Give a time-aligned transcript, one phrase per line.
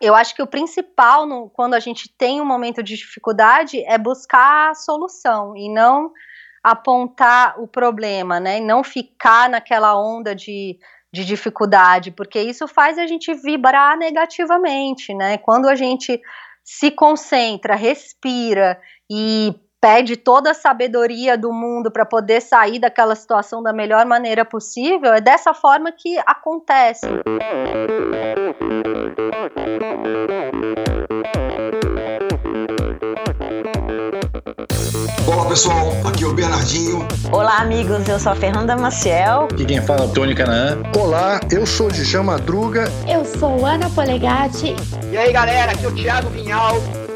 [0.00, 3.98] eu acho que o principal no, quando a gente tem um momento de dificuldade é
[3.98, 6.10] buscar a solução e não
[6.62, 8.58] apontar o problema, né?
[8.58, 10.78] E não ficar naquela onda de,
[11.12, 15.38] de dificuldade, porque isso faz a gente vibrar negativamente, né?
[15.38, 16.20] Quando a gente
[16.62, 18.80] se concentra, respira
[19.10, 24.44] e pede toda a sabedoria do mundo para poder sair daquela situação da melhor maneira
[24.44, 27.06] possível, é dessa forma que acontece.
[35.26, 37.08] Olá pessoal, aqui é o Bernardinho.
[37.32, 39.44] Olá amigos, eu sou a Fernanda Maciel.
[39.50, 40.82] Aqui quem fala é o Tony Canaan.
[40.98, 42.84] Olá, eu sou o Djan Madruga.
[43.08, 44.74] Eu sou Ana Polegatti.
[45.10, 46.76] E aí galera, aqui é o Thiago Vinhal.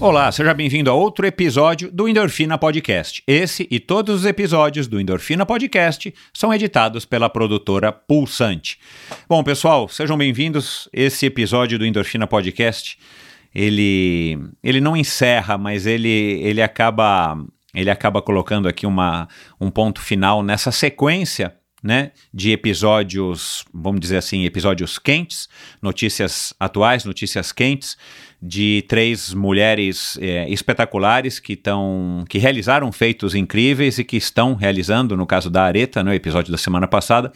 [0.00, 3.20] Olá, seja bem-vindo a outro episódio do Endorfina Podcast.
[3.26, 8.78] Esse e todos os episódios do Endorfina Podcast são editados pela produtora Pulsante.
[9.28, 10.88] Bom, pessoal, sejam bem-vindos.
[10.92, 12.96] Esse episódio do Endorfina Podcast,
[13.52, 16.08] ele, ele não encerra, mas ele,
[16.44, 17.36] ele acaba
[17.74, 19.28] ele acaba colocando aqui uma,
[19.60, 25.48] um ponto final nessa sequência né, de episódios, vamos dizer assim, episódios quentes,
[25.80, 27.96] notícias atuais, notícias quentes,
[28.40, 35.16] de três mulheres é, espetaculares que estão que realizaram feitos incríveis e que estão realizando,
[35.16, 37.32] no caso da Areta, no episódio da semana passada,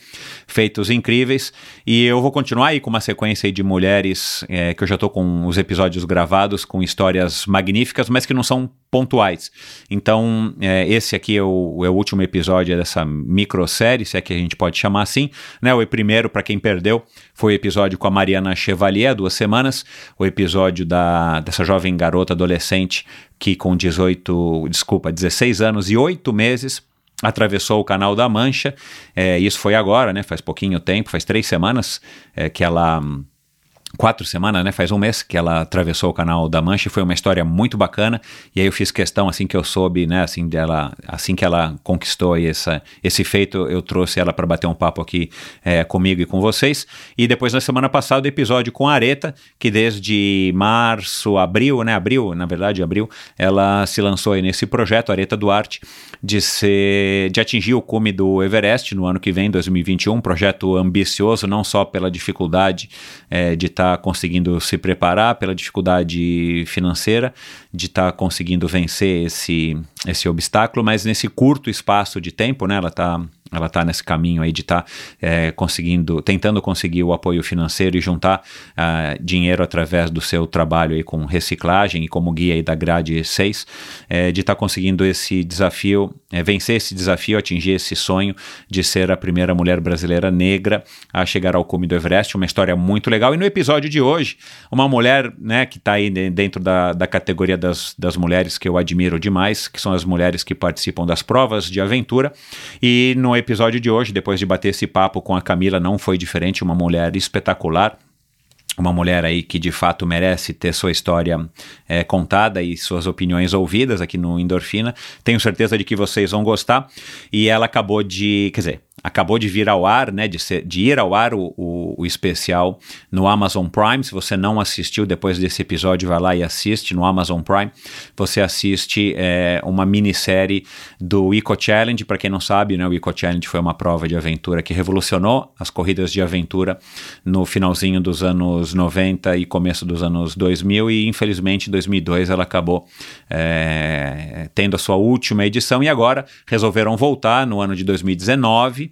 [0.46, 1.52] feitos incríveis.
[1.84, 5.10] E eu vou continuar aí com uma sequência de mulheres é, que eu já estou
[5.10, 9.50] com os episódios gravados, com histórias magníficas, mas que não são pontuais.
[9.90, 14.34] Então, é, esse aqui é o, é o, último episódio dessa microsérie, se é que
[14.34, 15.30] a gente pode chamar assim.
[15.62, 15.72] Né?
[15.72, 17.02] O primeiro, para quem perdeu,
[17.32, 19.82] foi o episódio com a Mariana Chevalier, duas semanas.
[20.18, 23.06] O episódio da, dessa jovem garota adolescente
[23.38, 26.82] que com 18, desculpa, 16 anos e 8 meses
[27.22, 28.74] atravessou o Canal da Mancha.
[29.16, 30.22] É, isso foi agora, né?
[30.22, 31.98] Faz pouquinho tempo, faz três semanas
[32.36, 33.00] é, que ela
[33.96, 34.72] quatro semanas, né?
[34.72, 38.20] Faz um mês que ela atravessou o canal da Mancha foi uma história muito bacana.
[38.54, 40.22] E aí eu fiz questão, assim que eu soube, né?
[40.22, 44.74] Assim, dela, assim que ela conquistou essa, esse feito, eu trouxe ela para bater um
[44.74, 45.30] papo aqui
[45.64, 46.86] é, comigo e com vocês.
[47.16, 51.94] E depois, na semana passada, o episódio com a Areta, que desde março, abril, né?
[51.94, 53.08] Abril, na verdade, abril,
[53.38, 55.80] ela se lançou aí nesse projeto, Areta Duarte,
[56.22, 60.14] de ser, de atingir o cume do Everest no ano que vem, 2021.
[60.14, 62.88] Um projeto ambicioso, não só pela dificuldade
[63.28, 67.34] é, de estar está conseguindo se preparar pela dificuldade financeira,
[67.72, 72.76] de estar tá conseguindo vencer esse, esse obstáculo, mas nesse curto espaço de tempo, né,
[72.76, 73.20] ela está
[73.52, 74.90] ela está nesse caminho aí de estar tá,
[75.20, 78.42] é, conseguindo, tentando conseguir o apoio financeiro e juntar
[78.72, 83.22] uh, dinheiro através do seu trabalho aí com reciclagem e como guia aí da grade
[83.22, 83.66] 6,
[84.08, 88.34] é, de estar tá conseguindo esse desafio, é, vencer esse desafio, atingir esse sonho
[88.68, 90.82] de ser a primeira mulher brasileira negra
[91.12, 93.34] a chegar ao cume do Everest, uma história muito legal.
[93.34, 94.38] E no episódio de hoje,
[94.70, 98.78] uma mulher né, que está aí dentro da, da categoria das, das mulheres que eu
[98.78, 102.32] admiro demais, que são as mulheres que participam das provas de aventura,
[102.82, 106.16] e no episódio de hoje, depois de bater esse papo com a Camila, não foi
[106.16, 107.98] diferente, uma mulher espetacular
[108.78, 111.38] uma mulher aí que de fato merece ter sua história
[111.88, 114.94] é, contada e suas opiniões ouvidas aqui no Endorfina.
[115.22, 116.88] Tenho certeza de que vocês vão gostar.
[117.32, 120.82] E ela acabou de, quer dizer, acabou de vir ao ar, né, de, ser, de
[120.82, 122.78] ir ao ar o, o, o, especial
[123.10, 124.04] no Amazon Prime.
[124.04, 127.70] Se você não assistiu depois desse episódio, vai lá e assiste no Amazon Prime.
[128.16, 130.64] Você assiste é, uma minissérie
[131.00, 132.04] do Eco Challenge.
[132.04, 135.52] Para quem não sabe, né, o Eco Challenge foi uma prova de aventura que revolucionou
[135.58, 136.78] as corridas de aventura
[137.24, 142.42] no finalzinho dos anos 90 e começo dos anos 2000 e infelizmente em 2002 ela
[142.42, 142.86] acabou
[143.28, 148.52] é, tendo a sua última edição e agora resolveram voltar no ano de 2019
[148.82, 148.91] né,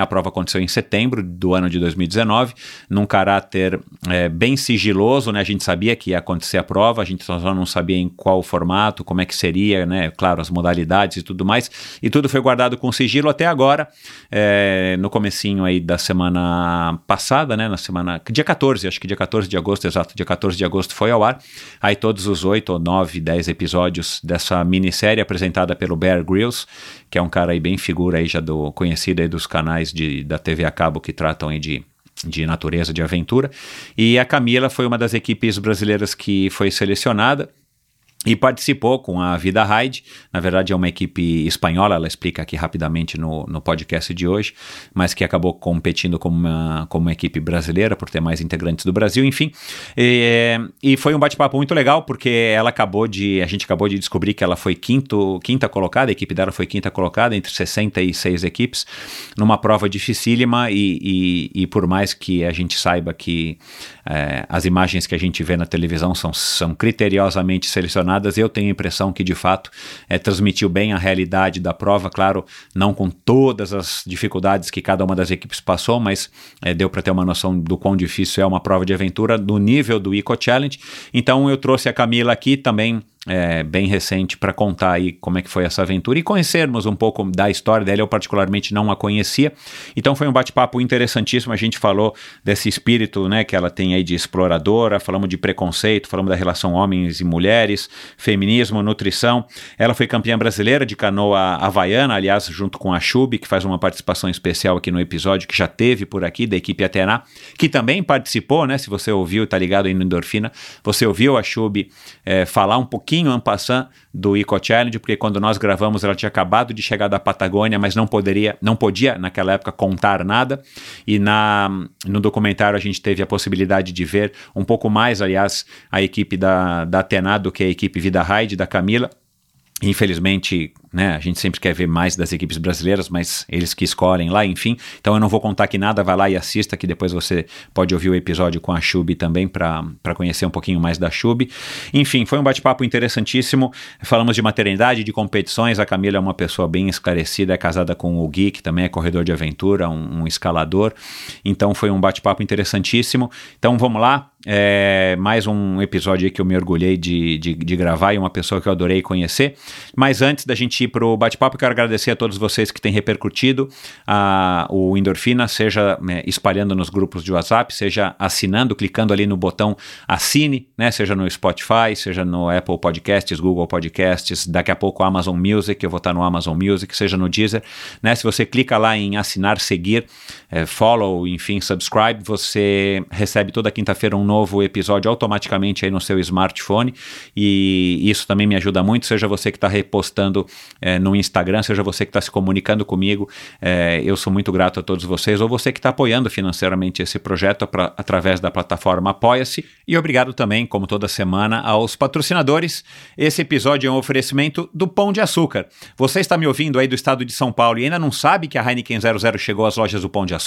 [0.00, 2.54] a prova aconteceu em setembro do ano de 2019,
[2.88, 5.30] num caráter é, bem sigiloso.
[5.32, 8.08] Né, a gente sabia que ia acontecer a prova, a gente só não sabia em
[8.08, 11.70] qual formato, como é que seria, né, claro, as modalidades e tudo mais.
[12.02, 13.88] E tudo foi guardado com sigilo até agora,
[14.30, 19.16] é, no comecinho aí da semana passada, né, na semana, dia 14, acho que dia
[19.16, 21.38] 14 de agosto, exato, dia 14 de agosto foi ao ar.
[21.80, 26.66] Aí todos os oito ou nove, dez episódios dessa minissérie apresentada pelo Bear Grylls,
[27.10, 30.24] que é um cara aí bem figura aí já do conhecido aí dos canais de,
[30.24, 31.84] da TV a cabo que tratam aí de
[32.26, 33.50] de natureza, de aventura.
[33.98, 37.50] E a Camila foi uma das equipes brasileiras que foi selecionada
[38.24, 40.04] e participou com a Vida Ride.
[40.32, 44.54] Na verdade, é uma equipe espanhola, ela explica aqui rapidamente no, no podcast de hoje,
[44.94, 48.92] mas que acabou competindo como uma, como uma equipe brasileira, por ter mais integrantes do
[48.92, 49.52] Brasil, enfim.
[49.96, 53.42] E, e foi um bate-papo muito legal, porque ela acabou de.
[53.42, 56.66] A gente acabou de descobrir que ela foi quinto, quinta colocada, a equipe dela foi
[56.66, 58.86] quinta colocada entre 66 equipes,
[59.36, 63.58] numa prova dificílima, e, e, e por mais que a gente saiba que
[64.08, 68.68] é, as imagens que a gente vê na televisão são, são criteriosamente selecionadas eu tenho
[68.68, 69.70] a impressão que, de fato,
[70.08, 75.04] é, transmitiu bem a realidade da prova, claro, não com todas as dificuldades que cada
[75.04, 76.30] uma das equipes passou, mas
[76.62, 79.58] é, deu para ter uma noção do quão difícil é uma prova de aventura no
[79.58, 80.78] nível do Eco Challenge.
[81.12, 85.42] Então eu trouxe a Camila aqui também é, bem recente para contar aí como é
[85.42, 88.00] que foi essa aventura e conhecermos um pouco da história dela.
[88.00, 89.52] Eu particularmente não a conhecia,
[89.96, 91.52] então foi um bate-papo interessantíssimo.
[91.52, 96.08] A gente falou desse espírito, né, que ela tem aí de exploradora, falamos de preconceito,
[96.08, 99.46] falamos da relação homens e mulheres, feminismo, nutrição.
[99.78, 103.78] Ela foi campeã brasileira de canoa havaiana, aliás, junto com a Chubi, que faz uma
[103.78, 107.22] participação especial aqui no episódio que já teve por aqui da equipe Atena,
[107.58, 108.76] que também participou, né?
[108.76, 111.90] Se você ouviu, tá ligado aí no Endorfina, você ouviu a Chubi
[112.24, 116.14] é, falar um pouquinho pouquinho en passant do Eco Challenge, porque quando nós gravamos ela
[116.14, 120.62] tinha acabado de chegar da Patagônia, mas não poderia, não podia naquela época contar nada.
[121.06, 121.70] E na
[122.06, 126.36] no documentário a gente teve a possibilidade de ver um pouco mais, aliás, a equipe
[126.36, 129.10] da, da Atena do que a equipe Vida Ride da Camila.
[129.82, 134.30] Infelizmente, né, a gente sempre quer ver mais das equipes brasileiras, mas eles que escolhem
[134.30, 134.76] lá, enfim.
[135.00, 137.92] Então eu não vou contar aqui nada, vai lá e assista, que depois você pode
[137.92, 141.50] ouvir o episódio com a Chub também para conhecer um pouquinho mais da Chub.
[141.92, 143.72] Enfim, foi um bate-papo interessantíssimo.
[144.02, 145.80] Falamos de maternidade, de competições.
[145.80, 148.88] A Camila é uma pessoa bem esclarecida, é casada com o Gui, que também é
[148.88, 150.92] corredor de aventura, um, um escalador.
[151.44, 153.28] Então foi um bate-papo interessantíssimo.
[153.58, 157.76] Então vamos lá, é, mais um episódio aí que eu me orgulhei de, de, de,
[157.76, 159.54] gravar e uma pessoa que eu adorei conhecer.
[159.96, 162.92] Mas antes da gente ir para o bate-papo, quero agradecer a todos vocês que têm
[162.92, 163.68] repercutido
[164.06, 169.36] a, o Endorfina, seja é, espalhando nos grupos de WhatsApp, seja assinando, clicando ali no
[169.36, 169.76] botão
[170.06, 175.36] assine, né, seja no Spotify, seja no Apple Podcasts, Google Podcasts, daqui a pouco Amazon
[175.36, 177.62] Music, eu vou estar no Amazon Music, seja no Deezer.
[178.02, 180.06] Né, se você clica lá em assinar, seguir,
[180.54, 186.16] é, follow, enfim, subscribe, você recebe toda quinta-feira um novo episódio automaticamente aí no seu
[186.20, 186.94] smartphone
[187.34, 190.46] e isso também me ajuda muito, seja você que está repostando
[190.80, 193.28] é, no Instagram, seja você que está se comunicando comigo,
[193.60, 197.18] é, eu sou muito grato a todos vocês, ou você que está apoiando financeiramente esse
[197.18, 202.84] projeto pra, através da plataforma Apoia-se, e obrigado também, como toda semana, aos patrocinadores.
[203.18, 205.66] Esse episódio é um oferecimento do Pão de Açúcar.
[205.96, 208.56] Você está me ouvindo aí do estado de São Paulo e ainda não sabe que
[208.56, 210.43] a Heineken 00 chegou às lojas do Pão de Açúcar?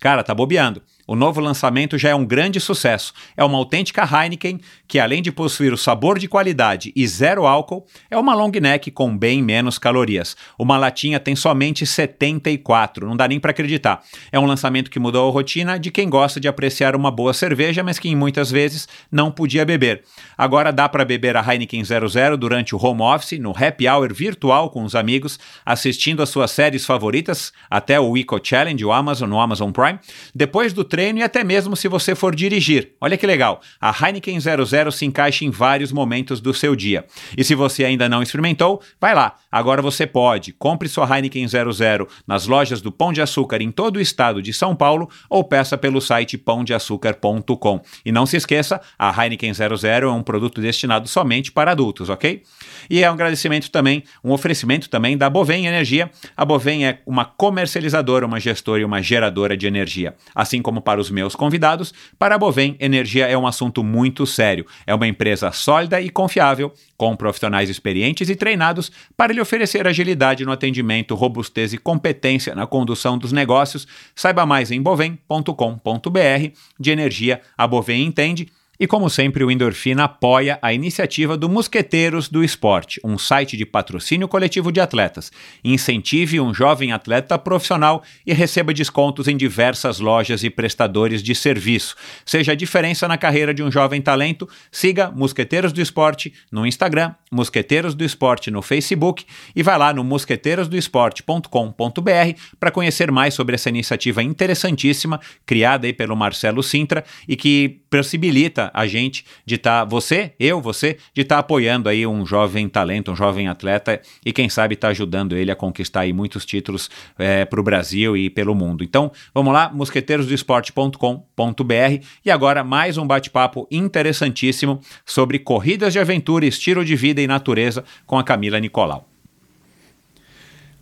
[0.00, 0.82] Cara, tá bobeando.
[1.06, 3.12] O novo lançamento já é um grande sucesso.
[3.36, 7.84] É uma autêntica Heineken que, além de possuir o sabor de qualidade e zero álcool,
[8.10, 10.36] é uma long neck com bem menos calorias.
[10.58, 14.00] Uma latinha tem somente 74, não dá nem para acreditar.
[14.30, 17.82] É um lançamento que mudou a rotina de quem gosta de apreciar uma boa cerveja,
[17.82, 20.02] mas que muitas vezes não podia beber.
[20.38, 24.70] Agora dá para beber a Heineken 00 durante o home office, no happy hour virtual
[24.70, 29.40] com os amigos, assistindo às suas séries favoritas, até o Eco Challenge, o Amazon, no
[29.40, 29.98] Amazon Prime.
[30.34, 32.92] Depois do treino e até mesmo se você for dirigir.
[33.00, 37.06] Olha que legal, a Heineken 00 se encaixa em vários momentos do seu dia.
[37.34, 40.52] E se você ainda não experimentou, vai lá, agora você pode.
[40.52, 44.52] Compre sua Heineken 00 nas lojas do Pão de Açúcar em todo o estado de
[44.52, 47.80] São Paulo ou peça pelo site pãodeaçúcar.com.
[48.04, 52.42] E não se esqueça, a Heineken 00 é um produto destinado somente para adultos, ok?
[52.90, 56.10] E é um agradecimento também, um oferecimento também da Bovem Energia.
[56.36, 60.14] A Bovem é uma comercializadora, uma gestora e uma geradora de energia.
[60.34, 64.66] Assim como para os meus convidados, para a Bovem, energia é um assunto muito sério.
[64.86, 70.44] É uma empresa sólida e confiável, com profissionais experientes e treinados para lhe oferecer agilidade
[70.44, 73.86] no atendimento, robustez e competência na condução dos negócios.
[74.14, 76.52] Saiba mais em bovem.com.br.
[76.78, 78.48] De energia, a Bovem entende
[78.82, 83.64] e como sempre, o Endorfina apoia a iniciativa do Mosqueteiros do Esporte, um site de
[83.64, 85.30] patrocínio coletivo de atletas.
[85.62, 91.94] Incentive um jovem atleta profissional e receba descontos em diversas lojas e prestadores de serviço.
[92.26, 97.14] Seja a diferença na carreira de um jovem talento, siga Mosqueteiros do Esporte no Instagram,
[97.30, 99.24] Mosqueteiros do Esporte no Facebook
[99.54, 106.16] e vá lá no mosqueteirosdoesporte.com.br para conhecer mais sobre essa iniciativa interessantíssima criada aí pelo
[106.16, 111.36] Marcelo Sintra e que possibilita a gente de estar, tá, você, eu, você, de estar
[111.36, 115.36] tá apoiando aí um jovem talento, um jovem atleta e quem sabe estar tá ajudando
[115.36, 118.84] ele a conquistar aí muitos títulos é, para o Brasil e pelo mundo.
[118.84, 126.84] Então, vamos lá, mosqueteirosdoesporte.com.br e agora mais um bate-papo interessantíssimo sobre corridas de aventura, estilo
[126.84, 129.08] de vida e natureza com a Camila Nicolau.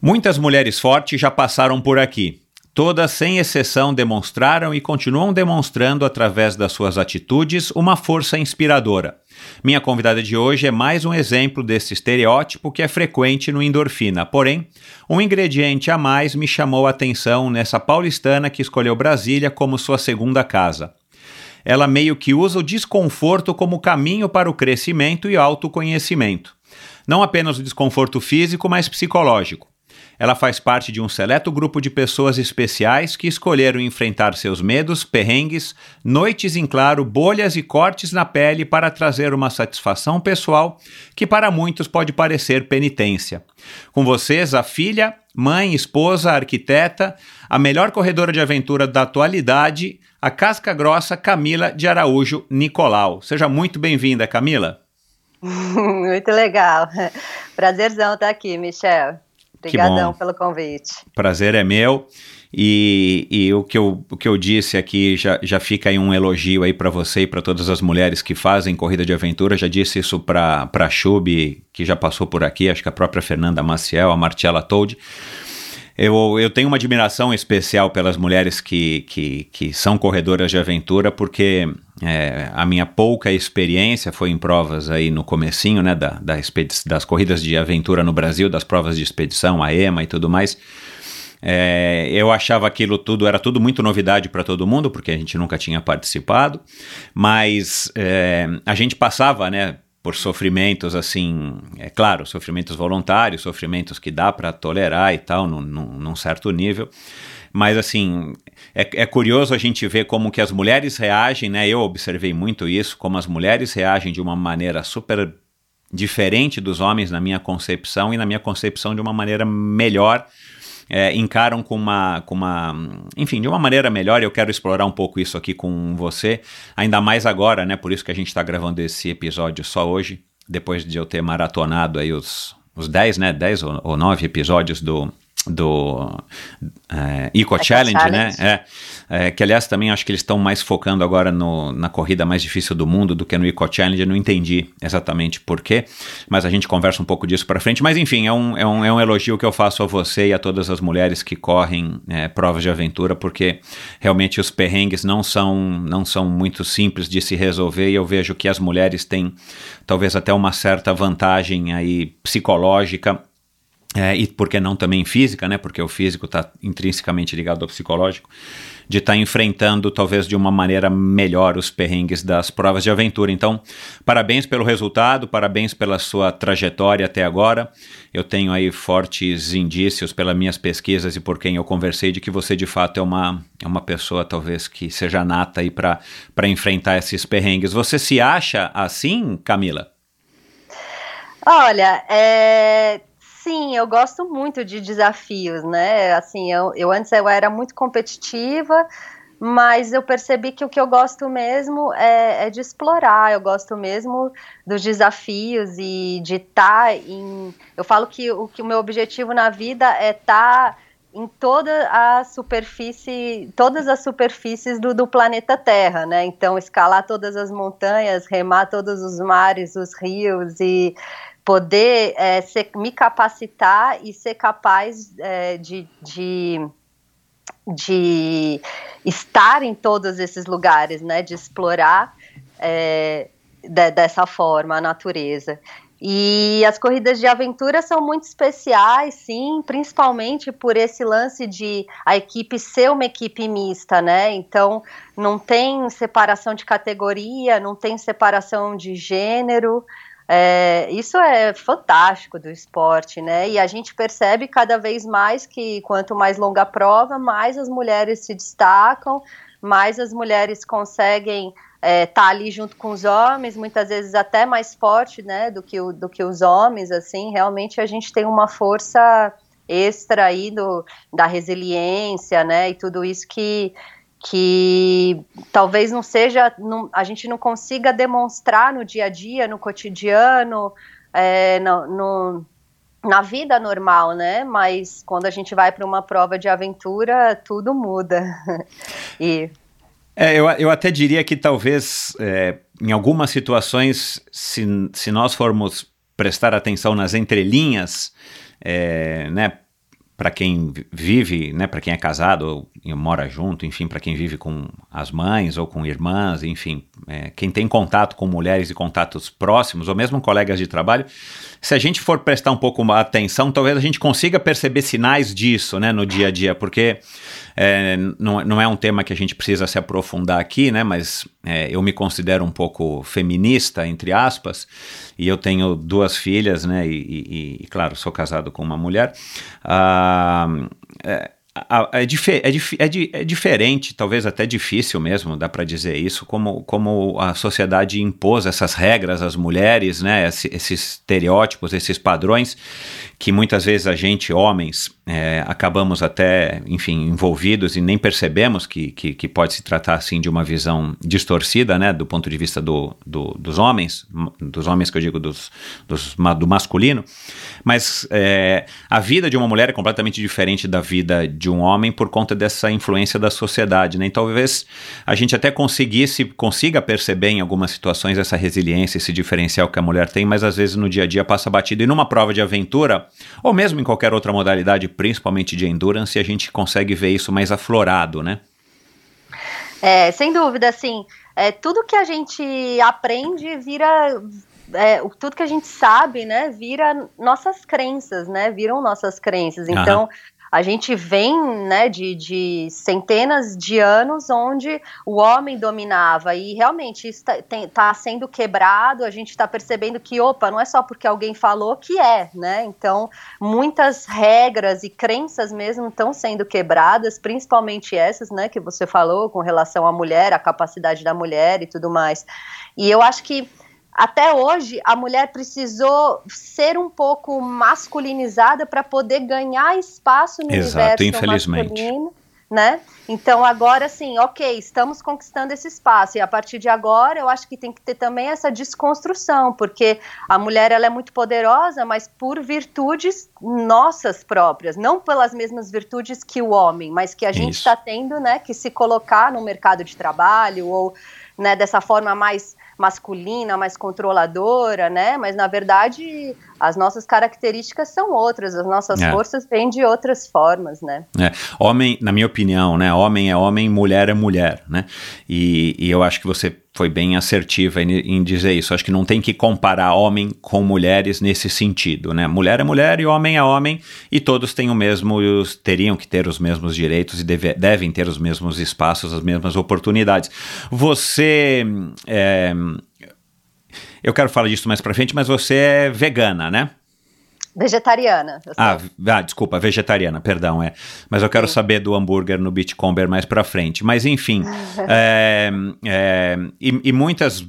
[0.03, 2.41] Muitas mulheres fortes já passaram por aqui.
[2.73, 9.19] Todas, sem exceção, demonstraram e continuam demonstrando, através das suas atitudes, uma força inspiradora.
[9.63, 14.25] Minha convidada de hoje é mais um exemplo desse estereótipo que é frequente no endorfina.
[14.25, 14.69] Porém,
[15.09, 19.99] um ingrediente a mais me chamou a atenção nessa paulistana que escolheu Brasília como sua
[19.99, 20.95] segunda casa.
[21.65, 26.55] Ela meio que usa o desconforto como caminho para o crescimento e autoconhecimento.
[27.07, 29.69] Não apenas o desconforto físico, mas psicológico.
[30.21, 35.03] Ela faz parte de um seleto grupo de pessoas especiais que escolheram enfrentar seus medos,
[35.03, 35.75] perrengues,
[36.05, 40.79] noites em claro, bolhas e cortes na pele para trazer uma satisfação pessoal
[41.17, 43.43] que para muitos pode parecer penitência.
[43.93, 47.17] Com vocês, a filha, mãe, esposa, arquiteta,
[47.49, 53.23] a melhor corredora de aventura da atualidade, a casca grossa Camila de Araújo Nicolau.
[53.23, 54.83] Seja muito bem-vinda, Camila.
[55.41, 56.91] muito legal.
[57.57, 59.19] Prazerzão estar aqui, Michel.
[59.61, 60.93] Obrigadão pelo convite.
[61.15, 62.07] Prazer é meu.
[62.53, 66.13] E, e, o, que eu, o que eu disse aqui já, já fica aí um
[66.13, 69.57] elogio aí para você e para todas as mulheres que fazem corrida de aventura.
[69.57, 73.23] Já disse isso para a Chub, que já passou por aqui, acho que a própria
[73.23, 74.99] Fernanda Maciel, a Martiela Told.
[75.97, 81.13] Eu, eu tenho uma admiração especial pelas mulheres que, que, que são corredoras de aventura,
[81.13, 81.69] porque
[82.03, 86.35] é, a minha pouca experiência foi em provas aí no comecinho, né, da, da
[86.87, 90.57] das corridas de aventura no Brasil, das provas de expedição, a EMA e tudo mais.
[91.43, 95.39] É, eu achava aquilo tudo, era tudo muito novidade para todo mundo, porque a gente
[95.39, 96.61] nunca tinha participado,
[97.15, 104.11] mas é, a gente passava, né, por sofrimentos assim, é claro, sofrimentos voluntários, sofrimentos que
[104.11, 106.89] dá para tolerar e tal, num, num, num, certo nível.
[107.53, 108.33] Mas assim,
[108.75, 111.69] é, é, curioso a gente ver como que as mulheres reagem, né?
[111.69, 115.35] Eu observei muito isso, como as mulheres reagem de uma maneira super
[115.93, 120.27] diferente dos homens na minha concepção e na minha concepção de uma maneira melhor
[120.91, 122.75] é, encaram com uma, com uma,
[123.17, 124.23] enfim, de uma maneira melhor.
[124.23, 126.41] Eu quero explorar um pouco isso aqui com você,
[126.77, 127.77] ainda mais agora, né?
[127.77, 131.23] Por isso que a gente está gravando esse episódio só hoje, depois de eu ter
[131.23, 133.33] maratonado aí os, os 10, né?
[133.33, 135.13] 10 ou, ou 9 episódios do,
[135.47, 136.23] do
[136.93, 138.31] é, Eco, Challenge, né?
[138.31, 138.61] Challenge, né?
[139.09, 142.27] É, é, que aliás também acho que eles estão mais focando agora no, na corrida
[142.27, 144.01] mais difícil do mundo do que no Eco Challenge.
[144.01, 145.87] Eu não entendi exatamente porquê,
[146.29, 147.83] mas a gente conversa um pouco disso para frente.
[147.83, 150.33] Mas enfim, é um, é, um, é um elogio que eu faço a você e
[150.33, 153.61] a todas as mulheres que correm é, provas de aventura, porque
[153.99, 158.35] realmente os perrengues não são, não são muito simples de se resolver e eu vejo
[158.35, 159.35] que as mulheres têm
[159.87, 163.23] talvez até uma certa vantagem aí psicológica
[163.95, 165.59] é, e por que não também física, né?
[165.59, 168.31] Porque o físico está intrinsecamente ligado ao psicológico,
[168.89, 173.33] de estar tá enfrentando talvez de uma maneira melhor os perrengues das provas de aventura.
[173.33, 173.61] Então,
[174.05, 177.73] parabéns pelo resultado, parabéns pela sua trajetória até agora.
[178.15, 182.31] Eu tenho aí fortes indícios pelas minhas pesquisas e por quem eu conversei de que
[182.31, 186.01] você de fato é uma, é uma pessoa talvez que seja nata aí para
[186.45, 187.73] enfrentar esses perrengues.
[187.73, 189.91] Você se acha assim, Camila?
[191.45, 193.01] Olha, é,
[193.43, 196.13] Sim, eu gosto muito de desafios, né?
[196.13, 198.87] Assim, eu, eu antes eu era muito competitiva,
[199.39, 203.79] mas eu percebi que o que eu gosto mesmo é, é de explorar, eu gosto
[203.79, 204.31] mesmo
[204.67, 207.55] dos desafios e de estar tá em.
[207.79, 210.79] Eu falo que o que o meu objetivo na vida é estar tá
[211.13, 216.25] em toda a superfície, todas as superfícies do, do, planeta Terra, né?
[216.25, 220.95] Então, escalar todas as montanhas, remar todos os mares, os rios e
[221.45, 226.61] poder é, ser, me capacitar e ser capaz é, de, de,
[227.67, 228.61] de,
[229.05, 232.15] estar em todos esses lugares, né, de explorar
[232.59, 233.29] é,
[233.63, 235.59] de, dessa forma a natureza.
[236.03, 242.17] E as corridas de aventura são muito especiais, sim, principalmente por esse lance de a
[242.17, 244.33] equipe ser uma equipe mista, né?
[244.33, 244.83] Então
[245.15, 249.85] não tem separação de categoria, não tem separação de gênero.
[250.33, 253.49] É, isso é fantástico do esporte, né?
[253.49, 257.69] E a gente percebe cada vez mais que quanto mais longa a prova, mais as
[257.69, 259.21] mulheres se destacam,
[259.61, 264.47] mais as mulheres conseguem estar é, tá ali junto com os homens, muitas vezes até
[264.47, 268.25] mais forte, né, do que, o, do que os homens, assim, realmente a gente tem
[268.25, 269.33] uma força
[269.69, 273.75] extra aí do, da resiliência, né, e tudo isso que,
[274.23, 279.59] que talvez não seja, não, a gente não consiga demonstrar no dia a dia, no
[279.59, 280.73] cotidiano,
[281.13, 282.47] é, no, no,
[283.03, 284.45] na vida normal, né?
[284.45, 288.23] Mas quando a gente vai para uma prova de aventura, tudo muda.
[289.19, 289.51] e
[290.15, 295.91] é, eu, eu até diria que talvez é, em algumas situações, se, se nós formos
[296.15, 298.13] prestar atenção nas entrelinhas,
[298.61, 299.60] é, né,
[300.21, 304.37] para quem vive, né, para quem é casado ou mora junto, enfim, para quem vive
[304.37, 309.31] com as mães ou com irmãs, enfim, é, quem tem contato com mulheres e contatos
[309.31, 311.07] próximos, ou mesmo colegas de trabalho,
[311.61, 315.79] se a gente for prestar um pouco atenção, talvez a gente consiga perceber sinais disso,
[315.79, 316.99] né, no dia a dia, porque
[317.57, 321.29] é, não, não é um tema que a gente precisa se aprofundar aqui, né, mas
[321.45, 324.67] é, eu me considero um pouco feminista, entre aspas,
[325.19, 329.13] e eu tenho duas filhas, né, e, e, e claro, sou casado com uma mulher.
[329.63, 330.49] Ah,
[331.05, 331.31] é,
[331.93, 335.97] é, dif é, dif é, di é, diferente, talvez até difícil mesmo, dá para dizer
[335.97, 342.57] isso, como, como a sociedade impôs essas regras às mulheres, né, esses estereótipos, esses padrões,
[343.21, 348.93] que muitas vezes a gente, homens, é, acabamos até, enfim, envolvidos e nem percebemos que,
[348.93, 352.63] que, que, pode se tratar assim de uma visão distorcida, né, do ponto de vista
[352.63, 354.07] do, do, dos homens,
[354.41, 355.53] dos homens que eu digo dos,
[355.87, 357.05] dos do masculino,
[357.63, 361.93] mas é, a vida de uma mulher é completamente diferente da vida de um homem
[361.93, 364.65] por conta dessa influência da sociedade, né, então talvez
[365.05, 369.83] a gente até conseguisse, consiga perceber em algumas situações essa resiliência, esse diferencial que a
[369.83, 371.83] mulher tem, mas às vezes no dia a dia passa batido.
[371.83, 373.10] E numa prova de aventura,
[373.43, 377.51] ou mesmo em qualquer outra modalidade principalmente de endurance, a gente consegue ver isso mais
[377.53, 378.41] aflorado, né?
[379.83, 382.43] É, sem dúvida, assim, é, tudo que a gente
[382.83, 384.23] aprende vira,
[384.75, 389.69] é, tudo que a gente sabe, né, vira nossas crenças, né, viram nossas crenças.
[389.69, 390.09] Então,
[390.51, 397.09] a gente vem né, de, de, centenas de anos onde o homem dominava e realmente
[397.09, 401.07] isso está tá sendo quebrado, a gente está percebendo que, opa, não é só porque
[401.07, 402.65] alguém falou que é, né?
[402.65, 403.09] Então,
[403.41, 409.41] muitas regras e crenças mesmo estão sendo quebradas, principalmente essas, né, que você falou com
[409.41, 412.27] relação à mulher, a capacidade da mulher e tudo mais.
[412.77, 413.49] E eu acho que
[413.93, 421.03] até hoje a mulher precisou ser um pouco masculinizada para poder ganhar espaço no Exato,
[421.03, 422.13] universo masculino,
[422.51, 422.81] né?
[423.09, 426.19] Então agora sim, ok, estamos conquistando esse espaço.
[426.19, 430.01] E a partir de agora eu acho que tem que ter também essa desconstrução, porque
[430.29, 436.25] a mulher ela é muito poderosa, mas por virtudes nossas próprias, não pelas mesmas virtudes
[436.25, 439.85] que o homem, mas que a gente está tendo, né, que se colocar no mercado
[439.85, 440.95] de trabalho ou
[441.41, 445.17] né, dessa forma mais masculina, mais controladora, né?
[445.17, 449.11] Mas na verdade as nossas características são outras, as nossas é.
[449.11, 451.07] forças vêm de outras formas, né?
[451.19, 451.33] É.
[451.59, 452.93] Homem, na minha opinião, né?
[452.93, 454.85] Homem é homem, mulher é mulher, né?
[455.29, 458.73] E, e eu acho que você foi bem assertiva em, dizer isso.
[458.73, 462.27] Acho que não tem que comparar homem com mulheres nesse sentido, né?
[462.27, 463.81] Mulher é mulher e homem é homem
[464.11, 465.19] e todos têm o mesmo,
[465.65, 469.57] teriam que ter os mesmos direitos e deve, devem ter os mesmos espaços, as mesmas
[469.57, 470.31] oportunidades.
[470.71, 471.67] Você
[472.07, 472.55] é,
[474.03, 476.71] eu quero falar disso mais pra frente, mas você é vegana, né?
[477.55, 478.41] Vegetariana.
[478.57, 480.73] Ah, ah, desculpa, vegetariana, perdão, é.
[481.09, 481.55] Mas eu quero Sim.
[481.55, 483.85] saber do hambúrguer no Beachcomber mais pra frente.
[483.85, 484.45] Mas enfim,
[484.89, 485.51] é,
[485.85, 487.45] é, e, e, muitas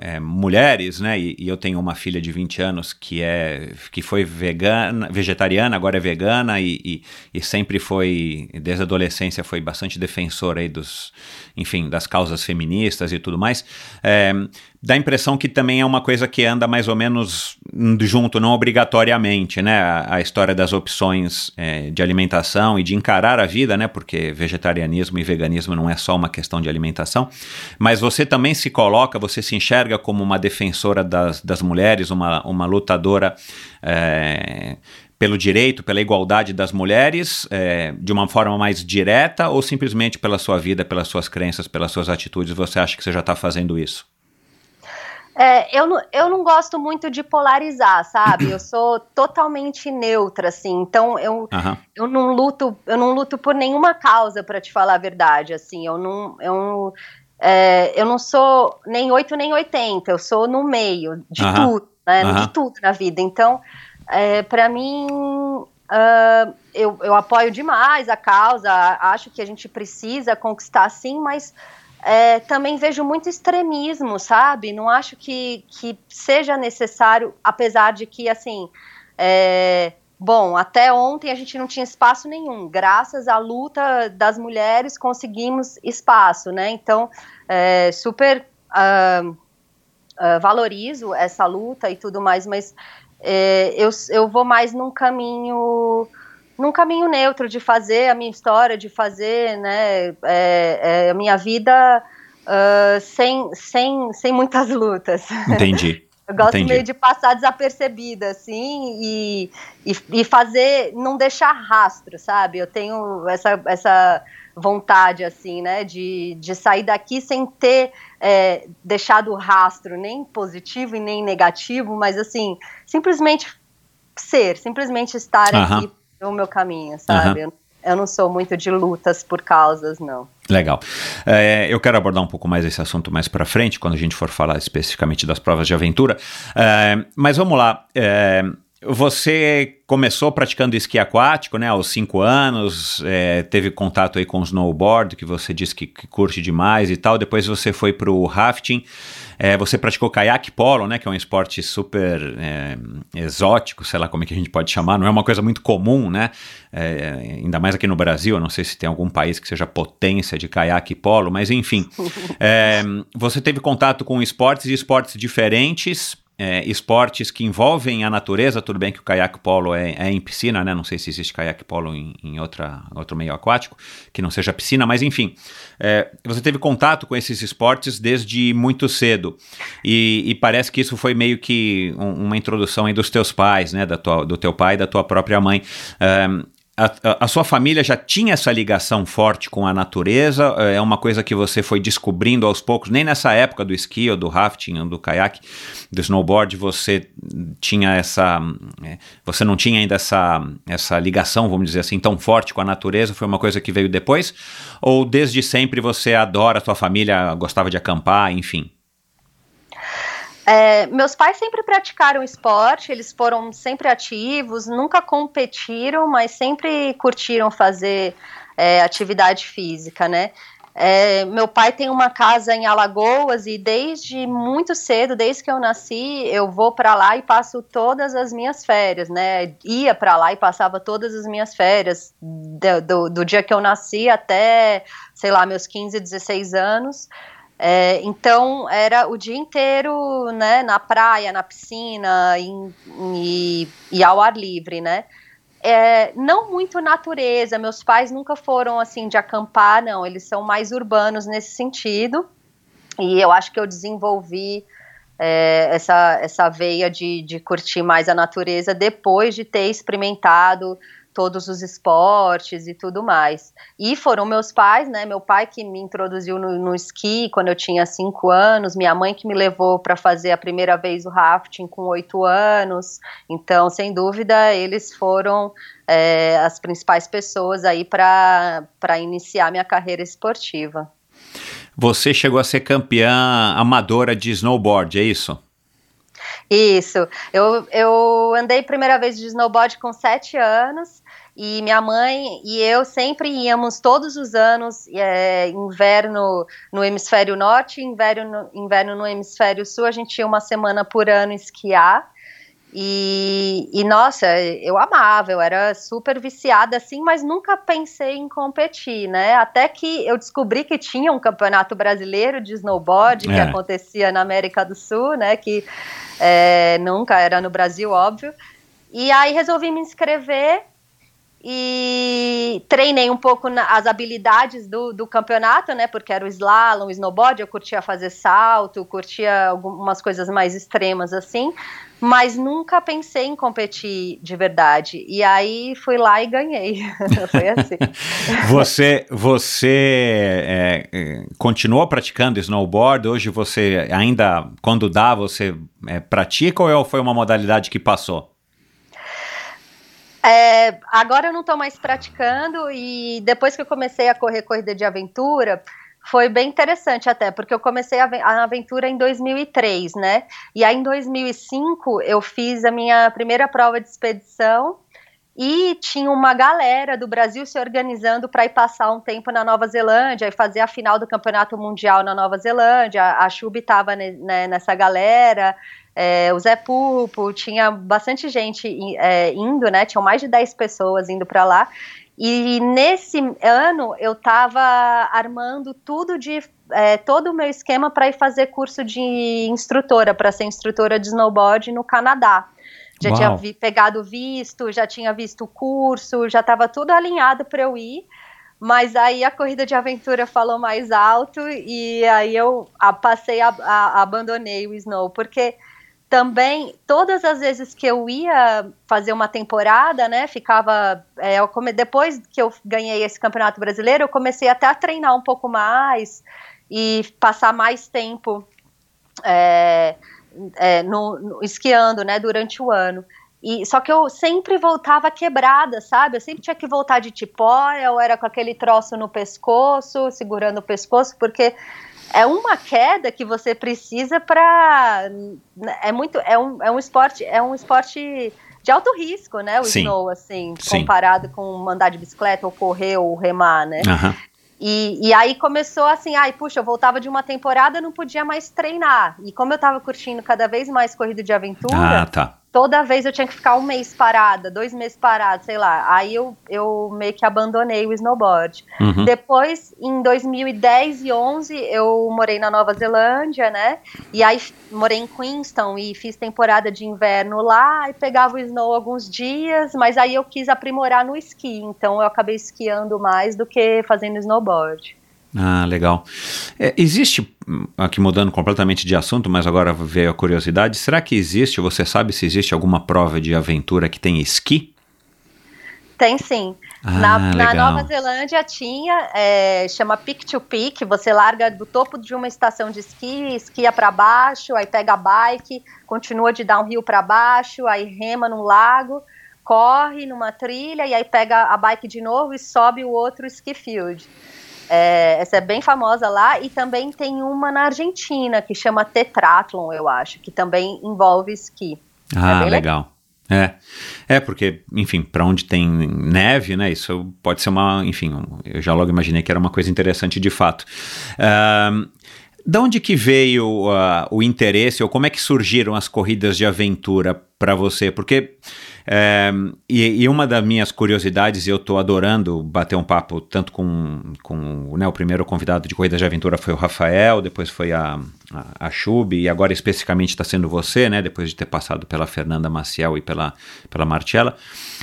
[0.00, 1.18] é, mulheres, né?
[1.18, 5.76] E, e, eu tenho uma filha de 20 anos que é que foi vegana, vegetariana,
[5.76, 10.68] agora é vegana e, e, e sempre foi, desde a adolescência, foi bastante defensora aí
[10.68, 11.12] dos,
[11.56, 13.64] enfim, das causas feministas e tudo mais.
[14.02, 14.32] É,
[14.82, 17.56] dá a impressão que também é uma coisa que anda mais ou menos
[18.00, 19.78] junto, não obrigatoriamente, né?
[19.78, 23.86] A, a história das opções é, de alimentação e de encarar a vida, né?
[23.86, 27.28] Porque vegetarianismo e veganismo não é só uma questão de alimentação,
[27.78, 32.44] mas você também se coloca, você se enxerga como uma defensora das, das mulheres, uma,
[32.46, 33.36] uma lutadora.
[33.80, 34.76] É,
[35.18, 40.38] pelo direito, pela igualdade das mulheres, é, de uma forma mais direta, ou simplesmente pela
[40.38, 43.78] sua vida, pelas suas crenças, pelas suas atitudes, você acha que você já está fazendo
[43.78, 44.06] isso?
[45.36, 48.50] É, eu, não, eu não gosto muito de polarizar, sabe?
[48.50, 50.80] Eu sou totalmente neutra, assim.
[50.82, 51.76] Então eu, uhum.
[51.96, 55.52] eu não luto, eu não luto por nenhuma causa, para te falar a verdade.
[55.52, 56.94] Assim, eu não, eu,
[57.40, 61.54] é, eu não sou nem 8 nem 80, eu sou no meio de uhum.
[61.54, 62.24] tudo, né?
[62.24, 62.34] Uhum.
[62.34, 63.20] De tudo na vida.
[63.20, 63.60] Então,
[64.08, 70.36] é, para mim, uh, eu, eu apoio demais a causa, acho que a gente precisa
[70.36, 71.54] conquistar sim, mas
[72.02, 74.72] é, também vejo muito extremismo, sabe?
[74.72, 78.68] Não acho que, que seja necessário, apesar de que, assim,
[79.16, 82.68] é, Bom, até ontem a gente não tinha espaço nenhum.
[82.68, 86.70] Graças à luta das mulheres conseguimos espaço, né?
[86.70, 87.10] Então,
[87.48, 92.74] é, super uh, uh, valorizo essa luta e tudo mais, mas
[93.24, 96.06] é, eu, eu vou mais num caminho
[96.58, 101.36] num caminho neutro de fazer a minha história, de fazer, né, é, é, a minha
[101.36, 102.00] vida
[102.44, 105.28] uh, sem, sem, sem muitas lutas.
[105.48, 106.06] Entendi.
[106.26, 106.72] Eu gosto Entendi.
[106.72, 109.50] meio de passar desapercebida, assim, e,
[109.84, 112.56] e, e, fazer, não deixar rastro, sabe?
[112.56, 114.24] Eu tenho essa, essa
[114.56, 117.92] vontade, assim, né, de, de sair daqui sem ter
[118.26, 122.56] é, deixado rastro, nem positivo e nem negativo, mas, assim,
[122.86, 123.46] simplesmente
[124.16, 125.76] ser, simplesmente estar Aham.
[125.76, 127.42] aqui no meu caminho, sabe?
[127.42, 127.52] Eu,
[127.84, 130.26] eu não sou muito de lutas por causas, não.
[130.48, 130.80] Legal.
[131.26, 134.16] É, eu quero abordar um pouco mais esse assunto mais para frente, quando a gente
[134.16, 136.16] for falar especificamente das provas de aventura.
[136.56, 137.84] É, mas vamos lá.
[137.94, 138.42] É,
[138.86, 144.42] você começou praticando esqui aquático, né, aos 5 anos, é, teve contato aí com o
[144.42, 148.24] snowboard, que você disse que, que curte demais e tal, depois você foi para o
[148.24, 148.82] rafting,
[149.38, 152.78] é, você praticou caiaque polo, né, que é um esporte super é,
[153.14, 155.60] exótico, sei lá como é que a gente pode chamar, não é uma coisa muito
[155.60, 156.30] comum, né,
[156.72, 159.66] é, ainda mais aqui no Brasil, eu não sei se tem algum país que seja
[159.66, 161.86] potência de caiaque polo, mas enfim,
[162.40, 162.82] é,
[163.14, 168.78] você teve contato com esportes e esportes diferentes, é, esportes que envolvem a natureza, tudo
[168.78, 170.74] bem que o caiaque polo é, é em piscina, né?
[170.74, 173.76] Não sei se existe caiaque polo em, em outra, outro meio aquático,
[174.12, 175.34] que não seja piscina, mas enfim,
[175.78, 179.36] é, você teve contato com esses esportes desde muito cedo
[179.84, 183.72] e, e parece que isso foi meio que um, uma introdução aí dos teus pais,
[183.72, 183.86] né?
[183.86, 185.62] Da tua, do teu pai e da tua própria mãe.
[186.00, 186.26] É,
[186.76, 190.44] a, a, sua família já tinha essa ligação forte com a natureza?
[190.58, 192.90] É uma coisa que você foi descobrindo aos poucos?
[192.90, 195.40] Nem nessa época do esqui ou do rafting, ou do caiaque,
[195.92, 197.08] do snowboard, você
[197.60, 198.40] tinha essa.
[199.24, 203.14] Você não tinha ainda essa, essa ligação, vamos dizer assim, tão forte com a natureza?
[203.14, 204.34] Foi uma coisa que veio depois?
[204.82, 208.73] Ou desde sempre você adora a sua família, gostava de acampar, enfim?
[210.46, 217.50] É, meus pais sempre praticaram esporte, eles foram sempre ativos, nunca competiram, mas sempre curtiram
[217.50, 218.14] fazer
[218.56, 220.32] é, atividade física, né?
[220.76, 225.60] É, meu pai tem uma casa em Alagoas e desde muito cedo, desde que eu
[225.60, 229.54] nasci, eu vou para lá e passo todas as minhas férias, né?
[229.64, 233.60] Ia para lá e passava todas as minhas férias, do, do, do dia que eu
[233.60, 237.08] nasci até, sei lá, meus 15, 16 anos.
[237.58, 242.74] É, então era o dia inteiro, né, na praia, na piscina em,
[243.14, 245.04] e, e, ao ar livre, né?
[245.62, 247.58] É, não muito natureza.
[247.58, 250.04] Meus pais nunca foram assim de acampar, não.
[250.04, 252.28] Eles são mais urbanos nesse sentido.
[252.98, 254.64] E eu acho que eu desenvolvi
[255.18, 260.78] é, essa, essa veia de, de curtir mais a natureza depois de ter experimentado
[261.14, 263.54] todos os esportes e tudo mais.
[263.78, 265.06] E foram meus pais, né?
[265.06, 269.14] Meu pai que me introduziu no, no esqui quando eu tinha cinco anos, minha mãe
[269.14, 272.98] que me levou para fazer a primeira vez o rafting com oito anos.
[273.30, 275.52] Então, sem dúvida, eles foram
[275.86, 278.66] é, as principais pessoas aí para
[278.98, 280.90] iniciar minha carreira esportiva.
[281.76, 285.38] Você chegou a ser campeã amadora de snowboard, é isso?
[286.50, 287.06] Isso.
[287.32, 291.02] Eu, eu andei primeira vez de snowboard com sete anos
[291.36, 297.82] e minha mãe e eu sempre íamos todos os anos, é, inverno no hemisfério norte,
[297.82, 302.13] inverno no, inverno no hemisfério sul, a gente ia uma semana por ano esquiar.
[302.76, 309.08] E, e, nossa, eu amava, eu era super viciada assim, mas nunca pensei em competir,
[309.08, 309.34] né?
[309.36, 313.42] Até que eu descobri que tinha um campeonato brasileiro de snowboard que É.
[313.42, 315.36] acontecia na América do Sul, né?
[315.36, 315.64] Que
[316.18, 318.34] é, nunca era no Brasil, óbvio.
[318.92, 320.62] E aí resolvi me inscrever
[321.46, 325.86] e treinei um pouco na- as habilidades do, do campeonato, né?
[325.86, 331.12] Porque era o slalom, o snowboard, eu curtia fazer salto, curtia algumas coisas mais extremas
[331.12, 331.52] assim,
[332.00, 335.04] mas nunca pensei em competir de verdade.
[335.06, 336.82] E aí fui lá e ganhei.
[337.30, 337.76] Foi assim.
[338.48, 343.08] Você, você é, é, continuou praticando snowboard?
[343.08, 345.54] Hoje você ainda, quando dá, você
[345.86, 348.33] é, pratica ou foi uma modalidade que passou?
[350.24, 354.74] É, agora eu não estou mais praticando e depois que eu comecei a correr corrida
[354.74, 355.62] de aventura,
[356.10, 360.24] foi bem interessante até, porque eu comecei a, aventura em 2003, né?
[360.54, 364.78] E aí em 2005 eu fiz a minha primeira prova de expedição
[365.36, 369.66] e tinha uma galera do Brasil se organizando para ir passar um tempo na Nova
[369.66, 373.02] Zelândia e fazer a final do Campeonato Mundial na Nova Zelândia.
[373.18, 375.56] A Chub estava né, nessa galera,
[375.94, 379.84] é, o Zé Pupo, tinha bastante gente é, indo, né?
[379.84, 381.68] Tinham mais de 10 pessoas indo para lá.
[382.16, 384.60] E nesse ano eu estava
[385.12, 389.00] armando tudo de é, todo o meu esquema para ir fazer curso de
[389.50, 392.48] instrutora, para ser instrutora de snowboard no Canadá.
[393.02, 393.16] Já Uau.
[393.16, 397.76] tinha vi, pegado visto, já tinha visto o curso, já estava tudo alinhado para eu
[397.76, 398.06] ir.
[398.58, 403.48] Mas aí a corrida de aventura falou mais alto e aí eu a, passei, a,
[403.48, 405.56] a, abandonei o snow, porque
[406.08, 412.22] também todas as vezes que eu ia fazer uma temporada, né, ficava é, come, depois
[412.30, 416.22] que eu ganhei esse campeonato brasileiro, eu comecei até a treinar um pouco mais
[416.70, 418.46] e passar mais tempo
[419.22, 419.96] é,
[420.56, 423.04] é, no, no, esquiando, né, durante o ano.
[423.42, 426.16] E, só que eu sempre voltava quebrada, sabe?
[426.16, 430.58] Eu sempre tinha que voltar de tipóia, ou era com aquele troço no pescoço, segurando
[430.58, 431.54] o pescoço, porque
[432.12, 435.10] é uma queda que você precisa para
[435.82, 439.60] é muito é um, é um esporte é um esporte de alto risco, né?
[439.60, 439.80] O Sim.
[439.80, 440.80] snow assim, Sim.
[440.80, 443.82] comparado com andar de bicicleta ou correr ou remar, né?
[443.86, 444.14] Uhum.
[444.66, 448.48] E, e aí começou assim, ai, puxa, eu voltava de uma temporada, não podia mais
[448.48, 449.14] treinar.
[449.22, 453.04] E como eu tava curtindo cada vez mais corrida de aventura, ah, tá toda vez
[453.04, 455.92] eu tinha que ficar um mês parada, dois meses parada, sei lá.
[455.92, 458.64] Aí eu, eu meio que abandonei o snowboard.
[458.80, 459.04] Uhum.
[459.04, 463.78] Depois, em 2010 e 11, eu morei na Nova Zelândia, né?
[464.12, 464.40] E aí
[464.70, 469.72] morei em Queenstown e fiz temporada de inverno lá e pegava o snow alguns dias,
[469.74, 474.18] mas aí eu quis aprimorar no esqui, então eu acabei esquiando mais do que fazendo
[474.18, 474.96] snowboard.
[475.36, 476.04] Ah, legal.
[476.58, 477.36] É, existe,
[477.76, 482.12] aqui mudando completamente de assunto, mas agora veio a curiosidade, será que existe, você sabe
[482.12, 484.72] se existe alguma prova de aventura que tem esqui?
[485.98, 486.54] Tem sim.
[486.84, 491.98] Ah, na, na, Nova Zelândia tinha, é, chama Peak to Peak, você larga do topo
[491.98, 496.82] de uma estação de esqui, esquia para baixo, aí pega a bike, continua de downhill
[496.82, 499.02] para baixo, aí rema num lago,
[499.42, 503.54] corre numa trilha e aí pega a bike de novo e sobe o outro ski
[503.54, 504.08] field.
[504.68, 509.72] É, essa é bem famosa lá e também tem uma na Argentina que chama Tetrathlon,
[509.72, 511.78] eu acho, que também envolve esqui.
[512.14, 512.94] É ah, é legal.
[513.28, 513.54] É,
[514.06, 516.70] é porque, enfim, para onde tem neve, né?
[516.70, 518.12] Isso pode ser uma, enfim,
[518.44, 520.64] eu já logo imaginei que era uma coisa interessante de fato.
[521.14, 521.88] Uh,
[522.46, 526.44] da onde que veio uh, o interesse ou como é que surgiram as corridas de
[526.44, 527.90] aventura para você?
[527.90, 528.36] Porque
[528.86, 529.32] é,
[529.68, 534.12] e, e, uma das minhas curiosidades, e eu estou adorando bater um papo tanto com,
[534.22, 537.98] com né, o primeiro convidado de Corrida de Aventura foi o Rafael, depois foi a,
[538.30, 538.70] a, a
[539.12, 543.00] e agora especificamente está sendo você, né, depois de ter passado pela Fernanda Maciel e
[543.00, 543.32] pela,
[543.70, 544.36] pela Marcella.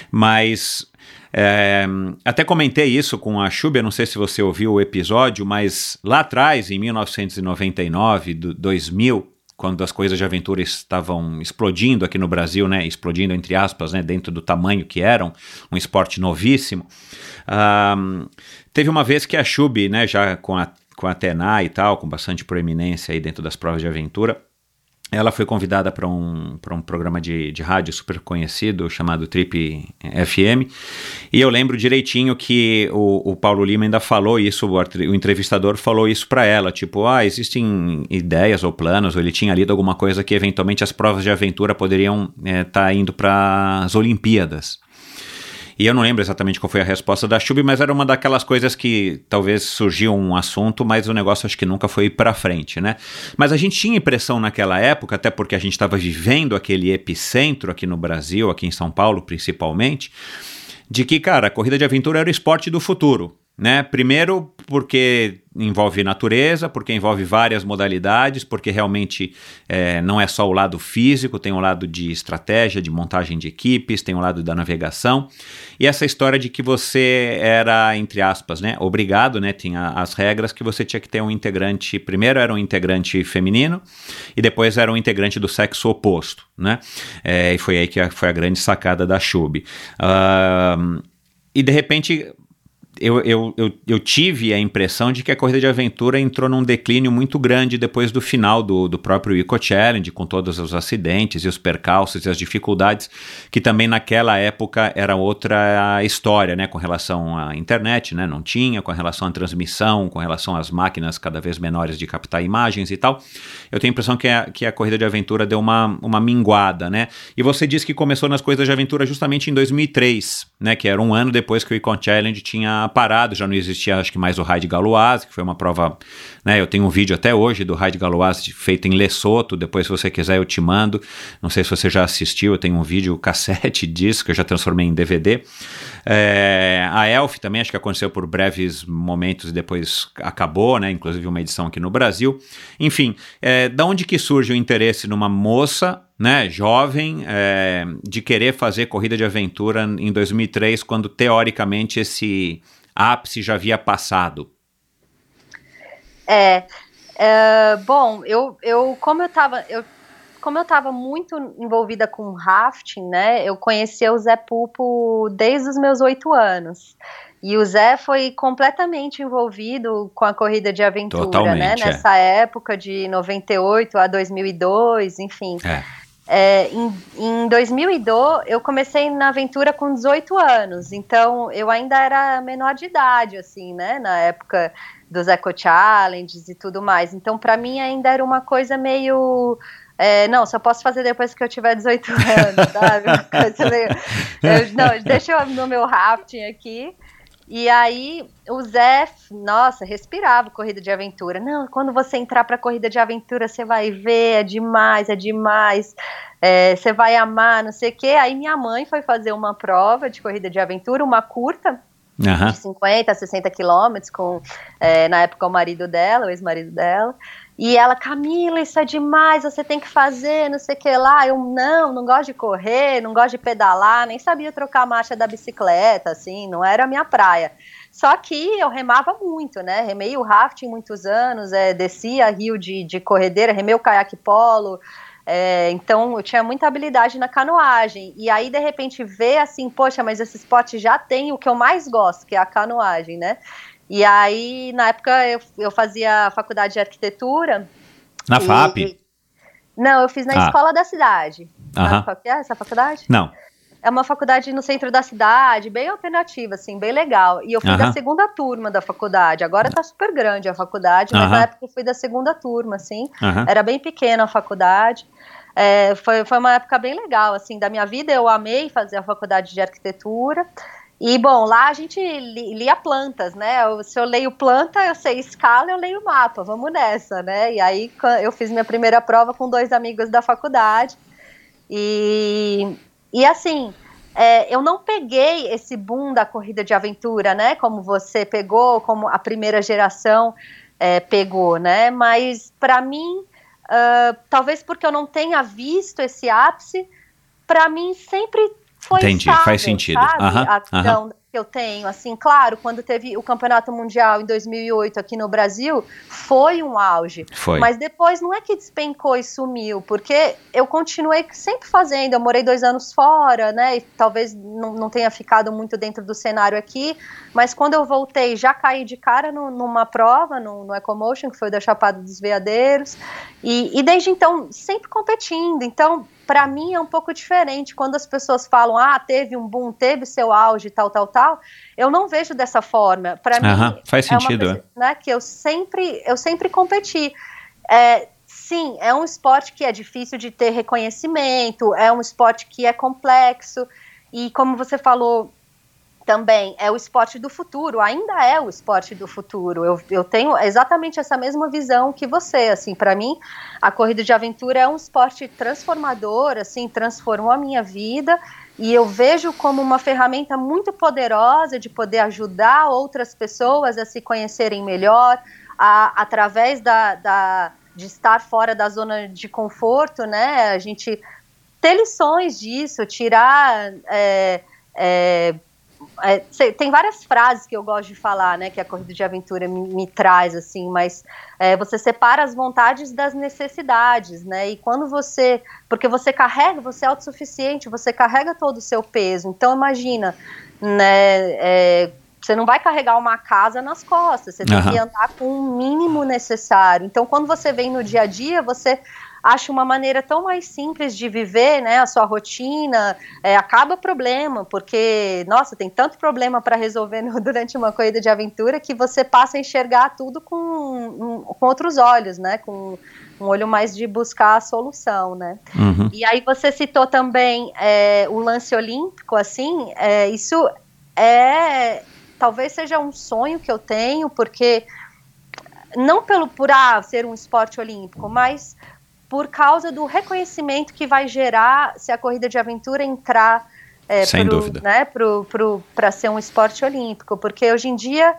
[0.09, 0.87] Mas
[1.31, 1.85] é,
[2.25, 5.97] até comentei isso com a Chub, eu não sei se você ouviu o episódio, mas
[6.03, 12.27] lá atrás, em 1999, do 2000, quando as coisas de aventura estavam explodindo aqui no
[12.27, 15.31] Brasil, né, explodindo entre aspas, né, dentro do tamanho que eram,
[15.71, 16.87] um esporte novíssimo.
[17.47, 18.25] Um,
[18.73, 21.97] teve uma vez que a Chub, né, já com a, com a Tenai e tal,
[21.97, 24.43] com bastante proeminência aí dentro das provas de aventura,
[25.11, 30.71] ela foi convidada para um, um programa de, de rádio super conhecido chamado Trip FM.
[31.33, 35.75] E eu lembro direitinho que o, o Paulo Lima ainda falou isso, o, o entrevistador
[35.75, 39.95] falou isso para ela: tipo, ah, existem ideias ou planos, ou ele tinha lido alguma
[39.95, 44.79] coisa que eventualmente as provas de aventura poderiam estar é, tá indo para as Olimpíadas.
[45.77, 48.43] E eu não lembro exatamente qual foi a resposta da Chub, mas era uma daquelas
[48.43, 52.79] coisas que talvez surgiu um assunto, mas o negócio acho que nunca foi para frente,
[52.79, 52.95] né?
[53.37, 57.71] Mas a gente tinha impressão naquela época, até porque a gente estava vivendo aquele epicentro
[57.71, 60.11] aqui no Brasil, aqui em São Paulo principalmente,
[60.89, 63.40] de que, cara, a corrida de aventura era o esporte do futuro.
[63.61, 63.83] Né?
[63.83, 69.35] Primeiro, porque envolve natureza, porque envolve várias modalidades, porque realmente
[69.69, 73.37] é, não é só o lado físico, tem o um lado de estratégia, de montagem
[73.37, 75.27] de equipes, tem o um lado da navegação.
[75.79, 80.51] E essa história de que você era, entre aspas, né, obrigado, né, tinha as regras
[80.51, 83.79] que você tinha que ter um integrante, primeiro era um integrante feminino
[84.35, 86.79] e depois era um integrante do sexo oposto, né?
[87.23, 89.63] É, e foi aí que foi a grande sacada da Chub.
[89.99, 91.03] Uh,
[91.53, 92.33] e de repente
[92.99, 96.61] eu, eu, eu, eu, tive a impressão de que a corrida de aventura entrou num
[96.61, 101.43] declínio muito grande depois do final do, do próprio Eco Challenge, com todos os acidentes
[101.43, 103.09] e os percalços e as dificuldades,
[103.49, 108.81] que também naquela época era outra história, né, com relação à internet, né, não tinha,
[108.81, 112.97] com relação à transmissão, com relação às máquinas cada vez menores de captar imagens e
[112.97, 113.23] tal.
[113.71, 116.89] Eu tenho a impressão que a, que a corrida de aventura deu uma, uma minguada,
[116.89, 120.87] né, e você disse que começou nas corridas de aventura justamente em 2003, né, que
[120.87, 124.17] era um ano depois que o Econ Challenge tinha parado, já não existia acho que
[124.17, 125.97] mais o Raid Galoise, que foi uma prova,
[126.43, 129.91] né, eu tenho um vídeo até hoje do Raid Galoise feito em Lesoto, depois se
[129.91, 131.01] você quiser eu te mando,
[131.41, 134.43] não sei se você já assistiu, eu tenho um vídeo cassete disso que eu já
[134.43, 135.41] transformei em DVD.
[136.05, 141.27] É, a Elf também, acho que aconteceu por breves momentos e depois acabou, né, inclusive
[141.27, 142.39] uma edição aqui no Brasil.
[142.79, 148.53] Enfim, é, da onde que surge o interesse numa moça né, jovem, é, de querer
[148.53, 152.61] fazer corrida de aventura em 2003, quando teoricamente esse
[152.95, 154.51] ápice já havia passado?
[156.27, 156.63] É,
[157.15, 159.83] é bom, eu, eu como eu estava eu,
[160.41, 165.77] como eu estava muito envolvida com rafting, né, eu conheci o Zé Pupo desde os
[165.77, 166.95] meus oito anos.
[167.43, 171.85] E o Zé foi completamente envolvido com a corrida de aventura, né, Totalmente, né?
[171.85, 172.37] Nessa é.
[172.39, 175.57] época de 98 a 2002, enfim.
[175.65, 175.83] É.
[176.27, 182.39] É, em, em 2002, eu comecei na aventura com 18 anos, então eu ainda era
[182.41, 184.71] menor de idade, assim, né, na época
[185.09, 187.13] dos Eco Challenges e tudo mais.
[187.13, 189.59] Então, para mim, ainda era uma coisa meio.
[190.03, 193.07] É, não, só posso fazer depois que eu tiver 18 anos, sabe?
[194.41, 196.95] Eu, não, deixa eu no meu rafting aqui.
[197.47, 201.39] E aí o Zé, nossa, respirava corrida de aventura.
[201.39, 205.93] Não, quando você entrar para corrida de aventura, você vai ver, é demais, é demais.
[206.41, 208.17] É, você vai amar, não sei o quê.
[208.19, 211.79] Aí minha mãe foi fazer uma prova de corrida de aventura, uma curta,
[212.17, 212.47] uhum.
[212.47, 214.41] de 50, 60 quilômetros, com,
[214.79, 217.13] é, na época, o marido dela, o ex-marido dela.
[217.57, 221.27] E ela, Camila, isso é demais, você tem que fazer, não sei o que lá.
[221.27, 225.15] Eu, não, não gosto de correr, não gosto de pedalar, nem sabia trocar a marcha
[225.15, 227.51] da bicicleta, assim, não era a minha praia.
[227.91, 229.81] Só que eu remava muito, né?
[229.81, 234.79] Remei o rafting muitos anos, é, descia rio de, de corredeira, remei o caiaque polo,
[235.25, 238.13] é, então eu tinha muita habilidade na canoagem.
[238.17, 241.55] E aí, de repente, ver assim, poxa, mas esse esporte já tem o que eu
[241.55, 243.37] mais gosto, que é a canoagem, né?
[243.91, 247.67] E aí, na época, eu, eu fazia faculdade de arquitetura.
[248.29, 248.97] Na e, FAP?
[249.77, 250.45] Não, eu fiz na ah.
[250.45, 251.49] escola da cidade.
[251.75, 253.03] Sabe qual que é essa faculdade?
[253.09, 253.29] Não.
[253.83, 257.43] É uma faculdade no centro da cidade, bem alternativa, assim, bem legal.
[257.43, 259.43] E eu fui da segunda turma da faculdade.
[259.43, 263.09] Agora tá super grande a faculdade, mas na época eu fui da segunda turma, assim.
[263.45, 265.05] Era bem pequena a faculdade.
[265.53, 268.13] É, foi, foi uma época bem legal, assim, da minha vida.
[268.13, 270.47] Eu amei fazer a faculdade de arquitetura.
[271.03, 273.57] E, bom, lá a gente lia plantas, né?
[273.83, 277.55] Se eu leio planta, eu sei escala, eu leio mapa, vamos nessa, né?
[277.55, 280.95] E aí eu fiz minha primeira prova com dois amigos da faculdade.
[281.67, 282.77] E,
[283.11, 283.73] e assim,
[284.13, 287.55] é, eu não peguei esse boom da corrida de aventura, né?
[287.55, 290.35] Como você pegou, como a primeira geração
[290.79, 291.89] é, pegou, né?
[291.89, 293.25] Mas para mim,
[293.71, 296.87] uh, talvez porque eu não tenha visto esse ápice,
[297.47, 300.01] para mim sempre foi Entendi, estável, faz sentido.
[300.01, 300.23] Sabe?
[300.23, 301.09] Uhum, a visão uhum.
[301.31, 305.85] que eu tenho, assim, claro, quando teve o Campeonato Mundial em 2008 aqui no Brasil,
[306.09, 307.25] foi um auge.
[307.31, 307.59] Foi.
[307.59, 312.41] Mas depois não é que despencou e sumiu, porque eu continuei sempre fazendo, eu morei
[312.41, 316.97] dois anos fora, né, e talvez não, não tenha ficado muito dentro do cenário aqui,
[317.33, 321.37] mas quando eu voltei, já caí de cara no, numa prova, no, no Ecomotion, que
[321.37, 322.97] foi o da Chapada dos Veadeiros,
[323.43, 327.75] e, e desde então, sempre competindo, então para mim é um pouco diferente.
[327.75, 331.41] Quando as pessoas falam, ah, teve um boom, teve seu auge, tal, tal, tal,
[331.75, 333.19] eu não vejo dessa forma.
[333.21, 334.45] Para mim, faz sentido.
[334.45, 337.13] É uma, né, que eu sempre, eu sempre competi.
[337.69, 342.65] É, sim, é um esporte que é difícil de ter reconhecimento, é um esporte que
[342.65, 343.67] é complexo.
[344.13, 345.33] E como você falou,
[346.05, 349.63] também é o esporte do futuro, ainda é o esporte do futuro.
[349.63, 353.17] Eu, eu tenho exatamente essa mesma visão que você, assim, para mim,
[353.61, 358.19] a corrida de aventura é um esporte transformador, assim, transformou a minha vida
[358.57, 364.01] e eu vejo como uma ferramenta muito poderosa de poder ajudar outras pessoas a se
[364.01, 365.21] conhecerem melhor,
[365.57, 370.49] a, através da, da, de estar fora da zona de conforto, né?
[370.49, 371.01] A gente
[371.61, 374.41] ter lições disso, tirar é,
[374.75, 375.35] é,
[376.03, 376.19] é,
[376.53, 379.61] tem várias frases que eu gosto de falar, né, que a corrida de aventura me,
[379.61, 381.03] me traz, assim, mas
[381.39, 386.85] é, você separa as vontades das necessidades, né, e quando você, porque você carrega, você
[386.85, 390.15] é autossuficiente, você carrega todo o seu peso, então imagina,
[390.61, 394.71] né, é, você não vai carregar uma casa nas costas, você tem Aham.
[394.71, 396.85] que andar com o mínimo necessário.
[396.85, 398.79] Então, quando você vem no dia a dia, você
[399.23, 404.45] acha uma maneira tão mais simples de viver, né, a sua rotina, é, acaba problema,
[404.45, 409.03] porque, nossa, tem tanto problema para resolver no- durante uma corrida de aventura que você
[409.03, 412.77] passa a enxergar tudo com, um- com outros olhos, né, com
[413.19, 415.39] um olho mais de buscar a solução, né.
[415.55, 415.89] Uhum.
[415.93, 420.35] E aí você citou também é, o lance olímpico, assim, é, isso
[420.97, 421.85] é
[422.17, 424.63] talvez seja um sonho que eu tenho, porque
[425.75, 428.55] não pelo por ah, ser um esporte olímpico, mas
[429.11, 433.45] por causa do reconhecimento que vai gerar se a corrida de aventura entrar
[433.89, 434.61] é, Sem pro, dúvida.
[434.61, 434.87] né,
[435.75, 438.15] para ser um esporte olímpico, porque hoje em dia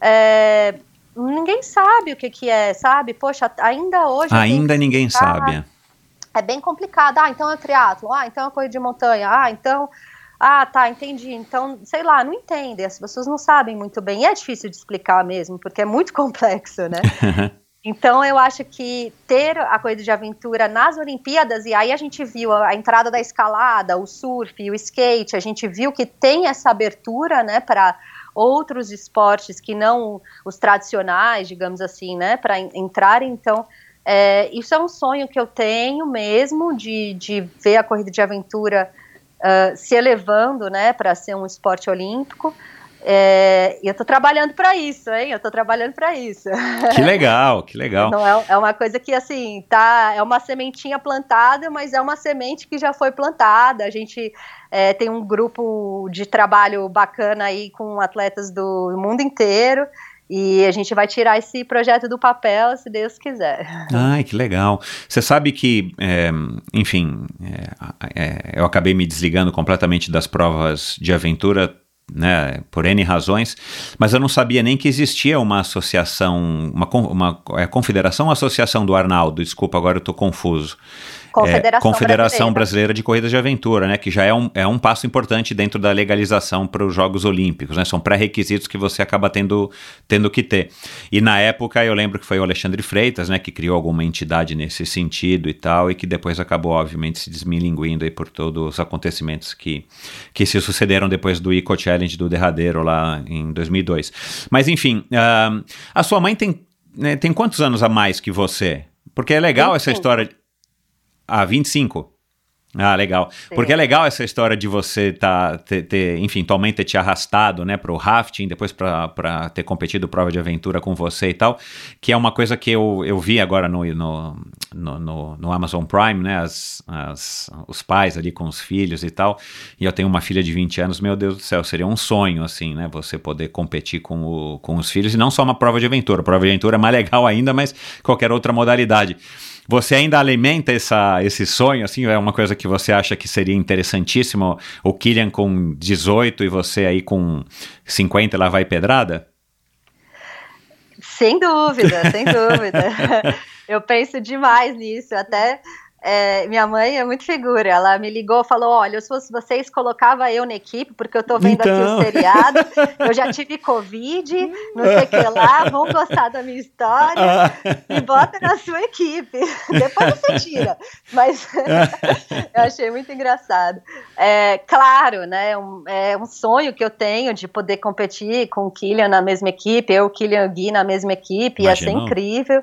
[0.00, 0.76] é,
[1.16, 3.12] ninguém sabe o que, que é, sabe?
[3.12, 5.64] Poxa, ainda hoje Ainda ninguém Ah, sabe.
[6.32, 7.18] é bem complicado.
[7.18, 8.12] Ah, então é triatlo.
[8.12, 9.28] Ah, então é corrida de montanha.
[9.28, 9.88] Ah, então.
[10.38, 11.32] Ah, tá, entendi.
[11.32, 12.86] Então, sei lá, não entendem.
[12.86, 14.22] As pessoas não sabem muito bem.
[14.22, 17.00] E é difícil de explicar mesmo, porque é muito complexo, né?
[17.88, 22.24] Então, eu acho que ter a corrida de aventura nas Olimpíadas, e aí a gente
[22.24, 26.68] viu a, entrada da escalada, o surf, o skate, a gente viu que tem essa
[26.68, 27.96] abertura, né, para
[28.34, 33.30] outros esportes que não os tradicionais, digamos assim, né, para entrarem.
[33.30, 33.64] Então,
[34.04, 38.20] é, isso é um sonho que eu tenho mesmo, de, de ver a corrida de
[38.20, 38.90] aventura
[39.40, 42.52] ah, se elevando, né, para ser um esporte olímpico.
[43.02, 45.30] É, eu tô trabalhando para isso, hein?
[45.30, 46.48] Eu tô trabalhando para isso.
[46.94, 48.10] Que legal, que legal.
[48.10, 52.16] Não é, é uma coisa que assim, tá, é uma sementinha plantada, mas é uma
[52.16, 53.84] semente que já foi plantada.
[53.84, 54.32] A gente
[54.70, 59.86] é, tem um grupo de trabalho bacana aí com atletas do mundo inteiro.
[60.28, 63.64] E a gente vai tirar esse projeto do papel, se Deus quiser.
[63.94, 64.80] Ai, que legal.
[65.08, 66.30] Você sabe que, é,
[66.74, 71.76] enfim, é, é, eu acabei me desligando completamente das provas de aventura,
[72.12, 73.56] né, por N razões,
[73.98, 78.86] mas eu não sabia nem que existia uma associação, uma, uma é, confederação ou associação
[78.86, 80.76] do Arnaldo, desculpa, agora eu estou confuso.
[81.42, 82.54] Confederação, É, Confederação Brasileira.
[82.54, 83.96] Brasileira de Corridas de Aventura, né?
[83.96, 87.76] Que já é um, é um passo importante dentro da legalização para os Jogos Olímpicos,
[87.76, 87.84] né?
[87.84, 89.70] São pré-requisitos que você acaba tendo,
[90.08, 90.70] tendo que ter.
[91.12, 93.38] E na época eu lembro que foi o Alexandre Freitas, né?
[93.38, 98.04] Que criou alguma entidade nesse sentido e tal, e que depois acabou, obviamente, se desmilinguindo
[98.04, 99.84] aí por todos os acontecimentos que,
[100.32, 104.46] que se sucederam depois do Eco Challenge do derradeiro lá em 2002.
[104.50, 105.60] Mas enfim, ah,
[105.94, 106.60] a sua mãe tem,
[106.96, 108.84] né, tem quantos anos a mais que você?
[109.14, 109.96] Porque é legal essa 25.
[109.98, 110.45] história.
[111.26, 112.12] Ah, 25.
[112.78, 113.30] Ah, legal.
[113.54, 116.98] Porque é legal essa história de você tá, ter, ter, enfim, tua mãe ter te
[116.98, 121.32] arrastado, né, pro rafting, depois pra, pra ter competido prova de aventura com você e
[121.34, 121.58] tal,
[122.02, 124.36] que é uma coisa que eu, eu vi agora no, no,
[124.74, 129.08] no, no- no Amazon Prime, né, as, as- os pais ali com os filhos e
[129.10, 129.38] tal,
[129.80, 132.44] e eu tenho uma filha de 20 anos, meu Deus do céu, seria um sonho,
[132.44, 135.80] assim, né, você poder competir com, o, com os filhos, e não só uma prova
[135.80, 139.16] de aventura, prova de aventura é mais legal ainda, mas qualquer outra modalidade.
[139.68, 142.04] Você ainda alimenta essa, esse sonho, assim?
[142.06, 144.58] É uma coisa que você acha que seria interessantíssimo?
[144.82, 147.44] O Killian com 18 e você aí com
[147.84, 149.28] 50 lá vai pedrada?
[151.00, 153.36] Sem dúvida, sem dúvida.
[153.68, 155.14] Eu penso demais nisso.
[155.14, 155.60] Até
[156.08, 157.68] é, minha mãe é muito figura.
[157.68, 161.22] Ela me ligou e falou: Olha, se fosse vocês, colocava eu na equipe, porque eu
[161.24, 161.96] tô vendo Então.
[161.96, 162.58] aqui o seriado.
[163.00, 167.52] Eu já tive Covid, não sei o que lá, vão gostar da minha história
[167.88, 169.40] e bota na sua equipe.
[169.68, 170.78] Depois você tira.
[171.12, 171.48] Mas
[172.54, 173.82] eu achei muito engraçado.
[174.16, 175.58] É, claro, né?
[175.58, 179.48] Um, é um sonho que eu tenho de poder competir com o Killian na mesma
[179.48, 182.62] equipe, eu, o Killian e o Gui na mesma equipe, ia ser incrível.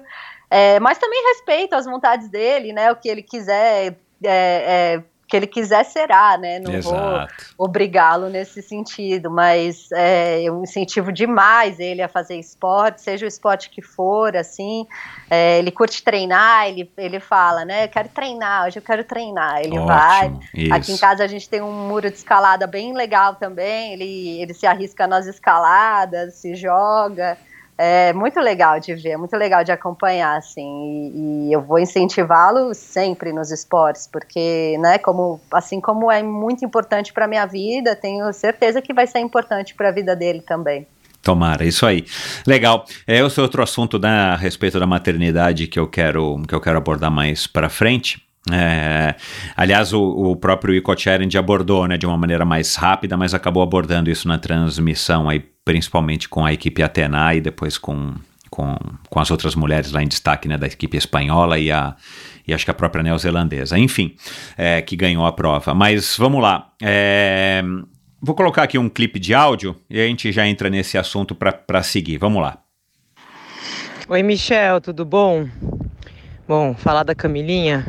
[0.54, 2.92] É, mas também respeito as vontades dele, né?
[2.92, 6.60] O que ele quiser, é, é, que ele quiser será, né?
[6.60, 7.34] Não vou Exato.
[7.58, 13.72] obrigá-lo nesse sentido, mas é, eu incentivo demais ele a fazer esporte, seja o esporte
[13.72, 14.86] que for, assim,
[15.28, 19.60] é, ele curte treinar, ele, ele fala, né, eu quero treinar, hoje eu quero treinar,
[19.60, 20.74] ele vai, Ótimo, isso.
[20.76, 23.94] Aqui em casa a gente tem um muro de escalada bem legal também.
[23.94, 27.40] Ele, ele se arrisca nas escaladas, se joga.
[27.78, 31.12] É muito legal de ver, é muito legal de acompanhar, assim.
[31.14, 36.64] E, e eu vou incentivá-lo sempre nos esportes, porque, né, como, assim como é muito
[36.64, 40.88] importante para minha vida, tenho certeza que vai ser importante para a vida dele também.
[41.24, 42.06] Tomara, isso aí.
[42.46, 42.86] Legal.
[43.08, 46.78] É, é outro assunto né, a respeito da maternidade que eu quero, que eu quero
[46.78, 48.22] abordar mais para frente.
[48.52, 49.16] É,
[49.56, 53.64] aliás, o, o próprio Eco Challenge abordou né, de uma maneira mais rápida, mas acabou
[53.64, 58.14] abordando isso na transmissão, aí, principalmente com a equipe Atena e depois com,
[58.50, 58.76] com,
[59.10, 61.96] com as outras mulheres lá em destaque né, da equipe espanhola e, a,
[62.46, 63.80] e acho que a própria neozelandesa.
[63.80, 64.16] Enfim,
[64.58, 65.74] é, que ganhou a prova.
[65.74, 66.74] Mas vamos lá.
[66.82, 67.64] É,
[68.22, 71.82] vou colocar aqui um clipe de áudio e a gente já entra nesse assunto para
[71.82, 72.18] seguir.
[72.18, 72.58] Vamos lá.
[74.10, 75.48] Oi, Michel, tudo bom?
[76.46, 77.86] Bom, falar da Camilinha.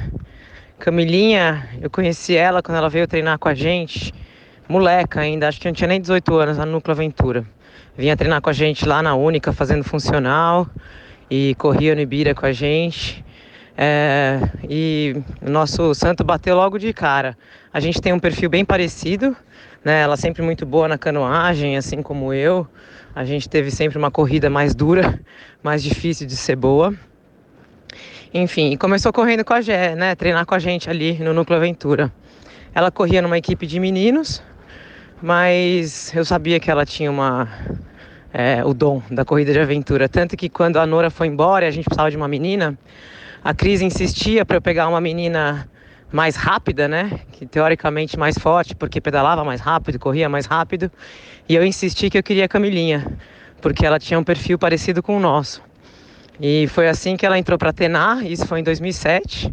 [0.78, 4.12] Camilinha, eu conheci ela quando ela veio treinar com a gente,
[4.68, 7.44] moleca ainda, acho que não tinha nem 18 anos, na Núcleo Aventura.
[7.96, 10.66] Vinha treinar com a gente lá na Única, fazendo funcional,
[11.30, 13.24] e corria no Ibira com a gente.
[13.76, 17.36] É, e nosso santo bateu logo de cara.
[17.72, 19.36] A gente tem um perfil bem parecido,
[19.84, 20.02] né?
[20.02, 22.66] Ela sempre muito boa na canoagem, assim como eu.
[23.14, 25.20] A gente teve sempre uma corrida mais dura,
[25.62, 26.94] mais difícil de ser boa.
[28.36, 30.16] Enfim, começou correndo com a Gé, né?
[30.16, 32.12] Treinar com a gente ali no Núcleo Aventura.
[32.74, 34.42] Ela corria numa equipe de meninos,
[35.22, 37.48] mas eu sabia que ela tinha uma
[38.32, 40.08] é, o dom da corrida de aventura.
[40.08, 42.76] Tanto que quando a Nora foi embora e a gente precisava de uma menina,
[43.44, 45.68] a Cris insistia para eu pegar uma menina
[46.10, 47.20] mais rápida, né?
[47.30, 50.90] Que teoricamente mais forte, porque pedalava mais rápido, corria mais rápido.
[51.48, 53.16] E eu insisti que eu queria a Camilinha,
[53.62, 55.62] porque ela tinha um perfil parecido com o nosso.
[56.40, 59.52] E foi assim que ela entrou para Tenar, isso foi em 2007.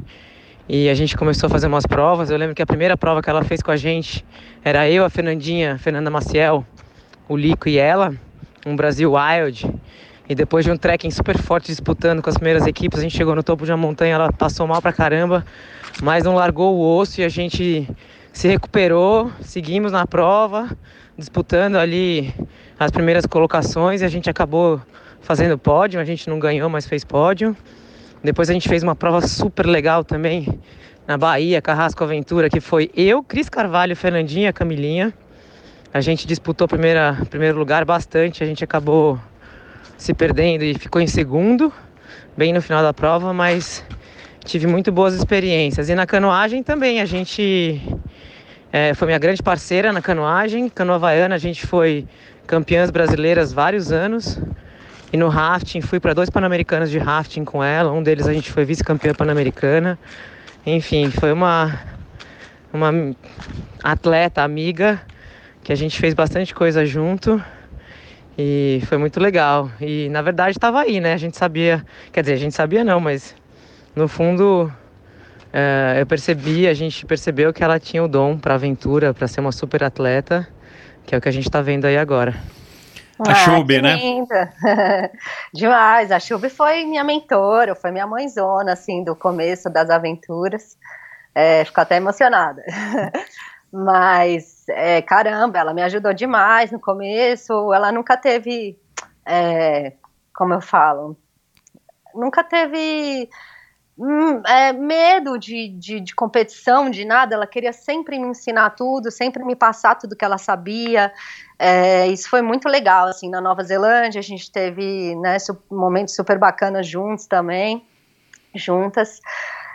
[0.68, 2.30] E a gente começou a fazer umas provas.
[2.30, 4.26] Eu lembro que a primeira prova que ela fez com a gente
[4.64, 6.66] era eu, a Fernandinha, Fernanda Maciel,
[7.28, 8.14] o Lico e ela,
[8.66, 9.70] um Brasil Wild.
[10.30, 13.36] E depois de um trekking super forte disputando com as primeiras equipes, a gente chegou
[13.36, 15.46] no topo de uma montanha, ela passou mal pra caramba,
[16.02, 17.88] mas não largou o osso e a gente
[18.32, 20.70] se recuperou, seguimos na prova,
[21.18, 22.34] disputando ali
[22.80, 24.82] as primeiras colocações e a gente acabou
[25.22, 27.56] fazendo pódio, a gente não ganhou, mas fez pódio.
[28.24, 30.60] Depois a gente fez uma prova super legal também
[31.08, 35.14] na Bahia, Carrasco Aventura, que foi eu, Cris Carvalho, Fernandinha, Camilinha.
[35.94, 39.20] A gente disputou primeira, primeiro lugar bastante, a gente acabou
[39.98, 41.72] se perdendo e ficou em segundo,
[42.38, 43.84] bem no final da prova, mas
[44.46, 45.90] tive muito boas experiências.
[45.90, 47.82] E na canoagem também, a gente
[48.72, 50.70] é, foi minha grande parceira na canoagem.
[50.70, 52.08] Canoa Havaiana, a gente foi
[52.48, 54.40] campeãs brasileiras vários anos.
[55.14, 57.92] E no rafting, fui para dois pan-americanos de rafting com ela.
[57.92, 60.00] Um deles a gente foi vice-campeã pan-americana.
[60.66, 61.78] Enfim, foi uma,
[62.72, 62.92] uma
[63.84, 65.02] atleta, amiga,
[65.64, 67.44] que a gente fez bastante coisa junto.
[68.38, 69.70] E foi muito legal.
[69.82, 71.14] E na verdade estava aí, né?
[71.14, 73.36] A gente sabia, quer dizer, a gente sabia não, mas
[73.94, 74.72] no fundo
[75.52, 79.42] é, eu percebi, a gente percebeu que ela tinha o dom para aventura, para ser
[79.42, 80.48] uma super atleta,
[81.06, 82.34] que é o que a gente está vendo aí agora.
[83.28, 83.98] A Chube, ah, né?
[85.54, 86.12] Demais.
[86.12, 90.78] A Chube foi minha mentora, foi minha mãezona, assim, do começo das aventuras.
[91.34, 92.64] É, fico até emocionada.
[93.72, 97.74] Mas, é, caramba, ela me ajudou demais no começo.
[97.74, 98.78] Ela nunca teve,
[99.26, 99.94] é,
[100.36, 101.18] como eu falo,
[102.14, 103.30] nunca teve
[103.98, 107.36] hum, é, medo de, de, de, competição, de nada.
[107.36, 111.12] Ela queria sempre me ensinar tudo, sempre me passar tudo que ela sabia.
[111.58, 114.20] É, isso foi muito legal, assim, na Nova Zelândia.
[114.20, 115.38] A gente teve né,
[115.70, 117.86] momentos super bacanas juntos também,
[118.56, 119.20] juntas.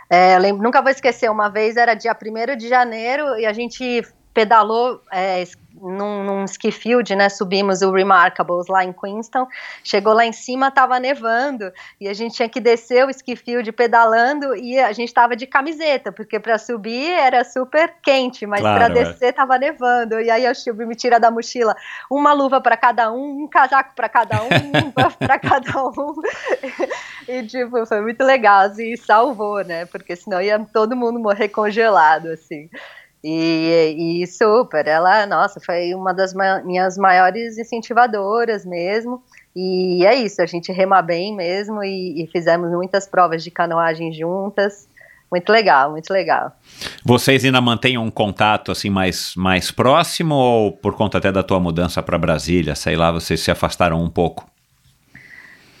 [0.09, 4.05] É, lembro, nunca vou esquecer, uma vez era dia 1 de janeiro e a gente
[4.33, 5.43] pedalou é,
[5.81, 7.29] num, num ski field, né?
[7.29, 9.47] Subimos o Remarkables lá em Queenstown.
[9.83, 13.71] Chegou lá em cima, tava nevando e a gente tinha que descer o ski field
[13.71, 18.77] pedalando e a gente tava de camiseta, porque para subir era super quente, mas claro,
[18.77, 19.03] para é.
[19.03, 19.31] descer é.
[19.31, 20.19] tava nevando.
[20.19, 21.75] E aí a Chilby me tira da mochila
[22.09, 26.15] uma luva para cada um, um casaco para cada um, um buff para cada um.
[27.27, 29.85] e tipo, foi muito legal, assim, salvou, né?
[29.85, 32.69] Porque senão ia todo mundo morrer congelado, assim.
[33.29, 39.21] E, e, super, ela, nossa, foi uma das ma minhas maiores incentivadoras mesmo.
[39.53, 44.13] E é isso, a gente rema bem mesmo e, e, fizemos muitas provas de canoagem
[44.13, 44.87] juntas.
[45.29, 46.53] Muito legal, muito legal.
[47.03, 51.59] Vocês ainda mantêm um contato assim mais, mais próximo ou por conta até da tua
[51.59, 54.49] mudança para Brasília, sei lá, vocês se afastaram um pouco?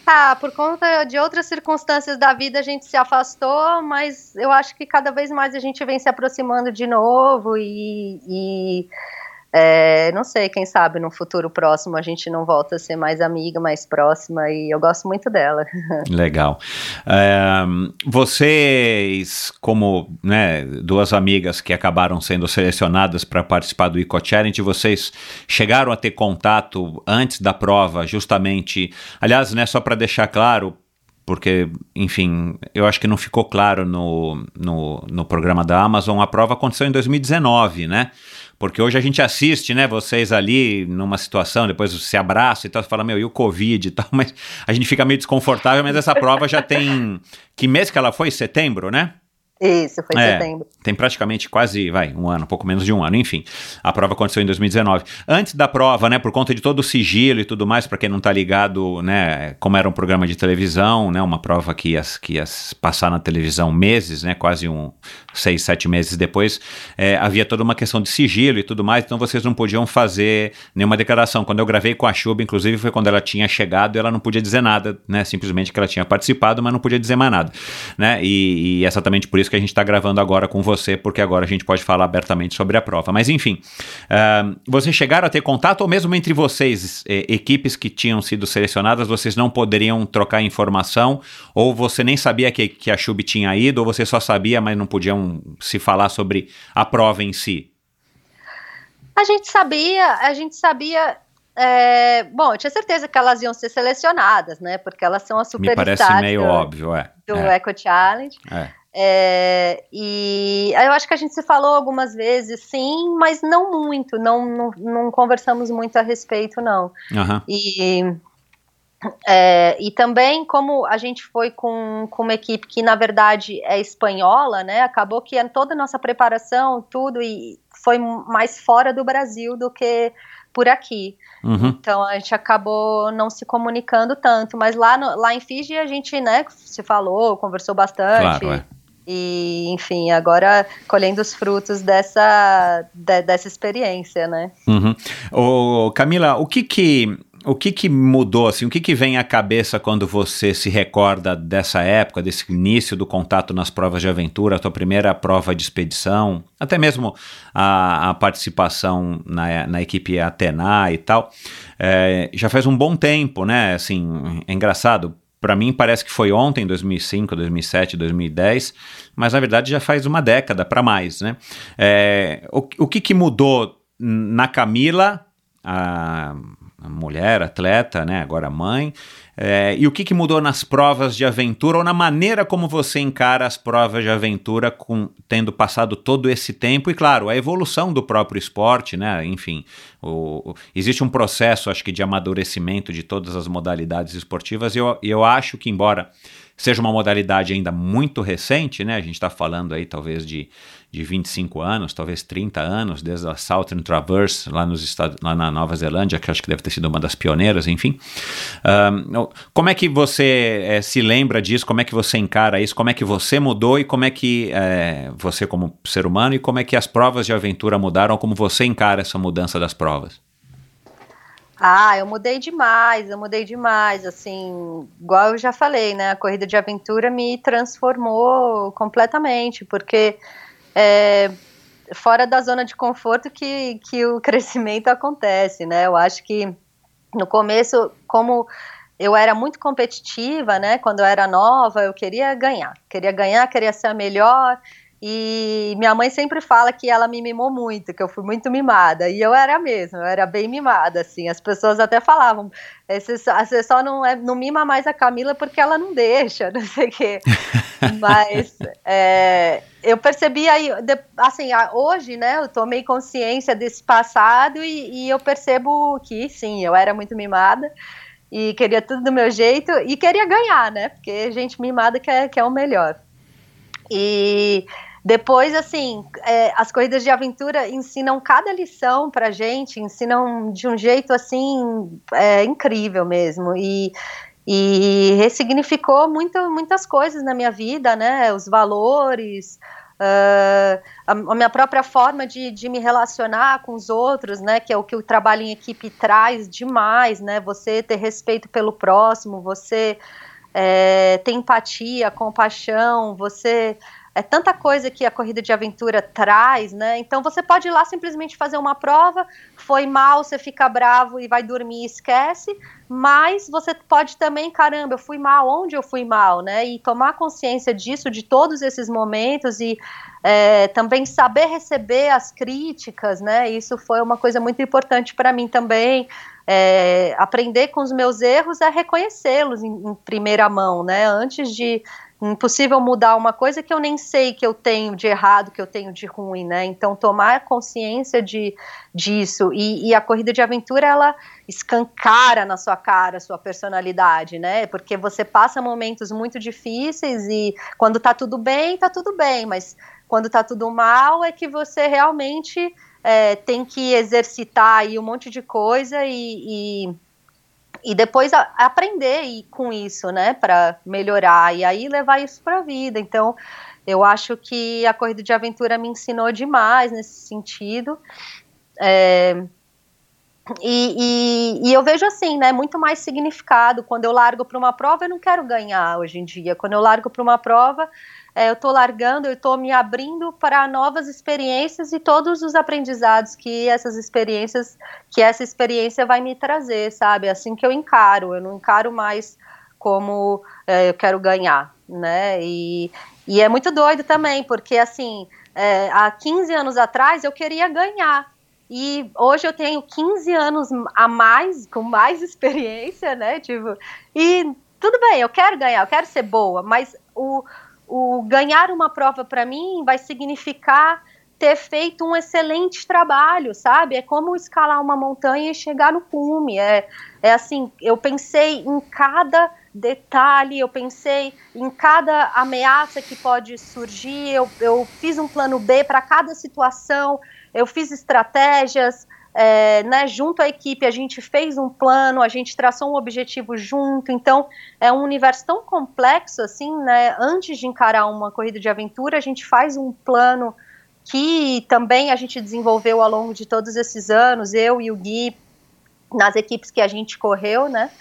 [0.09, 4.73] Ah, por conta de outras circunstâncias da vida a gente se afastou, mas eu acho
[4.73, 8.87] que cada vez mais a gente vem se aproximando de novo e, e
[9.59, 13.19] é, não sei, quem sabe no futuro próximo a gente não volta a ser mais
[13.19, 15.65] amiga, mais próxima e eu gosto muito dela.
[16.07, 16.59] Legal.
[17.07, 17.65] É,
[18.05, 25.11] vocês, como né, duas amigas que acabaram sendo selecionadas para participar do Eco Challenge, vocês
[25.47, 28.93] chegaram a ter contato antes da prova, justamente.
[29.19, 30.77] Aliás, né, só para deixar claro,
[31.25, 36.27] porque, enfim, eu acho que não ficou claro no, no, no programa da Amazon, a
[36.27, 38.11] prova aconteceu em 2019, né?
[38.59, 42.81] Porque hoje a gente assiste, né, vocês ali numa situação, depois se abraça e tal,
[42.81, 44.33] você fala, meu, e o Covid e tal, mas
[44.65, 47.19] a gente fica meio desconfortável, mas essa prova já tem.
[47.55, 48.31] Que mês que ela foi?
[48.31, 49.13] Setembro, né?
[49.61, 50.39] Isso, foi É.
[50.39, 50.67] setembro.
[50.87, 53.43] Tem praticamente quase, vai, um ano, pouco menos de um ano, enfim.
[53.83, 55.03] A prova aconteceu em 2019.
[55.27, 58.07] Antes da prova, né, por conta de todo o sigilo e tudo mais, para quem
[58.07, 62.01] não tá ligado, né, como era um programa de televisão, né, uma prova que ia,
[62.21, 62.45] que ia
[62.79, 64.93] passar na televisão meses, né, quase um
[65.33, 66.61] seis, sete meses depois,
[66.97, 70.53] é, havia toda uma questão de sigilo e tudo mais, então vocês não podiam fazer
[70.73, 71.43] nenhuma declaração.
[71.43, 74.21] Quando eu gravei com a Chuba, inclusive, foi quando ela tinha chegado e ela não
[74.21, 77.51] podia dizer nada, né, simplesmente que ela tinha participado, mas não podia dizer mais nada,
[77.97, 80.95] né, e, e é exatamente por isso que a gente está gravando agora com você,
[80.95, 83.11] porque agora a gente pode falar abertamente sobre a prova.
[83.11, 83.61] Mas enfim,
[84.09, 88.45] ah, vocês chegaram a ter contato, ou mesmo entre vocês, eh, equipes que tinham sido
[88.45, 91.21] selecionadas, vocês não poderiam trocar informação,
[91.53, 94.77] ou você nem sabia que, que a Chub tinha ido, ou você só sabia, mas
[94.77, 97.71] não podiam se falar sobre a prova em si?
[99.15, 101.17] A gente sabia, a gente sabia.
[101.55, 104.77] é, bom, eu tinha certeza que elas iam ser selecionadas, né?
[104.77, 107.11] Porque elas são as Me parece superstars meio do, óbvio, é.
[107.25, 108.37] do é, Eco Challenge.
[108.51, 108.69] é.
[108.99, 114.17] É, e eu acho que a gente se falou algumas vezes, sim, mas não muito,
[114.17, 116.91] não, não, não conversamos muito a respeito, não.
[117.15, 117.43] Aham.
[117.47, 118.01] E,
[119.27, 123.79] é, e também, como a gente foi com, com uma equipe que, na verdade, é
[123.79, 124.81] espanhola, né?
[124.81, 130.11] Acabou que toda a nossa preparação, tudo, e foi mais fora do Brasil do que
[130.51, 131.15] por aqui.
[131.43, 131.67] Uhum.
[131.67, 134.57] Então a gente acabou não se comunicando tanto.
[134.57, 138.39] Mas lá, no, lá em Fiji a gente, né, se falou, conversou bastante.
[138.39, 138.76] Claro, é.
[139.07, 144.51] E, enfim, agora colhendo os frutos dessa, de- dessa experiência, né?
[144.67, 144.93] Uhum.
[145.95, 149.79] Camila, o que que, o que que mudou, assim, o que que vem à cabeça
[149.79, 154.59] quando você se recorda dessa época, desse início do contato nas provas de aventura, a
[154.59, 157.15] tua primeira prova de expedição, até mesmo
[157.53, 161.31] a, a participação na, na equipe Atena e tal,
[161.79, 166.31] É, já faz um bom tempo, né, assim, é engraçado, para mim parece que foi
[166.31, 168.73] ontem, 2005, 2007, 2010,
[169.15, 171.37] mas na verdade já faz uma década para mais, né?
[171.77, 175.25] É, o, o que, que mudou na Camila,
[175.63, 176.35] a,
[176.89, 178.21] mulher, atleta, né?
[178.21, 178.93] Agora mãe,
[179.35, 182.99] é, e o que, que mudou nas provas de aventura ou na maneira como você
[182.99, 187.93] encara as provas de aventura, com, tendo passado todo esse tempo e, claro, a evolução
[187.93, 189.23] do próprio esporte, né?
[189.25, 189.63] Enfim,
[190.01, 194.97] o- existe um processo, acho que, de amadurecimento de todas as modalidades esportivas e eu,
[195.03, 196.09] eu acho que, embora
[196.59, 198.95] seja uma modalidade ainda muito recente, né?
[198.95, 200.49] A gente está falando aí talvez de,
[200.97, 205.51] de 25 anos, talvez 30 anos, desde a Southern Traverse lá, nos Estados, lá na
[205.51, 207.99] Nova Zelândia, que acho que deve ter sido uma das pioneiras, enfim.
[208.63, 211.65] Ahn, como é que você eh, se lembra disso?
[211.65, 212.73] Como é que você encara isso?
[212.73, 216.39] Como é que você mudou e como é que eh, você como ser humano e
[216.39, 218.17] como é que as provas de aventura mudaram?
[218.17, 220.19] Como você encara essa mudança das provas?
[221.59, 226.45] Ah, eu mudei demais, eu mudei demais, assim, igual eu já falei, né, a corrida
[226.45, 230.19] de aventura me transformou completamente, porque
[230.79, 231.31] é
[231.93, 236.53] fora da zona de conforto que, que o crescimento acontece, né, eu acho que
[237.15, 238.45] no começo, como
[238.99, 243.73] eu era muito competitiva, né, quando eu era nova, eu queria ganhar, queria ganhar, queria
[243.73, 244.59] ser a melhor,
[245.01, 249.07] e minha mãe sempre fala que ela me mimou muito, que eu fui muito mimada.
[249.07, 251.29] E eu era mesmo, eu era bem mimada, assim.
[251.29, 252.51] As pessoas até falavam,
[252.87, 255.93] "Eh, você só, você só não, é, não mima mais a Camila porque ela não
[255.93, 257.19] deixa, não sei o quê.
[258.01, 260.69] Mas é, eu percebi aí,
[261.15, 266.75] assim, hoje, né, eu tomei consciência desse passado e, e eu percebo que, sim, eu
[266.75, 267.71] era muito mimada
[268.31, 270.89] e queria tudo do meu jeito e queria ganhar, né?
[270.89, 272.99] Porque gente mimada quer, quer o melhor.
[273.89, 274.65] E
[275.05, 280.77] depois, assim, é, as corridas de aventura ensinam cada lição pra gente, ensinam de um
[280.77, 283.55] jeito, assim, é, incrível mesmo.
[283.55, 283.93] E,
[284.45, 288.33] e ressignificou muito, muitas coisas na minha vida, né?
[288.33, 289.57] Os valores,
[289.99, 294.59] ah, a, a minha própria forma de, de me relacionar com os outros, né?
[294.59, 297.39] Que é o que o trabalho em equipe traz demais, né?
[297.39, 299.97] Você ter respeito pelo próximo, você
[300.53, 303.77] é, ter empatia, compaixão, você
[304.17, 306.97] é tanta coisa que a corrida de aventura traz, né?
[306.97, 311.27] Então você pode ir lá simplesmente fazer uma prova, foi mal, você fica bravo e
[311.27, 312.51] vai dormir e esquece,
[312.89, 316.65] mas você pode também, caramba, eu fui mal, onde eu fui mal, né?
[316.65, 319.77] E tomar consciência disso, de todos esses momentos e
[320.23, 323.51] é, também saber receber as críticas, né?
[323.51, 326.07] Isso foi uma coisa muito importante para mim também.
[326.49, 331.05] É, aprender com os meus erros é reconhecê-los em, em primeira mão, né?
[331.05, 331.83] Antes de,
[332.21, 335.67] impossível mudar uma coisa que eu nem sei que eu tenho de errado, que eu
[335.67, 336.65] tenho de ruim, né?
[336.65, 338.55] Então tomar consciência de
[338.93, 341.15] disso e, e a corrida de aventura ela
[341.47, 344.65] escancara na sua cara a sua personalidade, né?
[344.65, 349.77] Porque você passa momentos muito difíceis e quando tá tudo bem, tá tudo bem, mas
[350.07, 355.29] quando tá tudo mal é que você realmente é, tem que exercitar aí um monte
[355.29, 356.95] de coisa e, e
[357.83, 362.59] e depois a, aprender e, com isso, né, para melhorar e aí levar isso para
[362.59, 362.99] a vida.
[362.99, 363.35] Então,
[363.85, 367.97] eu acho que a corrida de aventura me ensinou demais nesse sentido.
[368.79, 369.43] É,
[370.61, 373.83] e, e, e, eu vejo assim, né, muito mais significado.
[373.83, 376.55] Quando eu largo para uma prova, eu não quero ganhar hoje em dia.
[376.55, 377.89] Quando eu largo para uma prova,
[378.37, 383.35] é, eu estou largando, eu estou me abrindo para novas experiências e todos os aprendizados
[383.35, 384.77] que essas experiências,
[385.09, 387.27] que essa experiência vai me trazer, sabe?
[387.27, 389.39] Assim que eu encaro, eu não encaro mais
[389.79, 392.39] como é, eu quero ganhar, né?
[392.39, 392.91] E,
[393.27, 398.31] e é muito doido também, porque assim, é, há 15 anos atrás eu queria ganhar.
[398.69, 403.39] E hoje eu tenho 15 anos a mais, com mais experiência, né?
[403.39, 403.75] Tipo,
[404.15, 407.43] e tudo bem, eu quero ganhar, eu quero ser boa, mas o,
[407.87, 411.01] o ganhar uma prova para mim vai significar
[411.39, 413.95] ter feito um excelente trabalho, sabe?
[413.95, 416.57] É como escalar uma montanha e chegar no cume.
[416.57, 416.87] É,
[417.21, 424.33] é assim, eu pensei em cada detalhe, eu pensei em cada ameaça que pode surgir,
[424.33, 427.19] eu, eu fiz um plano B para cada situação,
[427.53, 429.07] eu fiz estratégias,
[429.39, 433.55] é, né, junto à equipe, a gente fez um plano, a gente traçou um objetivo
[433.55, 434.47] junto, então
[434.81, 437.15] é um universo tão complexo assim, né?
[437.19, 440.55] Antes de encarar uma corrida de aventura, a gente faz um plano
[441.05, 445.37] que também a gente desenvolveu ao longo de todos esses anos, eu e o Gui,
[446.11, 447.91] nas equipes que a gente correu, né?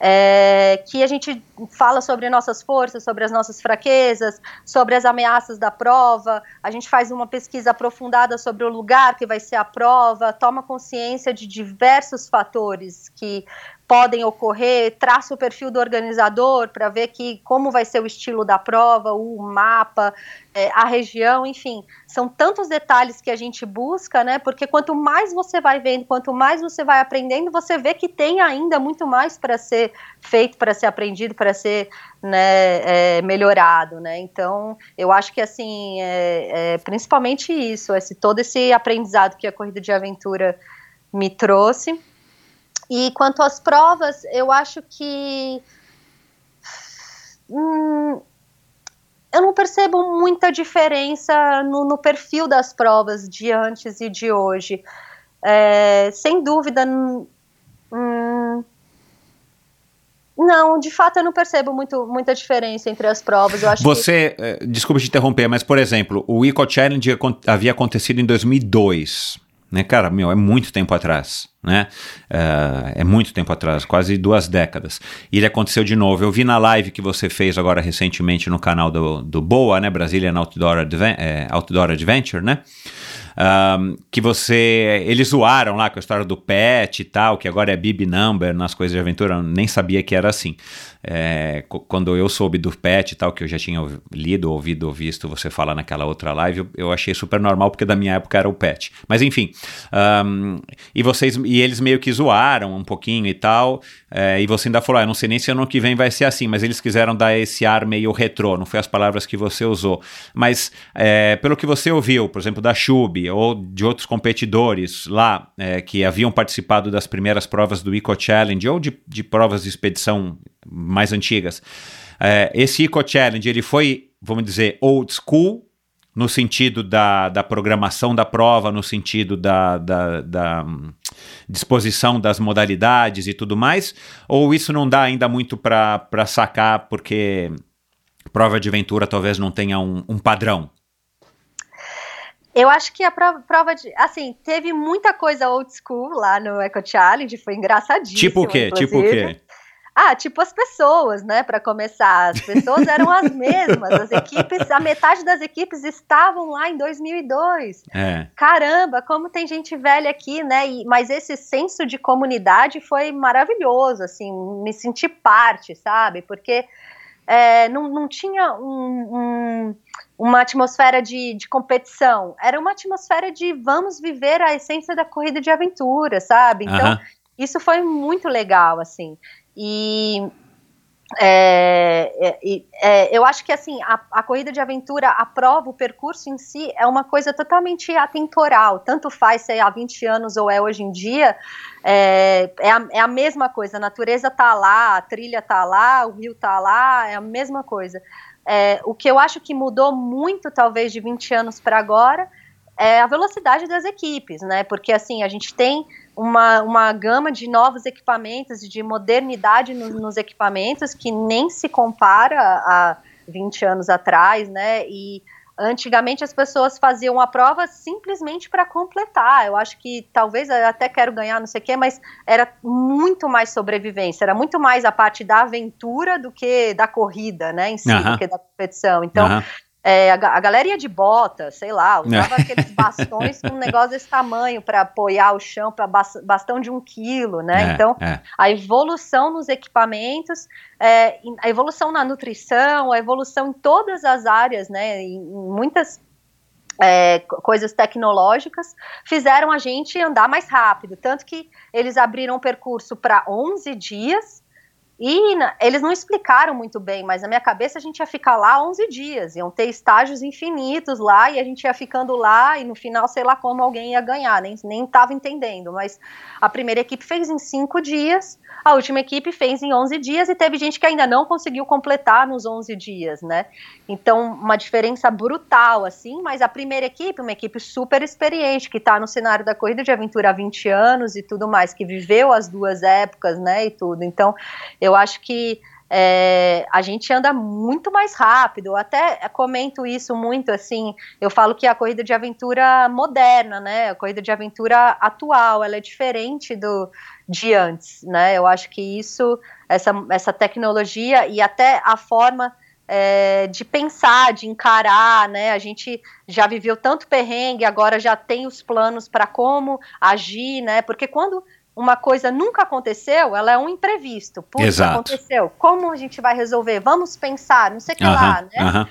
[0.00, 5.58] É, que a gente fala sobre nossas forças, sobre as nossas fraquezas, sobre as ameaças
[5.58, 9.64] da prova, a gente faz uma pesquisa aprofundada sobre o lugar que vai ser a
[9.64, 13.44] prova, toma consciência de diversos fatores que
[13.88, 18.44] podem ocorrer, traça o perfil do organizador para ver que como vai ser o estilo
[18.44, 20.12] da prova, o mapa,
[20.54, 24.38] é, a região, enfim, são tantos detalhes que a gente busca, né?
[24.38, 28.42] Porque quanto mais você vai vendo, quanto mais você vai aprendendo, você vê que tem
[28.42, 31.88] ainda muito mais para ser feito, para ser aprendido, para ser
[32.22, 34.18] né, é, melhorado, né?
[34.18, 39.52] Então, eu acho que assim, é, é, principalmente isso, esse todo esse aprendizado que a
[39.52, 40.60] corrida de aventura
[41.10, 41.98] me trouxe
[42.90, 45.60] e quanto às provas, eu acho que.
[47.50, 48.20] Hum,
[49.32, 54.82] eu não percebo muita diferença no, no, perfil das provas de antes e de hoje.
[55.44, 56.86] É, sem dúvida.
[56.86, 58.64] Hum,
[60.36, 63.62] não, de fato eu não percebo muito, muita diferença entre as provas.
[63.62, 64.42] Eu acho Você, que...
[64.42, 69.82] Eh, desculpa te interromper, mas por exemplo, o Eco Challenge havia acontecido em 2002 né,
[69.82, 71.88] cara, meu, é muito tempo atrás, né?
[72.30, 74.98] Uh, é muito tempo atrás, quase duas décadas.
[75.30, 76.24] E ele aconteceu de novo.
[76.24, 79.90] Eu vi na live que você fez agora recentemente no canal do, do Boa, né?
[79.90, 82.60] Brazilian Outdoor, Adven é, Outdoor Adventure, né?
[83.38, 85.04] Um, que você.
[85.06, 88.52] Eles zoaram lá com a história do pet e tal, que agora é Bib Number
[88.52, 90.56] nas coisas de aventura, eu nem sabia que era assim.
[91.02, 93.80] É, quando eu soube do pet e tal, que eu já tinha
[94.12, 97.84] lido, ouvido ou visto você falar naquela outra live, eu, eu, achei super normal, porque
[97.84, 98.92] da minha época era o pet.
[99.06, 99.52] Mas enfim,
[100.24, 100.60] um,
[100.94, 103.80] e vocês e eles meio que zoaram um pouquinho e tal,
[104.10, 106.24] é, e você ainda falou, ah, não sei nem se ano que vem vai ser
[106.24, 109.64] assim, mas eles quiseram dar esse ar meio retrô, não foi as palavras que você
[109.64, 110.02] usou.
[110.34, 115.50] Mas é, pelo que você ouviu, por exemplo, da Chub ou de outros competidores lá
[115.56, 119.68] é, que haviam participado das primeiras provas do Eco Challenge ou de, de provas de
[119.68, 120.38] expedição
[120.70, 121.62] mais antigas.
[122.20, 125.68] É, esse Eco Challenge ele foi, vamos dizer, old school,
[126.14, 130.92] no sentido da, da programação da prova, no sentido da, da, da hum,
[131.48, 133.94] disposição das modalidades e tudo mais?
[134.28, 137.52] Ou isso não dá ainda muito para sacar, porque
[138.32, 140.70] prova de aventura talvez não tenha um, um padrão?
[142.52, 143.92] Eu acho que a prova, prova, de.
[143.96, 148.18] Assim, teve muita coisa old school lá no Eco Challenge, foi engraçadíssimo.
[148.18, 148.72] Tipo o quê?
[148.72, 149.40] Tipo o quê?
[150.00, 151.42] Ah, tipo as pessoas, né?
[151.42, 153.90] Para começar, as pessoas eram as mesmas.
[153.90, 157.82] As equipes, a metade das equipes estavam lá em 2002.
[157.92, 158.28] É.
[158.36, 160.68] Caramba, como tem gente velha aqui, né?
[160.68, 164.32] E, mas esse senso de comunidade foi maravilhoso, assim,
[164.62, 166.22] me senti parte, sabe?
[166.22, 166.64] Porque
[167.26, 169.76] é, não, não tinha um, um,
[170.16, 175.40] uma atmosfera de, de competição, era uma atmosfera de vamos viver a essência da corrida
[175.40, 176.66] de aventura, sabe?
[176.66, 176.96] Então,
[177.36, 179.18] isso foi muito legal, assim.
[179.60, 180.22] E,
[181.18, 185.72] é, é, é, eu acho que assim a, a, corrida de aventura, a prova, o
[185.72, 188.78] percurso em si é uma coisa totalmente atemporal.
[188.78, 191.36] Tanto faz se é há 20 anos ou é hoje em dia,
[191.82, 193.78] é, é, a, é a mesma coisa.
[193.78, 197.64] A natureza tá lá, a trilha tá lá, o rio tá lá, é a mesma
[197.64, 198.00] coisa.
[198.46, 202.30] É, o que eu acho que mudou muito, talvez, de 20 anos para agora,
[202.78, 204.62] é a velocidade das equipes, né?
[204.62, 205.84] Porque assim, a gente tem
[206.18, 212.36] uma, uma gama de novos equipamentos, de modernidade no, nos equipamentos que nem se compara
[212.36, 212.96] a
[213.28, 214.84] 20 anos atrás, né?
[214.88, 215.22] E
[215.56, 219.46] antigamente as pessoas faziam a prova simplesmente para completar.
[219.46, 223.28] Eu acho que talvez eu até quero ganhar, não sei o quê, mas era muito
[223.28, 227.70] mais sobrevivência, era muito mais a parte da aventura do que da corrida, né?
[227.70, 228.12] Em si, uh -huh.
[228.12, 229.04] do que da competição.
[229.04, 229.24] Então.
[229.24, 233.54] Uh -huh é, a, a, galera ia de bota, sei lá, usava aqueles bastões com
[233.54, 237.70] um negócio desse tamanho para apoiar o chão, para bastão de um quilo, né?
[237.70, 238.20] É, então, é.
[238.36, 240.46] a evolução nos equipamentos,
[240.78, 245.00] é, a evolução na nutrição, a evolução em todas as áreas, né?
[245.00, 245.98] Em, em muitas
[246.78, 248.76] é, coisas tecnológicas
[249.06, 250.98] fizeram a gente andar mais rápido.
[250.98, 254.42] Tanto que eles abriram o percurso para 11 dias
[255.00, 258.36] e na, eles não explicaram muito bem, mas na minha cabeça a gente ia ficar
[258.36, 262.64] lá 11 dias, iam ter estágios infinitos lá e a gente ia ficando lá e
[262.64, 265.72] no final sei lá como alguém ia ganhar, nem estava entendendo.
[265.72, 266.00] Mas
[266.40, 270.34] a primeira equipe fez em 5 dias, a última equipe fez em 11 dias e
[270.34, 273.46] teve gente que ainda não conseguiu completar nos 11 dias, né?
[273.88, 278.98] Então uma diferença brutal assim, mas a primeira equipe, uma equipe super experiente que está
[278.98, 282.48] no cenário da corrida de aventura há 20 anos e tudo mais, que viveu as
[282.48, 283.66] duas épocas, né?
[283.66, 284.02] E tudo.
[284.02, 284.34] Então
[284.80, 285.60] eu acho que
[285.90, 288.66] é, a gente anda muito mais rápido.
[288.66, 290.94] Eu até comento isso muito assim.
[291.20, 293.90] Eu falo que a corrida de aventura moderna, né?
[293.90, 296.90] A corrida de aventura atual, ela é diferente do
[297.28, 298.36] de antes, né?
[298.36, 302.54] Eu acho que isso, essa, essa tecnologia e até a forma
[302.86, 305.52] é, de pensar, de encarar, né?
[305.52, 310.80] A gente já viveu tanto perrengue, agora já tem os planos para como agir, né?
[310.80, 311.44] Porque quando
[311.78, 314.42] uma coisa nunca aconteceu, ela é um imprevisto.
[314.42, 314.94] Putz, Exato.
[314.94, 315.48] aconteceu.
[315.56, 316.80] Como a gente vai resolver?
[316.80, 318.48] Vamos pensar, não sei o que uh -huh, lá, né?
[318.58, 318.88] Uh -huh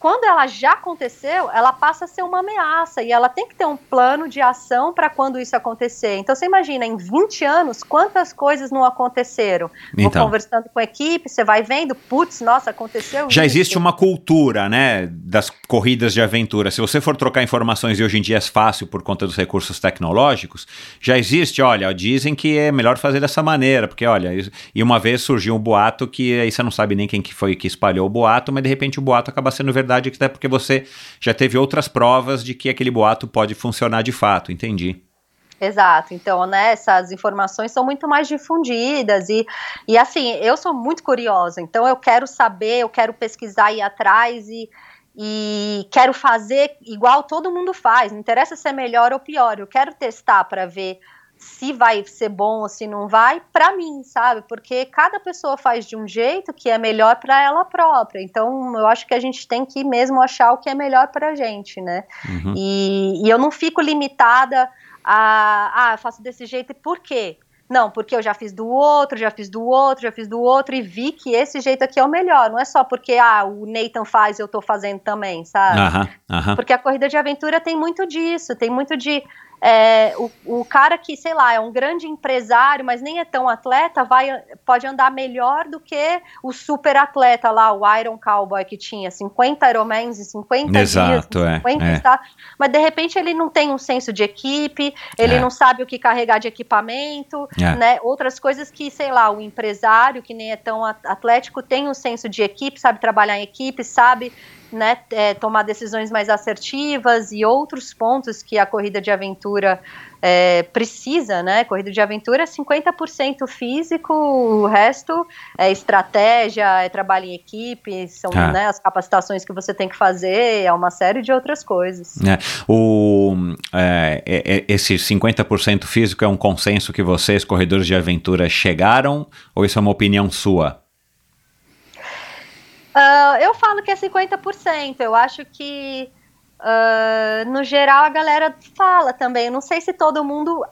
[0.00, 3.66] quando ela já aconteceu, ela passa a ser uma ameaça e ela tem que ter
[3.66, 6.16] um plano de ação para quando isso acontecer.
[6.16, 9.70] Então você imagina, em 20 anos, quantas coisas não aconteceram?
[9.92, 10.10] Então.
[10.10, 13.58] Vou conversando com a equipe, você vai vendo, putz, nossa, aconteceu Já isso.
[13.58, 16.70] existe uma cultura, né, das corridas de aventura.
[16.70, 19.78] Se você for trocar informações e hoje em dia é fácil por conta dos recursos
[19.78, 20.66] tecnológicos,
[20.98, 24.30] já existe, olha, dizem que é melhor fazer dessa maneira, porque olha,
[24.74, 27.54] e uma vez surgiu um boato que aí você não sabe nem quem que foi
[27.54, 30.46] que espalhou o boato, mas de repente o boato acaba sendo verdade verdade, até porque
[30.46, 30.86] você
[31.20, 35.02] já teve outras provas de que aquele boato pode funcionar de fato, entendi.
[35.60, 39.44] Exato, então, né, essas informações são muito mais difundidas e,
[39.86, 43.82] e assim, eu sou muito curiosa, então eu quero saber, eu quero pesquisar e ir
[43.82, 44.70] atrás e,
[45.14, 49.66] e quero fazer igual todo mundo faz, não interessa se é melhor ou pior, eu
[49.66, 50.98] quero testar para ver
[51.40, 54.44] se vai ser bom ou se não vai, para mim, sabe?
[54.46, 58.22] Porque cada pessoa faz de um jeito que é melhor para ela própria.
[58.22, 61.30] Então, eu acho que a gente tem que mesmo achar o que é melhor para
[61.30, 62.04] a gente, né?
[62.28, 62.52] Uhum.
[62.54, 64.70] E, e eu não fico limitada
[65.02, 67.38] a, ah, faço desse jeito, por quê?
[67.70, 70.74] Não, porque eu já fiz do outro, já fiz do outro, já fiz do outro
[70.74, 72.50] e vi que esse jeito aqui é o melhor.
[72.50, 75.78] Não é só porque ah, o Nathan faz e eu tô fazendo também, sabe?
[75.78, 76.56] Uhum, uhum.
[76.56, 79.22] Porque a corrida de aventura tem muito disso, tem muito de
[79.62, 80.30] é, o,
[80.60, 84.42] o, cara que, sei lá, é um grande empresário, mas nem é tão atleta, vai,
[84.64, 89.68] pode andar melhor do que o super atleta lá, o Iron Cowboy, que tinha 50
[89.68, 92.18] Ironmans em 50 Exato, dias, 50 é, é.
[92.58, 95.40] mas de repente ele não tem um senso de equipe, ele é.
[95.40, 97.74] não sabe o que carregar de equipamento, é.
[97.76, 97.98] né?
[98.02, 102.28] Outras coisas que, sei lá, o empresário, que nem é tão atlético, tem um senso
[102.28, 104.32] de equipe, sabe trabalhar em equipe, sabe
[104.72, 109.80] né, é, tomar decisões mais assertivas e outros pontos que a corrida de aventura
[110.22, 111.64] é, precisa, né?
[111.64, 118.30] Corrida de aventura é 50% físico, o resto é estratégia, é trabalho em equipe, são
[118.34, 118.52] ah.
[118.52, 122.16] né, as capacitações que você tem que fazer, é uma série de outras coisas.
[122.18, 123.34] É, o,
[123.72, 129.26] é, é, é esse 50% físico é um consenso que vocês, corredores de aventura, chegaram
[129.54, 130.79] ou isso é uma opinião sua?
[133.00, 135.00] Uh, eu falo que é 50%.
[135.00, 136.12] Eu acho que,
[136.60, 139.46] uh, no geral, a galera fala também.
[139.46, 140.62] Eu não sei se todo mundo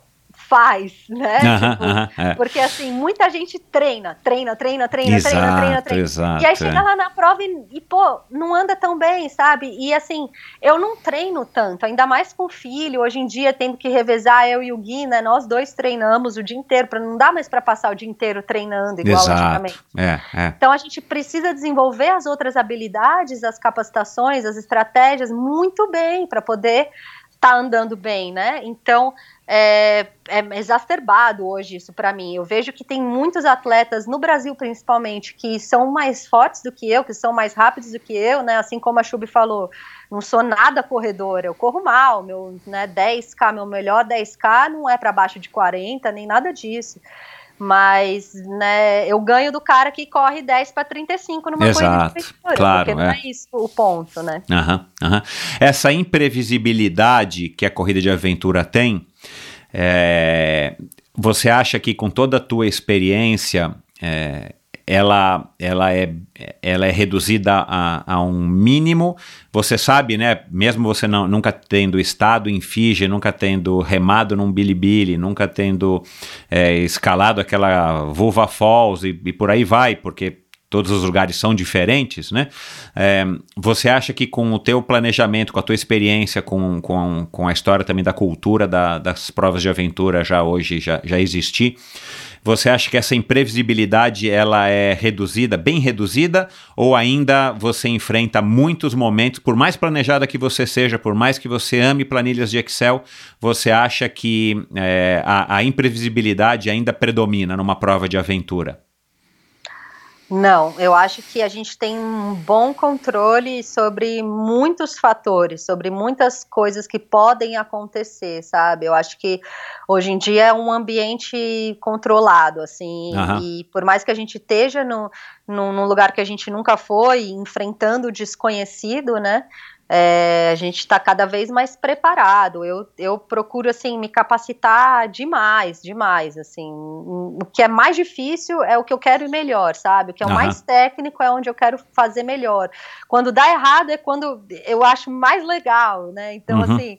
[0.49, 1.39] faz, né?
[1.39, 2.35] Tipo, é.
[2.35, 6.03] Porque assim, muita gente treina, treina, treina, treina, Exato, treina, treina, treina.
[6.05, 6.83] exato, e aí chega é.
[6.83, 9.77] lá na prova e, e, pô, não anda tão bem, sabe?
[9.79, 10.29] E assim,
[10.63, 13.03] eu não treino tanto, ainda mais com filho.
[13.03, 15.21] Hoje em dia, tendo que revezar eu e o Gui, né?
[15.21, 18.43] Nós dois treinamos o dia inteiro, para não dá mais para passar o dia inteiro
[18.43, 19.43] treinando igual Exato.
[19.43, 19.81] antigamente.
[19.97, 20.47] É, é.
[20.57, 26.41] Então a gente precisa desenvolver as outras habilidades, as capacitações, as estratégias muito bem para
[26.41, 26.89] poder
[27.39, 28.61] estar andando bem, né?
[28.64, 29.14] Então
[29.47, 32.34] é, é exacerbado hoje isso para mim.
[32.34, 36.91] Eu vejo que tem muitos atletas no Brasil principalmente que são mais fortes do que
[36.91, 38.57] eu, que são mais rápidos do que eu, né?
[38.57, 39.70] Assim como a Chubi falou,
[40.11, 44.99] não sou nada corredora, eu corro mal, meu né, 10k, meu melhor 10k não é
[44.99, 47.01] para baixo de 40, nem nada disso.
[47.59, 52.57] Mas, né, eu ganho do cara que corre 10 para 35 numa Exato, corrida de
[52.57, 53.21] claro, porque não é.
[53.25, 54.43] é isso o ponto, né?
[54.51, 55.23] Aham, aham.
[55.59, 59.07] Essa imprevisibilidade que a corrida de aventura tem,
[59.73, 60.77] é,
[61.15, 64.55] você acha que com toda a tua experiência, é,
[64.91, 66.14] ela, ela, é,
[66.62, 69.18] ela é reduzida a, a um mínimo?
[69.53, 70.41] Você sabe, né?
[70.51, 76.03] Mesmo você não, nunca tendo estado em Fiji, nunca tendo remado num bilibili, nunca tendo
[76.51, 80.39] é, escalado aquela Vulva Falls e, e por aí vai, porque
[80.70, 82.49] todos os lugares são diferentes, né?
[82.97, 83.26] É,
[83.57, 87.53] você acha que com o teu planejamento, com a tua experiência, com, com, com a
[87.53, 91.76] história também da cultura da, das provas de aventura já hoje já, já existir,
[92.43, 98.95] você acha que essa imprevisibilidade ela é reduzida, bem reduzida, ou ainda você enfrenta muitos
[98.95, 103.03] momentos, por mais planejada que você seja, por mais que você ame planilhas de Excel,
[103.41, 108.88] você acha que é, a, a imprevisibilidade ainda predomina numa prova de aventura?
[110.31, 116.45] Não, eu acho que a gente tem um bom controle sobre muitos fatores, sobre muitas
[116.45, 118.85] coisas que podem acontecer, sabe?
[118.85, 119.41] Eu acho que
[119.89, 123.41] hoje em dia é um ambiente controlado, assim, Aham.
[123.43, 125.11] e por mais que a gente esteja no,
[125.47, 129.47] no, num lugar que a gente nunca foi, enfrentando o desconhecido, né?
[129.91, 132.64] É, a gente está cada vez mais preparado.
[132.64, 136.36] Eu, eu procuro assim me capacitar demais, demais.
[136.36, 140.11] Assim, o que é mais difícil é o que eu quero ir melhor, sabe?
[140.11, 140.39] O que é o Aham.
[140.39, 142.68] mais técnico é onde eu quero fazer melhor.
[143.09, 146.34] Quando dá errado é quando eu acho mais legal, né?
[146.34, 146.64] Então Uhum.
[146.64, 146.99] assim,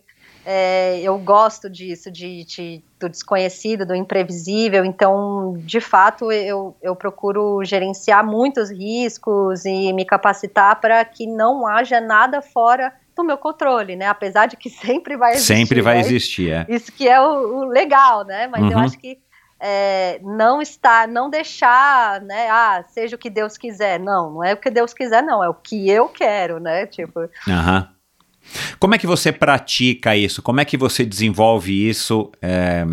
[0.52, 4.84] é, eu gosto disso, de, de- do desconhecido, do imprevisível.
[4.84, 11.68] Então, de fato, eu, eu procuro gerenciar muitos riscos e me capacitar para que não
[11.68, 14.08] haja nada fora do meu controle, né?
[14.08, 15.56] Apesar de que sempre vai existir.
[15.56, 16.00] Sempre vai né?
[16.00, 16.66] existir, é.
[16.68, 18.47] Isso que é o, o legal, né?
[18.47, 18.84] Mas eu Uhum.
[18.84, 19.20] acho que
[19.62, 22.50] é, não está, não deixar, né?
[22.50, 24.00] Ah, seja o que Deus quiser.
[24.00, 25.43] Não, não é o que Deus quiser, não.
[25.43, 26.88] É o que eu quero, né?
[26.88, 27.88] Tipo, Aham.
[28.80, 30.41] Como é que você pratica isso?
[30.41, 32.86] Como é que você desenvolve isso é,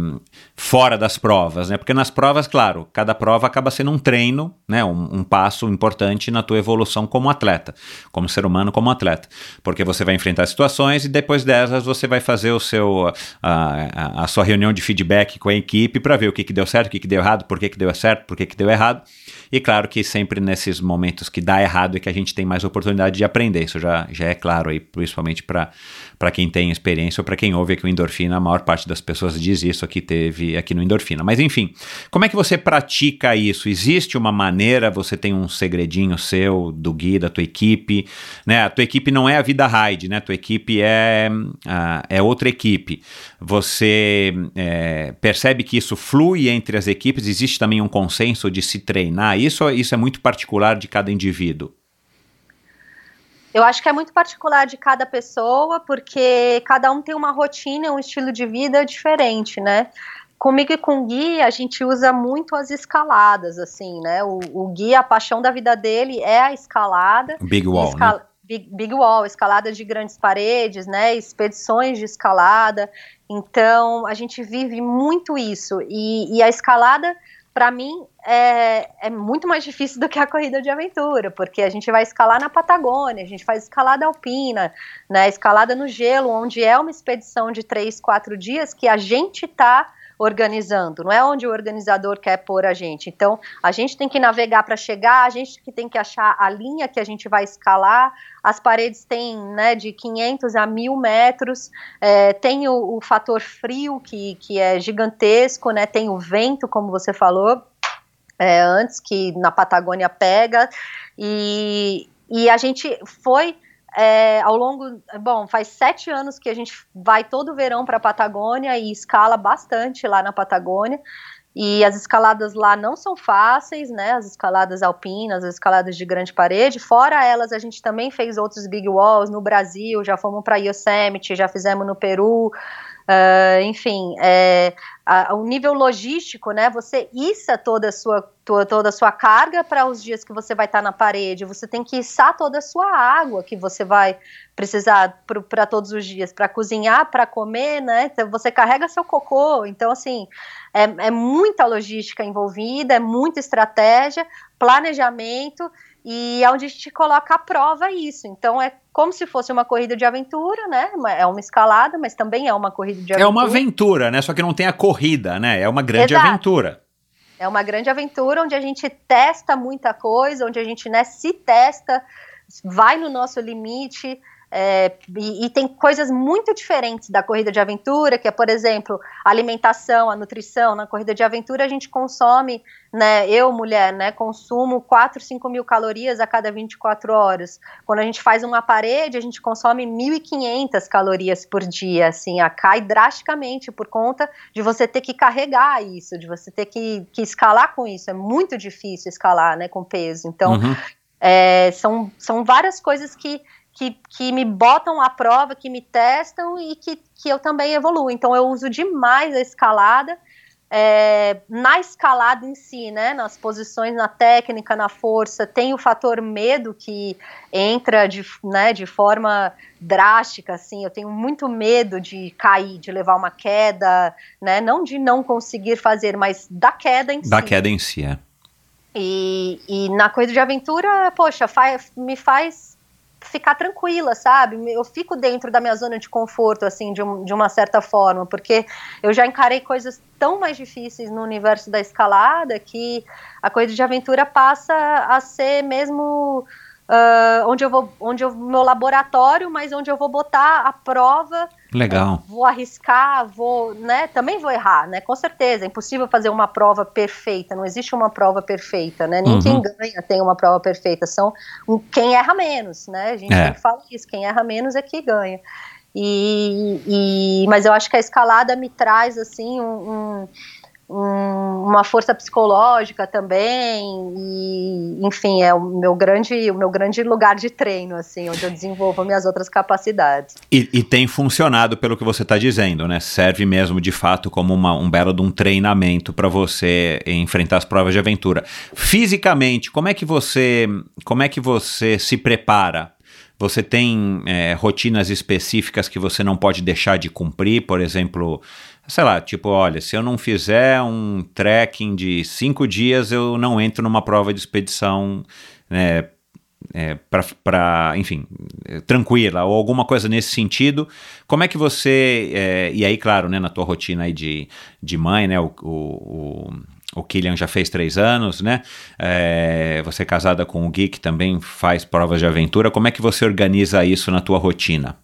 [0.57, 1.71] fora das provas?
[1.71, 1.77] Né?
[1.77, 4.85] Porque nas provas, claro, cada prova acaba sendo um treino, né?
[4.85, 7.75] um, um passo importante na tua evolução como atleta,
[8.13, 9.29] como ser humano, como atleta.
[9.63, 13.53] Porque você vai enfrentar situações e depois dessas você vai fazer o seu, a,
[13.95, 16.67] a- a sua reunião de feedback com a equipe para ver o que, que deu
[16.67, 18.69] certo, o que, que deu errado, por que, que deu certo, por que, que deu
[18.71, 19.03] errado.
[19.51, 22.65] E claro que sempre nesses momentos que dá errado é que a gente tem mais
[22.65, 23.65] oportunidade de aprender.
[23.65, 25.71] Isso já, já é claro aí, principalmente para
[26.31, 28.37] quem tem experiência ou para quem ouve aqui o Endorfina.
[28.37, 31.23] A maior parte das pessoas diz isso aqui, teve aqui no Endorfina.
[31.23, 31.73] Mas enfim,
[32.11, 33.69] como é que você pratica isso?
[33.69, 38.07] Existe uma maneira, você tem um segredinho seu, do Gui, da tua equipe,
[38.47, 38.65] né?
[38.65, 40.17] A tua equipe não é a Vida Ride, né?
[40.17, 41.29] A tua equipe é,
[41.67, 43.03] ah, é outra equipe.
[43.41, 47.27] Você é, percebe que isso flui entre as equipes?
[47.27, 49.39] Existe também um consenso de se treinar?
[49.39, 51.73] Isso, isso é muito particular de cada indivíduo.
[53.57, 57.91] Eu acho que é muito particular de cada pessoa, porque cada um tem uma rotina,
[57.91, 59.89] um estilo de vida diferente, né?
[60.39, 64.23] Comigo e com o Gui, a gente usa muito as escaladas, assim, né?
[64.23, 67.39] O, o Gui, a paixão da vida dele é a escalada.
[67.41, 68.25] Big Wall, escala- né?
[68.45, 71.15] Big, big Wall, escalada de grandes paredes, né?
[71.15, 72.91] Expedições de escalada.
[73.27, 75.81] Então, a gente vive muito isso.
[75.89, 77.17] E, e a escalada,
[77.55, 81.71] para mim, é, é muito mais difícil do que a corrida de aventura, porque a
[81.71, 84.75] gente vai escalar na Patagônia, a gente faz escalada alpina,
[85.09, 85.29] né?
[85.29, 89.93] Escalada no gelo, onde é uma expedição de três, quatro dias que a gente está
[90.19, 93.09] organizando, não é onde o organizador quer pôr a gente.
[93.09, 96.49] Então, a gente tem que navegar para chegar, a gente que tem que achar a
[96.49, 98.13] linha que a gente vai escalar.
[98.43, 101.71] As paredes têm né, de 500 a 1000 metros,
[102.01, 105.85] é, tem o, o fator frio que, que é gigantesco, né?
[105.85, 107.63] Tem o vento, como você falou
[108.39, 110.69] é, antes, que na Patagônia pega,
[111.19, 113.57] e, e a gente foi
[113.97, 118.01] é, ao longo, bom, faz sete anos que a gente vai todo verão para a
[118.01, 121.01] Patagônia e escala bastante lá na Patagônia.
[121.59, 124.13] E as escaladas lá não são fáceis, né?
[124.13, 126.79] As escaladas alpinas, as escaladas de grande parede.
[126.79, 131.35] Fora elas, a gente também fez outros big walls no Brasil, já fomos para Yosemite,
[131.35, 132.49] já fizemos no Peru.
[133.09, 134.75] Uh, enfim, é,
[135.33, 136.69] o nível logístico, né?
[136.71, 140.53] Você issa toda a sua, toda, toda a sua carga para os dias que você
[140.53, 141.45] vai estar tá na parede.
[141.45, 144.19] Você tem que içar toda a sua água que você vai
[144.57, 148.07] precisar para todos os dias, para cozinhar, para comer, né?
[148.07, 149.65] Então, você carrega seu cocô.
[149.65, 150.27] Então, assim,
[150.75, 154.27] é, é muita logística envolvida, é muita estratégia,
[154.59, 155.71] planejamento
[156.09, 158.29] e é onde a gente coloca à prova isso.
[158.29, 160.89] Então é como se fosse uma corrida de aventura, né?
[161.19, 163.23] É uma escalada, mas também é uma corrida de aventura.
[163.23, 164.23] É uma aventura, né?
[164.23, 165.61] Só que não tem a corrida, né?
[165.61, 166.29] É uma grande Exato.
[166.29, 166.81] aventura.
[167.41, 171.33] É uma grande aventura onde a gente testa muita coisa, onde a gente né, se
[171.33, 172.01] testa,
[172.65, 178.17] vai no nosso limite, é, e, e, tem coisas muito diferentes da corrida de aventura,
[178.17, 180.77] que é, por exemplo, a alimentação, a nutrição.
[180.77, 185.65] Na corrida de aventura a gente consome, né, eu, mulher, né, consumo 4, 5 mil
[185.65, 187.59] calorias a cada 24 horas.
[187.85, 192.49] Quando a gente faz uma parede, a gente consome 1.500 calorias por dia, assim, a,
[192.49, 197.21] cai drasticamente por conta de você ter que carregar isso, de você ter que, que
[197.21, 198.09] escalar com isso.
[198.11, 200.29] É muito difícil escalar, né, com peso.
[200.29, 200.77] Então, uhum.
[201.21, 203.43] é, são, são várias coisas que
[203.77, 208.11] que, que me botam à prova, que me testam e que, que eu também evoluo.
[208.11, 210.19] Então eu uso demais a escalada.
[210.69, 216.21] É, na escalada em si, né, nas posições, na técnica, na força, tem o fator
[216.21, 217.17] medo que
[217.53, 223.15] entra de, né, de forma drástica, assim, eu tenho muito medo de cair, de levar
[223.15, 224.13] uma queda,
[224.43, 227.31] né, não de não conseguir fazer, mas da queda em da si.
[227.31, 228.19] Da queda em si, é.
[228.93, 232.76] E, e na coisa de aventura, poxa, faz, me faz
[233.21, 234.57] ficar tranquila, sabe?
[234.73, 238.27] Eu fico dentro da minha zona de conforto, assim, de, um, de uma certa forma,
[238.27, 238.67] porque
[239.03, 243.05] eu já encarei coisas tão mais difíceis no universo da escalada que
[243.43, 244.75] a coisa de aventura passa
[245.09, 246.47] a ser mesmo
[246.89, 251.49] uh, onde eu vou, onde eu meu laboratório, mas onde eu vou botar a prova.
[251.73, 252.15] Legal.
[252.15, 254.07] Uh, vou arriscar, vou, né?
[254.09, 255.01] Também vou errar, né?
[255.01, 255.65] Com certeza.
[255.65, 257.55] É impossível fazer uma prova perfeita.
[257.55, 259.21] Não existe uma prova perfeita, né?
[259.21, 259.41] Nem uhum.
[259.41, 261.07] quem ganha tem uma prova perfeita.
[261.07, 261.33] São
[261.93, 263.13] quem erra menos, né?
[263.13, 263.47] A gente é.
[263.47, 264.07] sempre fala isso.
[264.07, 265.41] Quem erra menos é que ganha.
[265.99, 270.29] E, e, mas eu acho que a escalada me traz assim um um,
[270.89, 273.85] uma força psicológica também
[274.17, 278.51] e enfim é o meu grande o meu grande lugar de treino assim onde eu
[278.51, 280.37] desenvolvo minhas outras capacidades.
[280.51, 283.01] E, e tem funcionado pelo que você está dizendo né?
[283.01, 287.65] Serve mesmo de fato como uma, um belo de um treinamento para você enfrentar as
[287.65, 288.45] provas de aventura.
[288.75, 290.69] Fisicamente como é que você
[291.05, 292.95] como é que você se prepara?
[293.39, 298.41] Você tem é, rotinas específicas que você não pode deixar de cumprir, por exemplo,
[298.89, 303.61] sei lá, tipo, olha, se eu não fizer um trekking de cinco dias, eu não
[303.61, 305.25] entro numa prova de expedição,
[305.69, 306.09] né,
[306.75, 306.97] é,
[307.43, 308.27] para, enfim,
[308.87, 310.89] tranquila, ou alguma coisa nesse sentido.
[311.27, 314.49] Como é que você, é, e aí, claro, né, na tua rotina aí de,
[314.83, 316.53] de mãe, né, o, o,
[316.95, 318.63] o Killian já fez três anos, né?
[318.99, 322.71] É, você casada com o Gui, que também faz provas de aventura.
[322.71, 324.97] Como é que você organiza isso na tua rotina?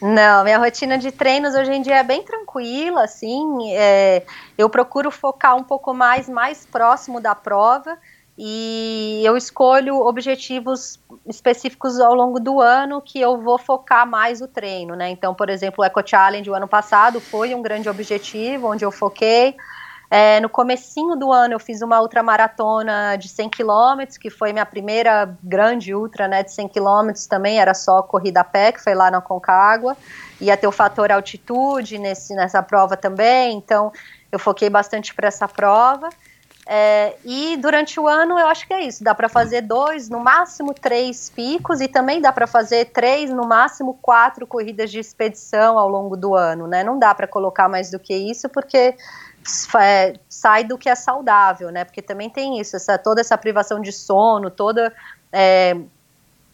[0.00, 3.70] Não, minha rotina de treinos hoje em dia é bem tranquila, assim.
[3.74, 4.24] É,
[4.56, 7.98] eu procuro focar um pouco mais, mais próximo da prova
[8.38, 14.48] e eu escolho objetivos específicos ao longo do ano que eu vou focar mais o
[14.48, 15.10] treino, né?
[15.10, 18.90] Então, por exemplo, o Eco Challenge o ano passado foi um grande objetivo onde eu
[18.90, 19.54] foquei.
[20.12, 24.66] É, no comecinho do ano eu fiz uma ultramaratona de 100 km, que foi minha
[24.66, 28.92] primeira grande ultra, né, de 100 km também, era só corrida a pé, que foi
[28.92, 29.96] lá na Concagua,
[30.40, 33.92] ia ter o fator altitude nesse, nessa prova também, então
[34.32, 36.08] eu foquei bastante para essa prova.
[36.66, 40.20] É, e durante o ano eu acho que é isso, dá para fazer dois, no
[40.20, 45.78] máximo três picos e também dá para fazer três, no máximo quatro corridas de expedição
[45.78, 46.84] ao longo do ano, né?
[46.84, 48.94] Não dá para colocar mais do que isso porque
[49.80, 51.84] é, sai do que é saudável, né?
[51.84, 54.92] Porque também tem isso, essa, toda essa privação de sono, toda
[55.32, 55.76] é,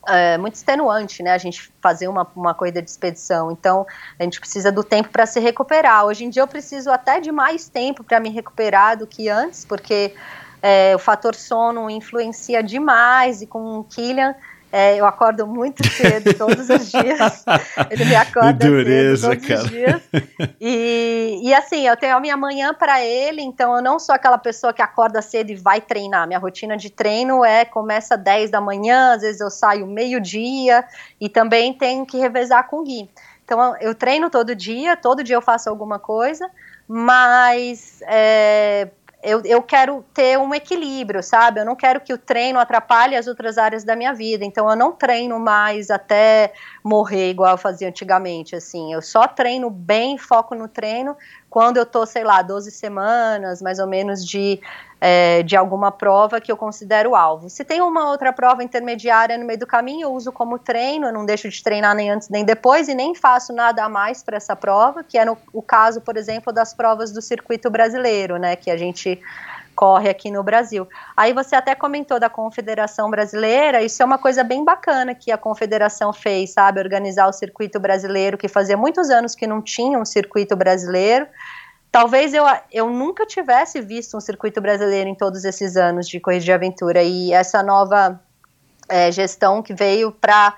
[0.09, 1.33] é, muito extenuante, né?
[1.33, 3.51] A gente fazer uma, uma corrida de expedição.
[3.51, 3.87] Então,
[4.19, 6.05] a gente precisa do tempo para se recuperar.
[6.05, 9.65] Hoje em dia, eu preciso até de mais tempo para me recuperar do que antes,
[9.65, 10.15] porque
[10.63, 13.43] é, o fator sono influencia demais.
[13.43, 14.35] E com o Killian,
[14.79, 17.47] É, eu acordo muito cedo todos os dias.
[17.89, 19.63] Ele me acorda Dureza, cedo todos cara.
[19.63, 20.03] os dias.
[20.61, 24.37] E, e assim, eu tenho a minha manhã para ele, então eu não sou aquela
[24.37, 26.27] pessoa que acorda cedo e vai treinar.
[26.27, 30.85] Minha rotina de treino é começa às 10 da manhã, às vezes eu saio meio-dia
[31.19, 33.09] e também tenho que revezar com o Gui.
[33.47, 36.51] Então eu treino todo dia, todo dia eu faço alguma coisa,
[36.87, 38.89] mas é,
[39.27, 41.59] eu, eu quero ter um equilíbrio, sabe?
[41.59, 44.45] Eu não quero que o treino atrapalhe as outras áreas da minha vida.
[44.45, 46.53] Então eu não treino mais até
[46.87, 48.93] morrer igual eu fazia antigamente, assim.
[48.93, 51.17] Eu só treino bem, foco no treino
[51.51, 54.61] quando eu tô, sei lá, 12 semanas, mais ou menos, de,
[55.01, 57.51] é, de alguma prova que eu considero alvo.
[57.51, 61.13] Se tem uma outra prova intermediária no meio do caminho, eu uso como treino, eu
[61.13, 64.37] não deixo de treinar nem antes nem depois e nem faço nada a mais para
[64.37, 68.55] essa prova, que é no, o caso, por exemplo, das provas do circuito brasileiro, né,
[68.55, 69.21] que a gente
[69.77, 70.89] corre aqui no Brasil.
[71.15, 75.37] Aí você até comentou da Confederação Brasileira, isso é uma coisa bem bacana que a
[75.37, 80.05] Confederação fez, sabe, organizar o circuito brasileiro, que fazia muitos anos que não tinha um
[80.05, 81.27] circuito brasileiro.
[81.93, 86.45] Talvez eu, eu nunca tivesse visto um circuito brasileiro em todos esses anos de corrida
[86.45, 88.21] de aventura e essa nova
[88.89, 90.57] é, gestão que veio para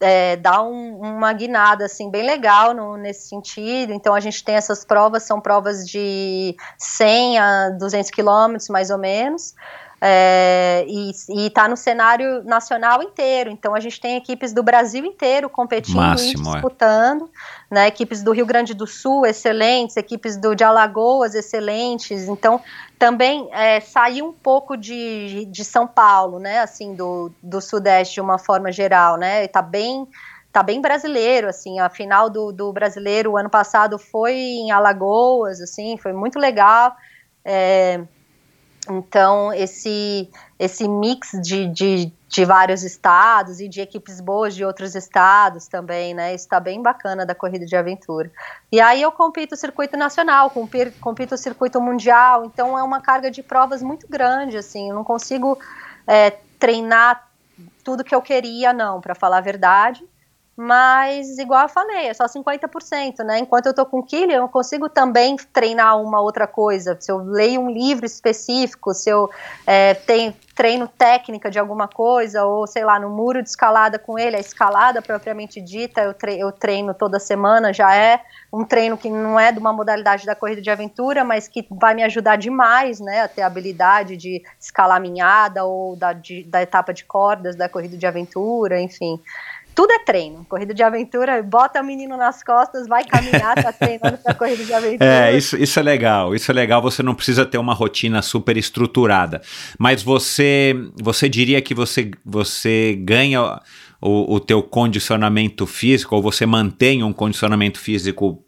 [0.00, 3.92] é, dar um, uma guinada assim bem legal no, nesse sentido.
[3.92, 8.98] Então a gente tem essas provas, são provas de 100 a 200 quilômetros mais ou
[8.98, 9.54] menos.
[10.02, 11.10] É, e
[11.46, 13.50] está no cenário nacional inteiro.
[13.50, 16.52] Então a gente tem equipes do Brasil inteiro competindo Máximo, e é.
[16.52, 17.30] disputando,
[17.70, 17.86] né?
[17.88, 22.28] Equipes do Rio Grande do Sul excelentes, equipes do de Alagoas excelentes.
[22.28, 22.62] Então
[22.98, 26.60] também é, saiu um pouco de, de São Paulo, né?
[26.60, 29.44] Assim do, do Sudeste de uma forma geral, né?
[29.44, 30.08] Está bem
[30.50, 35.60] tá bem brasileiro, assim, a final do, do brasileiro o ano passado foi em Alagoas,
[35.60, 36.96] assim, foi muito legal.
[37.44, 38.00] É,
[38.88, 44.94] então, esse, esse mix de, de, de, vários estados e de equipes boas de outros
[44.94, 46.34] estados também, né?
[46.34, 48.30] Isso está bem bacana da corrida de aventura.
[48.72, 53.00] E aí eu compito o circuito nacional, compito, compito o circuito mundial, então é uma
[53.00, 55.58] carga de provas muito grande, assim, eu não consigo
[56.06, 57.28] é, treinar
[57.84, 60.08] tudo que eu queria, não, para falar a verdade
[60.56, 63.38] mas igual eu falei, é só 50%, né?
[63.38, 66.96] Enquanto eu tô com Killian, eu consigo também treinar uma outra coisa.
[67.00, 69.30] Se eu leio um livro específico, se eu
[69.66, 74.18] é, tenho, treino técnica de alguma coisa, ou sei lá, no muro de escalada com
[74.18, 78.20] ele, a escalada propriamente dita, eu, tre eu treino toda semana, já é
[78.52, 81.94] um treino que não é de uma modalidade da corrida de aventura, mas que vai
[81.94, 83.22] me ajudar demais, né?
[83.22, 87.66] A ter a habilidade de escalar minhada ou da, de, da etapa de cordas da
[87.66, 89.18] corrida de aventura, enfim
[89.80, 90.44] tudo é treino.
[90.46, 94.74] Corrida de aventura, bota o menino nas costas, vai caminhar, tá treinando pra corrida de
[94.74, 95.30] aventura.
[95.30, 96.34] É, isso, isso é legal.
[96.34, 96.82] Isso é legal.
[96.82, 99.40] Você não precisa ter uma rotina super estruturada.
[99.78, 103.58] Mas você, você diria que você, você ganha
[104.02, 108.44] o, o teu condicionamento físico, ou você mantém um condicionamento físico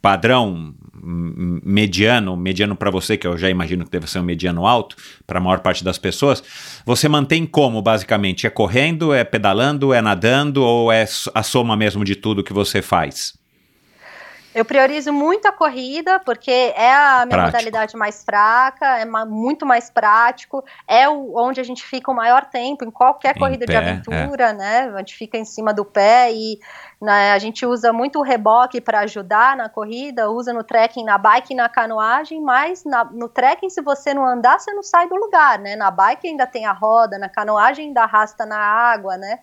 [0.00, 4.96] padrão, mediano, mediano para você, que eu já imagino que deve ser um mediano alto
[5.26, 6.42] para a maior parte das pessoas,
[6.84, 8.46] você mantém como, basicamente?
[8.46, 12.82] É correndo, é pedalando, é nadando ou é a soma mesmo de tudo que você
[12.82, 13.37] faz?
[14.58, 17.46] Eu priorizo muito a corrida, porque é a minha prático.
[17.46, 22.44] modalidade mais fraca, é muito mais prático, é o, onde a gente fica o maior
[22.44, 24.52] tempo em qualquer em corrida pé, de aventura, é.
[24.52, 24.92] né?
[24.92, 26.58] A gente fica em cima do pé e
[27.00, 31.16] né, a gente usa muito o reboque para ajudar na corrida, usa no trekking, na
[31.16, 35.08] bike e na canoagem, mas na, no trekking, se você não andar, você não sai
[35.08, 35.76] do lugar, né?
[35.76, 39.38] Na bike ainda tem a roda, na canoagem ainda arrasta na água, né?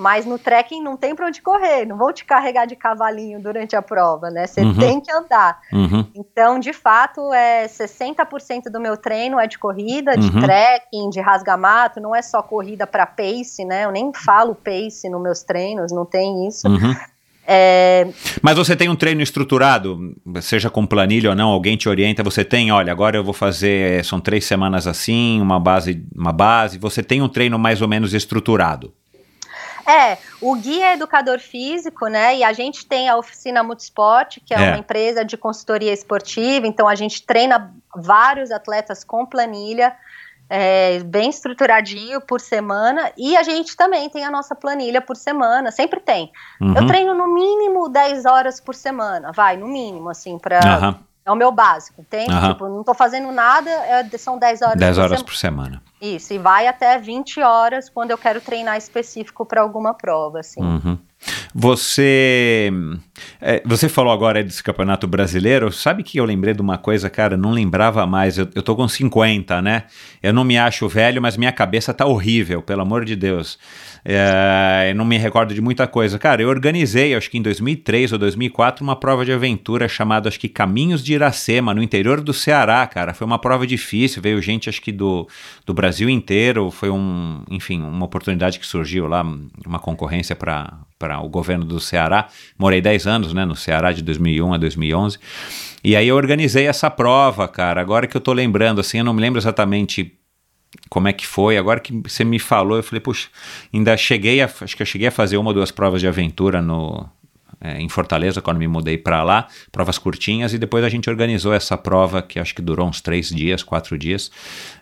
[0.00, 3.76] Mas no trekking não tem para onde correr, não vão te carregar de cavalinho durante
[3.76, 4.46] a prova, né?
[4.46, 4.74] Você uhum.
[4.74, 5.60] tem que andar.
[5.70, 6.06] Uhum.
[6.14, 10.40] Então, de fato, é 60% do meu treino é de corrida, de uhum.
[10.40, 13.84] trekking, de rasgamato, não é só corrida para pace, né?
[13.84, 16.66] Eu nem falo pace nos meus treinos, não tem isso.
[17.46, 18.06] É...
[18.40, 22.42] Mas você tem um treino estruturado, seja com planilha ou não, alguém te orienta, você
[22.42, 27.02] tem, olha, agora eu vou fazer, são três semanas assim, uma base, uma base, você
[27.02, 28.94] tem um treino mais ou menos estruturado.
[29.90, 32.36] É, o Gui é educador físico, né?
[32.36, 36.66] E a gente tem a oficina Multisport, que é, é, uma empresa de consultoria esportiva,
[36.66, 39.92] então a gente treina vários atletas com planilha.
[40.52, 45.70] É, bem estruturadinho por semana e a gente também tem a nossa planilha por semana,
[45.70, 46.32] sempre tem.
[46.60, 46.74] Uhum.
[46.74, 50.94] Eu treino no mínimo 10 horas por semana, vai, no mínimo, assim, para uhum.
[51.24, 52.32] É o meu básico, entende?
[52.32, 52.48] Uhum.
[52.48, 55.24] Tipo, não tô fazendo nada, é, são 10 horas 10 por horas semana.
[55.24, 55.82] por semana.
[56.00, 60.62] Isso, e vai até 20 horas quando eu quero treinar específico para alguma prova, assim.
[60.62, 60.98] Uhum.
[61.54, 62.72] Você
[63.40, 65.72] é, você falou agora desse campeonato brasileiro.
[65.72, 67.36] Sabe que eu lembrei de uma coisa, cara?
[67.36, 68.38] Não lembrava mais.
[68.38, 69.84] Eu, eu tô com 50, né?
[70.22, 73.58] Eu não me acho velho, mas minha cabeça tá horrível, pelo amor de Deus.
[74.04, 76.18] É, eu não me recordo de muita coisa.
[76.18, 80.40] Cara, eu organizei, acho que em 2003 ou 2004, uma prova de aventura chamada, acho
[80.40, 83.14] que Caminhos de Iracema, no interior do Ceará, cara.
[83.14, 85.28] Foi uma prova difícil, veio gente, acho que do,
[85.66, 86.70] do Brasil inteiro.
[86.70, 89.22] Foi um, enfim, uma oportunidade que surgiu lá,
[89.66, 90.78] uma concorrência para
[91.22, 92.28] o governo do Ceará.
[92.58, 95.18] Morei 10 anos, né, no Ceará, de 2001 a 2011.
[95.82, 97.80] E aí eu organizei essa prova, cara.
[97.80, 100.12] Agora que eu tô lembrando, assim, eu não me lembro exatamente
[100.88, 101.56] como é que foi.
[101.56, 103.28] Agora que você me falou, eu falei, puxa,
[103.72, 106.60] ainda cheguei a, acho que eu cheguei a fazer uma ou duas provas de aventura
[106.60, 107.08] no,
[107.60, 111.52] é, em Fortaleza, quando me mudei para lá, provas curtinhas, e depois a gente organizou
[111.52, 114.30] essa prova que acho que durou uns três dias, quatro dias.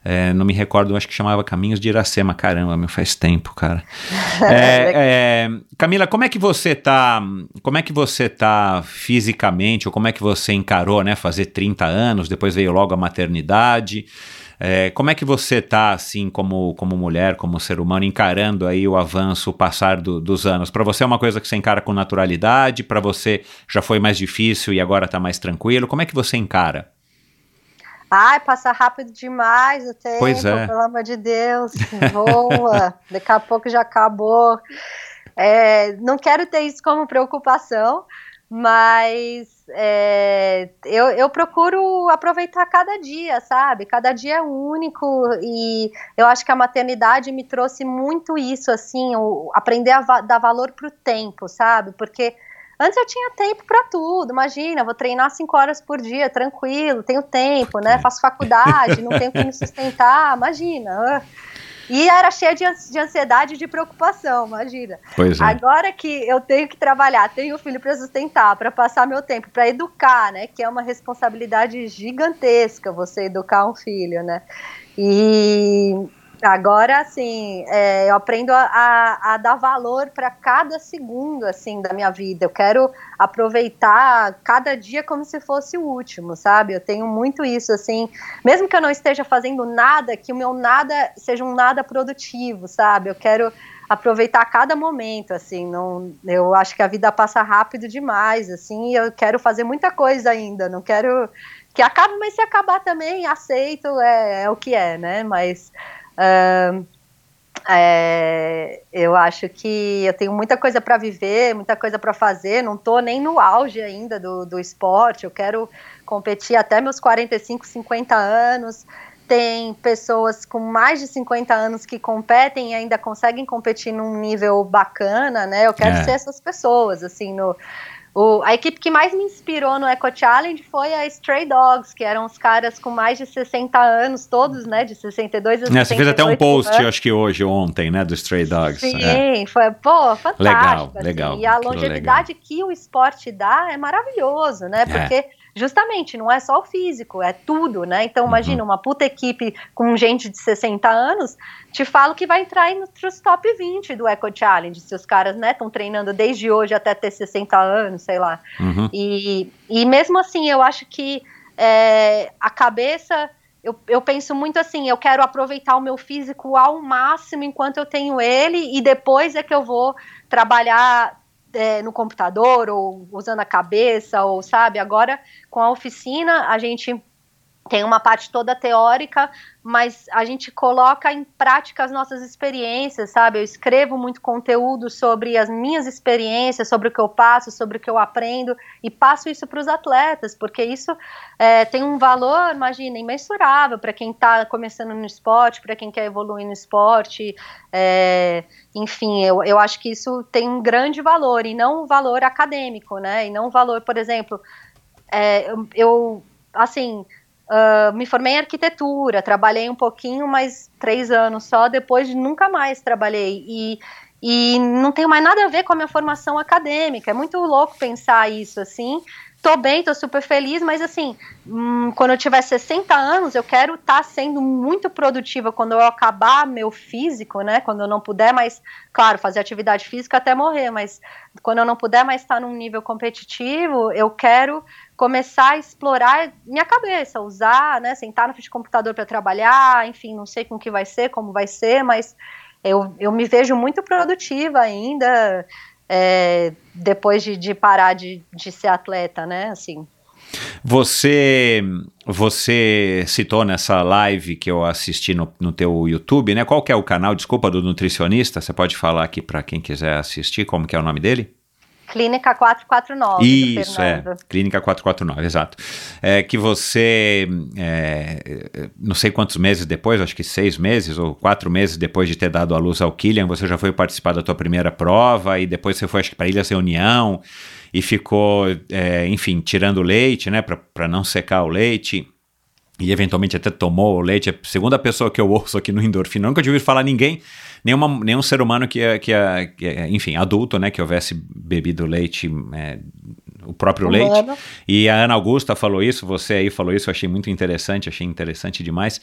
[0.04, 2.34] É, não me recordo, acho que chamava Caminhos de Iracema.
[2.34, 3.82] Caramba, meu, faz tempo, cara.
[4.50, 7.20] É, é, Camila, como é que você tá?
[7.62, 11.16] Como é que você tá fisicamente, ou como é que você encarou, né?
[11.16, 14.06] Fazer 30 anos, depois veio logo a maternidade.
[14.60, 18.88] É, como é que você está, assim, como, como mulher, como ser humano, encarando aí
[18.88, 20.70] o avanço, o passar do, dos anos?
[20.70, 22.82] Para você é uma coisa que você encara com naturalidade?
[22.82, 25.86] Para você já foi mais difícil e agora está mais tranquilo?
[25.86, 26.90] Como é que você encara?
[28.10, 30.66] Ai, passa rápido demais o tempo, pois é.
[30.66, 31.72] pelo amor de Deus,
[32.10, 34.58] voa, daqui a pouco já acabou.
[35.36, 38.04] É, não quero ter isso como preocupação,
[38.50, 43.84] mas é, eu, eu procuro aproveitar cada dia, sabe?
[43.84, 49.14] Cada dia é único e eu acho que a maternidade me trouxe muito isso, assim,
[49.16, 51.92] o, aprender a va dar valor pro tempo, sabe?
[51.92, 52.34] Porque
[52.80, 57.22] antes eu tinha tempo para tudo, imagina, vou treinar cinco horas por dia, tranquilo, tenho
[57.22, 57.98] tempo, né?
[57.98, 61.22] Faço faculdade, não tenho que me sustentar, imagina.
[61.88, 62.64] E era cheia de,
[62.98, 64.98] ansiedade e de preocupação, imagina.
[65.16, 65.44] Pois é.
[65.44, 69.48] Agora que eu tenho que trabalhar, tenho um filho para sustentar, para passar meu tempo,
[69.50, 70.46] para educar, né?
[70.46, 74.42] Que é uma responsabilidade gigantesca você educar um filho, né?
[74.96, 76.08] E
[76.40, 81.92] Agora, assim, é, eu aprendo a, a, a dar valor para cada segundo, assim, da
[81.92, 82.44] minha vida.
[82.46, 86.74] Eu quero aproveitar cada dia como se fosse o último, sabe?
[86.74, 88.08] Eu tenho muito isso, assim,
[88.44, 92.68] mesmo que eu não esteja fazendo nada, que o meu nada seja um nada produtivo,
[92.68, 93.10] sabe?
[93.10, 93.52] Eu quero
[93.88, 99.10] aproveitar cada momento, assim, não, eu acho que a vida passa rápido demais, assim, eu
[99.10, 101.28] quero fazer muita coisa ainda, não quero
[101.72, 105.22] que acabe, mas se acabar também, aceito, é, é o que é, né?
[105.22, 105.72] Mas
[106.18, 106.84] Uh,
[107.70, 112.62] é, eu acho que eu tenho muita coisa para viver, muita coisa para fazer.
[112.62, 115.24] Não estou nem no auge ainda do, do esporte.
[115.24, 115.68] Eu quero
[116.06, 118.86] competir até meus 45, 50 anos.
[119.28, 124.64] Tem pessoas com mais de 50 anos que competem e ainda conseguem competir num nível
[124.64, 125.66] bacana, né?
[125.66, 126.04] Eu quero é.
[126.04, 127.54] ser essas pessoas, assim, no,
[128.14, 132.02] o, a equipe que mais me inspirou no Eco Challenge foi a Stray Dogs, que
[132.02, 135.84] eram os caras com mais de 60 anos, todos, né, de 62 a 68 é,
[135.84, 136.86] Você fez até um post, anos.
[136.86, 138.80] acho que hoje, ontem, né, do Stray Dogs.
[138.80, 139.46] Sim, é.
[139.46, 140.42] foi, pô, fantástico.
[140.42, 141.38] Legal, assim, legal.
[141.38, 142.42] E a longevidade legal.
[142.42, 144.86] que o esporte dá é maravilhoso, né, é.
[144.86, 145.14] porque...
[145.14, 148.04] É justamente, não é só o físico, é tudo, né?
[148.04, 148.30] Então, uhum.
[148.30, 151.36] imagina, uma puta equipe com gente de 60 anos,
[151.72, 155.36] te falo que vai entrar entre os top 20 do Eco Challenge, se os caras,
[155.36, 158.40] né, estão treinando desde hoje até ter 60 anos, sei lá.
[158.58, 158.88] Uhum.
[158.92, 161.22] E, e mesmo assim, eu acho que
[161.56, 163.28] é, a cabeça
[163.62, 167.84] eu, eu, penso muito assim, eu quero aproveitar o meu físico ao máximo enquanto eu
[167.84, 169.94] tenho ele e depois é que eu vou
[170.28, 171.17] trabalhar
[171.52, 175.18] é, no computador ou usando a cabeça ou sabe agora
[175.50, 177.02] com a oficina a gente
[177.68, 179.30] tem uma parte toda teórica,
[179.62, 183.38] mas a gente coloca em prática as nossas experiências, sabe?
[183.38, 187.80] Eu escrevo muito conteúdo sobre as minhas experiências, sobre o que eu passo, sobre o
[187.80, 190.96] que eu aprendo, e passo isso para os atletas, porque isso
[191.38, 196.06] é, tem um valor, imagina, imensurável para quem está começando no esporte, para quem quer
[196.06, 197.36] evoluir no esporte.
[197.70, 202.24] É, enfim, eu, eu acho que isso tem um grande valor, e não um valor
[202.24, 203.26] acadêmico, né?
[203.26, 204.40] E não um valor, por exemplo,
[205.12, 206.22] é, eu, eu
[206.52, 207.04] assim
[207.50, 212.48] Uh, me formei em arquitetura, trabalhei um pouquinho, mas três anos só, depois de nunca
[212.48, 213.42] mais trabalhei.
[213.48, 213.78] E,
[214.22, 217.10] e não tem mais nada a ver com a minha formação acadêmica.
[217.10, 219.02] É muito louco pensar isso, assim.
[219.40, 221.16] Tô bem, tô super feliz, mas assim,
[221.46, 225.80] hum, quando eu tiver 60 anos, eu quero estar tá sendo muito produtiva quando eu
[225.80, 227.60] acabar meu físico, né?
[227.60, 228.60] Quando eu não puder mais,
[228.92, 231.00] claro, fazer atividade física até morrer, mas
[231.40, 234.64] quando eu não puder mais estar num nível competitivo, eu quero
[234.98, 240.14] começar a explorar minha cabeça, usar, né, sentar no frente de computador para trabalhar, enfim,
[240.14, 242.16] não sei com que vai ser, como vai ser, mas
[242.64, 245.46] eu, eu me vejo muito produtiva ainda,
[245.88, 249.50] é, depois de, de parar de, de ser atleta, né?
[249.50, 249.86] Assim.
[250.64, 251.62] Você
[252.04, 256.44] você citou nessa live que eu assisti no, no teu YouTube, né?
[256.44, 258.40] Qual que é o canal, desculpa, do nutricionista?
[258.40, 261.37] Você pode falar aqui para quem quiser assistir, como que é o nome dele?
[261.90, 263.24] Clínica 449.
[263.26, 264.02] Isso, é.
[264.28, 265.56] Clínica 449, exato.
[266.02, 271.50] É que você, é, não sei quantos meses depois, acho que seis meses ou quatro
[271.50, 274.34] meses depois de ter dado a luz ao Killian, você já foi participar da tua
[274.34, 277.20] primeira prova e depois você foi, acho que, para Ilhas Reunião
[277.72, 282.06] e ficou, é, enfim, tirando leite, né, para não secar o leite.
[282.80, 284.28] E eventualmente até tomou o leite.
[284.28, 286.28] É a segunda pessoa que eu ouço aqui no Endorfina.
[286.28, 287.20] Nunca tinha ouvido falar ninguém,
[287.64, 289.12] nenhuma, nenhum ser humano que, que,
[289.56, 292.78] que, enfim, adulto, né, que houvesse bebido leite é,
[293.48, 294.26] o próprio leite.
[294.66, 298.06] E a Ana Augusta falou isso, você aí falou isso, eu achei muito interessante, achei
[298.06, 299.00] interessante demais.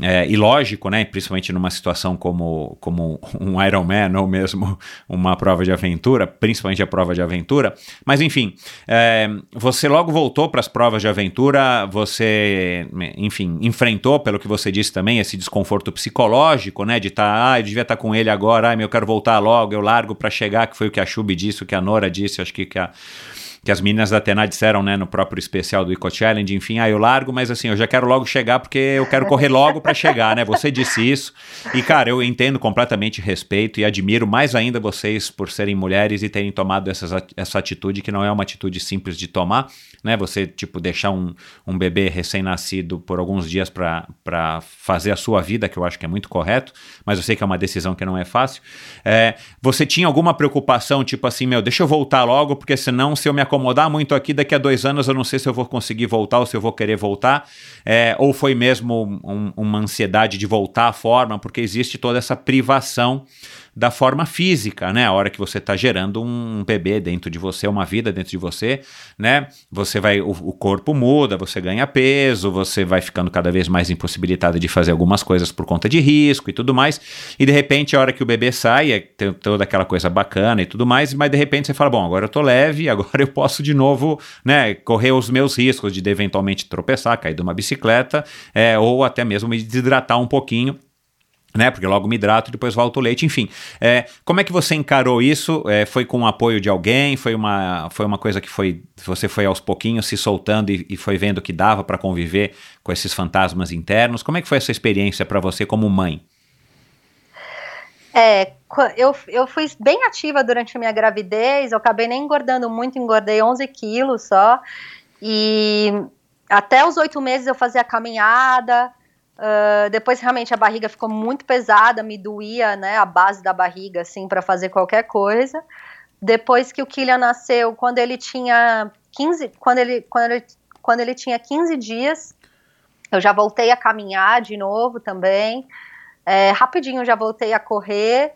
[0.00, 5.64] É, e lógico, né, principalmente numa situação como, como um Ironman ou mesmo uma prova
[5.64, 7.74] de aventura, principalmente a prova de aventura.
[8.06, 8.54] Mas enfim,
[8.86, 12.86] é, você logo voltou para as provas de aventura, você,
[13.16, 17.58] enfim, enfrentou, pelo que você disse também, esse desconforto psicológico, né, de estar, tá, ah,
[17.58, 20.30] eu devia estar tá com ele agora, ah, eu quero voltar logo, eu largo para
[20.30, 22.64] chegar, que foi o que a Chubi disse, o que a Nora disse, acho que,
[22.64, 22.92] que a
[23.62, 26.88] que as meninas da Atena disseram, né, no próprio especial do Eco Challenge, enfim, ah,
[26.88, 29.92] eu largo, mas assim, eu já quero logo chegar porque eu quero correr logo para
[29.92, 30.44] chegar, né?
[30.44, 31.34] Você disse isso.
[31.74, 36.28] E cara, eu entendo completamente respeito e admiro mais ainda vocês por serem mulheres e
[36.28, 39.68] terem tomado essa, essa atitude que não é uma atitude simples de tomar,
[40.02, 40.16] né?
[40.16, 41.34] Você tipo deixar um,
[41.66, 46.04] um bebê recém-nascido por alguns dias para fazer a sua vida, que eu acho que
[46.04, 46.72] é muito correto,
[47.04, 48.62] mas eu sei que é uma decisão que não é fácil.
[49.04, 53.28] É, você tinha alguma preocupação, tipo assim, meu, deixa eu voltar logo, porque senão se
[53.28, 55.66] eu me acomodar muito aqui, daqui a dois anos eu não sei se eu vou
[55.66, 57.48] conseguir voltar ou se eu vou querer voltar.
[57.84, 62.36] É, ou foi mesmo um, uma ansiedade de voltar à forma, porque existe toda essa
[62.36, 63.24] privação
[63.74, 65.06] da forma física, né?
[65.06, 68.36] A hora que você está gerando um bebê dentro de você, uma vida dentro de
[68.36, 68.80] você,
[69.18, 69.48] né?
[69.70, 73.90] Você vai, o, o, corpo muda, você ganha peso, você vai ficando cada vez mais
[73.90, 77.00] impossibilitado de fazer algumas coisas por conta de risco e tudo mais.
[77.38, 80.62] E de repente, a hora que o bebê sai, é, tem toda aquela coisa bacana
[80.62, 83.28] e tudo mais, mas de repente você fala, bom, agora eu tô leve, agora eu
[83.28, 87.54] posso de novo, né, correr os meus riscos de, de eventualmente tropeçar, cair de uma
[87.54, 88.24] bicicleta,
[88.54, 90.78] é, ou até mesmo me desidratar um pouquinho
[91.54, 91.70] né?
[91.70, 93.48] Porque logo me hidrato e depois volto o leite, enfim.
[93.80, 95.64] É, como é que você encarou isso?
[95.68, 97.16] É, foi com o apoio de alguém?
[97.16, 100.96] Foi uma, foi uma coisa que foi você foi aos pouquinhos se soltando e, e
[100.96, 104.22] foi vendo que dava para conviver com esses fantasmas internos?
[104.22, 106.24] Como é que foi essa experiência para você como mãe?
[108.12, 108.52] É,
[108.96, 113.40] eu, eu fui bem ativa durante a minha gravidez, eu acabei nem engordando muito, engordei
[113.40, 114.60] 11 quilos só,
[115.22, 115.92] e
[116.48, 118.92] até os oito meses eu fazia caminhada,
[119.40, 124.02] Uh, depois realmente a barriga ficou muito pesada, me doía, né, a base da barriga,
[124.02, 125.64] assim, para fazer qualquer coisa.
[126.20, 130.44] Depois que o Killian nasceu, quando ele tinha 15, quando ele, quando ele,
[130.82, 132.34] quando ele tinha 15 dias,
[133.10, 135.66] eu já voltei a caminhar de novo também.
[136.26, 138.34] É, rapidinho já voltei a correr.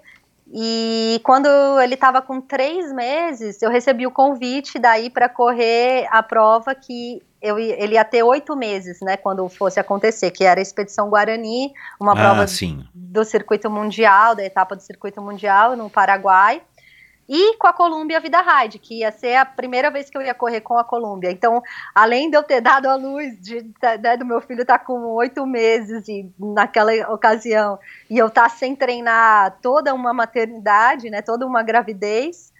[0.52, 1.48] E quando
[1.80, 7.22] ele estava com três meses, eu recebi o convite daí para correr a prova que
[7.40, 11.72] eu, ele ia ter oito meses, né, quando fosse acontecer, que era a Expedição Guarani,
[12.00, 12.82] uma ah, prova sim.
[12.94, 16.62] do circuito mundial, da etapa do circuito mundial no Paraguai,
[17.28, 20.34] e com a Columbia Vida Ride, que ia ser a primeira vez que eu ia
[20.34, 21.30] correr com a Columbia.
[21.30, 21.62] Então,
[21.94, 24.84] além de eu ter dado a luz de, de, né, do meu filho estar tá
[24.84, 27.78] com oito meses e, naquela ocasião,
[28.10, 32.52] e eu estar tá sem treinar toda uma maternidade, né, toda uma gravidez,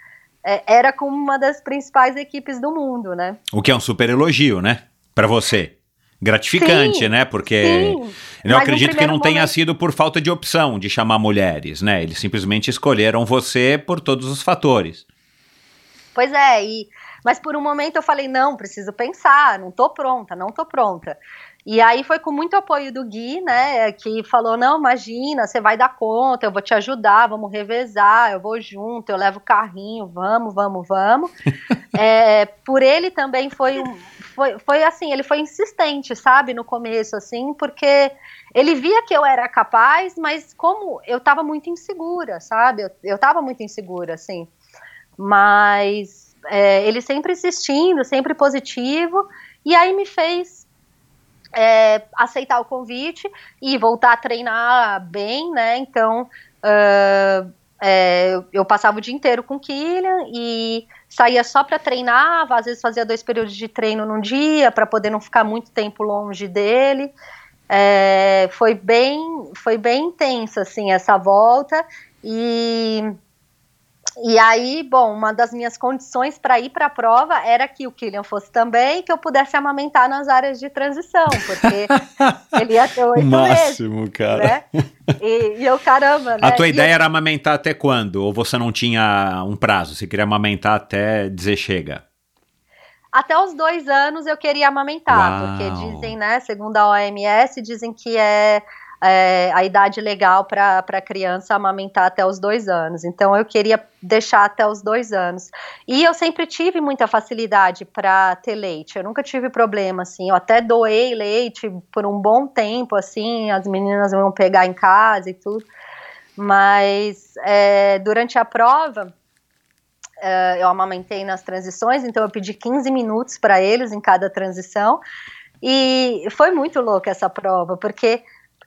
[0.45, 3.39] é, era com uma das principais equipes do mundo, né?
[3.53, 4.83] O que é um super elogio, né?
[5.15, 5.79] Para você.
[6.25, 7.23] Gratificante, sim, né?
[7.27, 8.15] Porque sim.
[8.45, 9.51] eu acredito que não tenha momento...
[9.51, 12.03] sido por falta de opção de chamar mulheres, né?
[12.03, 15.05] Eles simplesmente escolheram você por todos os fatores.
[16.15, 16.89] Pois é, e
[17.25, 21.19] mas por um momento eu falei, não, preciso pensar, não tô pronta, não tô pronta.
[21.67, 25.79] E aí foi com muito apoio do Gui, né, que falou, não, imagina, você vai
[25.79, 30.07] dar conta, eu vou te ajudar, vamos revezar, eu vou junto, eu levo o carrinho,
[30.07, 31.31] vamos, vamos, vamos.
[31.99, 33.97] é, por ele também foi, um,
[34.35, 38.11] foi, foi assim, ele foi insistente, sabe, no começo, assim, porque
[38.55, 43.19] ele via que eu era capaz, mas como eu tava muito insegura, sabe, eu, eu
[43.19, 44.49] tava muito insegura, assim,
[45.17, 49.29] mas é, ele sempre insistindo, sempre positivo,
[49.65, 50.67] e aí me fez
[51.53, 53.31] é, aceitar o convite
[53.63, 55.77] e voltar a treinar bem, né?
[55.79, 61.79] Então, uh, é, eu passava o dia inteiro com o Killian e saía só para
[61.79, 65.71] treinar, às vezes fazia dois períodos de treino num dia para poder não ficar muito
[65.71, 67.13] tempo longe dele.
[67.69, 71.85] É, foi bem, foi bem intensa assim essa volta
[72.23, 73.13] e
[74.23, 77.91] E aí, bom, uma das minhas condições para ir para a prova era que o
[77.91, 81.89] Killian fosse também e que eu pudesse amamentar nas áreas de transição, porque
[82.61, 84.45] ele ia ter oito Máximo, meses, cara.
[84.45, 84.65] né?
[85.21, 86.41] E, e eu, caramba, né?
[86.43, 88.17] A tua E ideia eu- era amamentar até quando?
[88.17, 89.95] Ou você não tinha um prazo?
[89.97, 92.05] Você queria amamentar até dizer chega?
[93.11, 95.49] Até os dois anos eu queria amamentar, Uau.
[95.49, 98.61] porque dizem, né, segundo a OMS, dizem que é,
[99.07, 103.05] é a idade legal para criança amamentar até os dois anos.
[103.05, 105.51] Então eu queria deixar até os dois anos.
[105.87, 108.97] E eu sempre tive muita facilidade para ter leite.
[108.97, 110.31] Eu nunca tive problema, assim.
[110.31, 113.51] Eu até doei leite por um bom tempo, assim.
[113.51, 115.65] As meninas iam pegar em casa e tudo.
[116.37, 119.13] Mas é, durante a prova
[120.23, 124.99] eh, eu amamentei nas transições, então eu pedi 15 minutos para eles em cada transição.
[125.63, 128.23] E foi muito louca essa prova, porque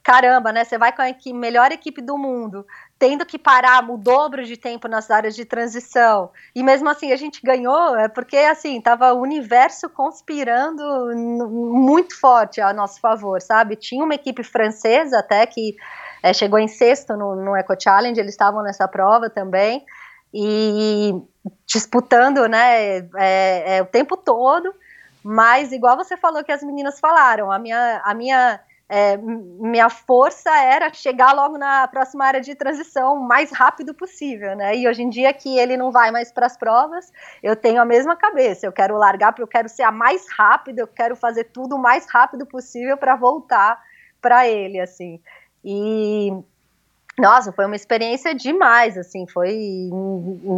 [0.07, 0.63] caramba, né?
[0.63, 2.65] Você vai com a equipe, melhor equipe do mundo,
[2.97, 6.31] tendo que parar o dobro de tempo nas áreas de transição.
[6.55, 10.81] E mesmo assim a gente ganhou, é porque assim, tava o universo conspirando
[11.13, 13.75] muito forte a nosso favor, sabe?
[13.75, 15.75] Tinha uma equipe francesa até que
[16.23, 19.85] eh, chegou em sexto no, no Eco Challenge, eles estavam nessa prova também.
[20.33, 21.21] E
[21.65, 24.73] disputando, né, é, é, o tempo todo,
[25.21, 28.59] mas igual você falou que as meninas falaram, a minha, a minha,
[28.89, 34.55] é, minha força era chegar logo na próxima área de transição o mais rápido possível,
[34.55, 37.11] né, e hoje em dia que ele não vai mais para as provas,
[37.43, 40.81] eu tenho a mesma cabeça, eu quero largar, porque eu quero ser a mais rápida,
[40.81, 43.81] eu quero fazer tudo o mais rápido possível para voltar
[44.21, 45.19] para ele, assim,
[45.63, 46.31] e
[47.19, 49.89] nossa, foi uma experiência demais, assim, foi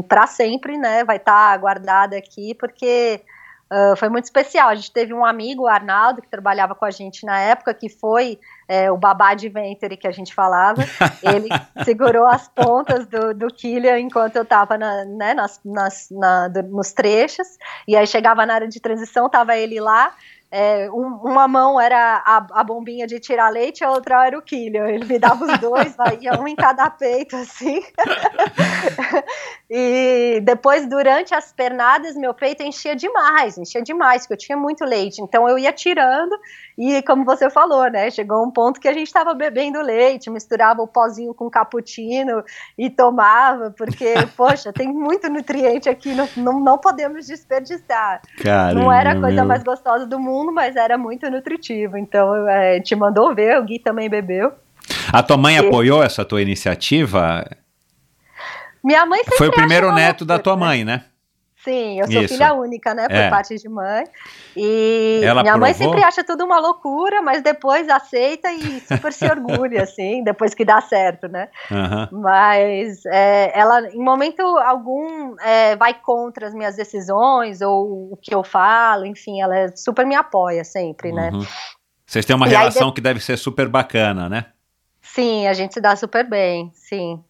[0.09, 1.05] para sempre, né?
[1.05, 3.21] Vai estar guardada aqui, porque
[3.69, 4.69] ah, foi muito especial.
[4.69, 7.87] A gente teve um amigo, o Arnaldo, que trabalhava com a gente na época, que
[7.89, 10.81] foi é, o babá de ventre que a gente falava.
[11.23, 11.49] Ele
[11.85, 16.91] segurou as pontas do, do Killian enquanto eu estava na, né, nas, nas, na- nos
[16.91, 17.47] trechos,
[17.87, 20.13] e aí chegava na área de transição, tava ele lá.
[20.51, 24.41] é, um- uma mão era a, a bombinha de tirar leite, a outra era o
[24.41, 24.87] Killian.
[24.87, 27.83] Ele me dava os dois, vai, ia um em cada peito, assim.
[29.69, 34.83] e depois, durante as pernadas, meu peito enchia demais, enchia demais, porque eu tinha muito
[34.83, 35.21] leite.
[35.21, 36.35] Então eu ia tirando,
[36.77, 38.09] e como você falou, né?
[38.09, 42.43] Chegou um ponto que a gente estava bebendo leite, misturava o pozinho com cappuccino
[42.77, 48.21] e tomava, porque, poxa, tem muito nutriente aqui, não, não, não podemos desperdiçar.
[48.41, 49.45] Caramba, Não era a coisa meu.
[49.45, 51.95] mais gostosa do mundo, mas era muito nutritivo.
[51.95, 54.51] Então, é, te mandou ver, o Gui também bebeu.
[55.13, 57.45] A tua mãe E- apoiou essa tua iniciativa?
[58.83, 60.59] Minha mãe sempre Foi o primeiro neto da tua né?
[60.65, 61.05] mãe, né?
[61.63, 62.33] Sim, eu sou Isso.
[62.33, 63.29] filha única, né, por É.
[63.29, 64.05] parte de mãe.
[64.55, 65.93] E Ela minha mãe aprovou?
[65.93, 70.63] sempre acha tudo uma loucura, mas depois aceita e super se orgulha, assim, depois que
[70.65, 71.49] dá certo, né?
[71.69, 72.09] Aham.
[72.11, 78.33] Mas é, ela, em momento algum, é, vai contra as minhas decisões ou o que
[78.33, 81.29] eu falo, enfim, ela super me apoia sempre, né?
[81.33, 81.45] Uhum.
[82.05, 84.45] Vocês têm uma E relação que deve ser super bacana, né?
[85.01, 87.23] Sim, a gente se dá super bem, sim.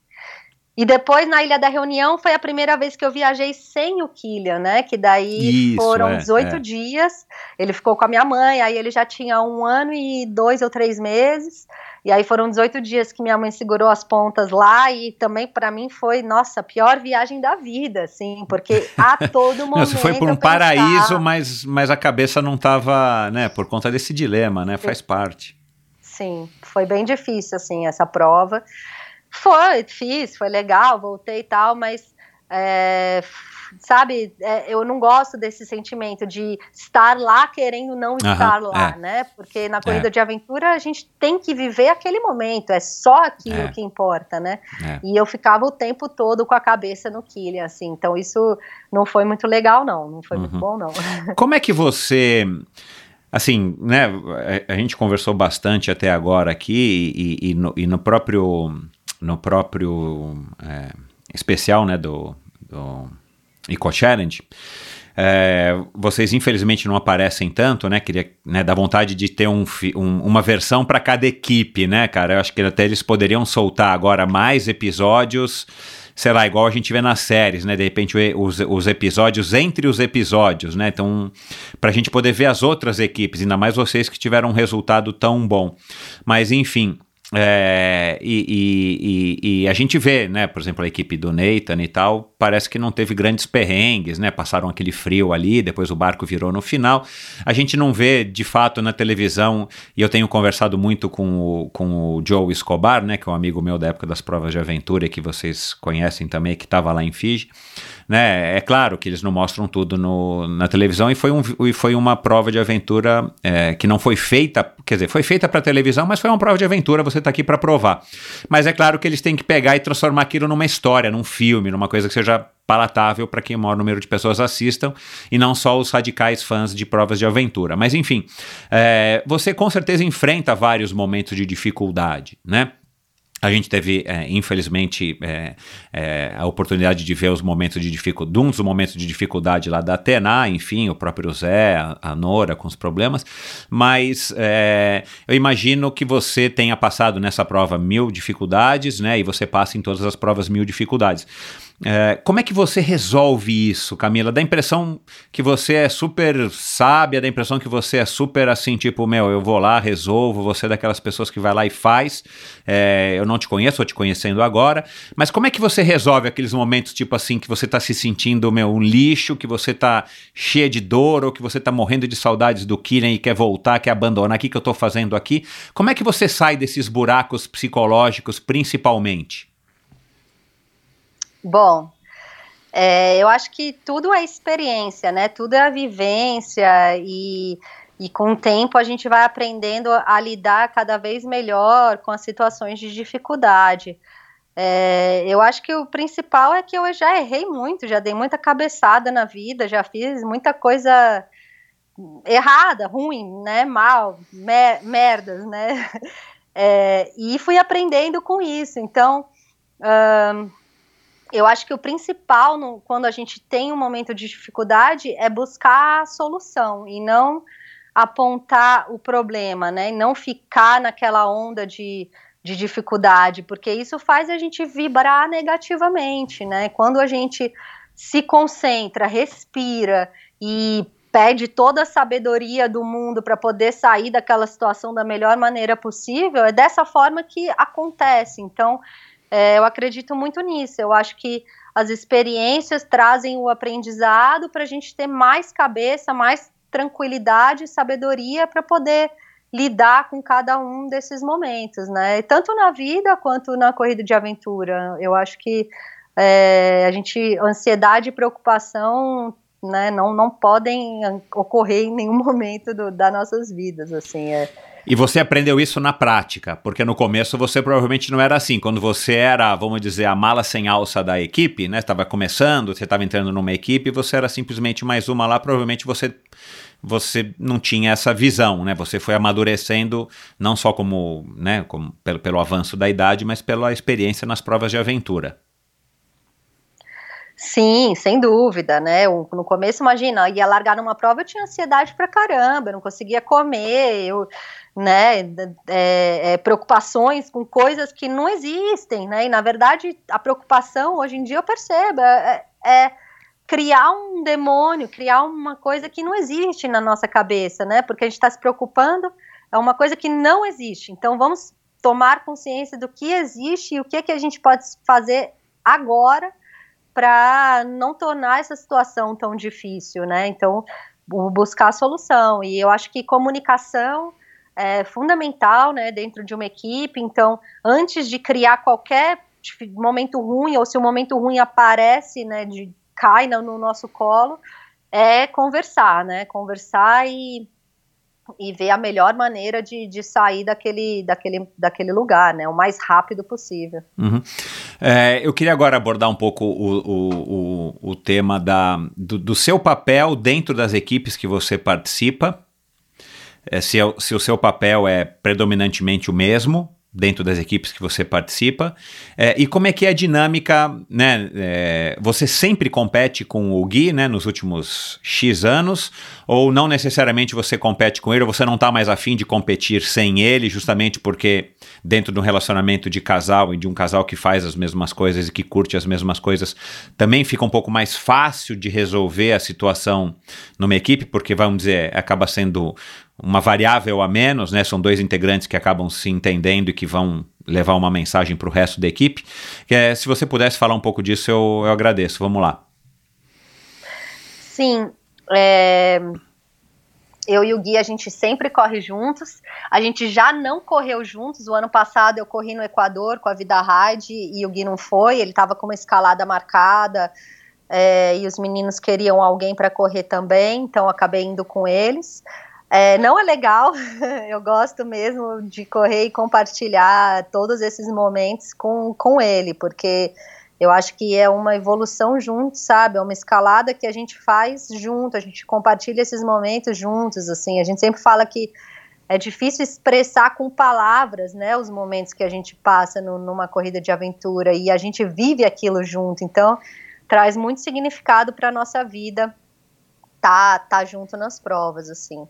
[0.79, 4.07] E depois, na Ilha da Reunião, foi a primeira vez que eu viajei sem o
[4.07, 4.81] Killian, né?
[4.81, 6.59] Que daí Isso, foram é, 18 é.
[6.59, 7.27] dias.
[7.57, 10.69] Ele ficou com a minha mãe, aí ele já tinha um ano e dois ou
[10.69, 11.67] três meses.
[12.05, 14.89] E aí foram 18 dias que minha mãe segurou as pontas lá.
[14.89, 18.45] E também, para mim, foi, nossa, a pior viagem da vida, assim.
[18.47, 19.89] Porque a todo momento.
[19.89, 23.49] Você foi por um pensava- paraíso, mas, mas a cabeça não tava, né?
[23.49, 24.77] Por conta desse dilema, né?
[24.77, 25.59] Faz parte.
[26.01, 28.63] Sim, foi bem difícil, assim, essa prova.
[29.31, 32.13] Foi difícil, foi legal, voltei e tal, mas,
[32.49, 33.23] é,
[33.79, 38.99] sabe, é, eu não gosto desse sentimento de estar lá querendo não estar lá, é.
[38.99, 39.23] né?
[39.35, 43.61] Porque na corrida de aventura a gente tem que viver aquele momento, é só aquilo
[43.61, 43.67] É.
[43.71, 44.59] que importa, né?
[44.83, 44.99] É.
[45.03, 48.57] E eu ficava o tempo todo com a cabeça no Killian, assim, então isso
[48.91, 50.59] não foi muito legal, não, não foi muito Uhum.
[50.59, 50.89] bom, não.
[51.37, 52.45] Como é que você.
[53.31, 54.05] Assim, né?
[54.67, 58.71] A, a gente conversou bastante até agora aqui e, e no, e no próprio.
[59.21, 60.91] No próprio é,
[61.33, 61.97] especial, né?
[61.97, 63.09] Do, do
[63.67, 64.41] Eco Challenge.
[65.17, 67.99] é, vocês infelizmente não aparecem tanto, né?
[67.99, 69.65] Queria né, dar vontade de ter um,
[69.95, 72.35] um- uma versão para cada equipe, né, cara?
[72.35, 75.67] Eu acho que até eles poderiam soltar agora mais episódios,
[76.15, 77.75] sei lá, igual a gente vê nas séries, né?
[77.75, 80.87] De repente os, os episódios entre os episódios, né?
[80.87, 81.29] Então,
[81.81, 85.45] pra gente poder ver as outras equipes, ainda mais vocês que tiveram um resultado tão
[85.45, 85.75] bom.
[86.25, 86.97] Mas enfim.
[87.31, 91.87] É, e, e, e, a gente vê, né, por exemplo, a equipe do Nathan e
[91.87, 94.31] tal, parece que não teve grandes perrengues, né?
[94.31, 97.05] Passaram aquele frio ali, depois o barco virou no final.
[97.45, 101.69] A gente não vê de fato na televisão, e eu tenho conversado muito com o,
[101.69, 104.57] com o Joe Escobar, né, que é um amigo meu da época das provas de
[104.57, 107.49] aventura, que vocês conhecem também, que estava lá em Fiji.
[108.07, 108.57] Né?
[108.57, 111.93] É claro que eles não mostram tudo no, na televisão e foi, um, e foi
[111.93, 116.07] uma prova de aventura é, que não foi feita, quer dizer, foi feita para televisão,
[116.07, 118.01] mas foi uma prova de aventura, você está aqui para provar.
[118.49, 121.71] Mas é claro que eles têm que pegar e transformar aquilo numa história, num filme,
[121.71, 124.93] numa coisa que seja palatável para que o maior número de pessoas assistam
[125.31, 127.75] e não só os radicais fãs de provas de aventura.
[127.75, 128.25] Mas enfim,
[128.69, 132.73] é, você com certeza enfrenta vários momentos de dificuldade, né?
[133.41, 135.55] A gente teve, é, infelizmente, é,
[135.93, 139.81] é, a oportunidade de ver os momentos de dificuldade, um dos momentos de dificuldade lá
[139.81, 143.25] da Atena, enfim, o próprio Zé, a, a Nora com os problemas,
[143.69, 149.45] mas é, eu imagino que você tenha passado nessa prova mil dificuldades, né, e você
[149.45, 151.25] passa em todas as provas mil dificuldades.
[151.85, 154.33] É, como é que você resolve isso, Camila?
[154.33, 154.99] Dá a impressão
[155.31, 159.29] que você é super sábia, dá a impressão que você é super assim, tipo, meu,
[159.29, 162.23] eu vou lá, resolvo, você é daquelas pessoas que vai lá e faz.
[162.67, 164.83] É, eu não te conheço, estou te conhecendo agora,
[165.15, 168.51] mas como é que você resolve aqueles momentos, tipo assim, que você está se sentindo,
[168.51, 170.03] meu, um lixo, que você está
[170.33, 173.79] cheia de dor, ou que você está morrendo de saudades do Kiran e quer voltar,
[173.79, 175.45] quer abandonar, o que, que eu estou fazendo aqui?
[175.73, 179.48] Como é que você sai desses buracos psicológicos, principalmente?
[181.43, 181.89] Bom,
[182.71, 185.27] é, eu acho que tudo é experiência, né?
[185.27, 187.57] Tudo é a vivência e,
[187.99, 192.21] e com o tempo a gente vai aprendendo a lidar cada vez melhor com as
[192.21, 193.99] situações de dificuldade.
[194.55, 198.37] É, eu acho que o principal é que eu já errei muito, já dei muita
[198.37, 201.25] cabeçada na vida, já fiz muita coisa
[202.25, 203.65] errada, ruim, né?
[203.65, 205.89] Mal, mer merdas, né?
[206.61, 208.79] É, e fui aprendendo com isso.
[208.79, 209.25] Então,
[211.31, 215.29] eu acho que o principal no, quando a gente tem um momento de dificuldade é
[215.29, 217.43] buscar a solução e não
[217.93, 219.89] apontar o problema, né?
[219.89, 222.09] E não ficar naquela onda de,
[222.43, 226.69] de dificuldade, porque isso faz a gente vibrar negativamente, né?
[226.69, 227.51] Quando a gente
[227.95, 230.11] se concentra, respira
[230.41, 235.75] e pede toda a sabedoria do mundo para poder sair daquela situação da melhor maneira
[235.75, 238.41] possível, é dessa forma que acontece.
[238.41, 238.79] Então,
[239.31, 240.81] é, eu acredito muito nisso.
[240.81, 246.51] Eu acho que as experiências trazem o aprendizado para a gente ter mais cabeça, mais
[246.71, 249.11] tranquilidade e sabedoria para poder
[249.51, 252.21] lidar com cada um desses momentos, né?
[252.21, 254.95] Tanto na vida quanto na corrida de aventura.
[254.99, 255.67] Eu acho que
[256.15, 259.33] é, a gente, ansiedade e preocupação,
[259.63, 261.01] né, não, não podem
[261.33, 264.49] ocorrer em nenhum momento do, das nossas vidas, assim, é,
[264.85, 268.59] e você aprendeu isso na prática, porque no começo você provavelmente não era assim.
[268.59, 271.79] Quando você era, vamos dizer, a mala sem alça da equipe, né?
[271.79, 276.13] Estava começando, você estava entrando numa equipe, você era simplesmente mais uma lá, provavelmente você
[276.81, 278.73] você não tinha essa visão, né?
[278.75, 280.07] Você foi amadurecendo
[280.39, 284.71] não só como, né, como pelo, pelo avanço da idade, mas pela experiência nas provas
[284.71, 285.39] de aventura.
[287.41, 289.07] Sim, sem dúvida, né?
[289.07, 293.21] No começo, imagina, ia largar numa prova, eu tinha ansiedade pra caramba, eu não conseguia
[293.21, 294.27] comer, eu
[294.79, 295.19] né,
[295.67, 301.17] é, é, preocupações com coisas que não existem, né, e na verdade a preocupação hoje
[301.17, 302.91] em dia eu percebo é, é,
[303.45, 308.07] criar um demônio, criar uma coisa que não existe na nossa cabeça, né, porque a
[308.07, 309.11] gente está se preocupando
[309.51, 313.85] é uma coisa que não existe, então vamos tomar consciência do que existe e o
[313.85, 315.33] que, que a gente pode fazer
[315.63, 316.31] agora
[316.93, 320.63] para não tornar essa situação tão difícil, né, então
[321.05, 324.13] buscar a solução, e eu acho que comunicação
[324.55, 326.99] é fundamental, né, dentro de uma equipe.
[326.99, 329.19] Então, antes de criar qualquer
[329.73, 334.39] momento ruim, ou se o momento ruim aparece, né, de cai no nosso colo,
[334.91, 337.47] é conversar, né, conversar e,
[338.37, 342.77] e ver a melhor maneira de, de sair daquele, daquele, daquele lugar, né, o mais
[342.81, 343.81] rápido possível.
[343.97, 344.21] Uhum.
[344.81, 347.09] É, eu queria agora abordar um pouco o, o,
[347.81, 352.45] o, o tema da, do, do seu papel dentro das equipes que você participa,
[353.45, 357.79] é, se, é, se o seu papel é predominantemente o mesmo dentro das equipes que
[357.79, 358.75] você participa
[359.15, 361.29] é, e como é que é a dinâmica, né?
[361.35, 364.07] É, você sempre compete com o Gui, né?
[364.07, 365.91] Nos últimos X anos
[366.25, 369.83] ou não necessariamente você compete com ele ou você não está mais afim de competir
[369.83, 371.51] sem ele justamente porque
[371.83, 375.27] dentro de um relacionamento de casal e de um casal que faz as mesmas coisas
[375.27, 376.55] e que curte as mesmas coisas
[376.97, 380.15] também fica um pouco mais fácil de resolver a situação
[380.57, 382.75] numa equipe porque vamos dizer acaba sendo
[383.21, 384.63] uma variável a menos, né?
[384.63, 388.51] São dois integrantes que acabam se entendendo e que vão levar uma mensagem para o
[388.51, 389.23] resto da equipe.
[389.69, 392.19] É, se você pudesse falar um pouco disso, eu, eu agradeço.
[392.19, 392.63] Vamos lá.
[394.41, 394.91] Sim.
[395.31, 396.01] É...
[397.27, 399.41] Eu e o Gui, a gente sempre corre juntos.
[399.69, 401.47] A gente já não correu juntos.
[401.47, 404.77] O ano passado eu corri no Equador com a Vida Ride e o Gui não
[404.77, 405.19] foi.
[405.19, 407.11] Ele estava com uma escalada marcada
[407.69, 412.23] é, e os meninos queriam alguém para correr também, então acabei indo com eles.
[412.69, 413.73] É, não é legal,
[414.29, 420.13] eu gosto mesmo de correr e compartilhar todos esses momentos com, com ele, porque
[420.59, 422.97] eu acho que é uma evolução junto, sabe?
[422.97, 427.59] É uma escalada que a gente faz junto, a gente compartilha esses momentos juntos, assim.
[427.59, 428.51] A gente sempre fala que
[429.07, 433.81] é difícil expressar com palavras, né, os momentos que a gente passa no, numa corrida
[433.81, 436.23] de aventura e a gente vive aquilo junto.
[436.23, 436.59] Então,
[437.07, 439.33] traz muito significado para nossa vida
[440.21, 442.27] tá tá junto nas provas, assim.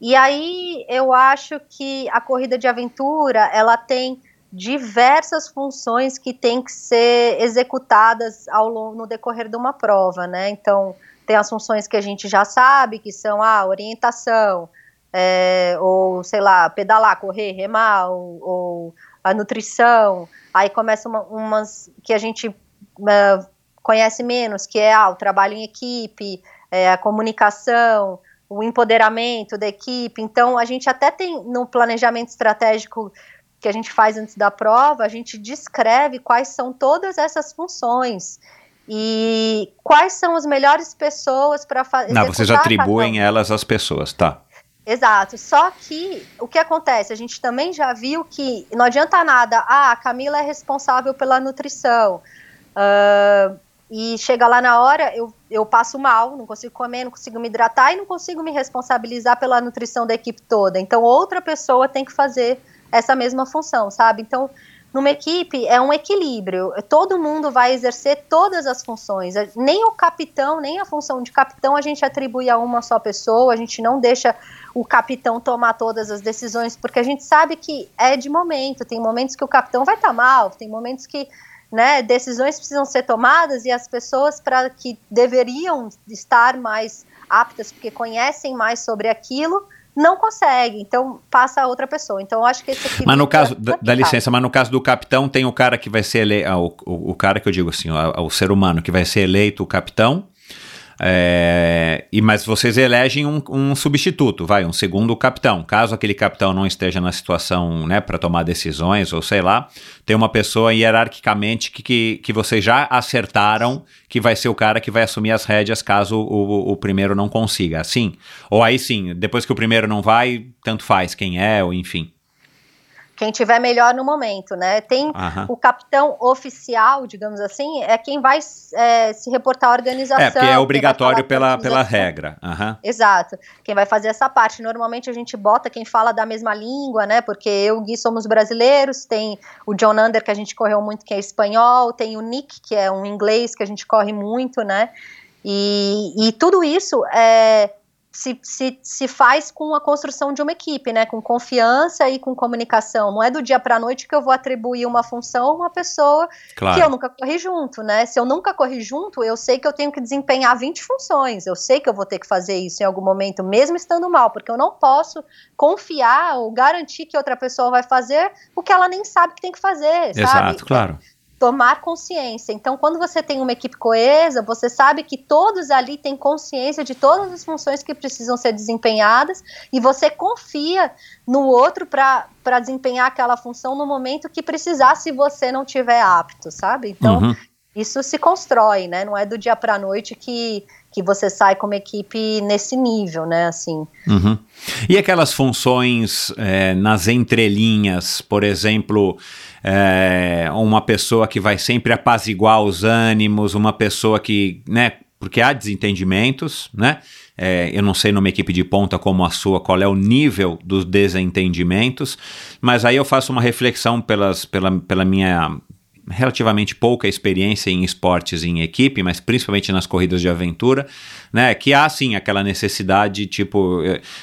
[0.00, 4.20] E aí eu acho que a corrida de aventura ela tem
[4.52, 10.48] diversas funções que têm que ser executadas ao longo, no decorrer de uma prova, né?
[10.48, 10.94] Então,
[11.26, 14.68] tem as funções que a gente já sabe, que são a orientação,
[15.12, 20.26] é, ou sei lá, pedalar, correr, remar, ou, ou a nutrição.
[20.54, 23.46] Aí começa uma, umas que a gente uh,
[23.82, 28.18] conhece menos, que é ah, o trabalho em equipe, é, a comunicação,
[28.48, 30.22] o empoderamento da equipe.
[30.22, 33.12] Então, a gente até tem no planejamento estratégico
[33.60, 38.38] que a gente faz antes da prova, a gente descreve quais são todas essas funções
[38.88, 42.12] e quais são as melhores pessoas para fazer.
[42.12, 44.40] Não, vocês atribuem elas às pessoas, tá?
[44.86, 45.36] Exato.
[45.36, 47.12] Só que o que acontece?
[47.12, 49.62] A gente também já viu que não adianta nada.
[49.68, 52.22] Ah, a Camila é responsável pela nutrição.
[52.74, 53.58] Uh,
[53.90, 57.48] e chega lá na hora, eu, eu passo mal, não consigo comer, não consigo me
[57.48, 60.78] hidratar e não consigo me responsabilizar pela nutrição da equipe toda.
[60.78, 62.60] Então, outra pessoa tem que fazer
[62.92, 64.20] essa mesma função, sabe?
[64.20, 64.50] Então,
[64.92, 66.72] numa equipe é um equilíbrio.
[66.88, 69.34] Todo mundo vai exercer todas as funções.
[69.56, 73.52] Nem o capitão, nem a função de capitão a gente atribui a uma só pessoa.
[73.52, 74.34] A gente não deixa
[74.74, 78.84] o capitão tomar todas as decisões, porque a gente sabe que é de momento.
[78.84, 81.28] Tem momentos que o capitão vai estar tá mal, tem momentos que
[81.70, 87.90] né, decisões precisam ser tomadas e as pessoas para que deveriam estar mais aptas, porque
[87.90, 92.22] conhecem mais sobre aquilo, não consegue, então passa a outra pessoa.
[92.22, 93.04] Então eu acho que esse aqui.
[93.04, 95.90] Mas no caso, é dá, licença, mas no caso do capitão, tem o cara que
[95.90, 98.50] vai ser eleito, ah, o, o, o, cara que eu digo assim, o, o ser
[98.50, 100.28] humano que vai ser eleito o capitão,
[101.00, 105.62] é, e mas vocês elegem um, um, substituto, vai, um segundo capitão.
[105.62, 109.68] Caso aquele capitão não esteja na situação, né, para tomar decisões ou sei lá,
[110.04, 114.80] tem uma pessoa hierarquicamente que, que, que vocês já acertaram que vai ser o cara
[114.80, 117.80] que vai assumir as rédeas caso o, o primeiro não consiga.
[117.80, 118.14] Assim?
[118.50, 122.10] Ou aí sim, depois que o primeiro não vai, tanto faz quem é, ou enfim
[123.18, 124.80] quem tiver melhor no momento, né?
[124.80, 125.12] Tem
[125.48, 128.38] o capitão oficial, digamos assim, é quem vai
[128.74, 130.24] é, se reportar à organização.
[130.24, 132.38] É, porque é obrigatório pela, pela regra.
[132.82, 133.36] Exato.
[133.64, 134.62] Quem vai fazer essa parte.
[134.62, 137.20] Normalmente a gente bota quem fala da mesma língua, né?
[137.20, 139.36] Porque eu e o Gui somos brasileiros, tem
[139.66, 142.76] o John Under, que a gente correu muito, que é espanhol, tem o Nick, que
[142.76, 144.90] é um inglês, que a gente corre muito, né?
[145.44, 147.70] E, e tudo isso é
[148.10, 151.04] se, se, se faz com a construção de uma equipe, né?
[151.04, 153.12] Com confiança e com comunicação.
[153.12, 155.70] Não é do dia para a noite que eu vou atribuir uma função a uma
[155.70, 156.76] pessoa claro.
[156.76, 158.06] que eu nunca corri junto, né?
[158.06, 161.46] Se eu nunca corri junto, eu sei que eu tenho que desempenhar 20 funções.
[161.46, 164.30] Eu sei que eu vou ter que fazer isso em algum momento, mesmo estando mal,
[164.30, 165.22] porque eu não posso
[165.56, 169.52] confiar ou garantir que outra pessoa vai fazer o que ela nem sabe que tem
[169.52, 170.64] que fazer, Exato, sabe?
[170.64, 170.98] claro
[171.38, 172.52] tomar consciência.
[172.52, 176.94] Então, quando você tem uma equipe coesa, você sabe que todos ali têm consciência de
[176.94, 179.42] todas as funções que precisam ser desempenhadas
[179.72, 180.90] e você confia
[181.26, 186.50] no outro para desempenhar aquela função no momento que precisar, se você não tiver apto,
[186.50, 186.90] sabe?
[186.90, 187.36] Então, uhum.
[187.76, 189.04] isso se constrói, né?
[189.04, 193.26] Não é do dia para a noite que que você sai como equipe nesse nível,
[193.26, 193.46] né?
[193.46, 193.86] Assim.
[194.06, 194.38] Uhum.
[194.88, 199.18] E aquelas funções é, nas entrelinhas, por exemplo,
[199.62, 204.92] é, uma pessoa que vai sempre apaziguar os ânimos, uma pessoa que, né?
[205.18, 206.98] Porque há desentendimentos, né?
[207.36, 210.58] É, eu não sei numa equipe de ponta como a sua qual é o nível
[210.64, 212.18] dos desentendimentos,
[212.60, 215.56] mas aí eu faço uma reflexão pelas, pela, pela minha
[216.10, 220.86] relativamente pouca experiência em esportes em equipe, mas principalmente nas corridas de aventura,
[221.32, 221.54] né?
[221.54, 223.82] Que há sim aquela necessidade, tipo,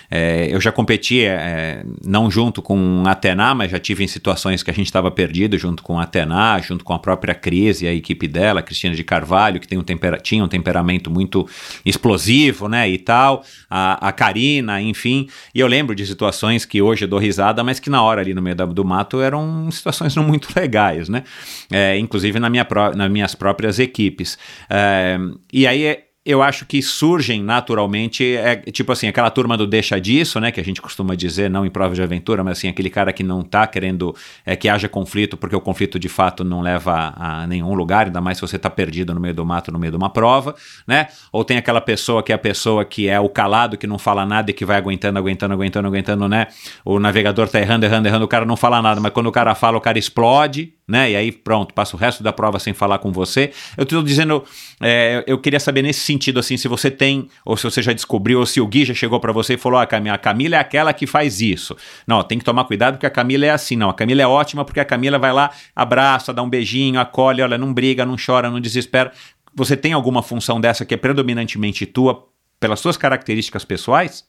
[0.09, 4.61] é, eu já competi é, não junto com a Atena, mas já tive em situações
[4.63, 7.87] que a gente estava perdido junto com a Atena, junto com a própria Cris e
[7.87, 11.47] a equipe dela, Cristina de Carvalho, que tem um tempera tinha um temperamento muito
[11.85, 12.89] explosivo, né?
[12.89, 15.27] E tal, a, a Karina, enfim.
[15.53, 18.33] E eu lembro de situações que hoje eu dou risada, mas que na hora ali
[18.33, 21.23] no meio do mato eram situações não muito legais, né?
[21.71, 22.65] É, inclusive na minha
[22.95, 24.37] nas minhas próprias equipes.
[24.69, 25.17] É,
[25.51, 30.39] e aí eu acho que surgem naturalmente, é tipo assim, aquela turma do deixa disso,
[30.39, 33.13] né, que a gente costuma dizer, não em prova de aventura, mas assim, aquele cara
[33.13, 37.13] que não tá querendo é, que haja conflito, porque o conflito de fato não leva
[37.15, 39.91] a nenhum lugar, ainda mais se você tá perdido no meio do mato, no meio
[39.91, 40.55] de uma prova,
[40.87, 43.99] né, ou tem aquela pessoa que é a pessoa que é o calado, que não
[43.99, 46.47] fala nada e que vai aguentando, aguentando, aguentando, aguentando, né,
[46.83, 49.53] o navegador tá errando, errando, errando, o cara não fala nada, mas quando o cara
[49.53, 51.11] fala, o cara explode, né?
[51.11, 53.51] E aí pronto, passa o resto da prova sem falar com você.
[53.75, 54.43] Eu estou dizendo,
[54.81, 58.39] é, eu queria saber nesse sentido assim, se você tem ou se você já descobriu
[58.39, 60.93] ou se o Gui já chegou para você e falou, ah, a Camila é aquela
[60.93, 61.75] que faz isso.
[62.05, 63.75] Não, tem que tomar cuidado porque a Camila é assim.
[63.75, 67.41] Não, a Camila é ótima porque a Camila vai lá, abraça, dá um beijinho, acolhe,
[67.41, 69.11] olha, não briga, não chora, não desespera.
[69.55, 72.27] Você tem alguma função dessa que é predominantemente tua
[72.59, 74.25] pelas suas características pessoais?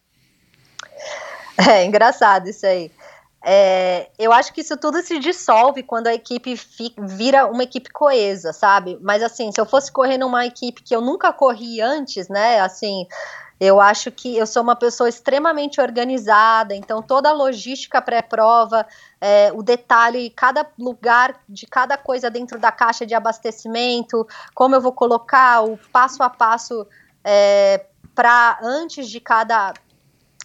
[1.59, 2.91] É engraçado isso aí.
[3.49, 7.89] É, eu acho que isso tudo se dissolve quando a equipe fica, vira uma equipe
[7.91, 8.99] coesa, sabe?
[9.01, 12.59] Mas assim, se eu fosse correr numa equipe que eu nunca corri antes, né?
[12.59, 13.07] Assim,
[13.61, 18.85] eu acho que eu sou uma pessoa extremamente organizada, então toda a logística pré-prova,
[19.21, 24.81] é, o detalhe, cada lugar de cada coisa dentro da caixa de abastecimento, como eu
[24.81, 26.85] vou colocar o passo a passo
[27.23, 29.73] é, para antes de cada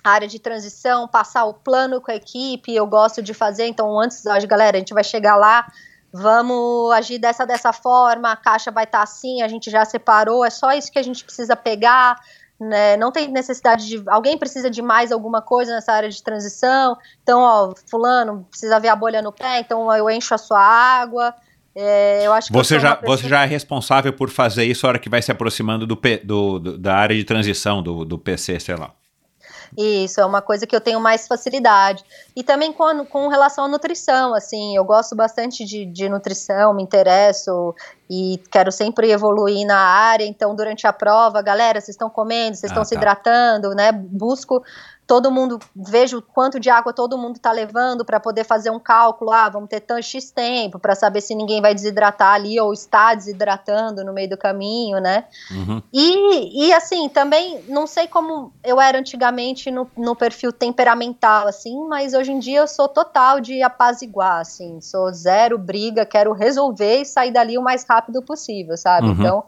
[0.03, 4.23] área de transição, passar o plano com a equipe, eu gosto de fazer, então antes,
[4.47, 5.71] galera, a gente vai chegar lá,
[6.11, 10.45] vamos agir dessa dessa forma, a caixa vai estar tá assim, a gente já separou,
[10.45, 12.19] é só isso que a gente precisa pegar,
[12.59, 12.95] né?
[12.97, 16.95] Não tem necessidade de alguém precisa de mais alguma coisa nessa área de transição.
[17.23, 21.33] Então, ó, fulano precisa ver a bolha no pé, então eu encho a sua água.
[21.73, 23.17] É, eu acho que você já pessoa...
[23.17, 26.59] você já é responsável por fazer isso a hora que vai se aproximando do, do,
[26.59, 28.93] do da área de transição do, do PC, sei lá.
[29.77, 32.03] Isso, é uma coisa que eu tenho mais facilidade.
[32.35, 36.83] E também com, com relação à nutrição, assim, eu gosto bastante de, de nutrição, me
[36.83, 37.73] interesso
[38.09, 40.25] e quero sempre evoluir na área.
[40.25, 42.99] Então, durante a prova, galera, vocês estão comendo, vocês estão ah, se tá.
[42.99, 43.91] hidratando, né?
[43.91, 44.61] Busco
[45.11, 49.29] todo mundo, vejo quanto de água todo mundo está levando para poder fazer um cálculo,
[49.33, 53.13] ah, vamos ter tanto X tempo, para saber se ninguém vai desidratar ali ou está
[53.13, 55.25] desidratando no meio do caminho, né?
[55.51, 55.83] Uhum.
[55.91, 61.85] E, e assim, também, não sei como eu era antigamente no, no perfil temperamental, assim,
[61.89, 67.01] mas hoje em dia eu sou total de apaziguar, assim, sou zero briga, quero resolver
[67.01, 69.07] e sair dali o mais rápido possível, sabe?
[69.07, 69.13] Uhum.
[69.13, 69.43] Então,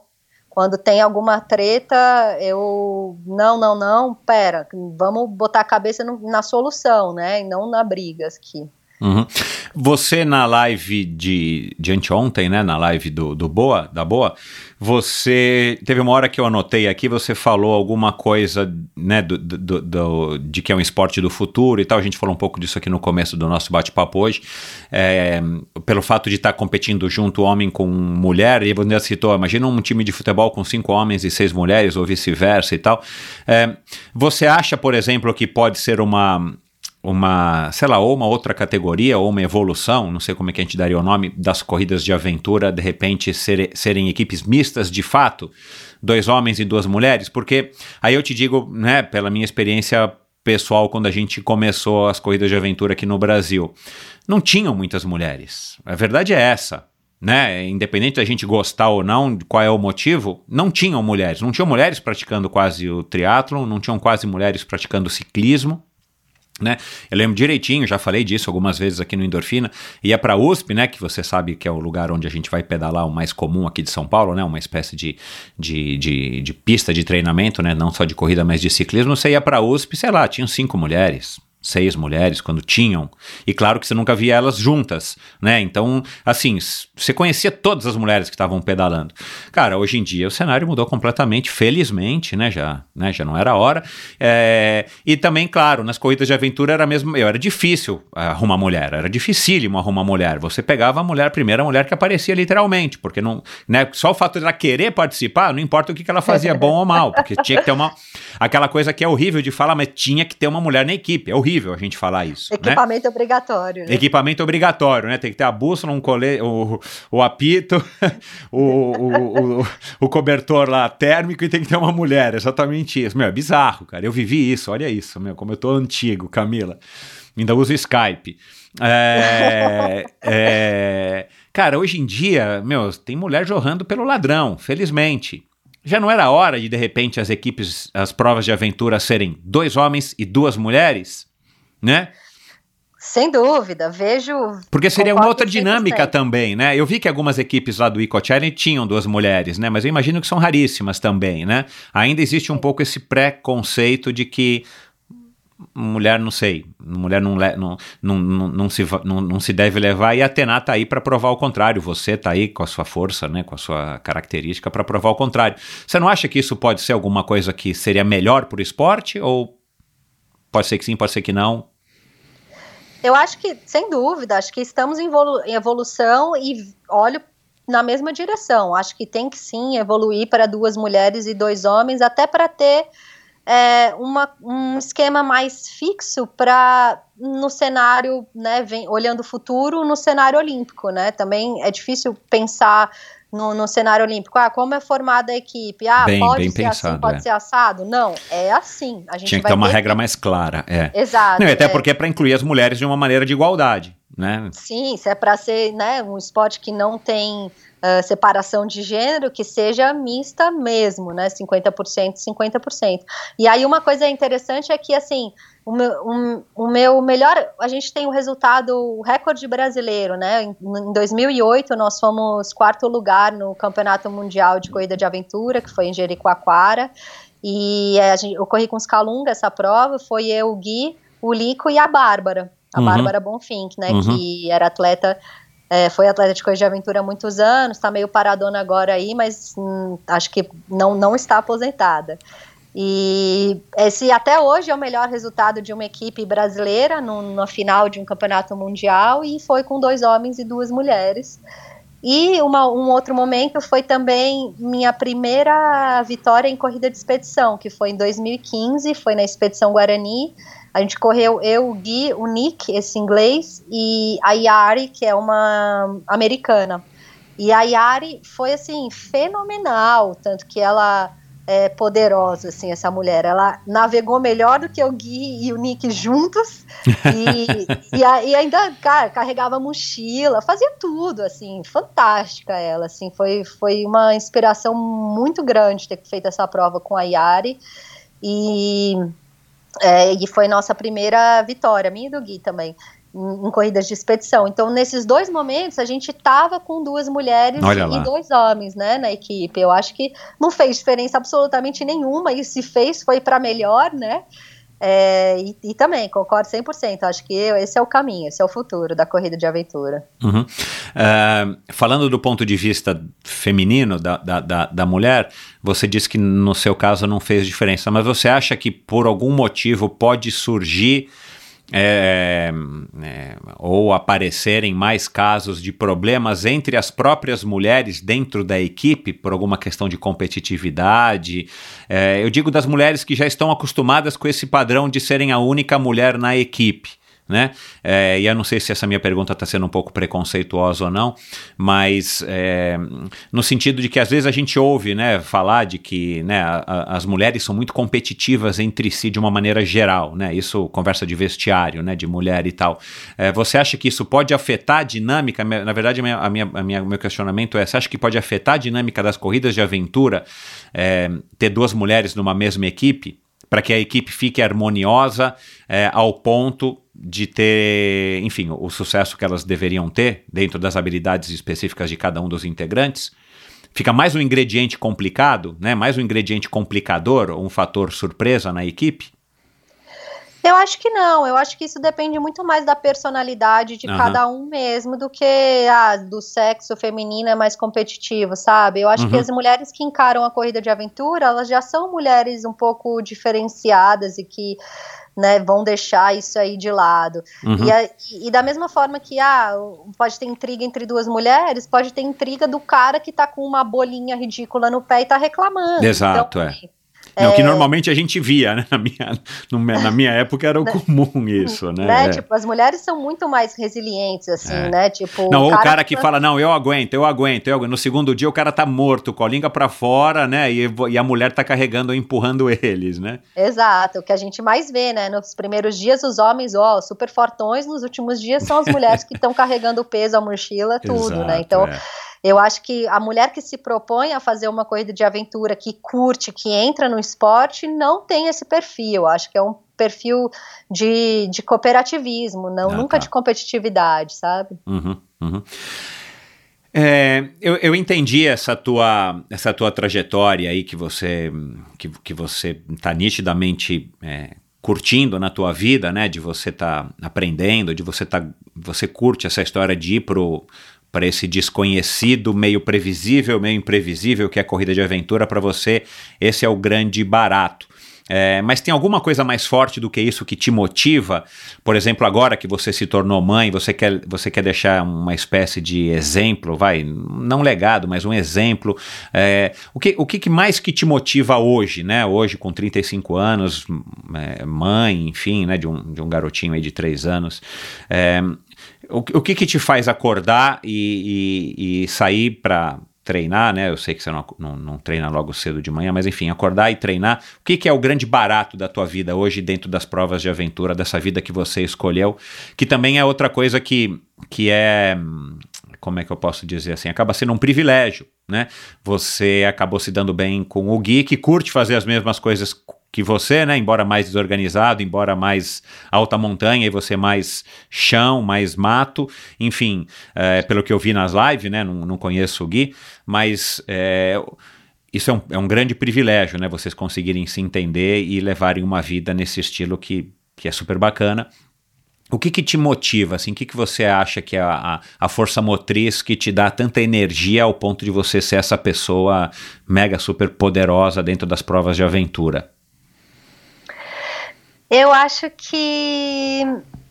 [0.53, 3.17] quando tem alguma treta, eu.
[3.25, 7.41] Não, não, não, pera, vamos botar a cabeça no, na solução, né?
[7.41, 8.69] E não na briga aqui.
[9.01, 9.25] Uhum.
[9.75, 14.35] Você na live de, de anteontem, né, na live do, do Boa, da Boa,
[14.79, 19.81] você teve uma hora que eu anotei aqui, você falou alguma coisa, né, do, do,
[19.81, 21.97] do, de que é um esporte do futuro e tal.
[21.97, 24.41] A gente falou um pouco disso aqui no começo do nosso bate-papo hoje,
[24.91, 25.41] é,
[25.85, 28.63] pelo fato de estar competindo junto homem com mulher.
[28.63, 32.05] E você citou, imagina um time de futebol com cinco homens e seis mulheres ou
[32.05, 33.01] vice-versa e tal.
[33.47, 33.75] É,
[34.13, 36.53] você acha, por exemplo, que pode ser uma
[37.03, 40.61] uma, sei lá, ou uma outra categoria, ou uma evolução, não sei como é que
[40.61, 44.89] a gente daria o nome, das corridas de aventura, de repente ser, serem equipes mistas
[44.89, 45.51] de fato,
[46.01, 47.71] dois homens e duas mulheres, porque
[48.01, 50.13] aí eu te digo, né, pela minha experiência
[50.45, 53.73] pessoal, quando a gente começou as corridas de aventura aqui no Brasil,
[54.25, 55.77] não tinham muitas mulheres.
[55.85, 56.87] A verdade é essa.
[57.19, 61.39] Né, independente da gente gostar ou não, qual é o motivo, não tinham mulheres.
[61.39, 65.81] Não tinham mulheres praticando quase o triatlon, não tinham quase mulheres praticando ciclismo.
[66.61, 66.77] Né?
[67.09, 69.71] Eu lembro direitinho, já falei disso algumas vezes aqui no Endorfina,
[70.03, 72.49] ia para a USP, né, que você sabe que é o lugar onde a gente
[72.49, 75.17] vai pedalar o mais comum aqui de São Paulo, né, uma espécie de,
[75.57, 79.15] de, de, de pista de treinamento, né, não só de corrida, mas de ciclismo.
[79.15, 83.09] Você ia para USP, sei lá, tinham cinco mulheres, seis mulheres quando tinham.
[83.47, 85.61] E claro que você nunca via elas juntas, né?
[85.61, 86.59] Então, assim,
[86.95, 89.13] você conhecia todas as mulheres que estavam pedalando.
[89.51, 92.51] Cara, hoje em dia o cenário mudou completamente, felizmente, né?
[92.51, 93.13] Já, né?
[93.13, 93.81] Já não era hora.
[94.19, 94.85] É...
[95.05, 99.77] E também, claro, nas corridas de aventura era mesmo, era difícil arrumar mulher, era dificílimo
[99.77, 100.39] arrumar mulher.
[100.39, 103.87] Você pegava a mulher, a primeira mulher que aparecia literalmente, porque não, né?
[103.93, 106.73] Só o fato de ela querer participar, não importa o que, que ela fazia, bom
[106.73, 107.93] ou mal, porque tinha que ter uma
[108.39, 111.31] aquela coisa que é horrível de falar, mas tinha que ter uma mulher na equipe.
[111.31, 112.51] É horrível horrível a gente falar isso.
[112.51, 112.57] né?
[112.59, 113.85] Equipamento obrigatório.
[113.85, 113.93] Né?
[113.93, 115.17] Equipamento obrigatório, né?
[115.17, 116.01] Tem que ter a bússola, um
[116.43, 116.79] o,
[117.11, 117.83] o apito,
[118.51, 119.67] o, o, o,
[119.99, 122.33] o, cobertor lá térmico e tem que ter uma mulher.
[122.33, 123.17] Exatamente isso.
[123.17, 124.05] Meu, é bizarro, cara.
[124.05, 126.77] Eu vivi isso, olha isso, meu, como eu tô antigo, Camila.
[127.37, 128.37] Ainda uso Skype.
[128.81, 135.43] É, é, cara, hoje em dia, meu, tem mulher jorrando pelo ladrão, felizmente.
[135.85, 139.75] Já não era hora de, de repente, as equipes, as provas de aventura serem dois
[139.75, 141.27] homens e duas mulheres,
[141.83, 142.09] né?
[142.97, 144.33] Sem dúvida, vejo.
[144.71, 146.09] Porque seria uma outra dinâmica 100%.
[146.09, 146.73] também, né?
[146.73, 149.69] Eu vi que algumas equipes lá do Eco Challenge tinham duas mulheres, né?
[149.69, 151.65] Mas eu imagino que são raríssimas também, né?
[151.93, 154.63] Ainda existe um pouco esse pré-conceito de que
[155.75, 160.15] mulher não sei, mulher não, não, não, não, não, se, não, não se deve levar
[160.15, 162.85] e a Atena tá aí para provar o contrário, você tá aí com a sua
[162.85, 165.57] força, né, com a sua característica para provar o contrário.
[165.85, 169.19] Você não acha que isso pode ser alguma coisa que seria melhor para o esporte
[169.19, 169.59] ou
[170.51, 171.72] pode ser que sim, pode ser que não?
[173.03, 175.09] Eu acho que, sem dúvida, acho que estamos em,
[175.47, 177.21] evolução e olho
[177.67, 178.73] na mesma direção.
[178.73, 182.87] Acho que tem que sim evoluir para duas mulheres e dois homens, até para ter
[183.45, 189.95] é, uma, um esquema mais fixo para no cenário, né, vem, olhando o futuro no
[189.95, 191.11] cenário olímpico, né?
[191.11, 192.89] Também é difícil pensar
[193.33, 194.37] no, no cenário olímpico.
[194.37, 195.87] Ah, como é formada a equipe?
[195.87, 197.19] Ah, bem, pode bem ser pensado, assim, pode é.
[197.19, 197.83] ser assado?
[197.83, 199.03] Não, é assim.
[199.09, 200.91] A gente Tinha que ter uma ter regra mais clara, é.
[200.93, 201.43] Exato.
[201.43, 201.67] Não, até é.
[201.67, 204.49] porque é para incluir as mulheres de uma maneira de igualdade, né?
[204.53, 207.51] Sim, se é para ser né, um esporte que não tem
[207.85, 211.27] ah, separação de gênero, que seja mista mesmo, né?
[211.27, 212.99] 50%, 50%.
[213.37, 215.33] E aí uma coisa interessante é que, assim,
[215.65, 217.35] o meu, um- o meu melhor...
[217.59, 220.43] A gente tem o resultado, o recorde brasileiro, né?
[220.43, 225.69] Em, em 2008, nós fomos quarto lugar no Campeonato Mundial de Corrida de Aventura, que
[225.69, 226.89] foi em Jericoacoara.
[227.43, 230.95] E eh, a gente, eu corri com os Calunga essa prova, foi eu, o Gui,
[231.21, 232.49] o Lico e a Bárbara.
[232.73, 232.85] A Uhum.
[232.85, 233.91] Bárbara Bonfink, né?
[233.91, 234.01] Uhum.
[234.01, 235.19] Que era atleta
[235.73, 239.15] é, foi atleta de corrida de aventura há muitos anos, está meio paradona agora aí,
[239.15, 242.19] mas hum, acho que não, não está aposentada.
[242.75, 247.99] E esse até hoje é o melhor resultado de uma equipe brasileira na final de
[247.99, 251.39] um campeonato mundial e foi com dois homens e duas mulheres.
[252.03, 257.69] E uma- um outro momento foi também minha primeira vitória em corrida de expedição, que
[257.71, 260.35] foi em 2015, foi na Expedição Guarani.
[260.73, 265.13] A gente correu eu, o Gui, o Nick, esse inglês, e a Yari, que é
[265.13, 266.83] uma americana.
[267.37, 271.11] E a Yari foi, assim, fenomenal, tanto que ela
[271.45, 273.25] é poderosa, assim, essa mulher.
[273.25, 276.65] Ela navegou melhor do que o Gui e o Nick juntos,
[277.13, 277.67] e,
[277.97, 283.85] e, a- e ainda, cara, carregava mochila, fazia tudo, assim, fantástica ela, assim, foi, foi
[283.85, 287.59] uma inspiração muito grande ter feito essa prova com a Yari,
[288.21, 288.95] e,
[289.81, 292.75] é, e foi nossa primeira vitória, minha e do Gui também,
[293.13, 294.47] em, em corridas de expedição.
[294.47, 299.11] Então, nesses dois momentos, a gente tava com duas mulheres e dois homens, né, na
[299.11, 299.59] equipe.
[299.59, 304.23] Eu acho que não fez diferença absolutamente nenhuma, e se fez, foi para melhor, né,
[304.79, 308.49] é, e, e também, concordo 100%, acho que esse é o caminho, esse é o
[308.49, 310.03] futuro da corrida de aventura.
[310.21, 310.45] Uhum.
[310.95, 315.29] Ah, falando do ponto de vista feminino da, da, da mulher,
[315.61, 319.31] você disse que no seu caso não fez diferença, mas você acha que por algum
[319.31, 321.09] motivo pode surgir
[321.71, 322.51] é,
[323.01, 329.31] é, ou aparecerem mais casos de problemas entre as próprias mulheres dentro da equipe por
[329.31, 331.47] alguma questão de competitividade?
[331.87, 335.39] É, eu digo das mulheres que já estão acostumadas com esse padrão de serem a
[335.39, 337.51] única mulher na equipe né?
[337.83, 340.91] É, e eu não sei se essa minha pergunta está sendo um pouco preconceituosa ou
[340.91, 341.15] não,
[341.57, 342.77] mas é,
[343.31, 346.63] no sentido de que às vezes a gente ouve, né, falar de que, né, a-
[346.65, 350.33] a- as mulheres são muito competitivas entre si de uma maneira geral, né?
[350.33, 352.79] Isso conversa de vestiário, né, de mulher e tal.
[353.17, 355.43] É, você acha que isso pode afetar a dinâmica?
[355.43, 358.17] Na verdade, a minha, a minha, a minha- meu questionamento é: você acha que pode
[358.17, 360.25] afetar a dinâmica das corridas de aventura
[360.73, 363.19] é, ter duas mulheres numa mesma equipe?
[363.49, 365.35] para que a equipe fique harmoniosa
[365.69, 371.29] é, ao ponto de ter, enfim, o, sucesso que elas deveriam ter dentro das habilidades
[371.29, 373.11] específicas de cada um dos integrantes.
[373.73, 375.73] Fica mais um ingrediente complicado, né?
[375.73, 379.11] Mais um ingrediente complicador, um fator surpresa na equipe.
[380.43, 383.97] Eu acho que não, eu acho que isso depende muito mais da personalidade de Aham.
[383.97, 385.23] cada um mesmo do que
[385.71, 388.81] ah, do sexo feminino é mais competitivo, sabe?
[388.81, 389.21] Eu acho que Uhum.
[389.21, 394.17] as mulheres que encaram a corrida de aventura, elas já são mulheres um pouco diferenciadas
[394.17, 394.57] e que
[395.15, 397.23] né, vão deixar isso aí de lado.
[397.43, 397.63] Uhum.
[397.65, 397.89] E, a-
[398.21, 399.53] e da mesma forma que ah,
[399.97, 403.63] pode ter intriga entre duas mulheres, pode ter intriga do cara que tá com uma
[403.63, 405.85] bolinha ridícula no pé e tá reclamando.
[405.85, 406.69] Exato, então, é.
[407.15, 407.31] É...
[407.31, 408.65] que normalmente a gente via, né?
[408.71, 411.85] Na minha, na minha época era o comum isso, né?
[411.85, 412.05] né?
[412.05, 412.09] É.
[412.09, 414.69] Tipo, as mulheres são muito mais resilientes, assim, é.
[414.69, 414.89] né?
[414.89, 415.29] Tipo.
[415.29, 417.69] Não, o cara, o cara que fala, não, eu aguento, eu aguento, eu aguento.
[417.69, 420.51] No segundo dia o cara tá morto, com a língua pra fora, né?
[420.51, 423.19] E, e a mulher tá carregando, empurrando eles, né?
[423.35, 425.09] Exato, o que a gente mais vê, né?
[425.09, 429.15] Nos primeiros dias, os homens, ó, super fortões, nos últimos dias são as mulheres que
[429.15, 431.15] estão carregando o peso, a mochila, tudo, né?
[431.15, 431.41] Exato, né?
[431.41, 431.67] Então.
[431.67, 431.79] É
[432.23, 435.73] eu acho que a mulher que se propõe a fazer uma corrida de aventura, que
[435.73, 438.93] curte, que entra no esporte, não tem esse perfil.
[438.93, 440.29] Eu acho que é um perfil
[440.71, 442.99] de, de cooperativismo, não ah, nunca tá.
[442.99, 444.57] de competitividade, sabe?
[444.65, 445.43] Uhum, uhum.
[446.73, 451.31] É, eu, eu entendi essa tua, essa tua trajetória aí que você
[451.77, 456.07] que, que você está nitidamente é, curtindo na tua vida, né?
[456.07, 458.25] De você estar tá aprendendo, de você tá,
[458.55, 460.47] você curte essa história de ir pro
[460.93, 465.81] para esse desconhecido, meio previsível, meio imprevisível que é a corrida de aventura para você,
[466.21, 467.67] esse é o grande barato.
[468.09, 471.23] É, mas tem alguma coisa mais forte do que isso que te motiva?
[471.63, 475.61] Por exemplo, agora que você se tornou mãe, você quer, você quer deixar uma espécie
[475.61, 478.77] de exemplo, vai, não legado, mas um exemplo.
[479.13, 482.05] É, o que, o que mais que te motiva hoje, né?
[482.05, 483.65] Hoje, com 35 anos,
[484.13, 485.57] é, mãe, enfim, né?
[485.57, 487.41] De um, de um garotinho aí de 3 anos.
[487.89, 488.21] É,
[488.89, 493.69] o, o que, que te faz acordar e, e, e sair para treinar, né?
[493.69, 496.71] Eu sei que você não, não, não, treina logo cedo de manhã, mas enfim, acordar
[496.71, 497.21] e treinar.
[497.41, 500.29] O que, que, é o grande barato da tua vida hoje dentro das provas de
[500.29, 502.17] aventura, dessa vida que você escolheu?
[502.55, 503.99] Que também é outra coisa que,
[504.29, 504.97] que é.
[505.79, 506.87] Como é que eu posso dizer assim?
[506.87, 508.47] Acaba sendo um privilégio, né?
[508.85, 512.55] Você acabou se dando bem com o Gui, que curte fazer as mesmas coisas
[512.93, 513.57] que você, né?
[513.57, 519.09] Embora mais desorganizado, embora mais alta montanha e você mais chão, mais mato,
[519.39, 521.63] enfim, é, pelo que eu vi nas lives, né?
[521.63, 524.15] Não, não conheço o Gui, mas é,
[524.93, 526.47] isso é um, é um grande privilégio, né?
[526.47, 531.27] Vocês conseguirem se entender e levarem uma vida nesse estilo que, que é super bacana.
[532.11, 533.31] O que, que te motiva, assim?
[533.31, 536.79] O que, que você acha que é a, a, força motriz que te dá tanta
[536.79, 539.31] energia ao ponto de você ser essa pessoa
[539.67, 542.52] mega super poderosa dentro das provas de aventura?
[544.75, 546.41] Eu acho que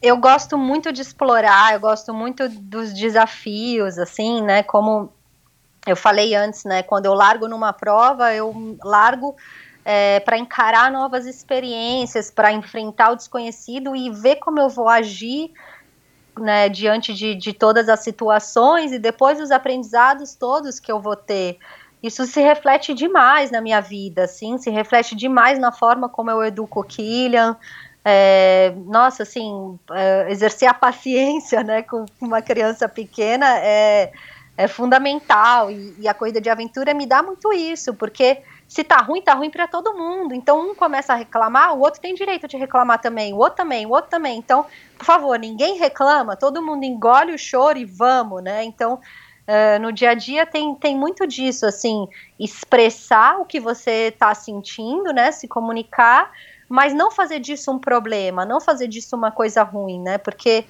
[0.00, 4.62] eu gosto muito de explorar, eu gosto muito dos desafios, assim, né?
[4.62, 5.12] Como
[5.84, 6.84] eu falei antes, né?
[6.84, 9.34] Quando eu largo numa prova, eu largo
[9.84, 15.50] é, para encarar novas experiências, para enfrentar o desconhecido e ver como eu vou agir
[16.38, 21.16] né, diante de, de todas as situações e depois os aprendizados todos que eu vou
[21.16, 21.58] ter
[22.02, 26.42] isso se reflete demais na minha vida, assim, se reflete demais na forma como eu
[26.42, 27.56] educo o Killian.
[28.04, 34.10] É, nossa, assim, é, exercer a paciência, né, com uma criança pequena é,
[34.56, 38.96] é fundamental e, e, a corrida de aventura me dá muito isso, porque se tá
[38.96, 40.34] ruim, tá ruim para todo mundo.
[40.34, 43.86] Então um começa a reclamar, o outro tem direito de reclamar também, o outro também,
[43.86, 44.38] o outro também.
[44.38, 44.66] Então,
[44.98, 48.64] por favor, ninguém reclama, todo mundo engole o choro e vamos, né?
[48.64, 48.98] Então
[49.42, 52.06] Uh, no dia a dia tem, tem muito disso, assim,
[52.38, 56.30] expressar o que você está sentindo, né, se comunicar,
[56.68, 60.64] mas não fazer disso um problema, não fazer disso uma coisa ruim, né, porque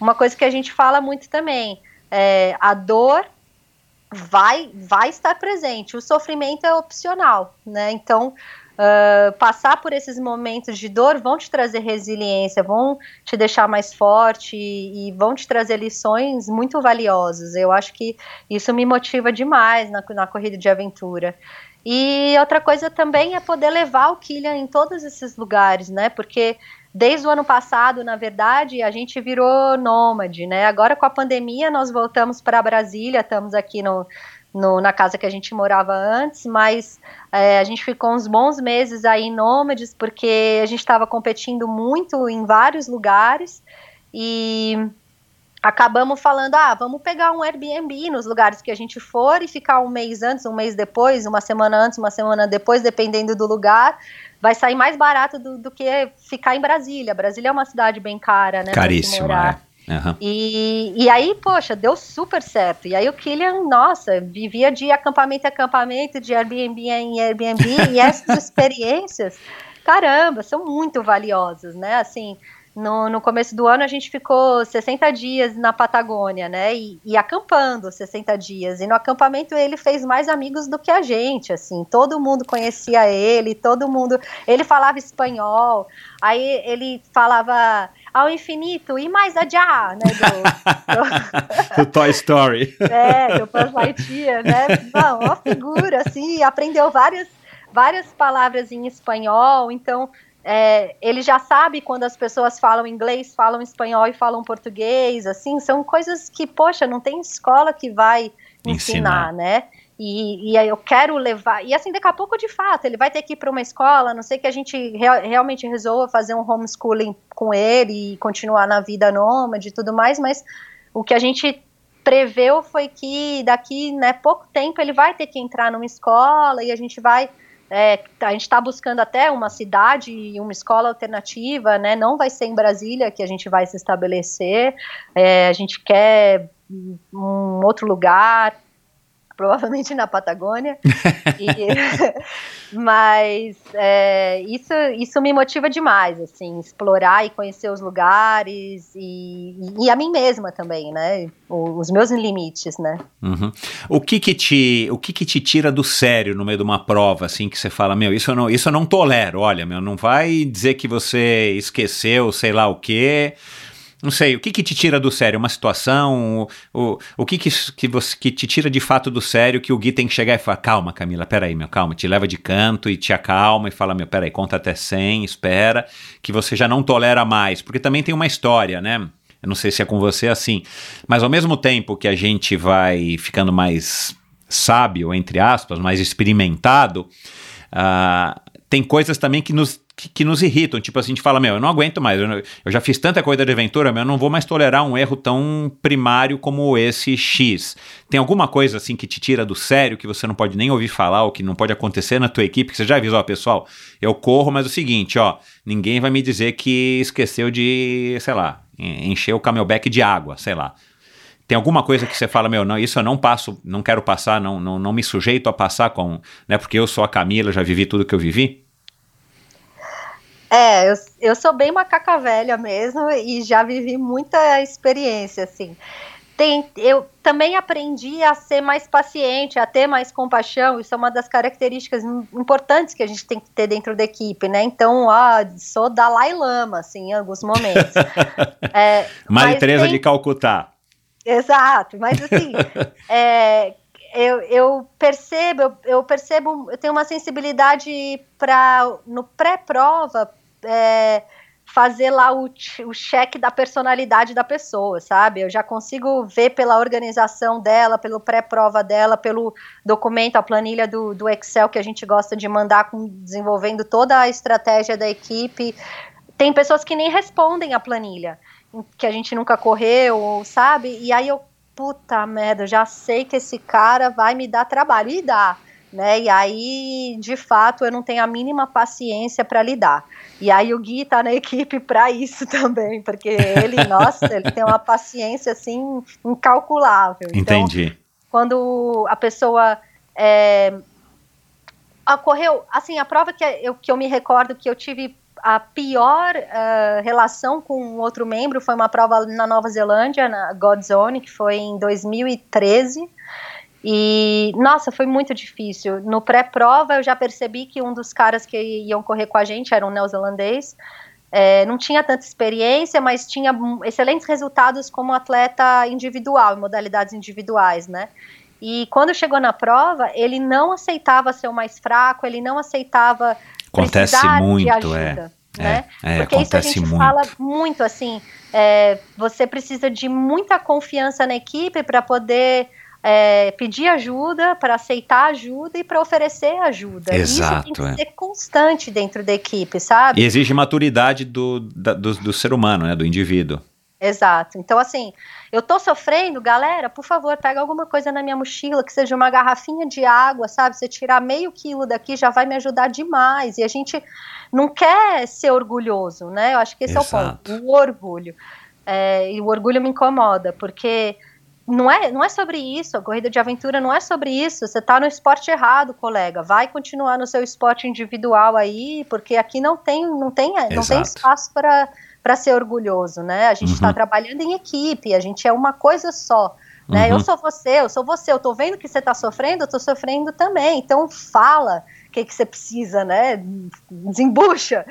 [0.00, 1.80] uma coisa que a gente fala muito também,
[2.10, 3.24] é, a dor
[4.12, 8.34] vai, vai estar presente, o sofrimento é opcional, né, então
[8.76, 13.94] Uh, passar por esses momentos de dor vão te trazer resiliência, vão te deixar mais
[13.94, 17.54] forte e, e, vão te trazer lições muito valiosas.
[17.54, 18.16] Eu acho que
[18.50, 21.34] isso me motiva demais na, na corrida de aventura.
[21.88, 26.08] E outra coisa também é poder levar o Killian em todos esses lugares, né?
[26.08, 26.56] Porque
[26.92, 30.66] desde o ano passado, na verdade, a gente virou nômade, né?
[30.66, 34.04] Agora com a pandemia nós voltamos para Brasília, estamos aqui no,
[34.56, 36.98] no, na casa que a gente morava antes, mas
[37.30, 42.26] é, a gente ficou uns bons meses aí nômades, porque a gente estava competindo muito
[42.26, 43.62] em vários lugares
[44.14, 44.88] e
[45.62, 49.80] acabamos falando, ah, vamos pegar um Airbnb nos lugares que a gente for e ficar
[49.80, 53.98] um mês antes, um mês depois, uma semana antes, uma semana depois, dependendo do lugar,
[54.40, 57.12] vai sair mais barato do, do que ficar em Brasília.
[57.12, 58.72] Brasília é uma cidade bem cara, né?
[58.72, 59.66] Caríssima, é.
[59.88, 60.16] Uhum.
[60.20, 62.88] E, e aí, poxa, deu super certo.
[62.88, 67.98] E aí o Killian, nossa, vivia de acampamento em acampamento, de Airbnb em Airbnb, e
[68.00, 69.38] essas experiências,
[69.84, 71.96] caramba, são muito valiosas, né?
[71.96, 72.36] Assim,
[72.76, 76.74] no, no começo do ano a gente ficou 60 dias na Patagônia, né?
[76.74, 78.80] E, e, acampando 60 dias.
[78.80, 81.86] E no acampamento ele fez mais amigos do que a gente, assim.
[81.90, 84.20] Todo mundo conhecia ele, todo mundo.
[84.46, 85.86] Ele falava espanhol,
[86.20, 90.12] aí ele falava ao infinito e mais adiante, né?
[90.14, 91.84] Do, do...
[91.84, 92.74] do Toy Story.
[92.80, 94.68] É, do Buzz Lightyear, né?
[94.94, 97.28] Não, uma figura, assim, aprendeu várias
[97.70, 100.08] várias palavras em espanhol, então
[100.42, 105.60] é, ele já sabe quando as pessoas falam inglês, falam espanhol e falam português, assim,
[105.60, 108.32] são coisas que, poxa, não tem escola que vai
[108.64, 109.32] ensinar, ensinar.
[109.34, 109.64] né?
[109.98, 111.64] E, e aí eu quero levar.
[111.64, 114.12] E assim, daqui a pouco, de fato, ele vai ter que ir para uma escola,
[114.12, 118.80] não sei que a gente realmente resolva fazer um homeschooling com ele e continuar na
[118.80, 120.44] vida nômade e tudo mais, mas
[120.92, 121.62] o que a gente
[122.04, 126.70] preveu foi que daqui né, pouco tempo ele vai ter que entrar numa escola e
[126.70, 127.28] a gente vai.
[127.68, 131.96] É, a gente está buscando até uma cidade e uma escola alternativa, né?
[131.96, 134.72] Não vai ser em Brasília que a gente vai se estabelecer.
[135.16, 136.48] É, a gente quer
[137.12, 138.54] um outro lugar
[139.36, 140.78] provavelmente na Patagônia.
[141.38, 149.54] e, mas é, isso, isso me motiva demais, assim, explorar e conhecer os lugares e,
[149.78, 151.28] e a mim mesma também, né?
[151.48, 152.98] Os meus limites, né?
[153.22, 153.52] Uhum.
[153.88, 156.84] O que que te, o que que te tira do sério no meio de uma
[156.84, 159.80] prova, assim, que você fala, meu, isso eu não, isso eu não tolero, olha, meu,
[159.80, 163.34] não vai dizer que você esqueceu, sei lá o quê
[164.02, 165.38] não sei, o que que te tira do sério?
[165.38, 166.48] Uma situação?
[166.74, 169.72] O, o, o que que, que, você, que te tira de fato do sério que
[169.72, 172.36] o Gui tem que chegar e falar, calma Camila, peraí, meu, calma, te leva de
[172.36, 175.86] canto e te acalma e fala, meu, peraí, conta até 100, espera,
[176.22, 179.08] que você já não tolera mais, porque também tem uma história, né?
[179.42, 180.62] Eu não sei se é com você assim,
[181.08, 184.14] mas ao mesmo tempo que a gente vai ficando mais
[184.48, 187.08] sábio, entre aspas, mais experimentado,
[187.72, 190.78] uh, tem coisas também que nos que, que, nos irritam.
[190.80, 192.98] Tipo assim, a gente fala, meu, eu não aguento mais, eu, não, eu, já fiz
[192.98, 196.76] tanta coisa de aventura, meu, eu não vou mais tolerar um erro tão primário como
[196.76, 197.76] esse X.
[198.10, 200.88] Tem alguma coisa assim que te tira do sério, que você não pode nem ouvir
[200.88, 203.66] falar, ou que não pode acontecer na tua equipe, que você já avisou, ó, pessoal,
[204.00, 208.34] eu corro, mas é o seguinte, ó, ninguém vai me dizer que esqueceu de, sei
[208.34, 210.74] lá, encher o camelback de água, sei lá.
[211.48, 214.40] Tem alguma coisa que você fala, meu, não, isso eu não passo, não quero passar,
[214.40, 217.62] não, não, não me sujeito a passar com, né, porque eu sou a Camila, já
[217.62, 218.65] vivi tudo que eu vivi?
[220.56, 225.76] É, eu, eu sou bem macaca velha mesmo e já vivi muita experiência, assim.
[226.34, 231.10] Tem, eu também aprendi a ser mais paciente, a ter mais compaixão, isso é uma
[231.10, 232.02] das características
[232.32, 234.62] importantes que a gente tem que ter dentro da equipe, né?
[234.62, 237.94] Então, ah, sou Dalai Lama, assim, em alguns momentos.
[238.72, 239.92] é, Maria Teresa tem...
[239.92, 240.72] de Calcutá.
[241.22, 242.52] Exato, mas assim,
[243.10, 243.74] é,
[244.14, 247.90] eu, eu, percebo, eu, eu, percebo, eu tenho uma sensibilidade
[248.38, 250.30] para no pré-prova
[250.66, 251.22] é,
[251.64, 252.48] fazer lá o,
[252.86, 255.40] o cheque da personalidade da pessoa, sabe?
[255.40, 261.14] Eu já consigo ver pela organização dela, pelo pré-prova dela, pelo documento, a planilha do,
[261.14, 265.74] do Excel que a gente gosta de mandar, com, desenvolvendo toda a estratégia da equipe.
[266.38, 268.38] Tem pessoas que nem respondem a planilha,
[268.96, 270.98] que a gente nunca correu, sabe?
[271.00, 271.40] E aí eu
[271.74, 275.10] puta merda, já sei que esse cara vai me dar trabalho.
[275.10, 275.58] E dá,
[275.92, 276.20] né?
[276.20, 280.04] E aí, de fato, eu não tenho a mínima paciência para lidar.
[280.40, 284.64] E aí o Gui tá na equipe para isso também, porque ele, nossa, ele tem
[284.64, 287.28] uma paciência assim incalculável.
[287.32, 287.98] Então, Entendi.
[288.30, 289.78] Quando a pessoa
[290.14, 290.74] é,
[292.14, 296.34] ocorreu, assim, a prova que eu, que eu me recordo que eu tive a pior
[296.34, 301.30] uh, relação com um outro membro foi uma prova na Nova Zelândia, na Godzone, que
[301.30, 303.08] foi em 2013.
[303.88, 306.00] E, nossa, foi muito difícil.
[306.00, 309.72] No pré-prova, eu já percebi que um dos caras que iam correr com a gente
[309.72, 310.76] era um neozelandês.
[311.30, 317.86] É, não tinha tanta experiência, mas tinha excelentes resultados como atleta individual, em modalidades individuais,
[317.86, 318.08] né?
[318.60, 323.36] E quando chegou na prova, ele não aceitava ser o mais fraco, ele não aceitava
[323.68, 325.30] Acontece muito, é.
[325.56, 325.84] Né?
[326.02, 326.96] É, é, Porque isso a gente muito.
[326.96, 328.20] fala muito assim.
[328.52, 332.68] É, você precisa de muita confiança na equipe para poder
[333.08, 337.14] é, pedir ajuda, para aceitar ajuda e para oferecer ajuda.
[337.14, 337.70] Exato.
[337.70, 338.04] Isso tem que é.
[338.04, 340.20] ser constante dentro da equipe, sabe?
[340.20, 343.60] E exige maturidade do, da, do, do ser humano, né, do indivíduo.
[344.00, 344.58] Exato.
[344.58, 345.12] Então, assim,
[345.52, 349.30] eu tô sofrendo, galera, por favor, pega alguma coisa na minha mochila, que seja uma
[349.30, 350.76] garrafinha de água, sabe?
[350.76, 353.56] Você tirar meio quilo daqui já vai me ajudar demais.
[353.56, 354.02] E a gente
[354.52, 356.54] não quer ser orgulhoso, né?
[356.54, 357.16] Eu acho que esse Exato.
[357.16, 358.34] é o ponto, o orgulho.
[358.84, 361.16] É, e o orgulho me incomoda, porque
[361.66, 364.66] não é, não é sobre isso, a corrida de aventura não é sobre isso.
[364.66, 366.42] Você está no esporte errado, colega.
[366.42, 371.02] Vai continuar no seu esporte individual aí, porque aqui não tem, não tem, não tem
[371.02, 371.88] espaço para
[372.22, 373.46] para ser orgulhoso, né?
[373.46, 373.94] A gente está uhum.
[373.94, 376.56] trabalhando em equipe, a gente é uma coisa só.
[376.88, 377.06] Né?
[377.06, 377.12] Uhum.
[377.12, 379.78] Eu sou você, eu sou você, eu tô vendo que você está sofrendo, eu tô
[379.78, 380.80] sofrendo também.
[380.80, 383.40] Então fala o que, que você precisa, né?
[383.88, 384.84] Desembucha.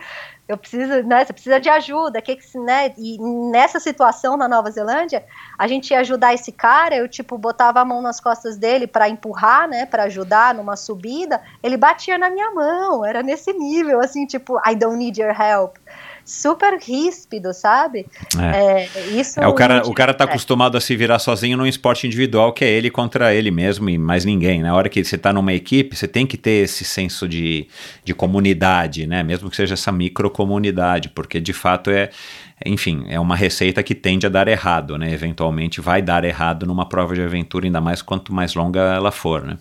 [0.48, 3.18] Eu preciso, né, você precisa de ajuda, que que, né, e
[3.52, 5.26] nessa situação na Nova Zelândia,
[5.58, 9.10] a gente ia ajudar esse cara, eu, tipo, botava a mão nas costas dele para
[9.10, 14.26] empurrar, né, para ajudar numa subida, ele batia na minha mão, era nesse nível, assim,
[14.26, 15.78] tipo, I don't need your help
[16.26, 18.08] super ríspido, sabe?
[18.38, 18.88] É.
[18.96, 20.28] é isso é, o cara, o cara tá é.
[20.28, 23.98] acostumado a se virar sozinho num esporte individual que é ele contra ele mesmo e
[23.98, 24.64] mais ninguém.
[24.64, 27.68] Na hora que você tá numa equipe, você tem que ter esse senso de,
[28.04, 29.22] de comunidade, né?
[29.22, 32.10] Mesmo que seja essa microcomunidade, porque de fato é
[32.66, 35.12] enfim, é uma receita que tende a dar errado, né?
[35.12, 39.44] Eventualmente vai dar errado numa prova de aventura, ainda mais quanto mais longa ela for,
[39.44, 39.58] né?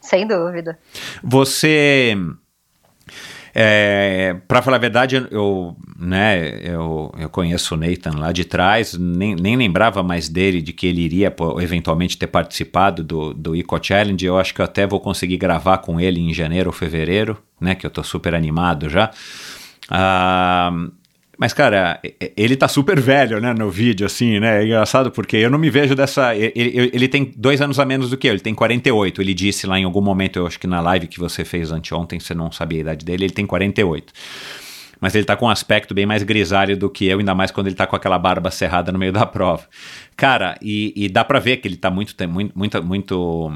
[0.00, 0.78] Sem dúvida.
[1.22, 2.16] Você
[3.54, 8.94] é, para falar a verdade, eu, né, eu, eu conheço o Nathan lá de trás,
[8.98, 13.78] nem, nem lembrava mais dele, de que ele iria eventualmente ter participado do, do Eco
[13.80, 14.24] Challenge.
[14.26, 17.76] Eu acho que eu até vou conseguir gravar com ele em janeiro ou fevereiro, né,
[17.76, 19.12] que eu tô super animado já.
[19.88, 20.72] Ah,
[21.36, 22.00] mas, cara,
[22.36, 24.62] ele tá super velho, né, no vídeo, assim, né?
[24.62, 26.34] É engraçado porque eu não me vejo dessa.
[26.34, 29.20] Ele, ele tem dois anos a menos do que eu, ele tem 48.
[29.20, 32.20] Ele disse lá em algum momento, eu acho que na live que você fez anteontem,
[32.20, 34.12] você não sabia a idade dele, ele tem 48.
[35.00, 37.66] Mas ele tá com um aspecto bem mais grisalho do que eu, ainda mais quando
[37.66, 39.64] ele tá com aquela barba cerrada no meio da prova.
[40.16, 42.14] Cara, e, e dá pra ver que ele tá muito.
[42.28, 43.52] muito, muito, muito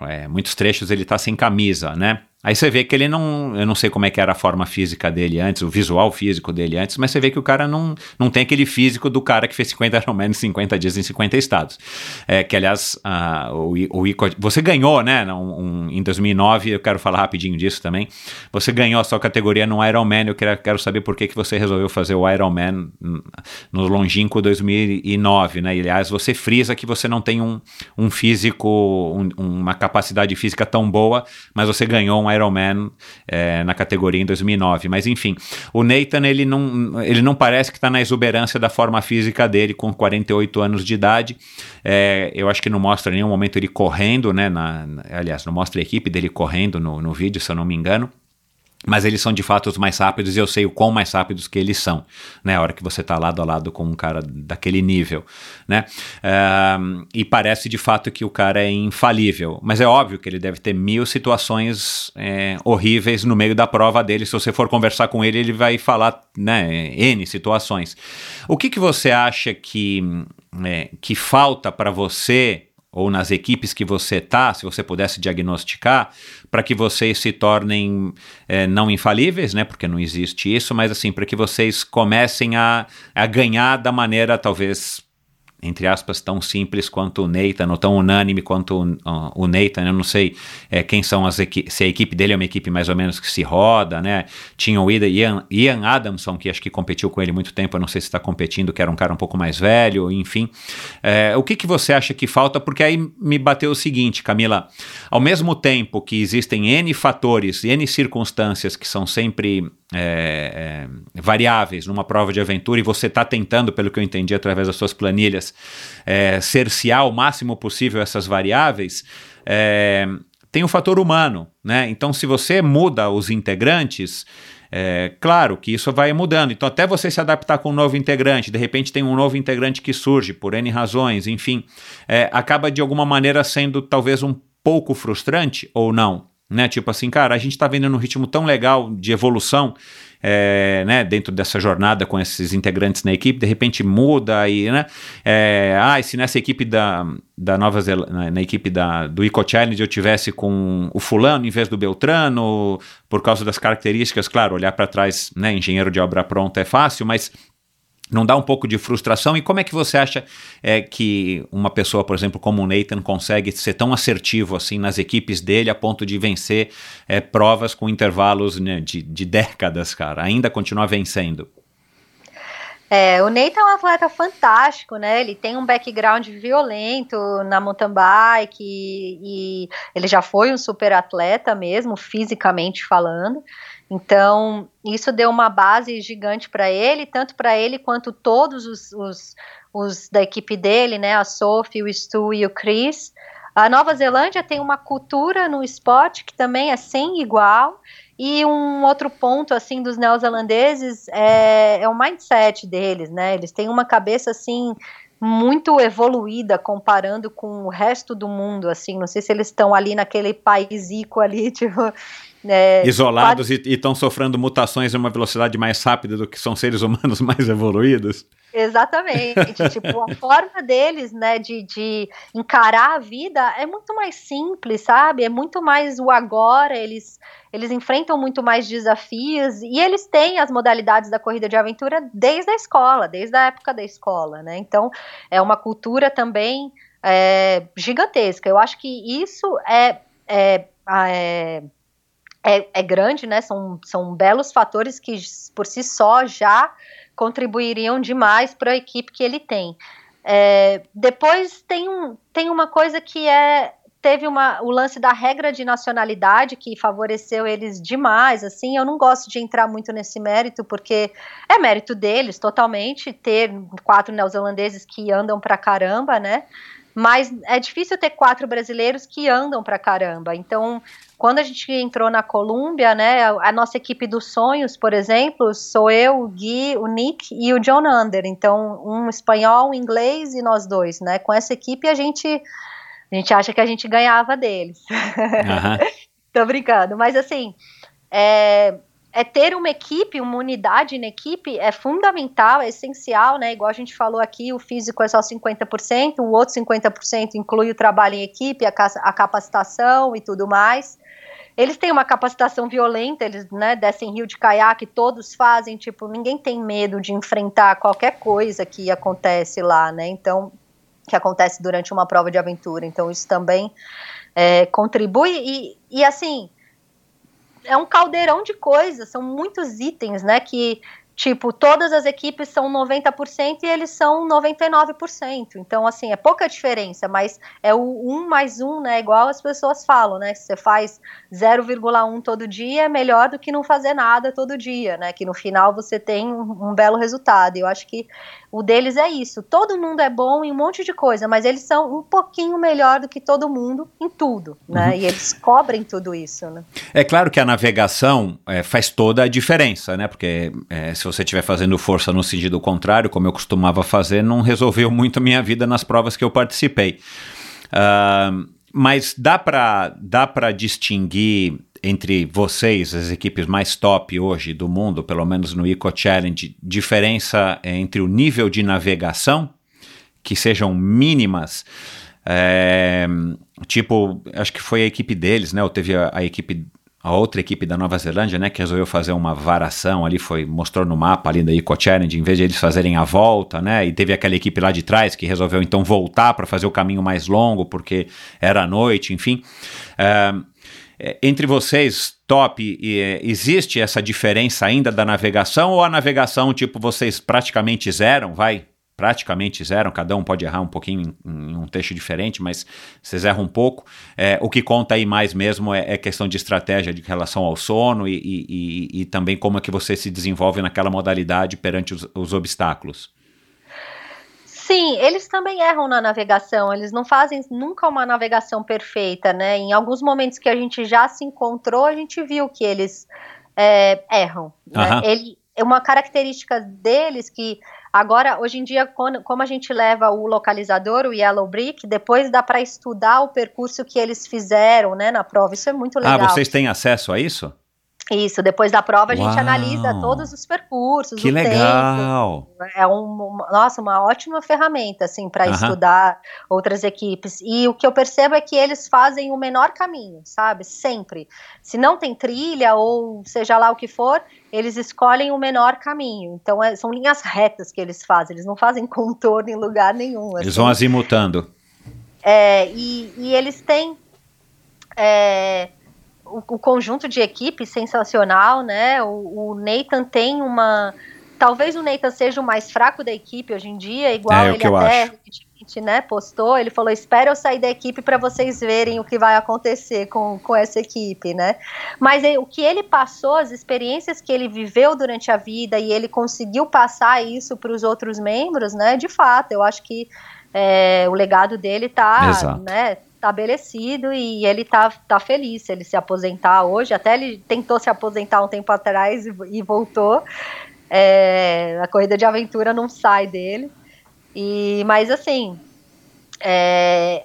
[0.00, 2.22] é, muitos trechos ele tá sem camisa, né?
[2.42, 3.54] Aí você vê que ele não.
[3.54, 6.50] Eu não sei como é que era a forma física dele antes, o visual físico
[6.54, 9.46] dele antes, mas você vê que o cara não, não tem aquele físico do cara
[9.46, 11.78] que fez 50 Ironman em 50 dias em 50 estados.
[12.26, 15.30] É, que, aliás, uh, o, o Ico, você ganhou, né?
[15.30, 18.08] Um, um, em 2009, eu quero falar rapidinho disso também.
[18.50, 20.28] Você ganhou a sua categoria no Ironman.
[20.28, 22.90] Eu quero, quero saber por que, que você resolveu fazer o Ironman
[23.70, 25.76] no longínquo 2009, né?
[25.76, 27.60] E, aliás, você frisa que você não tem um,
[27.98, 32.90] um físico, um, uma capacidade física tão boa, mas você ganhou um Ironman
[33.26, 34.88] é, na categoria em 2009.
[34.88, 35.36] Mas enfim,
[35.72, 39.74] o Nathan ele não, ele não parece que está na exuberância da forma física dele
[39.74, 41.36] com 48 anos de idade.
[41.84, 44.48] É, eu acho que não mostra nenhum momento ele correndo, né?
[44.48, 47.74] Na, aliás, não mostra a equipe dele correndo no, no vídeo, se eu não me
[47.74, 48.10] engano
[48.86, 51.46] mas eles são de fato os mais rápidos e eu sei o quão mais rápidos
[51.46, 52.04] que eles são,
[52.42, 52.56] né?
[52.56, 55.24] A hora que você está lado a lado com um cara daquele nível,
[55.68, 55.84] né?
[56.24, 60.38] Uh, e parece de fato que o cara é infalível, mas é óbvio que ele
[60.38, 64.24] deve ter mil situações é, horríveis no meio da prova dele.
[64.24, 66.94] Se você for conversar com ele, ele vai falar, né?
[66.94, 67.96] N situações.
[68.48, 70.02] O que, que você acha que,
[70.64, 76.10] é, que falta para você ou nas equipes que você está, se você pudesse diagnosticar,
[76.50, 78.12] para que vocês se tornem
[78.48, 79.62] é, não infalíveis, né?
[79.64, 84.36] Porque não existe isso, mas assim, para que vocês comecem a, a ganhar da maneira
[84.36, 85.02] talvez
[85.62, 89.86] entre aspas, tão simples quanto o Nathan, ou tão unânime quanto o, o Nathan.
[89.86, 90.36] Eu não sei
[90.70, 91.36] é, quem são as
[91.68, 94.26] se a equipe dele é uma equipe mais ou menos que se roda, né?
[94.56, 97.88] Tinha o Ian, Ian Adamson, que acho que competiu com ele muito tempo, eu não
[97.88, 100.48] sei se está competindo, que era um cara um pouco mais velho, enfim.
[101.02, 102.60] É, o que, que você acha que falta?
[102.60, 104.68] Porque aí me bateu o seguinte, Camila,
[105.10, 111.86] ao mesmo tempo que existem N fatores, N circunstâncias que são sempre é, é, variáveis
[111.86, 114.92] numa prova de aventura e você está tentando, pelo que eu entendi através das suas
[114.92, 115.49] planilhas,
[116.04, 119.04] é, cercear o máximo possível essas variáveis,
[119.44, 120.06] é,
[120.52, 121.88] tem o fator humano, né?
[121.88, 124.26] Então, se você muda os integrantes,
[124.70, 126.52] é, claro que isso vai mudando.
[126.52, 129.80] Então, até você se adaptar com um novo integrante, de repente tem um novo integrante
[129.80, 131.64] que surge por N razões, enfim,
[132.08, 136.66] é, acaba de alguma maneira sendo talvez um pouco frustrante ou não né?
[136.66, 139.74] Tipo assim, cara, a gente está vendo um ritmo tão legal de evolução,
[140.22, 141.04] é, né?
[141.04, 144.86] Dentro dessa jornada com esses integrantes na equipe, de repente muda e, né?
[145.24, 147.06] É, ah, se nessa equipe da,
[147.36, 151.50] da Nova Zelândia, na equipe da, do Eco Challenge eu tivesse com o fulano em
[151.50, 152.78] vez do Beltrano,
[153.08, 155.52] por causa das características, claro, olhar para trás, né?
[155.52, 157.32] Engenheiro de obra pronta é fácil, mas
[158.10, 159.36] não dá um pouco de frustração?
[159.36, 160.24] E como é que você acha
[160.62, 164.98] é, que uma pessoa, por exemplo, como o Nathan, consegue ser tão assertivo assim nas
[164.98, 166.70] equipes dele a ponto de vencer
[167.06, 170.22] é, provas com intervalos né, de, de décadas, cara?
[170.22, 171.48] Ainda continuar vencendo?
[172.92, 175.20] É, o Nathan é um atleta fantástico, né?
[175.20, 180.92] Ele tem um background violento na mountain bike e, e ele já foi um super
[180.92, 183.44] atleta mesmo, fisicamente falando.
[183.90, 189.34] Então, isso deu uma base gigante para ele, tanto para ele quanto todos os, os,
[189.74, 191.16] os, da equipe dele, né?
[191.16, 193.12] A Sophie, o Stu e o Chris.
[193.52, 197.80] A Nova Zelândia tem uma cultura no esporte que também é sem igual.
[198.16, 203.34] E um outro ponto, assim, dos neozelandeses é, é o mindset deles, né?
[203.34, 204.72] Eles têm uma cabeça, assim,
[205.20, 209.94] muito evoluída comparando com o resto do mundo, assim, não sei se eles estão ali
[209.94, 211.92] naquele paísico ali, tipo,
[212.48, 216.80] É, Isolados e estão sofrendo mutações em uma velocidade mais rápida do que são seres
[216.80, 218.26] humanos mais evoluídos.
[218.52, 219.52] Exatamente.
[219.70, 225.22] tipo, a forma deles, né, de, de encarar a vida é muito mais simples, sabe?
[225.22, 227.20] É muito mais o agora, eles,
[227.52, 232.50] eles enfrentam muito mais desafios e eles têm as modalidades da corrida de aventura desde
[232.50, 234.56] a escola, desde a época da escola, né?
[234.56, 234.90] Então,
[235.30, 236.72] é uma cultura também
[237.02, 238.48] é, gigantesca.
[238.48, 241.62] Eu acho que isso é, é, é
[242.42, 243.40] é, é, grande, né?
[243.40, 245.20] São, são belos fatores que
[245.54, 246.72] por si só já
[247.14, 249.76] contribuiriam demais para a equipe que ele tem.
[250.24, 255.52] É, depois tem, um, tem uma coisa que é teve uma, o lance da regra
[255.52, 260.64] de nacionalidade que favoreceu eles demais, assim, eu não gosto de entrar muito nesse mérito,
[260.64, 261.12] porque
[261.48, 263.52] é mérito deles totalmente, ter
[263.84, 266.44] quatro neozelandeses que andam pra caramba, né,
[266.94, 270.82] mas é difícil ter quatro brasileiros que andam pra caramba, então
[271.20, 275.90] quando a gente entrou na Colômbia, né, a nossa equipe dos sonhos, por exemplo, sou
[275.90, 278.24] eu, o Gui, o Nick e o John Under.
[278.24, 281.18] Então, um espanhol, um inglês e nós dois, né?
[281.18, 284.78] Com essa equipe a gente a gente acha que a gente ganhava deles.
[284.90, 285.90] Uhum.
[286.32, 287.54] Tô brincando, mas assim,
[288.10, 288.78] é,
[289.12, 293.52] é ter uma equipe, uma unidade na equipe é fundamental, é essencial, né?
[293.52, 297.74] Igual a gente falou aqui, o físico é só 50%, o outro 50% inclui o
[297.74, 300.98] trabalho em equipe, a, a capacitação e tudo mais.
[301.60, 306.38] Eles têm uma capacitação violenta, eles né, descem rio de caiaque, todos fazem, tipo, ninguém
[306.38, 310.08] tem medo de enfrentar qualquer coisa que acontece lá, né?
[310.08, 310.50] Então,
[311.06, 312.86] que acontece durante uma prova de aventura.
[312.86, 313.70] Então, isso também
[314.34, 315.32] é, contribui.
[315.36, 316.48] E, e, assim,
[317.62, 320.40] é um caldeirão de coisas, são muitos itens, né?
[320.40, 320.80] Que
[321.20, 325.56] Tipo, todas as equipes são 90% e eles são 99%.
[325.56, 329.00] Então, assim, é pouca diferença, mas é o 1 mais 1, né?
[329.00, 330.32] Igual as pessoas falam, né?
[330.32, 330.98] Se você faz
[331.30, 335.12] 0,1 todo dia, é melhor do que não fazer nada todo dia, né?
[335.12, 337.58] Que no final você tem um, um belo resultado.
[337.58, 338.08] Eu acho que
[338.52, 339.42] o deles é isso.
[339.42, 343.00] Todo mundo é bom em um monte de coisa, mas eles são um pouquinho melhor
[343.00, 344.88] do que todo mundo em tudo, né?
[344.88, 344.94] Uhum.
[344.96, 346.64] E eles cobrem tudo isso, né?
[346.92, 350.08] É claro que a navegação é, faz toda a diferença, né?
[350.08, 354.40] Porque é, se você estiver fazendo força no sentido contrário, como eu costumava fazer, não
[354.40, 356.98] resolveu muito a minha vida nas provas que eu participei.
[357.66, 365.02] Uh, mas dá para dá distinguir entre vocês, as equipes mais top hoje do mundo,
[365.02, 369.50] pelo menos no Eco Challenge, diferença entre o nível de navegação,
[370.22, 371.64] que sejam mínimas.
[372.24, 373.06] É,
[373.66, 375.62] tipo, acho que foi a equipe deles, né?
[375.62, 376.66] Ou teve a, a equipe
[377.02, 380.84] a outra equipe da Nova Zelândia, né, que resolveu fazer uma varação ali, foi mostrou
[380.84, 383.92] no mapa ali da Eco Challenge, em vez de eles fazerem a volta, né, e
[383.92, 387.26] teve aquela equipe lá de trás que resolveu então voltar para fazer o caminho mais
[387.26, 388.06] longo porque
[388.38, 389.42] era noite, enfim.
[389.96, 390.34] É,
[391.22, 397.18] entre vocês, top, é, existe essa diferença ainda da navegação ou a navegação, tipo, vocês
[397.20, 398.66] praticamente zeram, vai?
[399.00, 402.66] praticamente zeram, cada um pode errar um pouquinho em, em um texto diferente, mas
[403.02, 403.86] vocês erram um pouco.
[404.14, 407.56] É, o que conta aí mais mesmo é, é, questão de estratégia de relação ao
[407.56, 411.94] sono e, e, e, e, também como é que você se desenvolve naquela modalidade perante
[411.94, 413.08] os, os obstáculos.
[414.70, 419.58] Sim, eles também erram na navegação, eles não fazem nunca uma navegação perfeita, né?
[419.58, 423.08] Em alguns momentos que a gente já se encontrou, a gente viu que eles
[423.56, 424.52] é, erram.
[424.64, 425.00] Né?
[425.02, 427.58] Ele, uma característica deles que
[427.92, 432.30] Agora, hoje em dia, quando, como a gente leva o localizador, o Yellow Brick, depois
[432.30, 435.54] dá para estudar o percurso que eles fizeram, né, na prova.
[435.54, 436.20] Isso é muito ah, legal.
[436.20, 437.52] Ah, vocês têm acesso a isso?
[438.10, 442.48] Isso, depois da prova a gente analisa todos os percursos, que legal.
[442.58, 442.70] Tempo.
[442.74, 447.40] É um, nossa, uma ótima ferramenta assim para estudar outras equipes.
[447.40, 450.64] E o que eu percebo é que eles fazem o menor caminho, sabe?
[450.64, 451.28] Sempre.
[451.62, 454.20] Se não tem trilha ou seja lá o que for,
[454.52, 456.38] eles escolhem o menor caminho.
[456.42, 458.34] Então é, são linhas retas que eles fazem.
[458.34, 460.30] Eles não fazem contorno em lugar nenhum.
[460.30, 460.46] Assim.
[460.46, 461.48] Eles vão azimutando.
[462.24, 463.96] É, e, e eles têm
[464.96, 465.70] é,
[466.30, 469.02] o, o, conjunto de equipe sensacional, né?
[469.02, 470.94] O, o, Nathan tem uma.
[471.38, 474.64] Talvez o Nathan seja o mais fraco da equipe hoje em dia, igual é, ele
[474.66, 475.10] até
[475.80, 476.56] né, postou.
[476.56, 480.38] Ele falou: espera eu sair da equipe para vocês verem o que vai acontecer com,
[480.38, 481.56] com essa equipe, né?
[481.98, 486.08] Mas o que ele passou, as experiências que ele viveu durante a vida e ele
[486.08, 488.96] conseguiu passar isso para os outros membros, né?
[488.96, 490.08] De fato, eu acho que
[490.52, 492.98] é, o legado dele tá, né?
[493.20, 496.94] Estabelecido e ele tá, tá feliz se ele se aposentar hoje.
[496.94, 500.24] Até ele tentou se aposentar um tempo atrás e, e voltou.
[500.88, 503.70] É, a corrida de aventura não sai dele.
[504.34, 505.60] E, mas assim,
[506.40, 507.24] é,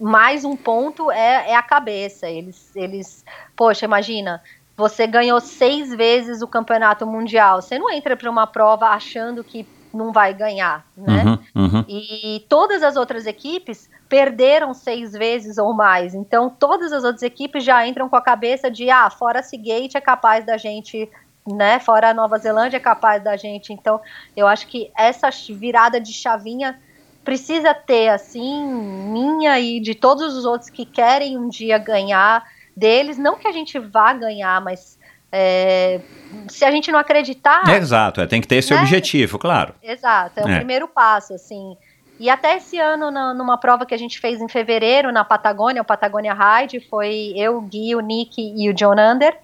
[0.00, 2.26] mais um ponto é, é a cabeça.
[2.26, 3.24] Eles, eles,
[3.54, 4.42] poxa, imagina,
[4.74, 7.60] você ganhou seis vezes o campeonato mundial.
[7.60, 11.38] Você não entra para uma prova achando que não vai ganhar, né?
[11.54, 11.84] Uhum, uhum.
[11.88, 16.14] E todas as outras equipes perderam seis vezes ou mais.
[16.14, 20.00] Então, todas as outras equipes já entram com a cabeça de, ah, fora Seagate é
[20.00, 21.08] capaz da gente,
[21.46, 21.78] né?
[21.78, 23.72] Fora a Nova Zelândia é capaz da gente.
[23.72, 24.00] Então,
[24.36, 26.78] eu acho que essa virada de chavinha
[27.24, 32.42] precisa ter, assim, minha e de todos os outros que querem um dia ganhar
[32.76, 33.18] deles.
[33.18, 34.97] Não que a gente vá ganhar, mas
[35.30, 36.00] é,
[36.48, 37.68] se a gente não acreditar.
[37.68, 38.80] Exato, é, tem que ter esse né?
[38.80, 39.74] objetivo, claro.
[39.82, 40.56] Exato, é, o é.
[40.56, 41.76] primeiro passo, assim.
[42.18, 45.82] E até esse ano, na, numa prova que a gente fez em fevereiro na Patagônia,
[45.82, 49.36] o Patagônia Ride, foi eu, o Gui, o Nick e o John Under.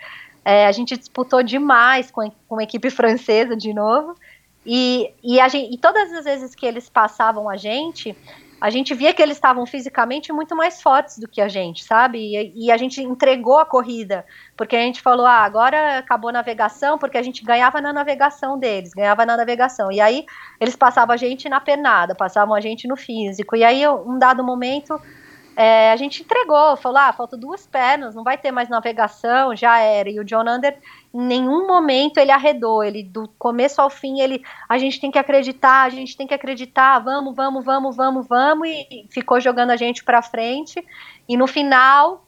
[0.45, 4.17] É, a gente disputou demais com, com a equipe francesa de novo.
[4.67, 8.17] E, e, gente, e todas as vezes que eles passavam a gente,
[8.65, 12.19] a gente via que eles estavam fisicamente muito mais fortes do que a gente, sabe?
[12.19, 14.25] E, e, a gente entregou a corrida,
[14.57, 18.59] porque a gente falou, ah, agora acabou a navegação, porque a gente ganhava na navegação
[18.59, 19.93] deles, ganhava na navegação.
[19.93, 20.25] E aí
[20.59, 23.55] eles passavam a gente na pernada, passavam a gente no físico.
[23.55, 24.99] E aí, um dado momento,
[25.57, 29.79] é, a gente entregou, falou, ah, falta duas pernas, não vai ter mais navegação, já
[29.79, 30.11] era.
[30.11, 30.77] E o John Under,
[31.13, 35.19] em nenhum momento ele arredou, ele do começo ao fim, ele, a gente tem que
[35.19, 39.77] acreditar, a gente tem que acreditar, vamos, vamos, vamos, vamos, vamos, e ficou jogando a
[39.77, 40.85] gente para frente.
[41.29, 42.24] E no final,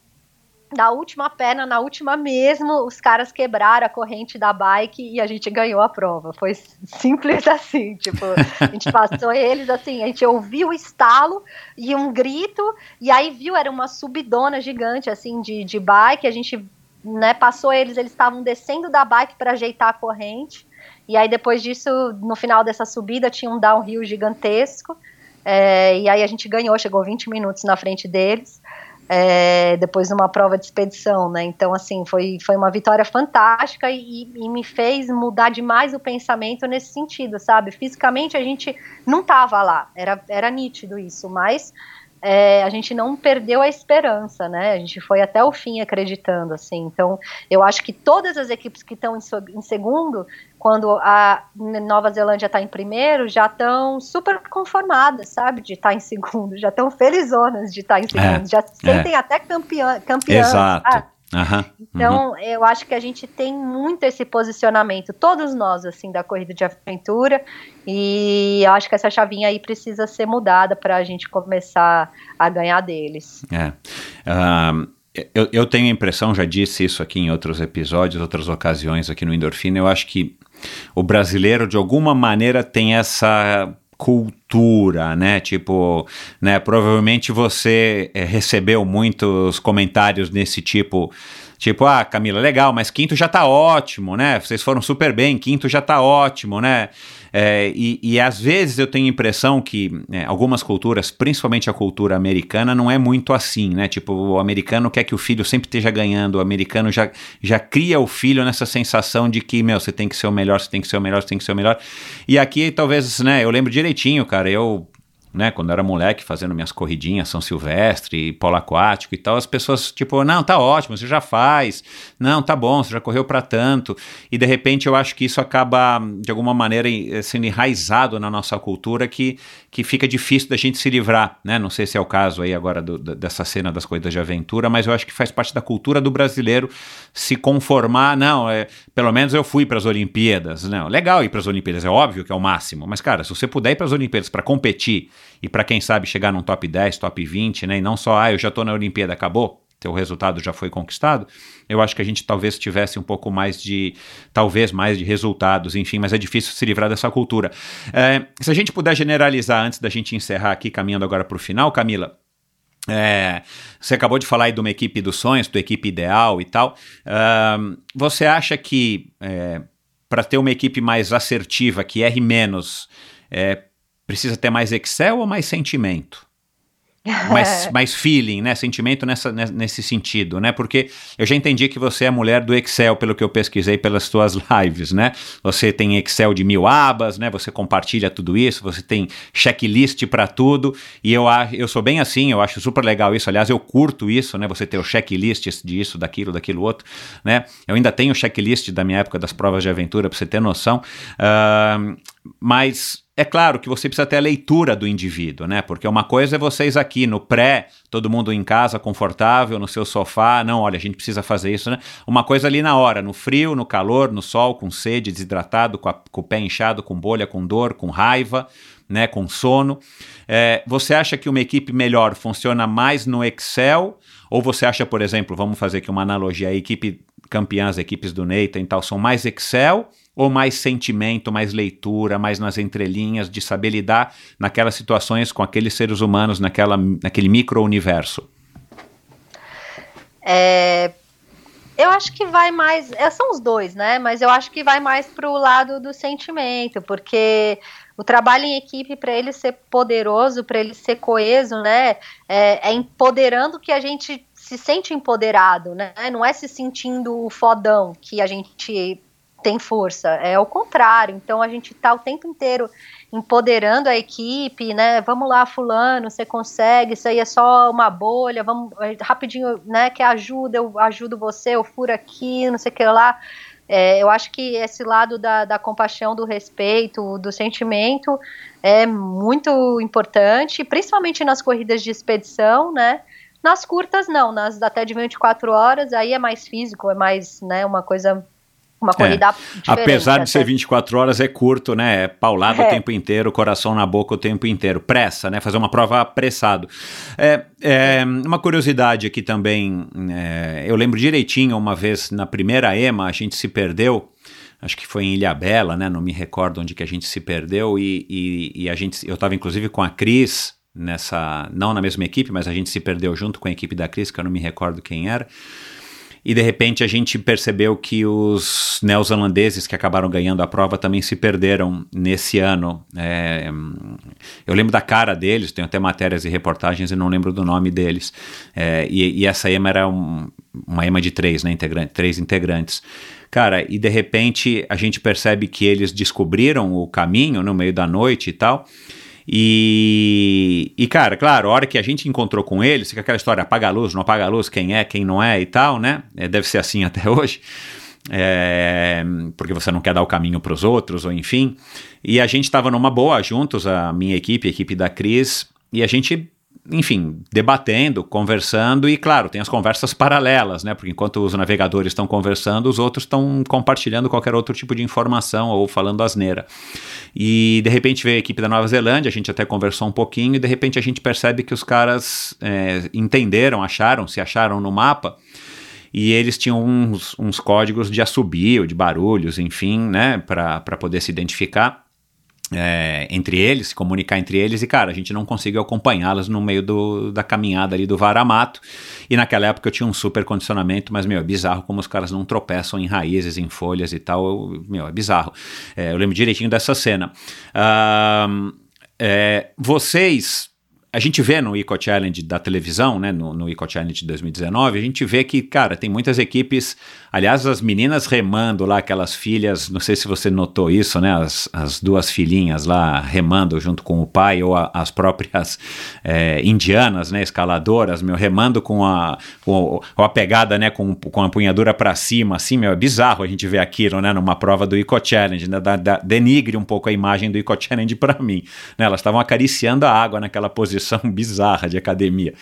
[0.75, 5.27] na última perna, na última mesmo, os caras quebraram a corrente da bike e a
[5.27, 6.33] gente ganhou a prova.
[6.33, 8.25] Foi simples assim, tipo,
[8.61, 11.45] a gente passou eles assim, a gente ouviu o estalo
[11.77, 12.63] e um grito,
[13.01, 16.65] e aí viu, era uma subidona gigante assim de, de bike, a gente
[17.05, 20.67] né, passou eles, eles estavam descendo da bike para ajeitar a corrente.
[21.09, 21.91] E aí depois disso,
[22.21, 24.97] no final dessa subida, tinha um downhill gigantesco.
[25.45, 28.61] É, e aí a gente ganhou, chegou 20 minutos na frente deles
[29.09, 31.45] é, depois de uma prova de expedição, né?
[31.45, 36.67] Então, assim, foi, foi uma vitória fantástica e, e, me fez mudar demais o pensamento
[36.67, 37.71] nesse sentido, sabe?
[37.71, 38.77] Fisicamente a gente
[39.07, 41.73] não estava lá, era, era nítido isso, mas
[42.23, 44.73] é, a gente não perdeu a esperança, né?
[44.73, 46.85] A gente foi até o fim acreditando, assim.
[46.85, 47.19] Então,
[47.51, 49.21] eu acho que todas as equipes que estão em,
[49.57, 50.27] em segundo,
[50.59, 55.61] quando a Nova Zelândia está em primeiro, já estão super conformadas, sabe?
[55.61, 58.63] De estar tá em segundo, já estão felizonas de estar tá em segundo, é, já
[58.63, 59.17] se sentem é.
[59.17, 60.49] até campeã, campeãs.
[60.49, 60.91] Exato.
[60.91, 61.16] Sabe?
[61.35, 62.39] Uhum, então, uhum.
[62.39, 66.65] eu acho que a gente tem muito esse posicionamento, todos nós, assim, da corrida de
[66.65, 67.45] aventura,
[67.87, 72.49] e eu acho que essa chavinha aí precisa ser mudada para a gente começar a
[72.49, 73.45] ganhar deles.
[73.51, 73.69] É.
[74.31, 74.89] Uh,
[75.35, 79.25] eu, eu tenho a impressão, já disse isso aqui em outros episódios, outras ocasiões aqui
[79.25, 80.39] no Endorfina, eu acho que
[80.95, 85.41] o brasileiro, de alguma maneira, tem essa cultura, né?
[85.41, 86.07] Tipo,
[86.41, 86.59] né?
[86.59, 91.11] Provavelmente você é, recebeu muitos comentários nesse tipo,
[91.59, 94.41] tipo, ah, Camila, legal, mas quinto já tá ótimo, né?
[94.41, 96.89] Vocês foram super bem, quinto já tá ótimo, né?
[97.33, 101.73] É, e, e, às vezes eu tenho a impressão que é, algumas culturas, principalmente a
[101.73, 103.89] cultura americana, não é muito assim, né?
[103.89, 107.11] Tipo, o americano quer que o filho sempre esteja ganhando, o americano já,
[107.43, 110.61] já cria o filho nessa sensação de que, meu, você tem que ser o melhor,
[110.61, 111.79] você tem que ser o melhor, você tem que ser o melhor.
[112.27, 114.87] E aqui, talvez, né, eu lembro direitinho, cara, eu
[115.37, 119.47] né, quando eu era moleque, fazendo minhas corridinhas São Silvestre, polo aquático e tal, as
[119.47, 121.85] pessoas, tipo, não, tá ótimo, você já faz,
[122.19, 123.95] não, tá bom, você já correu para tanto,
[124.33, 126.89] e de repente eu acho que isso acaba, de alguma maneira,
[127.23, 129.39] sendo enraizado na nossa cultura, que,
[129.71, 132.55] que fica difícil da gente se livrar, né, não sei se é o caso aí
[132.55, 135.61] agora do, dessa cena das corridas de aventura, mas eu acho que faz parte da
[135.61, 136.71] cultura do brasileiro
[137.13, 141.41] se conformar, não, é, pelo menos eu fui para as Olimpíadas, não, legal ir para
[141.41, 143.85] as Olimpíadas, é óbvio que é o máximo, mas cara, se você puder ir para
[143.85, 145.11] as Olimpíadas para competir
[145.43, 147.79] e para quem sabe chegar num top 10, top 20, né?
[147.79, 151.27] E não só, ah, eu já estou na Olimpíada, acabou, teu resultado já foi conquistado,
[151.69, 153.95] eu acho que a gente talvez tivesse um pouco mais de,
[154.33, 157.51] talvez mais de resultados, enfim, mas é difícil se livrar dessa cultura.
[157.93, 161.39] É, se a gente puder generalizar antes da gente encerrar aqui, caminhando agora para o
[161.39, 162.19] final, Camila,
[162.89, 163.43] é,
[163.81, 166.77] você acabou de falar aí de uma equipe dos sonhos, tua equipe ideal e tal.
[167.95, 169.61] Você acha que é,
[170.09, 172.89] para ter uma equipe mais assertiva, que erre menos,
[173.31, 173.65] é,
[174.07, 176.27] Precisa ter mais Excel ou mais sentimento?
[177.31, 178.55] mais, mais feeling, né?
[178.55, 180.53] Sentimento nessa, nesse sentido, né?
[180.53, 184.05] Porque eu já entendi que você é mulher do Excel, pelo que eu pesquisei pelas
[184.05, 185.13] suas lives, né?
[185.43, 187.31] Você tem Excel de mil abas, né?
[187.31, 192.33] Você compartilha tudo isso, você tem checklist para tudo, e eu, eu sou bem assim,
[192.33, 193.29] eu acho super legal isso.
[193.29, 194.49] Aliás, eu curto isso, né?
[194.49, 196.87] Você ter o checklist disso, daquilo, daquilo outro,
[197.25, 197.45] né?
[197.67, 200.41] Eu ainda tenho o checklist da minha época das provas de aventura, para você ter
[200.41, 200.83] noção.
[201.19, 201.97] Uh,
[202.41, 205.63] mas é claro que você precisa ter a leitura do indivíduo, né?
[205.63, 209.87] Porque uma coisa é vocês aqui no pré, todo mundo em casa, confortável, no seu
[209.87, 210.45] sofá.
[210.45, 211.79] Não, olha, a gente precisa fazer isso, né?
[212.07, 215.89] Uma coisa ali na hora, no frio, no calor, no sol, com sede, desidratado, com,
[215.89, 218.49] a, com o pé inchado, com bolha, com dor, com raiva,
[218.87, 219.07] né?
[219.07, 219.79] Com sono.
[220.29, 223.99] É, você acha que uma equipe melhor funciona mais no Excel?
[224.29, 228.13] Ou você acha, por exemplo, vamos fazer aqui uma analogia, a equipe campeã, as equipes
[228.13, 233.29] do Nathan e tal, são mais Excel ou mais sentimento, mais leitura, mais nas entrelinhas,
[233.29, 238.27] de saber lidar naquelas situações com aqueles seres humanos, naquela, naquele micro-universo?
[240.23, 240.93] É,
[241.77, 242.91] eu acho que vai mais.
[242.93, 243.99] É, são os dois, né?
[243.99, 247.61] Mas eu acho que vai mais para o lado do sentimento, porque
[247.95, 251.97] o trabalho em equipe, para ele ser poderoso, para ele ser coeso, né?
[252.27, 255.93] É, é empoderando que a gente se sente empoderado, né?
[256.11, 258.99] Não é se sentindo fodão que a gente
[259.47, 261.15] tem força, é o contrário.
[261.15, 262.69] Então a gente está o tempo inteiro
[263.13, 265.01] empoderando a equipe, né?
[265.03, 269.89] Vamos lá, fulano, você consegue, isso aí é só uma bolha, vamos rapidinho, né?
[269.89, 273.21] Que ajuda, eu ajudo você, eu furo aqui, não sei o que lá.
[273.69, 278.19] É, eu acho que esse lado da, da compaixão, do respeito, do sentimento
[278.61, 283.03] é muito importante, principalmente nas corridas de expedição, né?
[283.41, 287.65] Nas curtas, não, nas até de 24 horas, aí é mais físico, é mais, né,
[287.65, 288.27] uma coisa
[288.81, 289.33] uma corrida é.
[289.67, 292.05] Apesar de ser 24 horas, é curto, né?
[292.05, 292.67] É paulado é.
[292.67, 294.81] o tempo inteiro, coração na boca o tempo inteiro.
[294.81, 295.41] Pressa, né?
[295.41, 296.69] Fazer uma prova apressado.
[297.17, 299.87] É, é uma curiosidade aqui também.
[300.11, 304.13] É, eu lembro direitinho, uma vez na primeira EMA, a gente se perdeu.
[304.61, 305.89] Acho que foi em Ilha Bela, né?
[305.89, 307.79] Não me recordo onde que a gente se perdeu.
[307.79, 311.49] E, e, e a gente, eu estava inclusive com a Cris nessa.
[311.53, 314.11] Não na mesma equipe, mas a gente se perdeu junto com a equipe da Cris,
[314.11, 315.27] que eu não me recordo quem era
[316.29, 321.01] e de repente a gente percebeu que os neozelandeses que acabaram ganhando a prova também
[321.01, 322.85] se perderam nesse ano.
[322.97, 323.49] É,
[324.45, 327.71] eu lembro da cara deles, tenho até matérias e reportagens e não lembro do nome
[327.71, 328.13] deles.
[328.57, 330.29] É, e, e, essa EMA era um,
[330.67, 332.83] uma EMA de três, né, integrante, três integrantes.
[333.31, 337.87] Cara, e de repente a gente percebe que eles descobriram o caminho no meio da
[337.87, 338.67] noite e tal.
[339.29, 343.43] E, e, cara, claro, a hora que a gente encontrou com eles, fica aquela história,
[343.43, 346.05] apaga a luz, não apaga a luz, quem é, quem não é e tal, né?
[346.17, 347.41] É, deve ser assim até hoje.
[348.09, 349.05] É,
[349.37, 351.57] porque você não quer dar o caminho para os outros, ou enfim.
[352.05, 355.83] E a gente estava numa boa juntos, a minha equipe, a equipe da Cris, e
[355.83, 356.31] a gente
[356.71, 360.75] enfim, debatendo, conversando e, claro, tem as conversas paralelas, né?
[360.75, 365.49] Porque enquanto os navegadores estão conversando, os outros estão compartilhando qualquer outro tipo de informação
[365.49, 366.47] ou falando asneira.
[367.15, 370.35] E de repente veio a equipe da Nova Zelândia, a gente até conversou um pouquinho
[370.35, 374.71] e de repente a gente percebe que os caras é, entenderam, acharam, se acharam no
[374.71, 375.17] mapa
[375.93, 381.11] e eles tinham uns, uns códigos de assobio, de barulhos, enfim, né, para poder se
[381.11, 381.86] identificar
[382.53, 386.63] é, entre eles, comunicar entre eles, e cara, a gente não conseguiu acompanhá-las no meio
[386.63, 388.61] do, da caminhada ali do Varamato.
[389.11, 392.11] E naquela época eu tinha um super condicionamento, mas, meu, é bizarro como os caras
[392.11, 394.25] não tropeçam em raízes, em folhas e tal.
[394.25, 395.33] Eu, meu, é bizarro.
[395.77, 397.13] É, eu lembro direitinho dessa cena.
[398.99, 400.51] É, vocês
[400.97, 404.79] a gente vê no Eco Challenge da televisão, né, no, no Eco Challenge de 2019,
[404.79, 406.75] a gente vê que, cara, tem muitas equipes,
[407.13, 411.51] aliás, as meninas remando lá, aquelas filhas, não sei se você notou isso, né, as,
[411.53, 415.59] as duas filhinhas lá remando junto com o pai, ou a, as próprias
[416.03, 421.29] é, indianas, né, escaladoras, meu, remando com a, com a pegada, né, com, com a
[421.29, 424.75] punhadura para cima, assim, meu, é bizarro a gente ver aquilo, né, numa prova do
[424.75, 428.43] Eco Challenge, né, da, da, denigre um pouco a imagem do Eco Challenge para mim,
[428.79, 432.35] né, elas estavam acariciando a água naquela posição bizarra de academia.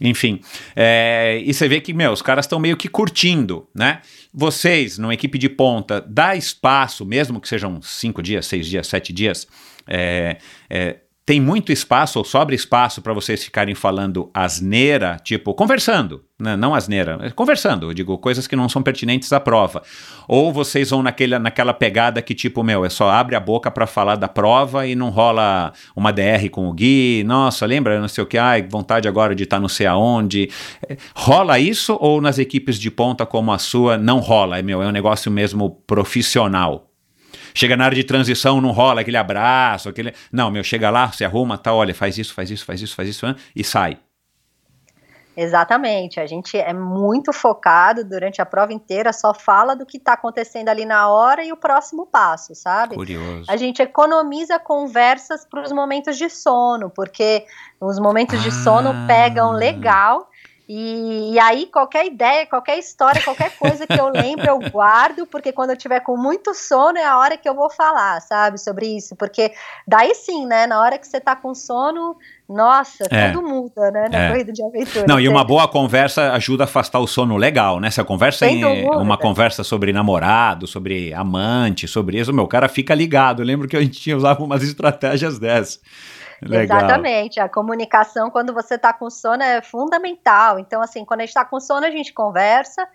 [0.00, 0.40] Enfim,
[0.74, 4.00] é, e você vê que, meu, os caras estão meio que curtindo, né?
[4.34, 9.12] Vocês, numa equipe de ponta, dá espaço, mesmo que sejam cinco dias, seis dias, sete
[9.12, 9.46] dias,
[9.86, 10.38] é,
[10.68, 10.96] é,
[11.32, 16.56] tem muito espaço ou sobra espaço para vocês ficarem falando asneira, tipo, conversando, né?
[16.56, 19.82] não asneira, conversando, eu digo, coisas que não são pertinentes à prova.
[20.28, 23.86] Ou vocês vão naquele, naquela pegada que, tipo, meu, é só abre a boca para
[23.86, 28.24] falar da prova e não rola uma DR com o Gui, nossa, lembra, não sei
[28.24, 30.50] o que, ai, vontade agora de estar tá não sei aonde.
[31.16, 34.58] Rola isso ou nas equipes de ponta como a sua não rola?
[34.58, 36.91] É, meu, é um negócio mesmo profissional?
[37.54, 40.12] Chega na área de transição, não rola aquele abraço, aquele.
[40.30, 43.08] Não, meu, chega lá, se arruma, tá, olha, faz isso, faz isso, faz isso, faz
[43.08, 43.98] isso, e sai.
[45.34, 50.12] Exatamente, a gente é muito focado durante a prova inteira, só fala do que está
[50.12, 52.94] acontecendo ali na hora e o próximo passo, sabe?
[52.94, 53.50] Curioso.
[53.50, 57.46] A gente economiza conversas para os momentos de sono, porque
[57.80, 58.42] os momentos ah.
[58.42, 60.28] de sono pegam legal
[60.74, 65.52] E, e, aí, qualquer ideia, qualquer história, qualquer coisa que eu lembro, eu guardo, porque
[65.52, 68.86] quando eu tiver com muito sono é a hora que eu vou falar, sabe, sobre
[68.86, 69.14] isso.
[69.14, 69.52] Porque
[69.86, 72.16] daí sim, né, na hora que você tá com sono,
[72.48, 73.30] nossa, é.
[73.30, 74.28] tudo muda, né, na é.
[74.30, 75.04] corrida de aventura.
[75.06, 77.90] Não, e uma boa conversa ajuda a afastar o sono legal, né?
[77.90, 82.94] Se a conversa é uma conversa sobre namorado, sobre amante, sobre isso, meu cara fica
[82.94, 83.42] ligado.
[83.42, 85.82] Eu lembro que a gente tinha usado umas estratégias dessas.
[86.42, 86.78] Legal.
[86.78, 87.40] Exatamente.
[87.40, 90.58] A comunicação, quando você está com sono, é fundamental.
[90.58, 92.86] Então, assim, quando a gente está com sono, a gente conversa.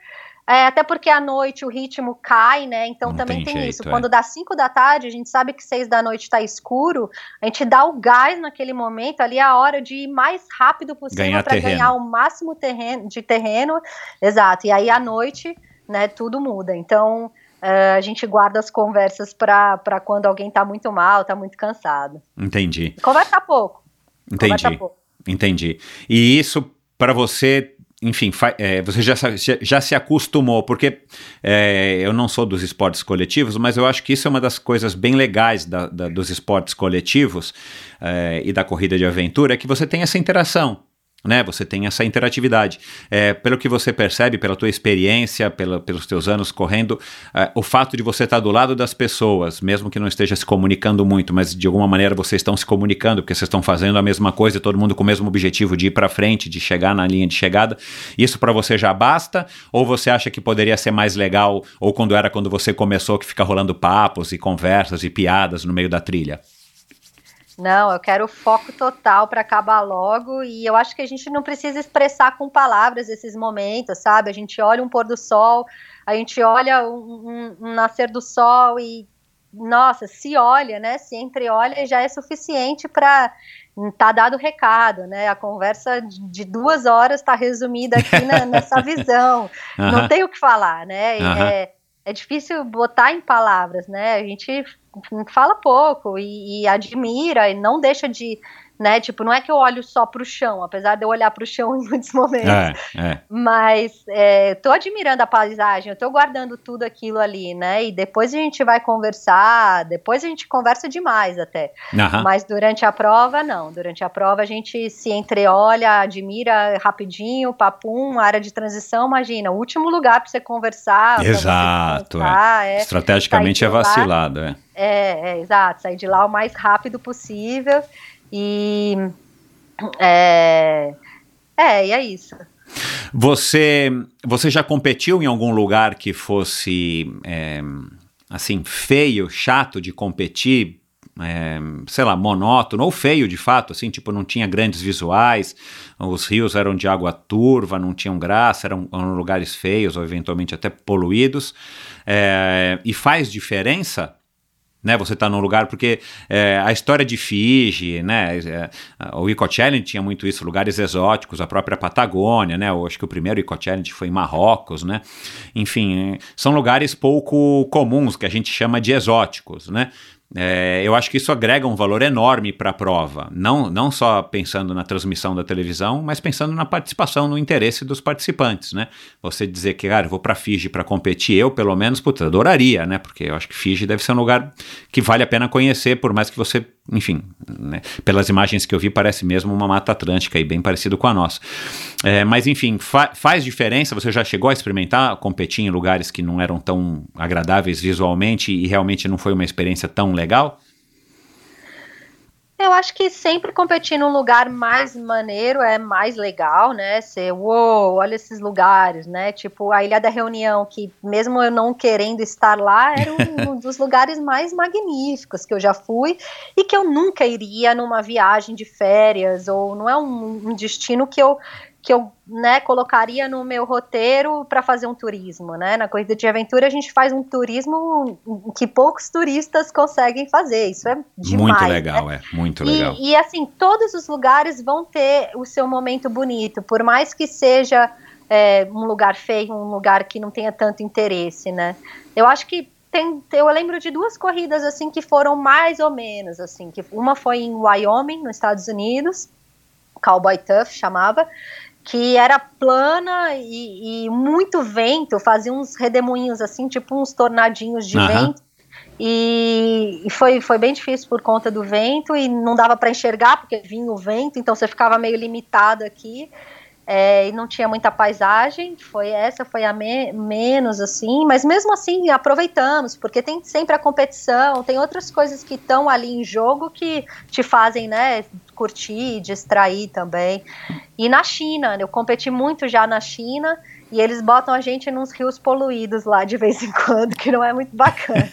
[0.50, 2.88] É, até porque à noite o ritmo cai, né?
[2.88, 3.88] Então Não também tem, tem jeito, isso.
[3.88, 3.92] É.
[3.92, 7.10] Quando dá 5 da tarde, a gente sabe que 6 da noite está escuro,
[7.42, 10.96] a gente dá o gás naquele momento, ali é a hora de ir mais rápido
[10.96, 13.82] possível para ganhar o máximo terreno, de terreno.
[14.22, 14.66] Exato.
[14.66, 15.54] E aí à noite,
[15.86, 16.74] né, tudo muda.
[16.74, 17.30] Então,
[17.62, 22.22] Uh, a gente guarda as conversas para quando alguém está muito mal, está muito cansado.
[22.38, 22.96] Entendi.
[23.02, 23.84] Conversa pouco.
[24.32, 24.54] Entendi.
[24.54, 24.98] Conversa pouco.
[25.28, 25.80] Entendi.
[26.08, 29.14] E isso para você, enfim, é, você já,
[29.62, 31.02] já se acostumou, porque
[31.44, 34.58] é, eu não sou dos esportes coletivos, mas eu acho que isso é uma das
[34.58, 37.54] coisas bem legais da, da, dos esportes coletivos
[38.00, 40.87] é, e da corrida de aventura, é que você tem essa interação
[41.24, 41.44] né?
[41.44, 42.80] Você tem essa interatividade.
[43.10, 47.00] É, pelo que você percebe, pela tua experiência, pela, pelos teus anos correndo,
[47.34, 50.46] é, o fato de você estar do lado das pessoas, mesmo que não esteja se
[50.46, 54.02] comunicando muito, mas de alguma maneira vocês estão se comunicando, porque vocês estão fazendo a
[54.02, 57.06] mesma coisa, todo mundo com o mesmo objetivo de ir para frente, de chegar na
[57.06, 57.78] linha de chegada.
[58.18, 59.46] Isso para você já basta?
[59.72, 63.26] Ou você acha que poderia ser mais legal, ou quando era quando você começou, que
[63.26, 66.40] fica rolando papos e conversas e piadas no meio da trilha?
[67.60, 71.42] Não, eu quero foco total para acabar logo e eu acho que a gente não
[71.42, 74.30] precisa expressar com palavras esses momentos, sabe?
[74.30, 75.66] A gente olha um pôr do sol,
[76.06, 76.96] a gente olha um,
[77.28, 79.08] um, um nascer do sol e
[79.52, 81.00] nossa, se olha, né?
[81.00, 83.34] Se entreolha já é suficiente para
[83.98, 85.28] tá dado o recado, né?
[85.28, 89.50] A conversa de duas horas está resumida aqui na, nessa visão.
[89.78, 91.18] Não tem o que falar, né?
[91.18, 91.74] É,
[92.06, 94.16] é difícil botar em palavras, né?
[94.16, 94.64] A gente
[95.30, 98.40] fala pouco e, e, admira e não deixa de,
[98.80, 99.00] né?
[99.00, 101.44] Tipo, não é que eu olho só para o chão, apesar de eu olhar para
[101.44, 102.48] o chão em muitos momentos.
[102.48, 103.22] É, é.
[103.30, 107.86] Mas é, tô admirando a paisagem, eu tô guardando tudo aquilo ali, né?
[107.86, 111.74] E depois a gente vai conversar, depois a gente conversa demais até.
[111.94, 112.24] Uhum.
[112.24, 113.72] Mas durante a prova, não.
[113.72, 119.58] Durante a prova a gente se entreolha, admira rapidinho, papum, área de transição, imagina, o
[119.58, 121.26] último lugar para você conversar.
[121.26, 122.18] Exato.
[122.18, 122.78] Você conversar, é.
[122.78, 124.56] Estrategicamente é vacilado, é.
[124.80, 127.82] É, é, exato, sair de lá o mais rápido possível
[128.32, 128.96] e
[130.00, 130.94] é,
[131.56, 132.36] é, e é isso.
[133.14, 133.90] Você,
[134.26, 137.62] você já competiu em algum lugar que fosse é,
[138.30, 140.82] assim feio, chato de competir,
[141.20, 145.56] é, sei lá, monótono ou feio de fato, assim, tipo não tinha grandes visuais,
[145.98, 150.54] os rios eram de água turva, não tinham graça, eram, eram lugares feios ou eventualmente
[150.54, 151.56] até poluídos,
[152.06, 154.14] é, e faz diferença
[154.88, 154.98] né?
[154.98, 156.00] Você está num lugar porque
[156.30, 158.40] é, a história de Fiji, né?
[158.40, 158.70] É,
[159.14, 162.70] o Eco Challenge tinha muito isso, lugares exóticos, a própria Patagônia, né?
[162.70, 165.02] Eu acho que o primeiro Eco Challenge foi em Marrocos, né?
[165.54, 169.92] Enfim, são lugares pouco comuns que a gente chama de exóticos, né?
[170.36, 174.22] É, eu acho que isso agrega um valor enorme para a prova, não, não só
[174.22, 178.90] pensando na transmissão da televisão, mas pensando na participação, no interesse dos participantes, né?
[179.22, 182.86] Você dizer que, cara, eu vou para Fiji para competir, eu pelo menos, putz, adoraria,
[182.86, 182.98] né?
[182.98, 184.54] Porque eu acho que Fiji deve ser um lugar
[184.92, 187.22] que vale a pena conhecer, por mais que você enfim,
[187.60, 191.08] né, pelas imagens que eu vi, parece mesmo uma mata atlântica e bem parecido com
[191.08, 191.40] a nossa.
[192.04, 193.96] É, mas, enfim, fa faz diferença?
[193.96, 198.68] Você já chegou a experimentar competir em lugares que não eram tão agradáveis visualmente e
[198.68, 200.60] realmente não foi uma experiência tão legal?
[202.60, 207.00] Eu acho que sempre competir num lugar mais maneiro é mais legal, né?
[207.02, 209.32] Ser, uou, olha esses lugares, né?
[209.32, 213.78] Tipo, a Ilha da Reunião, que mesmo eu não querendo estar lá, era um dos
[213.78, 216.18] lugares mais magníficos que eu já fui
[216.58, 221.06] e que eu nunca iria numa viagem de férias, ou não é um, um destino
[221.06, 221.38] que eu
[221.88, 225.78] que eu né, colocaria no meu roteiro para fazer um turismo, né?
[225.78, 228.20] Na corrida de aventura a gente faz um turismo
[228.58, 230.70] que poucos turistas conseguem fazer.
[230.70, 231.62] Isso é demais.
[231.62, 232.20] Muito legal, né?
[232.22, 232.94] é muito legal.
[233.00, 237.26] E, e assim todos os lugares vão ter o seu momento bonito, por mais que
[237.26, 237.90] seja
[238.30, 241.74] é, um lugar feio, um lugar que não tenha tanto interesse, né?
[242.14, 246.38] Eu acho que tem, eu lembro de duas corridas assim que foram mais ou menos
[246.42, 249.30] assim, que uma foi em Wyoming, nos Estados Unidos,
[249.98, 251.28] Cowboy Tough chamava,
[251.88, 257.98] que era plana e, e, muito vento, fazia uns redemoinhos assim, tipo uns tornadinhos de
[257.98, 258.08] uhum.
[258.08, 258.44] vento.
[259.00, 263.38] E, e, foi, foi bem difícil por conta do vento e não dava para enxergar
[263.38, 266.30] porque vinha o vento, então você ficava meio limitado aqui.
[266.86, 271.74] é, e não tinha muita paisagem, foi essa foi a me menos assim, mas mesmo
[271.74, 276.70] assim aproveitamos, porque tem sempre a competição, tem outras coisas que estão ali em jogo
[276.70, 278.24] que te fazem, né,
[278.58, 280.44] curtir, distrair também.
[280.98, 283.58] E na China, eu competi muito já na China,
[283.92, 287.44] e eles botam a gente nos rios poluídos lá de vez em quando, que não
[287.44, 288.28] é muito bacana.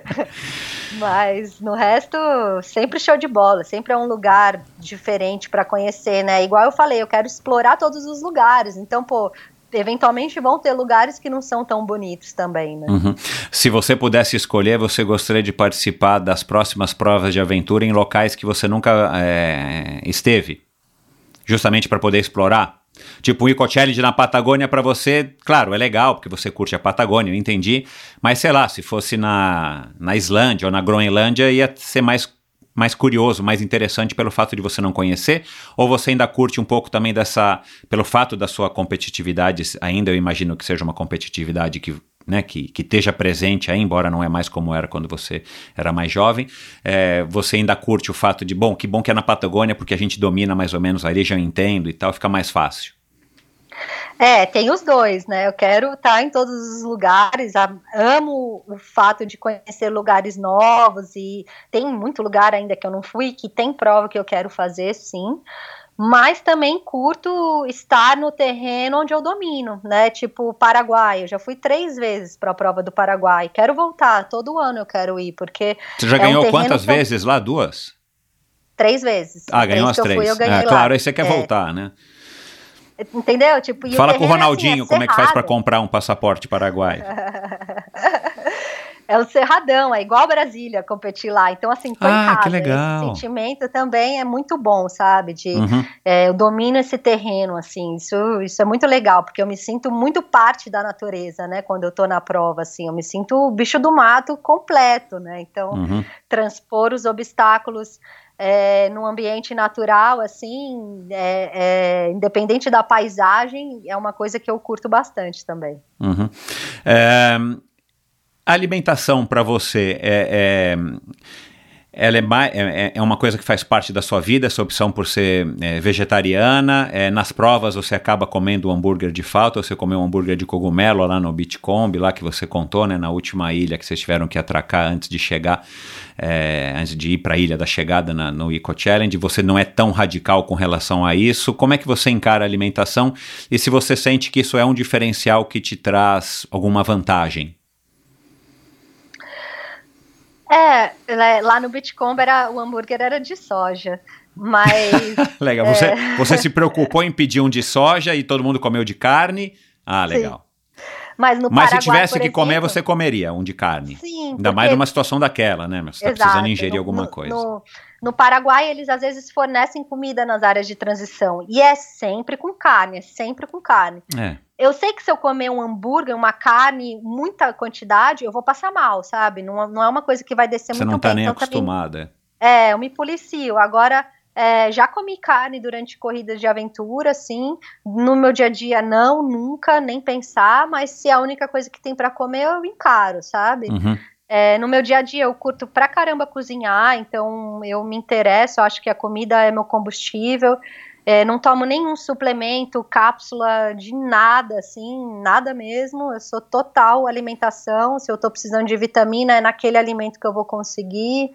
[0.98, 2.16] Mas no resto,
[2.62, 6.42] sempre show de bola, sempre é um lugar diferente para conhecer, né?
[6.42, 8.76] Igual eu falei, eu quero explorar todos os lugares.
[8.76, 9.30] Então, pô,
[9.76, 12.86] eventualmente vão ter lugares que não são tão bonitos também, né?
[12.88, 13.14] Uhum.
[13.50, 18.34] Se você pudesse escolher, você gostaria de participar das próximas provas de aventura em locais
[18.34, 20.62] que você nunca é, esteve?
[21.44, 22.86] Justamente para poder explorar?
[23.20, 26.78] Tipo, o Eco Challenge na Patagônia para você, claro, é legal, porque você curte a
[26.78, 27.86] Patagônia, eu entendi.
[28.20, 32.28] Mas sei lá, se fosse na, na Islândia ou na Groenlândia, ia ser mais,
[32.76, 35.44] mais curioso, mais interessante pelo fato de você não conhecer?
[35.76, 37.60] Ou você ainda curte um pouco também dessa.
[37.88, 41.96] pelo fato da sua competitividade, ainda eu imagino que seja uma competitividade que
[42.26, 45.44] né, que, que esteja presente aí, embora não é mais como era quando você
[45.76, 46.48] era mais jovem,
[46.82, 49.94] é, você ainda curte o fato de, bom, que bom que é na Patagônia, porque
[49.94, 52.94] a gente domina mais ou menos a região, entendo e tal, fica mais fácil.
[54.18, 55.46] É, tem os dois, né?
[55.46, 57.52] Eu quero estar em todos os lugares,
[57.94, 63.02] amo o fato de conhecer lugares novos e tem muito lugar ainda que eu não
[63.02, 65.40] fui, que tem prova que eu quero fazer, sim
[65.96, 70.10] mas também curto estar no terreno onde eu domino, né?
[70.10, 71.22] Tipo Paraguai.
[71.22, 73.48] Eu já fui três vezes para a prova do Paraguai.
[73.48, 75.76] Quero voltar, todo ano eu quero ir, porque.
[75.98, 77.38] Você já é ganhou um quantas vezes lá?
[77.38, 77.94] Duas?
[78.76, 79.46] Três vezes.
[79.50, 80.36] Ah, ganhou as três.
[80.36, 81.28] Fui, é, claro, aí você quer é.
[81.30, 81.92] voltar, né?
[83.14, 83.60] Entendeu?
[83.60, 86.48] Tipo, Fala com o Ronaldinho assim, é como é que faz para comprar um passaporte
[86.48, 87.04] paraguaio.
[89.08, 91.52] é o Cerradão, é igual Brasília competir lá.
[91.52, 92.42] Então, assim, tô ah, em casa.
[92.42, 92.96] Que legal.
[92.96, 95.32] Esse sentimento também é muito bom, sabe?
[95.32, 95.84] De uhum.
[96.04, 97.96] é, eu domino esse terreno, assim.
[97.96, 101.62] Isso, isso é muito legal, porque eu me sinto muito parte da natureza, né?
[101.62, 105.40] Quando eu tô na prova, assim, eu me sinto o bicho do mato completo, né?
[105.40, 106.04] Então, uhum.
[106.28, 108.00] transpor os obstáculos.
[108.38, 111.50] É, no ambiente natural, assim, é,
[112.08, 115.82] é, independente da paisagem, é uma coisa que eu curto bastante também.
[115.98, 116.28] Uhum.
[116.84, 117.38] É,
[118.44, 120.76] alimentação para você é, é,
[121.98, 125.06] ela é, é, é, uma coisa que faz parte da sua vida, essa opção por
[125.06, 126.90] ser é, vegetariana.
[126.92, 130.44] É, nas provas você acaba comendo um hambúrguer de falta, você comeu um hambúrguer de
[130.44, 134.28] cogumelo lá no Beachcomb, lá que você contou, né, na última ilha que vocês tiveram
[134.28, 135.66] que atracar antes de chegar,
[136.18, 139.16] é, antes de ir para a ilha da chegada na, no Eco Challenge.
[139.16, 141.54] Você não é tão radical com relação a isso.
[141.54, 143.14] Como é que você encara a alimentação
[143.50, 147.55] e se você sente que isso é um diferencial que te traz alguma vantagem?
[150.50, 154.00] É, né, lá no Bitcomb era, o hambúrguer era de soja.
[154.34, 154.92] Mas.
[155.40, 155.66] legal.
[155.66, 155.74] É...
[155.74, 159.54] Você, você se preocupou em pedir um de soja e todo mundo comeu de carne?
[159.84, 160.40] Ah, legal.
[160.40, 160.46] Sim.
[161.16, 163.96] Mas, no Mas Paraguai, se tivesse que exemplo, comer, você comeria um de carne.
[163.96, 164.32] Sim.
[164.32, 165.80] Ainda mais numa situação daquela, né?
[165.82, 167.34] Você está precisando ingerir no, alguma coisa.
[167.34, 167.62] No,
[168.02, 171.44] no Paraguai, eles às vezes fornecem comida nas áreas de transição.
[171.48, 174.02] E é sempre com carne, é sempre com carne.
[174.16, 174.36] É.
[174.58, 178.72] Eu sei que se eu comer um hambúrguer, uma carne, muita quantidade, eu vou passar
[178.72, 179.42] mal, sabe?
[179.42, 181.16] Não, não é uma coisa que vai descer Você muito não tá bem.
[181.16, 181.98] nem então, acostumada.
[181.98, 183.58] Também, é, eu me policio.
[183.58, 187.56] Agora, é, já comi carne durante corridas de aventura, sim.
[187.84, 190.66] No meu dia a dia, não, nunca, nem pensar.
[190.66, 193.68] Mas se é a única coisa que tem para comer, eu encaro, sabe?
[193.68, 193.98] Uhum.
[194.28, 198.60] É, no meu dia a dia eu curto pra caramba cozinhar, então eu me interesso,
[198.60, 200.58] acho que a comida é meu combustível.
[201.08, 206.12] É, não tomo nenhum suplemento, cápsula de nada, assim, nada mesmo.
[206.12, 208.00] Eu sou total alimentação.
[208.00, 211.30] Se eu tô precisando de vitamina, é naquele alimento que eu vou conseguir.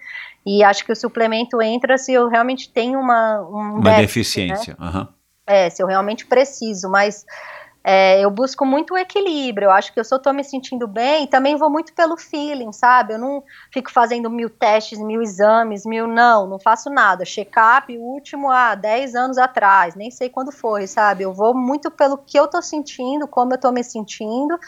[0.45, 4.75] E acho que o suplemento entra se eu realmente tenho uma um uma déficit, deficiência.
[4.77, 4.91] Né?
[4.93, 5.07] Uhum.
[5.47, 7.25] É, se eu realmente preciso, mas
[7.83, 9.65] é, eu busco muito o equilíbrio.
[9.65, 11.25] Eu acho que eu só tô me sentindo bem.
[11.25, 13.13] Também vou muito pelo feeling, sabe?
[13.13, 16.05] Eu não fico fazendo mil testes, mil exames, mil.
[16.05, 17.25] Não, não faço nada.
[17.25, 21.23] Check-up, último há 10 anos atrás, nem sei quando foi, sabe?
[21.23, 24.59] Eu vou muito pelo que eu tô sentindo, como eu tô me sentindo.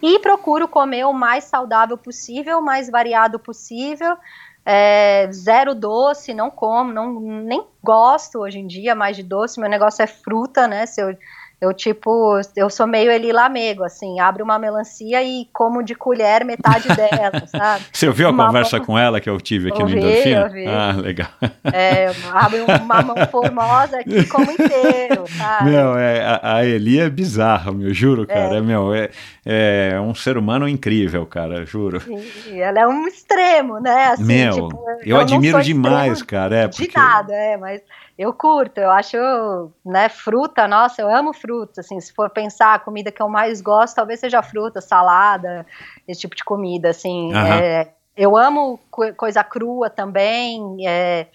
[0.00, 4.16] E procuro comer o mais saudável possível, o mais variado possível.
[4.64, 9.58] É, zero doce, não como, não, nem gosto hoje em dia mais de doce.
[9.58, 10.86] Meu negócio é fruta, né?
[10.86, 11.16] Se eu
[11.60, 16.42] eu, tipo, eu sou meio Eli Lamego, assim, abro uma melancia e como de colher
[16.42, 17.84] metade dela, sabe?
[17.92, 18.86] Você ouviu a uma conversa mão...
[18.86, 20.44] com ela que eu tive aqui ouvi, no Endorfina?
[20.44, 20.66] Ouvi.
[20.66, 21.28] Ah, legal.
[21.70, 25.70] É, abre uma mão formosa aqui como inteiro, sabe?
[25.70, 28.54] Meu, é, a, a Eli é bizarra, meu, juro, cara.
[28.54, 28.58] É.
[28.58, 29.10] é meu, é,
[29.44, 32.02] é um ser humano incrível, cara, juro.
[32.50, 34.06] Ela é um extremo, né?
[34.12, 36.56] Assim, meu, tipo, eu, eu admiro demais, cara.
[36.56, 37.82] É, de nada, é, mas
[38.20, 39.16] eu curto, eu acho,
[39.82, 43.62] né, fruta, nossa, eu amo fruta, assim, se for pensar, a comida que eu mais
[43.62, 45.64] gosto, talvez seja fruta, salada,
[46.06, 47.46] esse tipo de comida, assim, Aham.
[47.48, 51.28] é, eu amo co- coisa crua também, é,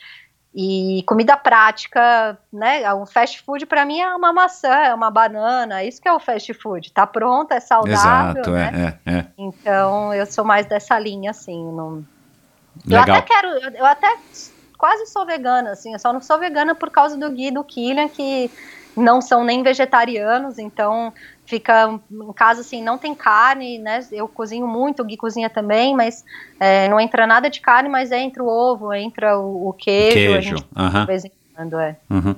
[0.54, 5.84] e comida prática, né, um fast food pra mim é uma maçã, é uma banana,
[5.84, 9.26] isso que é o fast food, tá pronto, é saudável, Exato, né, é, é, é.
[9.40, 12.04] então eu sou mais dessa linha, assim, não...
[12.88, 14.08] Eu até quero, eu, eu até
[14.86, 17.64] quase sou vegana, assim, eu só não sou vegana por causa do Gui e do
[17.64, 18.52] Killian, que
[18.96, 21.12] não são nem vegetarianos, então
[21.44, 24.06] fica em casa assim, não tem carne, né?
[24.12, 26.24] Eu cozinho muito, o Gui cozinha também, mas
[26.60, 30.58] é, não entra nada de carne, mas entra o ovo, entra o, o queijo, Queijo,
[30.58, 31.06] gente aham.
[31.08, 31.32] de
[31.80, 31.95] é.
[32.09, 32.35] Uhum.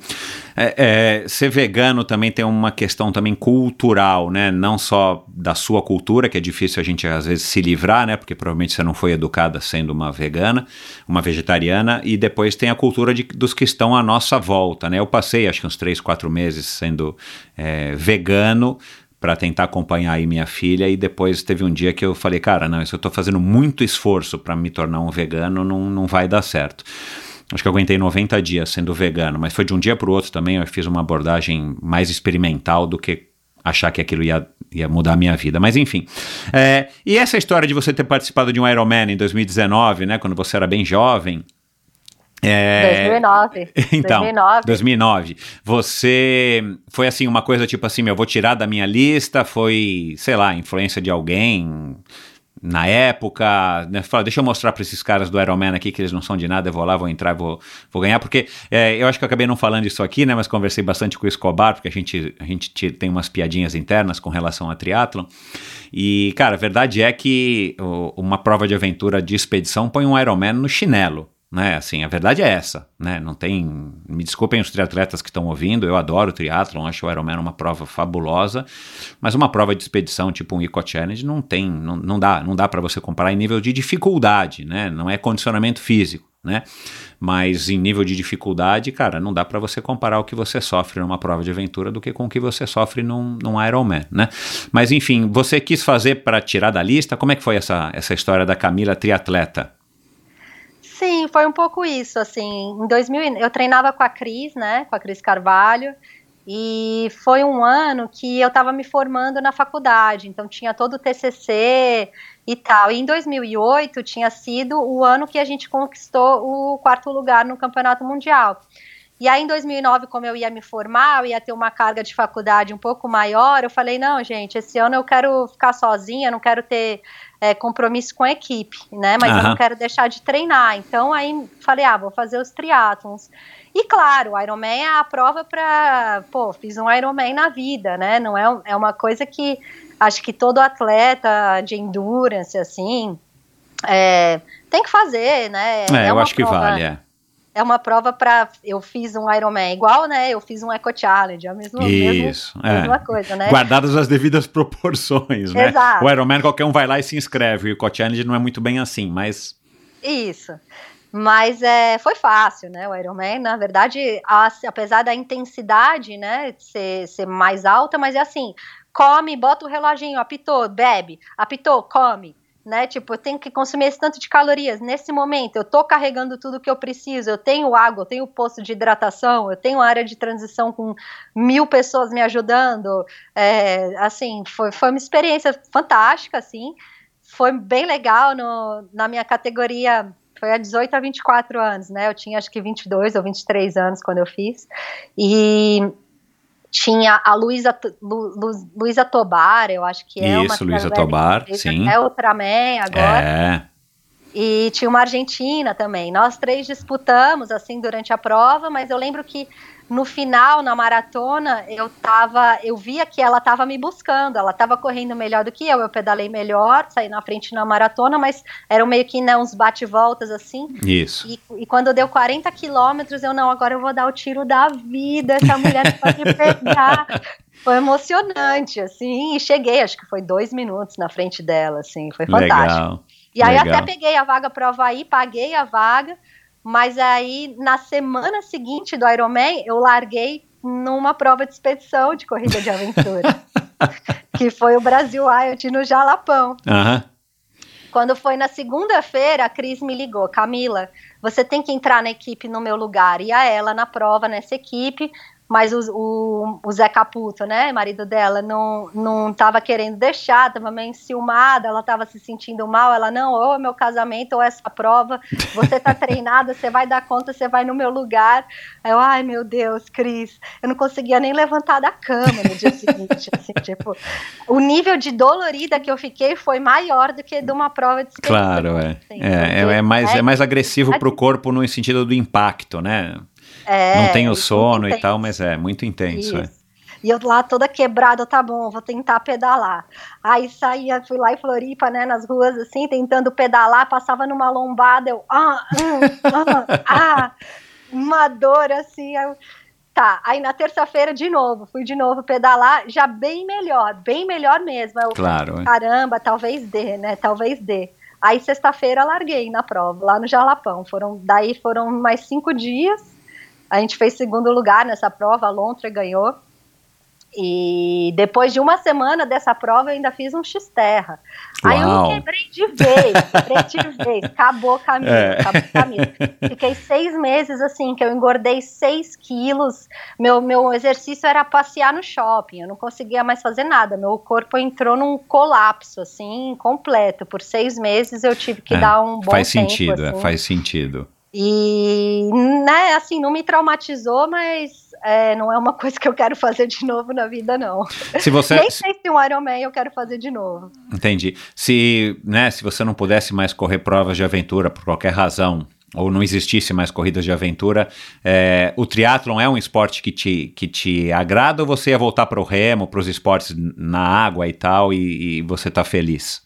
[0.55, 4.51] É, é, ser vegano também tem uma questão também cultural, né?
[4.51, 8.15] Não só da sua cultura, que é difícil a gente às vezes se livrar, né?
[8.15, 10.67] Porque provavelmente você não foi educada sendo uma vegana,
[11.07, 14.99] uma vegetariana, e depois tem a cultura de- dos que estão à nossa volta, né?
[14.99, 17.17] Eu passei acho que uns três, quatro meses sendo
[17.57, 18.77] é, vegano
[19.19, 22.69] para tentar acompanhar aí minha filha e depois teve um dia que eu falei, cara,
[22.69, 26.27] não, se eu tô fazendo muito esforço para me tornar um vegano, não, não vai
[26.27, 26.83] dar certo.
[27.51, 30.14] Acho que eu aguentei 90 dias sendo vegano, mas foi de um dia para o
[30.14, 30.58] outro também.
[30.58, 33.27] Eu fiz uma abordagem mais experimental do que
[33.64, 35.59] achar que aquilo ia, ia mudar a minha vida.
[35.59, 36.06] Mas enfim.
[36.51, 40.17] É, e essa história de você ter participado de um Ironman em 2019, né?
[40.17, 41.43] Quando você era bem jovem.
[42.42, 43.69] É, 2009.
[43.93, 44.61] então, 2009.
[44.66, 45.38] 2009.
[45.64, 50.35] Você foi assim uma coisa tipo assim, meu, vou tirar da minha lista, foi, sei
[50.35, 51.95] lá, influência de alguém
[52.61, 54.02] na época, né?
[54.02, 56.36] Fala, deixa eu mostrar para esses caras do Iron Man aqui que eles não são
[56.36, 57.60] de nada, eu vou lá, vou entrar, vou,
[57.92, 60.48] vou ganhar, porque é, eu acho que eu acabei não falando isso aqui, né, mas
[60.48, 64.30] conversei bastante com o Escobar, porque a gente, a gente tem umas piadinhas internas com
[64.30, 65.26] relação a triatlon,
[65.94, 70.18] e, cara, a verdade é que o- uma prova de aventura de expedição põe um
[70.18, 71.76] Ironman no chinelo, né?
[71.76, 73.19] Assim, a verdade é essa, né?
[73.19, 77.38] Não tem, me desculpem os triatletas que estão ouvindo, eu adoro triatlon, acho o Ironman
[77.38, 78.66] uma prova fabulosa,
[79.22, 82.56] mas uma prova de expedição tipo um Eco Challenge não tem, não, não dá, não
[82.56, 84.90] dá para você comparar em nível de dificuldade, né?
[84.90, 86.64] Não é condicionamento físico, né?
[87.17, 91.00] Mas em nível de dificuldade, cara, não dá para você comparar o que você sofre
[91.00, 94.27] numa prova de aventura do que com o que você sofre num, num Ironman, né?
[94.69, 97.16] Mas enfim, você quis fazer para tirar da lista?
[97.16, 99.76] Como é que foi essa, essa história da Camila triatleta?
[101.08, 102.42] Sim, foi um pouco isso, assim,
[102.84, 105.95] em 2000, e- eu treinava com a Cris, né, com a Cris Carvalho,
[106.45, 111.00] e foi um ano que eu estava me formando na faculdade, então tinha todo o
[111.00, 112.11] TCC
[112.45, 117.10] e tal, e em 2008 tinha sido o ano que a gente conquistou o quarto
[117.10, 118.60] lugar no Campeonato Mundial.
[119.19, 122.14] E aí, em 2009, como eu ia me formar, eu ia ter uma carga de
[122.14, 126.40] faculdade um pouco maior, eu falei, não, gente, esse ano eu quero ficar sozinha, não
[126.40, 127.02] quero ter
[127.40, 129.49] é, compromisso com a equipe, né, mas eu Aham.
[129.49, 130.77] não quero deixar de treinar.
[130.77, 131.33] Então, aí,
[131.64, 133.30] falei, ah, vou fazer os triatlons.
[133.75, 138.19] E, claro, o Ironman é a prova para, pô, fiz um Ironman na vida, né,
[138.19, 139.57] não é, é uma coisa que
[139.99, 143.17] acho que todo atleta de endurance, assim,
[143.85, 146.98] é, tem que fazer, né, É, eu uma acho que prova- vale, é.
[147.58, 150.30] É uma prova para eu fiz um Ironman igual, né?
[150.30, 152.80] Eu fiz um Eco Challenge, a mesma, Isso, mesmo, é.
[152.82, 153.50] mesma coisa, né?
[153.50, 155.69] Guardadas as devidas proporções, né?
[155.69, 156.06] Exato.
[156.06, 158.61] O Ironman qualquer um vai lá e se inscreve, o Eco Challenge não é muito
[158.61, 159.56] bem assim, mas
[160.03, 160.53] Isso.
[161.11, 162.88] Mas é, foi fácil, né?
[162.88, 168.19] O Ironman, na verdade, a- apesar da intensidade, né, ser, ser mais alta, mas é
[168.19, 168.53] assim,
[168.94, 172.36] come, bota o reloginho, apitou, bebe, apitou, come,
[172.67, 172.85] né?
[172.85, 174.81] Tipo, eu tenho que consumir esse tanto de calorias.
[174.81, 178.61] Nesse momento, eu tô carregando tudo que eu preciso, eu tenho água, eu tenho posto
[178.61, 180.93] de hidratação, eu tenho área de transição com
[181.33, 183.05] mil pessoas me ajudando.
[183.33, 186.75] É, assim, foi, foi uma experiência fantástica, assim.
[187.23, 192.07] Foi bem legal no, na minha categoria foi a 18 a 24 anos, né?
[192.07, 194.67] Eu tinha acho que 22 ou 23 anos quando eu fiz.
[195.17, 195.79] E
[196.77, 201.45] tinha a Luísa Lu, Lu, Luísa Tobar, eu acho que é uma Isso, Luísa Tobar,
[201.53, 201.89] sim.
[201.89, 203.27] É Ultraman agora.
[203.27, 203.61] é.
[204.35, 206.11] E tinha uma argentina também.
[206.11, 209.47] Nós três disputamos assim durante a prova, mas eu lembro que
[209.90, 214.75] no final, na maratona, eu tava, eu via que ela estava me buscando, ela estava
[214.75, 218.85] correndo melhor do que eu, eu pedalei melhor, saí na frente na maratona, mas eram
[218.85, 220.67] meio que né, uns bate-voltas assim.
[220.85, 221.27] Isso.
[221.27, 224.67] E, e quando deu 40 quilômetros, eu não, agora eu vou dar o tiro da
[224.67, 227.07] vida, essa mulher pode pegar.
[227.64, 232.25] Foi emocionante, assim, e cheguei, acho que foi dois minutos na frente dela, assim, foi
[232.25, 232.82] fantástico.
[232.82, 233.03] Legal.
[233.35, 233.80] E aí Legal.
[233.80, 236.17] até peguei a vaga para o Havaí, paguei a vaga,
[236.67, 242.61] mas aí na semana seguinte do Ironman eu larguei numa prova de expedição de corrida
[242.61, 243.41] de aventura,
[244.37, 246.57] que foi o Brasil IoT no Jalapão.
[246.67, 247.05] Aham.
[247.89, 250.89] Quando foi na segunda-feira, a Cris me ligou, Camila,
[251.21, 253.21] você tem que entrar na equipe no meu lugar.
[253.21, 255.09] E a ela na prova nessa equipe,
[255.48, 260.69] mas o, o, o, Zé Caputo, né, marido dela, não, não tava querendo deixar, tava
[260.69, 264.69] meio enciumada, ela tava se sentindo mal, ela, não, ou é meu casamento ou essa
[264.69, 265.22] prova,
[265.56, 268.45] você tá treinada, você vai dar conta, você vai no meu lugar.
[268.84, 272.72] Aí eu, ai meu Deus, Cris, eu não conseguia nem levantar da cama no dia
[272.72, 273.95] seguinte, assim, tipo,
[274.48, 278.11] o nível de dolorida que eu fiquei foi maior do que de uma prova de
[278.22, 278.90] Claro, é.
[278.90, 282.14] Assim, é, é, é, mais, é, é mais agressivo é, pro corpo no sentido do
[282.14, 283.16] impacto, né?
[283.67, 286.37] É, não tem o sono e tal, mas é muito intenso.
[286.37, 286.49] É.
[287.03, 289.85] E eu lá toda quebrada, tá bom, vou tentar pedalar.
[290.23, 295.09] Aí saía, fui lá em Floripa, né, nas ruas assim, tentando pedalar, passava numa lombada,
[295.09, 295.63] eu, ah,
[296.23, 297.31] ah, ah,
[297.91, 299.35] uma dor assim, eu,
[299.93, 300.21] tá.
[300.23, 304.99] Aí na terça-feira de novo, fui de novo pedalar, já bem melhor, bem melhor mesmo.
[305.01, 305.63] Eu, claro.
[305.63, 307.91] Caramba, talvez dê, né, talvez dê.
[308.19, 310.83] Aí sexta-feira larguei na prova, lá no Jalapão.
[310.83, 313.16] Foram, daí foram mais cinco dias,
[313.69, 316.35] a gente fez segundo lugar nessa prova, a Lontra ganhou.
[317.35, 321.19] E depois de uma semana dessa prova, eu ainda fiz um X-Terra.
[321.63, 325.39] Aí eu me quebrei de vez, quebrei de vez, acabou o caminho, é.
[325.39, 326.13] acabou o caminho.
[326.47, 329.87] Fiquei seis meses assim, que eu engordei seis quilos.
[330.17, 333.97] Meu, meu exercício era passear no shopping, eu não conseguia mais fazer nada.
[333.97, 337.25] Meu corpo entrou num colapso, assim, completo.
[337.25, 339.69] Por seis meses eu tive que é, dar um bom faz tempo.
[339.69, 340.21] Sentido, assim.
[340.21, 341.07] Faz sentido.
[341.40, 342.32] E,
[342.66, 346.66] né, assim, não me traumatizou, mas é, não é uma coisa que eu quero fazer
[346.66, 347.85] de novo na vida, não.
[348.19, 348.56] Se você...
[348.56, 350.72] Nem sei se um Ironman eu quero fazer de novo.
[350.91, 351.38] Entendi.
[351.56, 356.09] Se, né, se você não pudesse mais correr provas de aventura por qualquer razão, ou
[356.09, 357.88] não existisse mais corridas de aventura,
[358.25, 362.25] é, o triatlon é um esporte que te, que te agrada ou você ia voltar
[362.25, 366.41] para o remo, para os esportes na água e tal, e, e você tá feliz?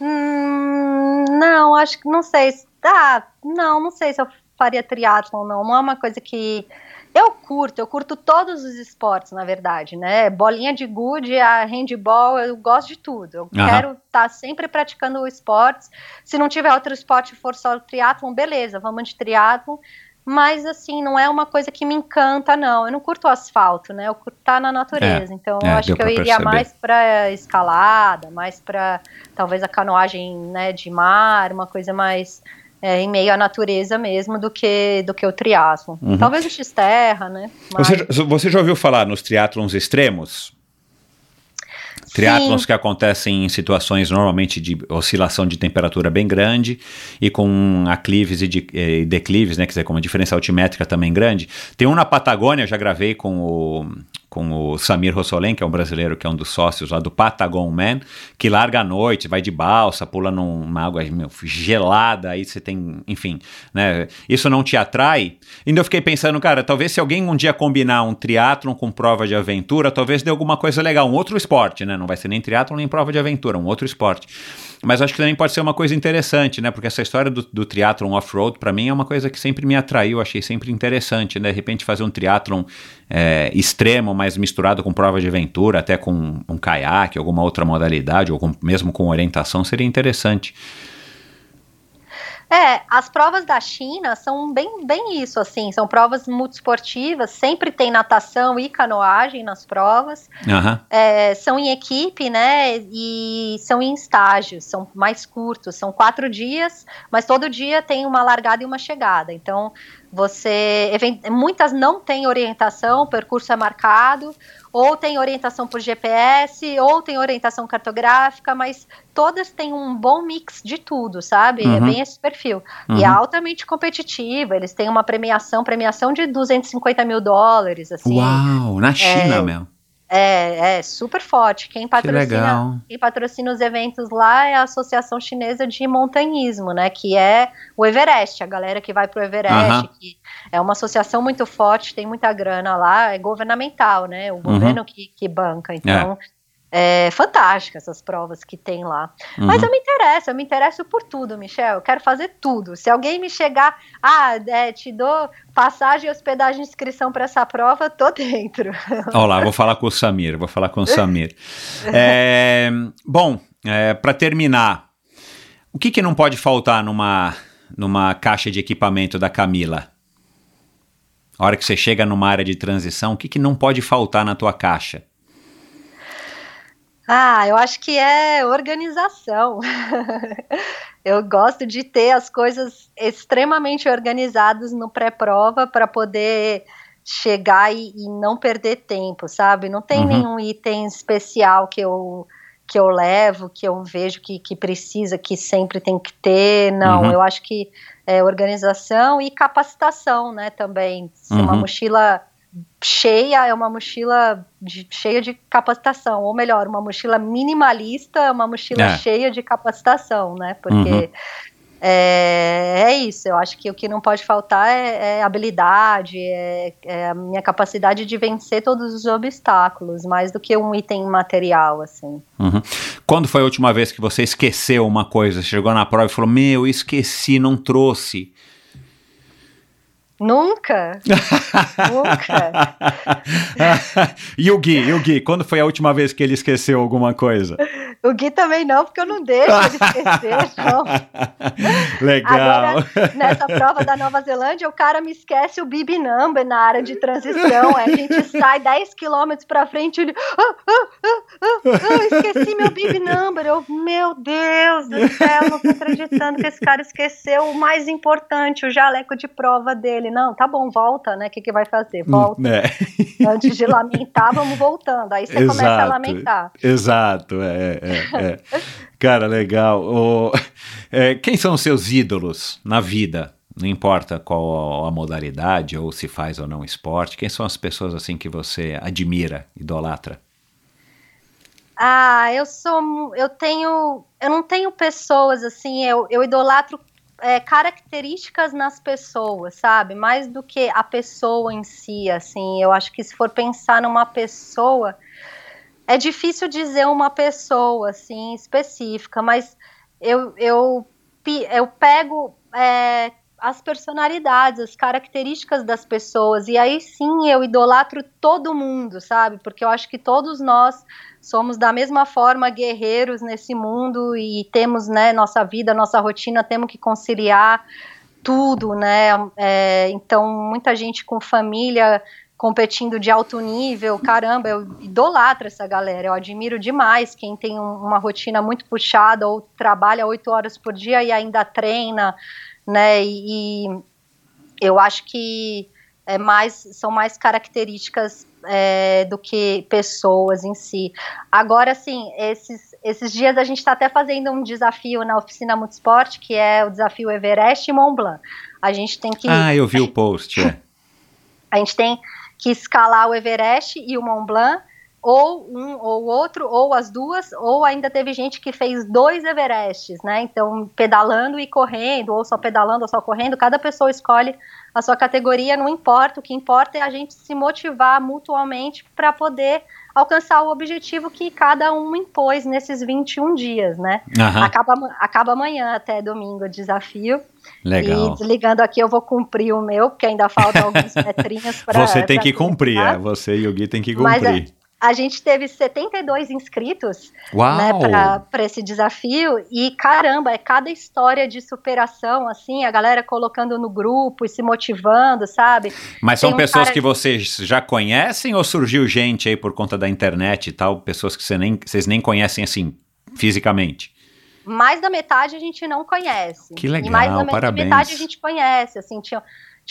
[0.00, 2.52] Hum, não, acho que não sei
[2.84, 5.64] ah, não, não sei se eu faria triatlon, não.
[5.64, 6.66] Não é uma coisa que.
[7.14, 10.30] Eu curto, eu curto todos os esportes, na verdade, né?
[10.30, 13.34] Bolinha de gude, a handball, eu gosto de tudo.
[13.34, 15.90] Eu quero estar tá sempre praticando esportes.
[16.24, 19.76] Se não tiver outro esporte for só o triatlon, beleza, vamos de triatlon.
[20.24, 22.86] Mas, assim, não é uma coisa que me encanta, não.
[22.86, 24.06] Eu não curto o asfalto, né?
[24.06, 25.32] Eu curto estar tá na natureza.
[25.32, 26.44] É, então, é, eu acho que eu iria perceber.
[26.44, 29.00] mais para escalada, mais para
[29.34, 32.40] talvez a canoagem né, de mar, uma coisa mais
[32.82, 35.96] é, em meio à natureza mesmo do que do que o triatlo.
[36.02, 36.18] Uhum.
[36.18, 37.50] Talvez o X-Terra, né?
[37.72, 37.88] Mas...
[37.88, 40.52] Você, você já ouviu falar nos triatlons extremos?
[42.12, 46.78] Triatlons que acontecem em situações normalmente de oscilação de temperatura bem grande
[47.20, 49.64] e com aclives e, de, e declives, né?
[49.64, 51.48] Quer dizer, com uma diferença altimétrica também grande.
[51.74, 53.86] Tem um na Patagônia, eu já gravei com o
[54.32, 57.10] com o Samir Rossolen, que é um brasileiro que é um dos sócios lá do
[57.10, 58.00] Patagon Man,
[58.38, 63.02] que larga à noite, vai de balsa, pula numa água meu, gelada, aí você tem,
[63.06, 63.38] enfim,
[63.74, 64.08] né?
[64.26, 65.36] Isso não te atrai?
[65.66, 69.28] Ainda eu fiquei pensando, cara, talvez se alguém um dia combinar um triatlon com prova
[69.28, 71.98] de aventura, talvez dê alguma coisa legal, um outro esporte, né?
[71.98, 74.26] Não vai ser nem triatlon nem prova de aventura, um outro esporte.
[74.82, 76.70] Mas acho que também pode ser uma coisa interessante, né?
[76.72, 79.76] Porque essa história do, do triatlon off-road, para mim, é uma coisa que sempre me
[79.76, 81.50] atraiu, achei sempre interessante, né?
[81.50, 82.64] De repente fazer um triatlon
[83.08, 88.32] é, extremo, mas misturado com prova de aventura, até com um caiaque, alguma outra modalidade,
[88.32, 90.52] ou com, mesmo com orientação, seria interessante.
[92.52, 97.90] É, as provas da China são bem, bem isso, assim, são provas multiesportivas, sempre tem
[97.90, 100.78] natação e canoagem nas provas, uhum.
[100.90, 106.84] é, são em equipe, né, e são em estágios, são mais curtos, são quatro dias,
[107.10, 109.72] mas todo dia tem uma largada e uma chegada, então
[110.12, 110.90] você,
[111.30, 114.36] muitas não têm orientação, o percurso é marcado,
[114.72, 120.62] ou tem orientação por GPS, ou tem orientação cartográfica, mas todas têm um bom mix
[120.64, 121.62] de tudo, sabe?
[121.62, 121.76] É uhum.
[121.76, 122.62] É bem esse perfil.
[122.88, 122.96] Uhum.
[122.96, 128.18] E é altamente competitiva, eles têm uma premiação, premiação de 250 mil dólares, assim.
[128.18, 129.66] Uau, na China, é, meu.
[130.14, 131.70] É, é super forte.
[131.70, 136.90] Quem patrocina, que quem patrocina os eventos lá é a Associação Chinesa de Montanhismo, né?
[136.90, 140.18] Que é o Everest, a galera que vai pro Everest, que
[140.52, 144.30] é uma associação muito forte, tem muita grana lá, é governamental, né?
[144.30, 144.84] O governo uhum.
[144.84, 145.74] que, que banca.
[145.74, 146.41] Então, é
[146.74, 149.12] é, fantástica essas provas que tem lá.
[149.36, 149.44] Uhum.
[149.44, 151.74] Mas eu me interesso, eu me interesso por tudo, Michel.
[151.74, 152.74] Eu quero fazer tudo.
[152.74, 158.10] Se alguém me chegar, ah, é, te dou passagem, hospedagem, inscrição para essa prova, tô
[158.10, 158.70] dentro.
[159.12, 161.36] Olá, vou falar com o Samir, vou falar com o Samir.
[161.92, 162.70] É,
[163.04, 164.88] bom, é, para terminar,
[165.70, 167.36] o que, que não pode faltar numa,
[167.76, 169.88] numa caixa de equipamento da Camila?
[171.38, 174.24] A hora que você chega numa área de transição, o que, que não pode faltar
[174.24, 175.02] na tua caixa?
[177.06, 179.60] Ah, eu acho que é organização.
[181.04, 186.64] eu gosto de ter as coisas extremamente organizadas no pré-prova para poder
[187.04, 189.68] chegar e, e, não perder tempo, sabe?
[189.68, 190.06] Não tem uhum.
[190.06, 192.26] nenhum item especial que eu
[192.64, 196.72] que eu levo, que eu vejo que, que precisa, que sempre tem que ter.
[196.72, 197.12] Não, uhum.
[197.12, 197.70] eu acho que
[198.06, 200.48] é organização e capacitação, né?
[200.48, 201.10] Também.
[201.12, 201.42] Se uhum.
[201.42, 202.22] uma mochila
[202.82, 208.46] cheia é uma mochila de, cheia de capacitação, ou melhor, uma mochila minimalista é uma
[208.46, 208.98] mochila é.
[208.98, 210.54] cheia de capacitação, né?
[210.54, 211.08] Porque uhum.
[211.80, 216.74] é, é, isso, eu acho que o que não pode faltar é, é habilidade, é,
[216.84, 221.80] é, a minha capacidade de vencer todos os obstáculos, mais do que um item material,
[221.80, 222.22] assim.
[222.38, 222.62] Uhum.
[223.06, 226.30] Quando foi a última vez que você esqueceu uma coisa, chegou na prova e falou,
[226.30, 228.32] meu, esqueci, não trouxe?
[230.22, 231.00] Nunca.
[231.90, 232.76] Nunca.
[234.38, 237.12] e o Gui, e o Gui, quando foi a última vez que ele esqueceu alguma
[237.12, 237.56] coisa?
[238.04, 240.84] O Gui também não, porque eu não deixo ele esquecer, não.
[242.00, 242.32] Legal.
[242.32, 246.82] Agora, nessa prova da Nova Zelândia, o cara me esquece o BB number na área
[246.82, 247.76] de transição.
[247.76, 250.14] a gente sai 10 quilômetros pra frente e ele.
[250.38, 253.44] Ah, ah, ah, esqueci meu BB number.
[253.44, 258.66] Eu, meu Deus do céu, não tô acreditando que esse cara esqueceu o mais importante,
[258.66, 261.26] o jaleco de prova dele não, tá bom, volta, né?
[261.26, 262.04] O que, que vai fazer?
[262.04, 262.42] Volta.
[262.48, 262.62] É.
[263.26, 265.12] Antes de lamentar, vamos voltando.
[265.12, 266.52] Aí você exato, começa a lamentar.
[266.62, 268.60] Exato, é, é, é.
[268.98, 269.82] Cara, legal.
[269.82, 270.32] O,
[270.90, 273.34] é, quem são os seus ídolos na vida?
[273.60, 277.94] Não importa qual a modalidade, ou se faz ou não esporte, quem são as pessoas
[277.94, 280.20] assim que você admira, idolatra?
[281.76, 283.14] Ah, eu sou.
[283.16, 284.04] Eu tenho.
[284.20, 286.78] Eu não tenho pessoas assim, eu, eu idolatro
[287.22, 289.94] é, características nas pessoas, sabe?
[289.94, 292.60] Mais do que a pessoa em si, assim.
[292.60, 294.98] Eu acho que se for pensar numa pessoa,
[295.86, 299.56] é difícil dizer uma pessoa, assim, específica, mas
[300.00, 300.86] eu, eu,
[301.48, 308.52] eu pego é, as personalidades, as características das pessoas, e aí sim eu idolatro todo
[308.52, 309.38] mundo, sabe?
[309.44, 310.84] Porque eu acho que todos nós
[311.22, 316.68] somos da mesma forma guerreiros nesse mundo e temos, né, nossa vida, nossa rotina, temos
[316.68, 317.64] que conciliar
[318.24, 319.10] tudo, né?
[319.36, 322.02] É, então, muita gente com família
[322.36, 327.98] competindo de alto nível, caramba, eu idolatro essa galera, eu admiro demais quem tem uma
[327.98, 332.16] rotina muito puxada ou trabalha oito horas por dia e ainda treina,
[332.66, 333.04] né?
[333.04, 333.82] E, e
[334.60, 335.70] eu acho que
[336.04, 340.92] é mais, são mais características é, do que pessoas em si.
[341.30, 346.18] Agora, assim, esses, esses dias a gente está até fazendo um desafio na oficina Multisport,
[346.18, 348.20] que é o desafio Everest e Mont Blanc.
[348.60, 349.28] A gente tem que.
[349.28, 350.56] Ah, eu vi o post, é.
[351.50, 352.00] A gente tem
[352.38, 354.62] que escalar o Everest e o Mont Blanc
[355.02, 359.98] ou um ou outro, ou as duas, ou ainda teve gente que fez dois Everestes,
[360.04, 360.22] né?
[360.22, 364.36] Então, pedalando e correndo, ou só pedalando ou só correndo, cada pessoa escolhe
[364.74, 369.12] a sua categoria, não importa, o que importa é a gente se motivar mutuamente para
[369.12, 369.62] poder
[369.94, 374.00] alcançar o objetivo que cada um impôs nesses 21 dias, né?
[374.18, 374.42] Uhum.
[374.42, 377.20] Acaba, acaba amanhã até domingo o desafio.
[377.64, 378.06] Legal.
[378.06, 381.86] E desligando aqui eu vou cumprir o meu, porque ainda faltam alguns metrinhos para.
[381.86, 384.22] Você tem que cumprir, é, você e o Gui tem que cumprir.
[384.22, 384.44] Mas, é,
[384.82, 387.70] a gente teve 72 inscritos né,
[388.28, 393.70] para esse desafio e caramba, é cada história de superação, assim, a galera colocando no
[393.70, 395.72] grupo e se motivando, sabe?
[396.02, 396.74] Mas são um pessoas cara...
[396.74, 401.14] que vocês já conhecem ou surgiu gente aí por conta da internet e tal, pessoas
[401.14, 402.76] que você nem, vocês nem conhecem assim
[403.14, 403.94] fisicamente?
[404.44, 406.54] Mais da metade a gente não conhece.
[406.54, 407.68] Que legal, e mais da parabéns.
[407.68, 409.22] metade a gente conhece, assim, tinha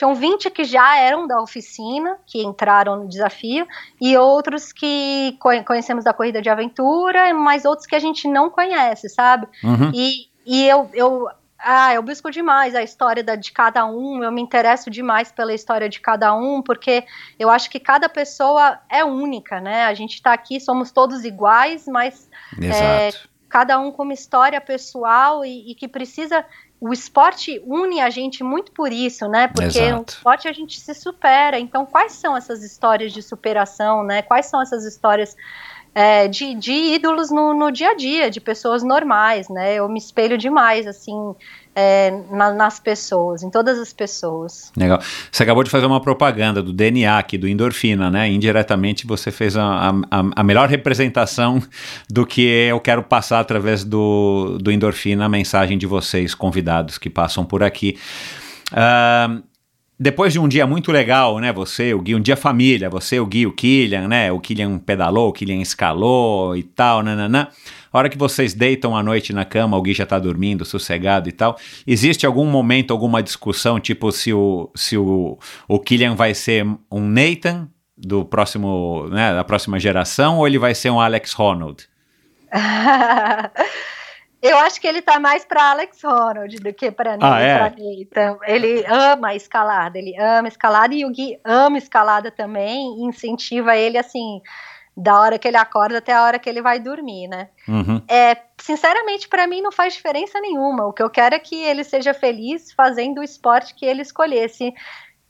[0.01, 3.67] tinham 20 que já eram da oficina, que entraram no desafio,
[4.01, 9.07] e outros que conhecemos da corrida de aventura, mas outros que a gente não conhece,
[9.09, 9.47] sabe?
[9.63, 9.91] Uhum.
[9.93, 11.27] E, e eu, eu,
[11.59, 15.53] ah, eu busco demais a história da, de cada um, eu me interesso demais pela
[15.53, 17.05] história de cada um, porque
[17.38, 19.85] eu acho que cada pessoa é única, né?
[19.85, 22.27] A gente está aqui, somos todos iguais, mas
[22.59, 23.11] é,
[23.47, 26.43] cada um com uma história pessoal e, e que precisa
[26.82, 29.48] o esporte une a gente muito por isso, né?
[29.48, 29.95] Porque Exato.
[29.95, 31.60] no esporte a gente se supera.
[31.60, 34.24] Então, quais são essas histórias de superação, né?
[34.24, 35.38] Quais são essas histórias
[35.94, 39.76] é, de, de, ídolos no, no, dia a dia, de pessoas normais, né?
[39.76, 41.36] Eu me espelho demais, assim,
[41.76, 44.72] é, na, nas pessoas, em todas as pessoas.
[44.78, 45.02] Legal.
[45.30, 48.30] Você acabou de fazer uma propaganda do DNA aqui, do endorfina, né?
[48.30, 49.94] Indiretamente você fez a, a,
[50.38, 51.61] a melhor representação
[52.10, 57.10] do que eu quero passar através do, do endorfina, a mensagem de vocês, convidados que
[57.10, 57.98] passam por aqui.
[58.72, 59.44] Uh,
[60.01, 61.53] depois de um dia muito legal, né?
[61.53, 64.31] Você, o Gui, um dia família, você, o Gui, o Killian, né?
[64.31, 67.47] O Killian pedalou, o Killian escalou e tal, nananã.
[67.93, 71.30] A hora que vocês deitam à noite na cama, o Gui já tá dormindo, sossegado
[71.30, 71.55] e tal.
[71.85, 77.07] Existe algum momento, alguma discussão, tipo se o, se o, o Killian vai ser um
[77.07, 81.88] Nathan do próximo, né, da próxima geração ou ele vai ser um Alex Honnold?
[84.42, 87.60] Eu acho que ele tá mais para Alex Honnold do que para ah, é?
[87.60, 88.40] Nathan.
[88.45, 93.76] Ele ama a escalada, ele ama escalada e o Gui ama escalada também e incentiva
[93.76, 94.42] ele assim
[94.95, 97.48] da hora que ele acorda até a hora que ele vai dormir, né?
[97.68, 98.02] Uhum.
[98.08, 100.86] É, sinceramente, para mim não faz diferença nenhuma.
[100.86, 104.74] O que eu quero é que ele seja feliz fazendo o esporte que ele escolhesse.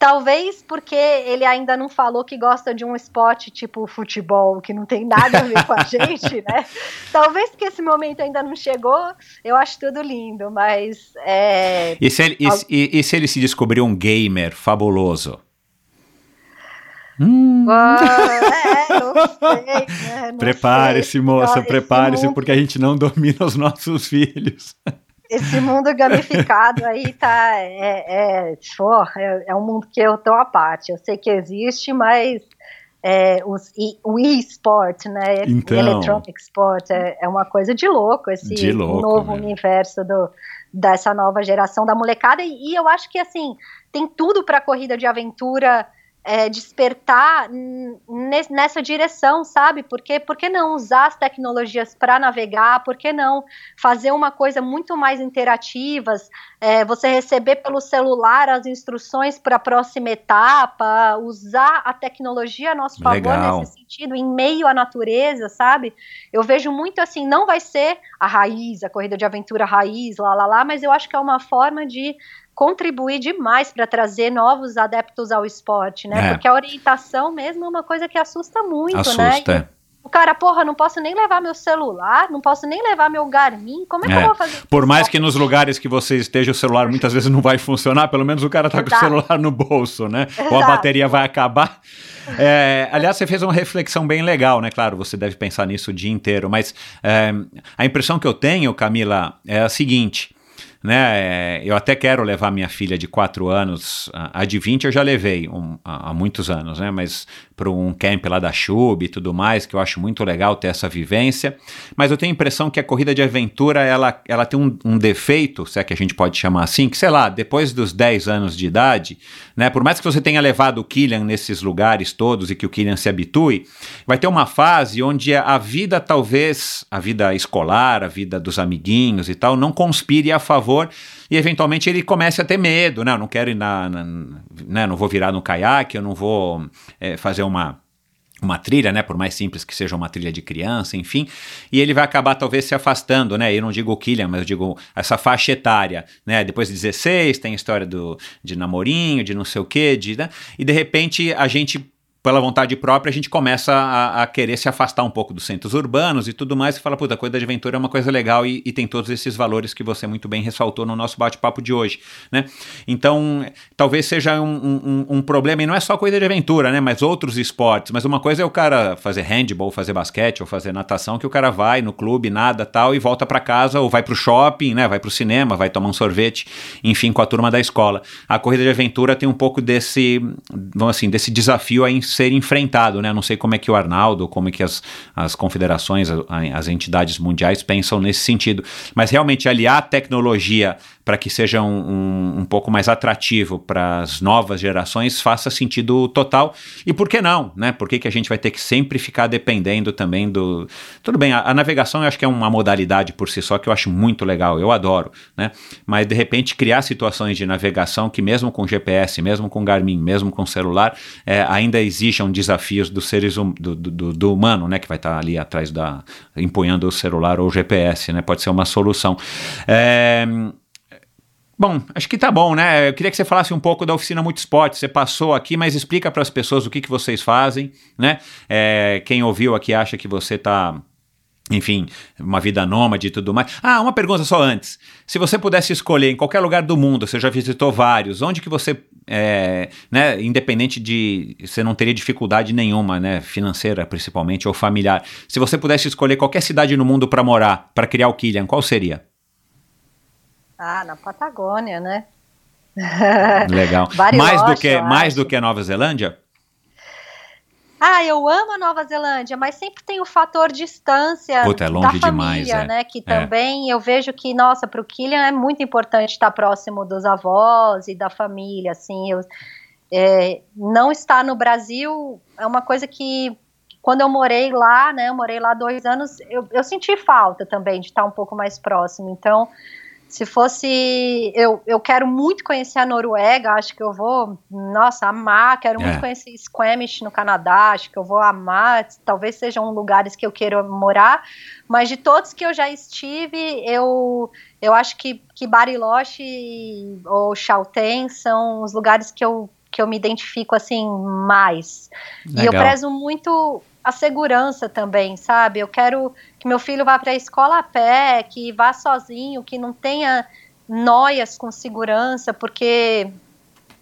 [0.02, 4.84] Talvez porque ele ainda não falou que gosta de um esporte tipo futebol, que não
[4.84, 6.66] tem nada a ver com a gente, né?
[7.12, 9.14] Talvez porque esse momento ainda não chegou,
[9.46, 11.14] eu acho tudo lindo, mas.
[11.18, 11.96] É...
[12.02, 15.40] E, se ele, e, e se ele se descobrir um gamer fabuloso?
[17.20, 17.68] Hum.
[17.70, 20.34] é, não sei, né?
[20.40, 24.74] Prepare-se, moça, prepare-se, porque a gente não domina os nossos filhos.
[25.32, 27.56] Esse mundo gamificado aí tá.
[27.56, 28.58] É, é,
[29.18, 30.92] é, é um mundo que eu tô à parte.
[30.92, 32.42] Eu sei que existe, mas
[33.02, 33.72] é, os,
[34.04, 35.46] o e-sport, né?
[35.48, 39.42] Então, Electronic Sport é, é, uma coisa de louco, esse de louco, novo né?
[39.42, 40.30] universo do,
[40.72, 42.44] dessa nova geração da molecada.
[42.44, 43.56] E, e eu acho que assim
[43.92, 45.88] tem tudo para corrida de aventura
[46.24, 47.50] é, despertar
[48.50, 49.82] nessa direção, sabe?
[49.82, 52.84] Porque por que não usar as tecnologias para navegar?
[52.84, 53.44] Por que não
[53.76, 56.30] fazer uma coisa muito mais interativas?
[56.60, 62.76] É, você receber pelo celular as instruções para a próxima etapa, usar a tecnologia a
[62.76, 63.60] nosso favor Legal.
[63.60, 65.94] nesse sentido, em meio à natureza, sabe?
[66.32, 70.36] Eu vejo muito assim, não vai ser a raiz, a corrida de aventura raiz, lá,
[70.36, 72.16] lá, lá, mas eu acho que é uma forma de
[72.54, 76.28] contribuir demais para trazer novos adeptos ao esporte, né?
[76.28, 76.34] É.
[76.34, 79.54] Porque a orientação mesmo é uma coisa que assusta muito, assusta.
[79.54, 79.68] né?
[79.70, 83.26] E o cara, porra, não posso nem levar meu celular, não posso nem levar meu
[83.28, 84.18] Garmin, como é que é.
[84.18, 87.30] eu vou fazer Por mais que nos lugares que você esteja o celular muitas vezes
[87.30, 88.90] não vai funcionar, pelo menos o cara tá Exato.
[88.90, 90.28] com o celular no bolso, né?
[90.28, 90.54] Exato.
[90.54, 91.80] Ou a bateria vai acabar.
[92.38, 94.72] É, aliás, você fez uma reflexão bem legal, né?
[94.72, 96.74] Claro, você deve pensar nisso o dia inteiro, mas
[97.04, 97.34] é,
[97.78, 100.36] a impressão que eu tenho, Camila, é a seguinte
[100.84, 101.60] né?
[101.60, 105.02] É, eu até quero levar minha filha de 4 anos, a de 20 eu já
[105.02, 106.90] levei um, há muitos anos, né?
[106.90, 110.56] Mas para um camp lá da Chub e tudo mais, que eu acho muito legal
[110.56, 111.56] ter essa vivência.
[111.96, 114.98] Mas eu tenho a impressão que a corrida de aventura ela, ela tem um, um
[114.98, 118.28] defeito, se é que a gente pode chamar assim, que sei lá, depois dos 10
[118.28, 119.20] anos de idade,
[119.56, 119.70] né?
[119.70, 122.96] Por mais que você tenha levado o Killian nesses lugares todos e que o Killian
[122.96, 123.66] se habitue,
[124.06, 129.30] vai ter uma fase onde a vida talvez, a vida escolar, a vida dos amiguinhos
[129.30, 130.90] e tal, não conspire a favor
[131.30, 133.14] e eventualmente ele comece a ter medo, né?
[133.14, 134.88] Eu não quero ir na, na né?
[134.88, 136.66] não vou virar no caiaque, eu não vou
[137.00, 137.80] é, fazer uma
[138.42, 141.28] uma trilha, né, por mais simples que seja uma trilha de criança, enfim,
[141.72, 144.46] e ele vai acabar talvez se afastando, né, eu não digo o Killian, mas eu
[144.46, 149.36] digo essa faixa etária, né, depois de 16 tem a história do, de namorinho, de
[149.36, 151.91] não sei o que, de, né, e de repente a gente
[152.24, 155.74] pela vontade própria, a gente começa a, a, querer se afastar um pouco dos centros
[155.74, 158.46] urbanos e tudo mais, e fala, puta, a coisa de aventura é uma coisa legal
[158.46, 161.74] e, e tem todos esses valores que você muito bem ressaltou no nosso bate-papo de
[161.74, 162.00] hoje,
[162.32, 162.46] né?
[162.88, 163.44] Então,
[163.76, 166.80] talvez seja um, um, um, problema, e não é só coisa de aventura, né?
[166.80, 170.72] Mas outros esportes, mas uma coisa é o cara fazer handball, fazer basquete ou fazer
[170.72, 174.04] natação, que o cara vai no clube, nada tal, e volta para casa, ou vai
[174.04, 174.88] pro shopping, né?
[174.88, 176.46] Vai pro cinema, vai tomar um sorvete,
[176.84, 178.04] enfim, com a turma da escola.
[178.30, 180.22] A corrida de aventura tem um pouco desse,
[180.76, 183.14] vamos assim, desse desafio aí ser enfrentado, né?
[183.14, 184.82] Não sei como é que o Arnaldo, como é que as,
[185.16, 186.10] as confederações,
[186.54, 188.64] as entidades mundiais pensam nesse sentido.
[188.96, 194.02] Mas realmente aliar a tecnologia para que seja um, um, um, pouco mais atrativo para
[194.02, 196.54] as novas gerações faça sentido total.
[196.86, 197.72] E por que não, né?
[197.72, 200.68] Por que, que a gente vai ter que sempre ficar dependendo também do.
[201.02, 203.68] Tudo bem, a, a, navegação eu acho que é uma modalidade por si só que
[203.68, 205.52] eu acho muito legal, eu adoro, né?
[205.86, 210.32] Mas de repente criar situações de navegação que, mesmo com GPS, mesmo com Garmin, mesmo
[210.32, 214.80] com celular, é, ainda exijam desafios dos seres hum, do, do, do, humano, né?
[214.80, 216.04] Que vai estar ali atrás da.
[216.36, 218.22] empunhando o celular ou o GPS, né?
[218.22, 219.18] Pode ser uma solução.
[219.68, 220.26] É,
[221.58, 222.90] Bom, acho que tá bom, né?
[222.90, 224.74] Eu queria que você falasse um pouco da oficina Multisport.
[224.74, 228.18] Você passou aqui, mas explica para as pessoas o que, que vocês fazem, né?
[228.50, 230.82] É, quem ouviu aqui acha que você tá
[231.52, 231.86] enfim,
[232.20, 233.60] uma vida nômade e tudo mais.
[233.62, 234.80] Ah, uma pergunta só antes.
[235.06, 238.50] Se você pudesse escolher em qualquer lugar do mundo, você já visitou vários, onde que
[238.50, 245.04] você, é, né, independente de, você não teria dificuldade nenhuma, né, financeira principalmente, ou familiar.
[245.28, 248.62] Se você pudesse escolher qualquer cidade no mundo para morar, para criar o Killian, qual
[248.62, 249.06] seria?
[250.58, 252.06] Ah, na Patagônia, né?
[253.50, 253.90] Legal.
[254.16, 256.18] Mais do que mais do que a Nova Zelândia?
[257.84, 261.90] Ah, eu amo a Nova Zelândia, mas sempre tem o fator distância Puta, é da
[261.90, 262.68] demais, família, é.
[262.68, 262.84] né?
[262.84, 263.02] Que É.
[263.02, 267.88] também eu vejo que, nossa, para o Killian é muito importante estar próximo dos avós
[267.88, 269.12] e da família, assim.
[269.12, 269.22] Eu,
[269.92, 273.36] é, não estar no Brasil é uma coisa que,
[273.82, 275.10] quando eu morei lá, né?
[275.10, 278.60] Eu morei lá dois anos, eu, eu senti falta também de estar um pouco mais
[278.60, 279.10] próximo.
[279.10, 279.48] Então,
[280.12, 281.32] se fosse.
[281.34, 285.58] Eu, eu quero muito conhecer a Noruega, acho que eu vou, nossa, amar.
[285.62, 285.84] Quero É.
[285.84, 288.86] muito conhecer Squamish no Canadá, acho que eu vou amar.
[289.06, 291.24] Talvez sejam lugares que eu queira morar,
[291.66, 294.30] mas de todos que eu já estive, eu,
[294.62, 299.96] eu acho que, que Bariloche ou Chaltén são os lugares que eu, que eu me
[299.96, 300.86] identifico assim
[301.26, 301.90] mais.
[302.28, 302.66] E eu Legal.
[302.68, 305.60] prezo muito a segurança também, sabe?
[305.60, 309.60] Eu quero que meu filho vá para a escola a pé, que vá sozinho, que
[309.60, 310.26] não tenha
[310.68, 313.12] noias com segurança, porque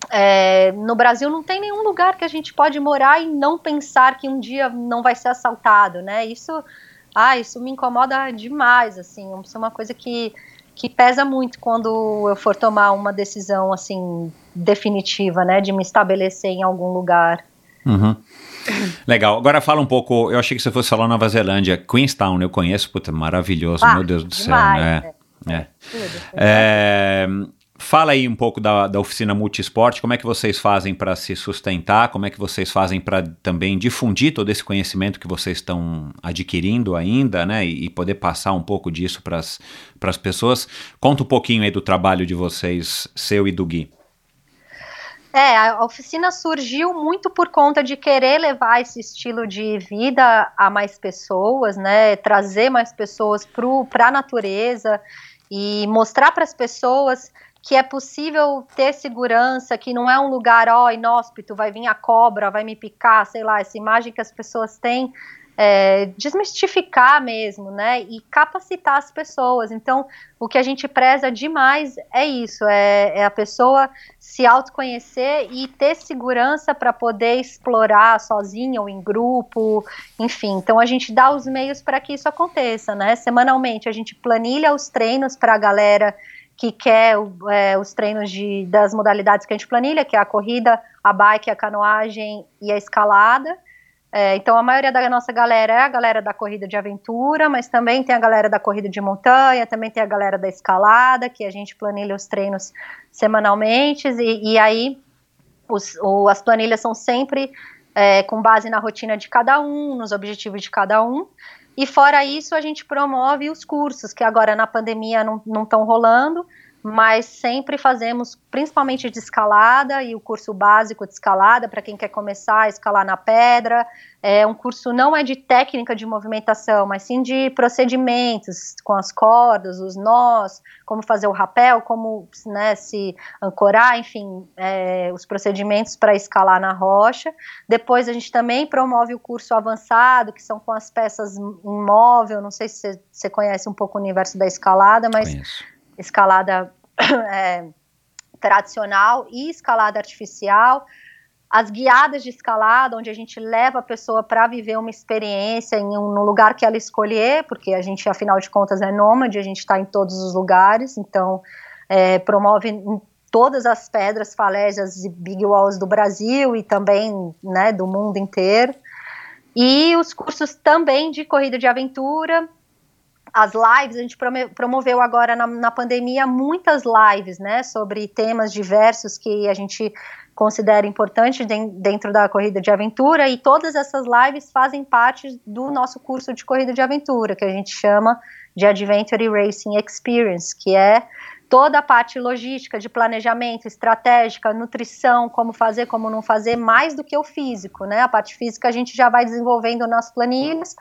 [0.09, 4.17] é, no Brasil não tem nenhum lugar que a gente pode morar e não pensar
[4.17, 6.25] que um dia não vai ser assaltado, né?
[6.25, 6.61] Isso,
[7.15, 9.31] ah, isso me incomoda demais, assim.
[9.41, 10.33] Isso é uma coisa que
[10.75, 16.51] que pesa muito quando eu for tomar uma decisão assim definitiva, né, de me estabelecer
[16.51, 17.43] em algum lugar.
[17.85, 18.15] Uhum.
[19.07, 19.38] Legal.
[19.38, 20.31] Agora fala um pouco.
[20.31, 21.77] Eu achei que você fosse falar Nova Zelândia.
[21.77, 25.11] Queenstown, eu conheço, puta, maravilhoso, Ah, meu Deus do céu, demais, né?
[25.47, 25.67] É.
[25.91, 26.21] Tudo.
[26.33, 27.27] É,
[27.77, 31.35] fala aí um pouco da, da oficina Multisport, como é que vocês fazem para se
[31.35, 36.11] sustentar, como é que vocês fazem para também difundir todo esse conhecimento que vocês estão
[36.21, 40.67] adquirindo ainda, né, e, e poder passar um pouco disso para as pessoas.
[40.99, 43.89] Conta um pouquinho aí do trabalho de vocês, seu e do Gui.
[45.32, 50.69] É, a oficina surgiu muito por conta de querer levar esse estilo de vida a
[50.72, 52.16] mais pessoas, né?
[52.16, 53.48] Trazer mais pessoas
[53.90, 54.99] para a natureza
[55.49, 60.67] e mostrar para as pessoas que é possível ter segurança, que não é um lugar,
[60.69, 64.32] ó, inóspito, vai vir a cobra, vai me picar, sei lá, essa imagem que as
[64.32, 65.14] pessoas têm,
[65.61, 69.71] é, desmistificar mesmo, né, e capacitar as pessoas.
[69.71, 70.07] Então,
[70.39, 75.67] o que a gente preza demais é isso, é, é a pessoa se autoconhecer e
[75.67, 79.83] ter segurança para poder explorar sozinha ou em grupo,
[80.17, 80.53] enfim.
[80.53, 83.17] Então, a gente dá os meios para que isso aconteça, né.
[83.17, 86.15] Semanalmente, a gente planilha os treinos para a galera
[86.55, 87.17] que quer
[87.51, 91.11] é, os treinos de, das modalidades que a gente planilha, que é a corrida, a
[91.11, 93.57] bike, a canoagem e a escalada.
[94.11, 97.67] É, então a maioria da nossa galera é a galera da corrida de aventura, mas
[97.67, 101.45] também tem a galera da corrida de montanha, também tem a galera da escalada, que
[101.45, 102.73] a gente planilha os treinos
[103.11, 104.99] semanalmente, e, e aí
[105.67, 107.51] os, o, as planilhas são sempre
[107.93, 111.27] é, com base na rotina de cada um, nos objetivos de cada um.
[111.77, 116.45] E fora isso, a gente promove os cursos, que agora na pandemia não estão rolando,
[116.82, 122.08] mas sempre fazemos, principalmente de escalada e o curso básico de escalada para quem quer
[122.08, 123.85] começar a escalar na pedra.
[124.22, 129.11] É um curso não é de técnica de movimentação, mas sim de procedimentos com as
[129.11, 135.95] cordas, os nós, como fazer o rapel, como né, se ancorar, enfim, é, os procedimentos
[135.95, 137.33] para escalar na rocha.
[137.67, 142.41] Depois a gente também promove o curso avançado, que são com as peças em móvel.
[142.41, 145.78] Não sei se você conhece um pouco o universo da escalada, mas Conheço.
[145.99, 146.73] Escalada
[147.31, 147.67] é,
[148.39, 150.85] tradicional e escalada artificial,
[151.49, 155.97] as guiadas de escalada, onde a gente leva a pessoa para viver uma experiência em
[155.97, 159.41] um, no lugar que ela escolher, porque a gente, afinal de contas, é nômade, a
[159.41, 161.41] gente está em todos os lugares, então
[161.89, 167.71] é, promove em todas as pedras, falésias e big walls do Brasil e também né,
[167.71, 168.73] do mundo inteiro.
[169.55, 172.47] E os cursos também de corrida de aventura,
[173.33, 174.17] as lives, a gente
[174.56, 179.93] promoveu agora na, na, pandemia muitas lives, né, sobre temas diversos que a gente
[180.33, 185.99] considera importante dentro da corrida de aventura e todas essas lives fazem parte do nosso
[185.99, 188.17] curso de corrida de aventura, que a gente chama
[188.56, 191.03] de Adventure Racing Experience, que é
[191.49, 197.03] toda a parte logística de planejamento, estratégica, nutrição, como fazer, como não fazer, mais do
[197.03, 198.01] que o físico, né?
[198.01, 200.75] A parte física a gente já vai desenvolvendo nas planilhas,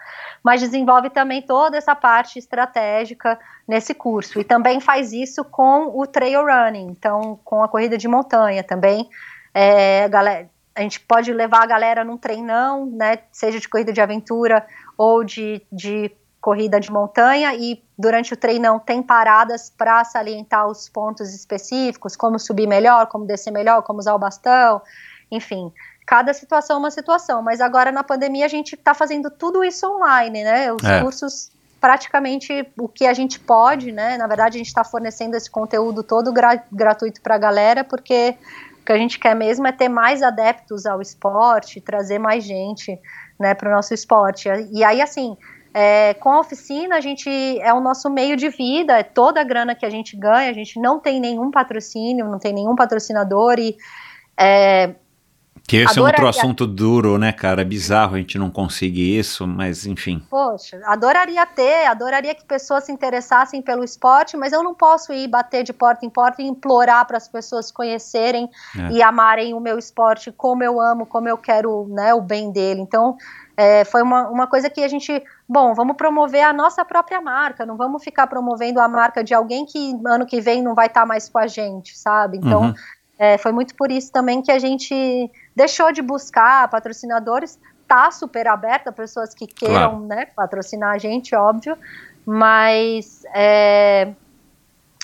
[0.44, 4.38] mas desenvolve também toda essa parte estratégica nesse curso.
[4.38, 9.08] E também faz isso com o trail running, então com a corrida de montanha também.
[9.54, 13.18] É, galera, a gente pode levar a galera num treinão, né?
[13.32, 14.64] Seja de corrida de aventura
[14.98, 20.88] ou de, de corrida de montanha e durante o treinão tem paradas para salientar os
[20.88, 24.80] pontos específicos, como subir melhor, como descer melhor, como usar o bastão,
[25.30, 25.72] enfim,
[26.06, 29.86] cada situação é uma situação, mas agora na pandemia a gente está fazendo tudo isso
[29.86, 31.02] online, né, os É.
[31.02, 31.50] cursos
[31.80, 34.16] praticamente o que a gente pode, né?
[34.16, 38.36] Na verdade, a gente está fornecendo esse conteúdo todo gra gratuito para a galera, porque
[38.80, 42.98] o que a gente quer mesmo é ter mais adeptos ao esporte, trazer mais gente,
[43.38, 44.48] né, para o nosso esporte.
[44.72, 45.36] E aí, assim,
[45.80, 49.44] é, com a oficina, a gente é o nosso meio de vida, é toda a
[49.44, 53.60] grana que a gente ganha, a gente não tem nenhum patrocínio, não tem nenhum patrocinador
[53.60, 53.76] e
[54.36, 54.96] é,
[55.68, 57.62] que esse é outro assunto duro, né, cara?
[57.62, 60.20] É bizarro a gente não conseguir isso, mas enfim.
[60.28, 65.28] Poxa, adoraria ter, adoraria que pessoas se interessassem pelo esporte, mas eu não posso ir
[65.28, 68.92] bater de porta em porta e implorar para as pessoas conhecerem é.
[68.94, 72.80] e amarem o meu esporte como eu amo, como eu quero né, o bem dele.
[72.80, 73.16] Então,
[73.58, 77.66] é, foi uma, uma coisa que a gente, bom, vamos promover a nossa própria marca,
[77.66, 81.00] não vamos ficar promovendo a marca de alguém que ano que vem não vai estar
[81.00, 82.38] tá mais com a gente, sabe?
[82.38, 82.74] Então, uhum.
[83.18, 84.94] é, foi muito por isso também que a gente
[85.56, 90.06] deixou de buscar patrocinadores, tá super aberta a pessoas que queiram claro.
[90.06, 91.76] né, patrocinar a gente, óbvio,
[92.24, 94.12] mas é,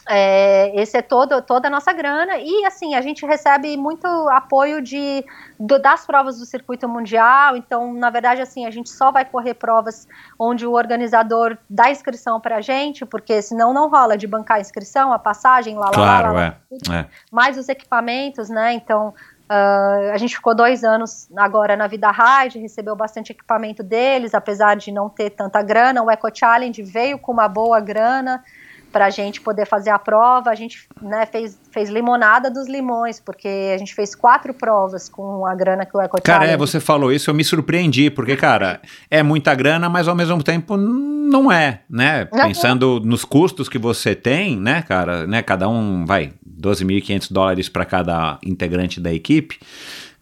[0.07, 2.37] é, esse é todo, toda a nossa grana.
[2.39, 5.25] E assim a gente recebe muito apoio de
[5.59, 7.57] do, das provas do circuito mundial.
[7.57, 10.07] Então na verdade assim a gente só vai correr provas
[10.39, 14.61] onde o organizador dá inscrição para a gente porque senão não rola de bancar a
[14.61, 16.57] inscrição a passagem lá claro, lá, lá,
[16.89, 17.07] lá é.
[17.31, 18.75] mais os equipamentos né?
[18.75, 24.33] Então Uh, a gente ficou dois anos agora na Vida Ride, recebeu bastante equipamento deles,
[24.33, 26.03] apesar de não ter tanta grana.
[26.03, 28.43] O Eco Challenge veio com uma boa grana
[28.95, 30.51] para a gente poder fazer a prova.
[30.51, 35.45] A gente né, fez, fez limonada dos limões, porque a gente fez quatro provas com
[35.45, 38.81] a grana que o Eco Cara, é, você falou isso, eu me surpreendi, porque, cara,
[39.11, 42.27] é muita grana, mas ao mesmo tempo não é, né?
[42.27, 45.43] Pensando nos custos que você tem, né, cara, né?
[45.43, 49.59] Cada um vai 12.500 dólares para cada integrante da equipe.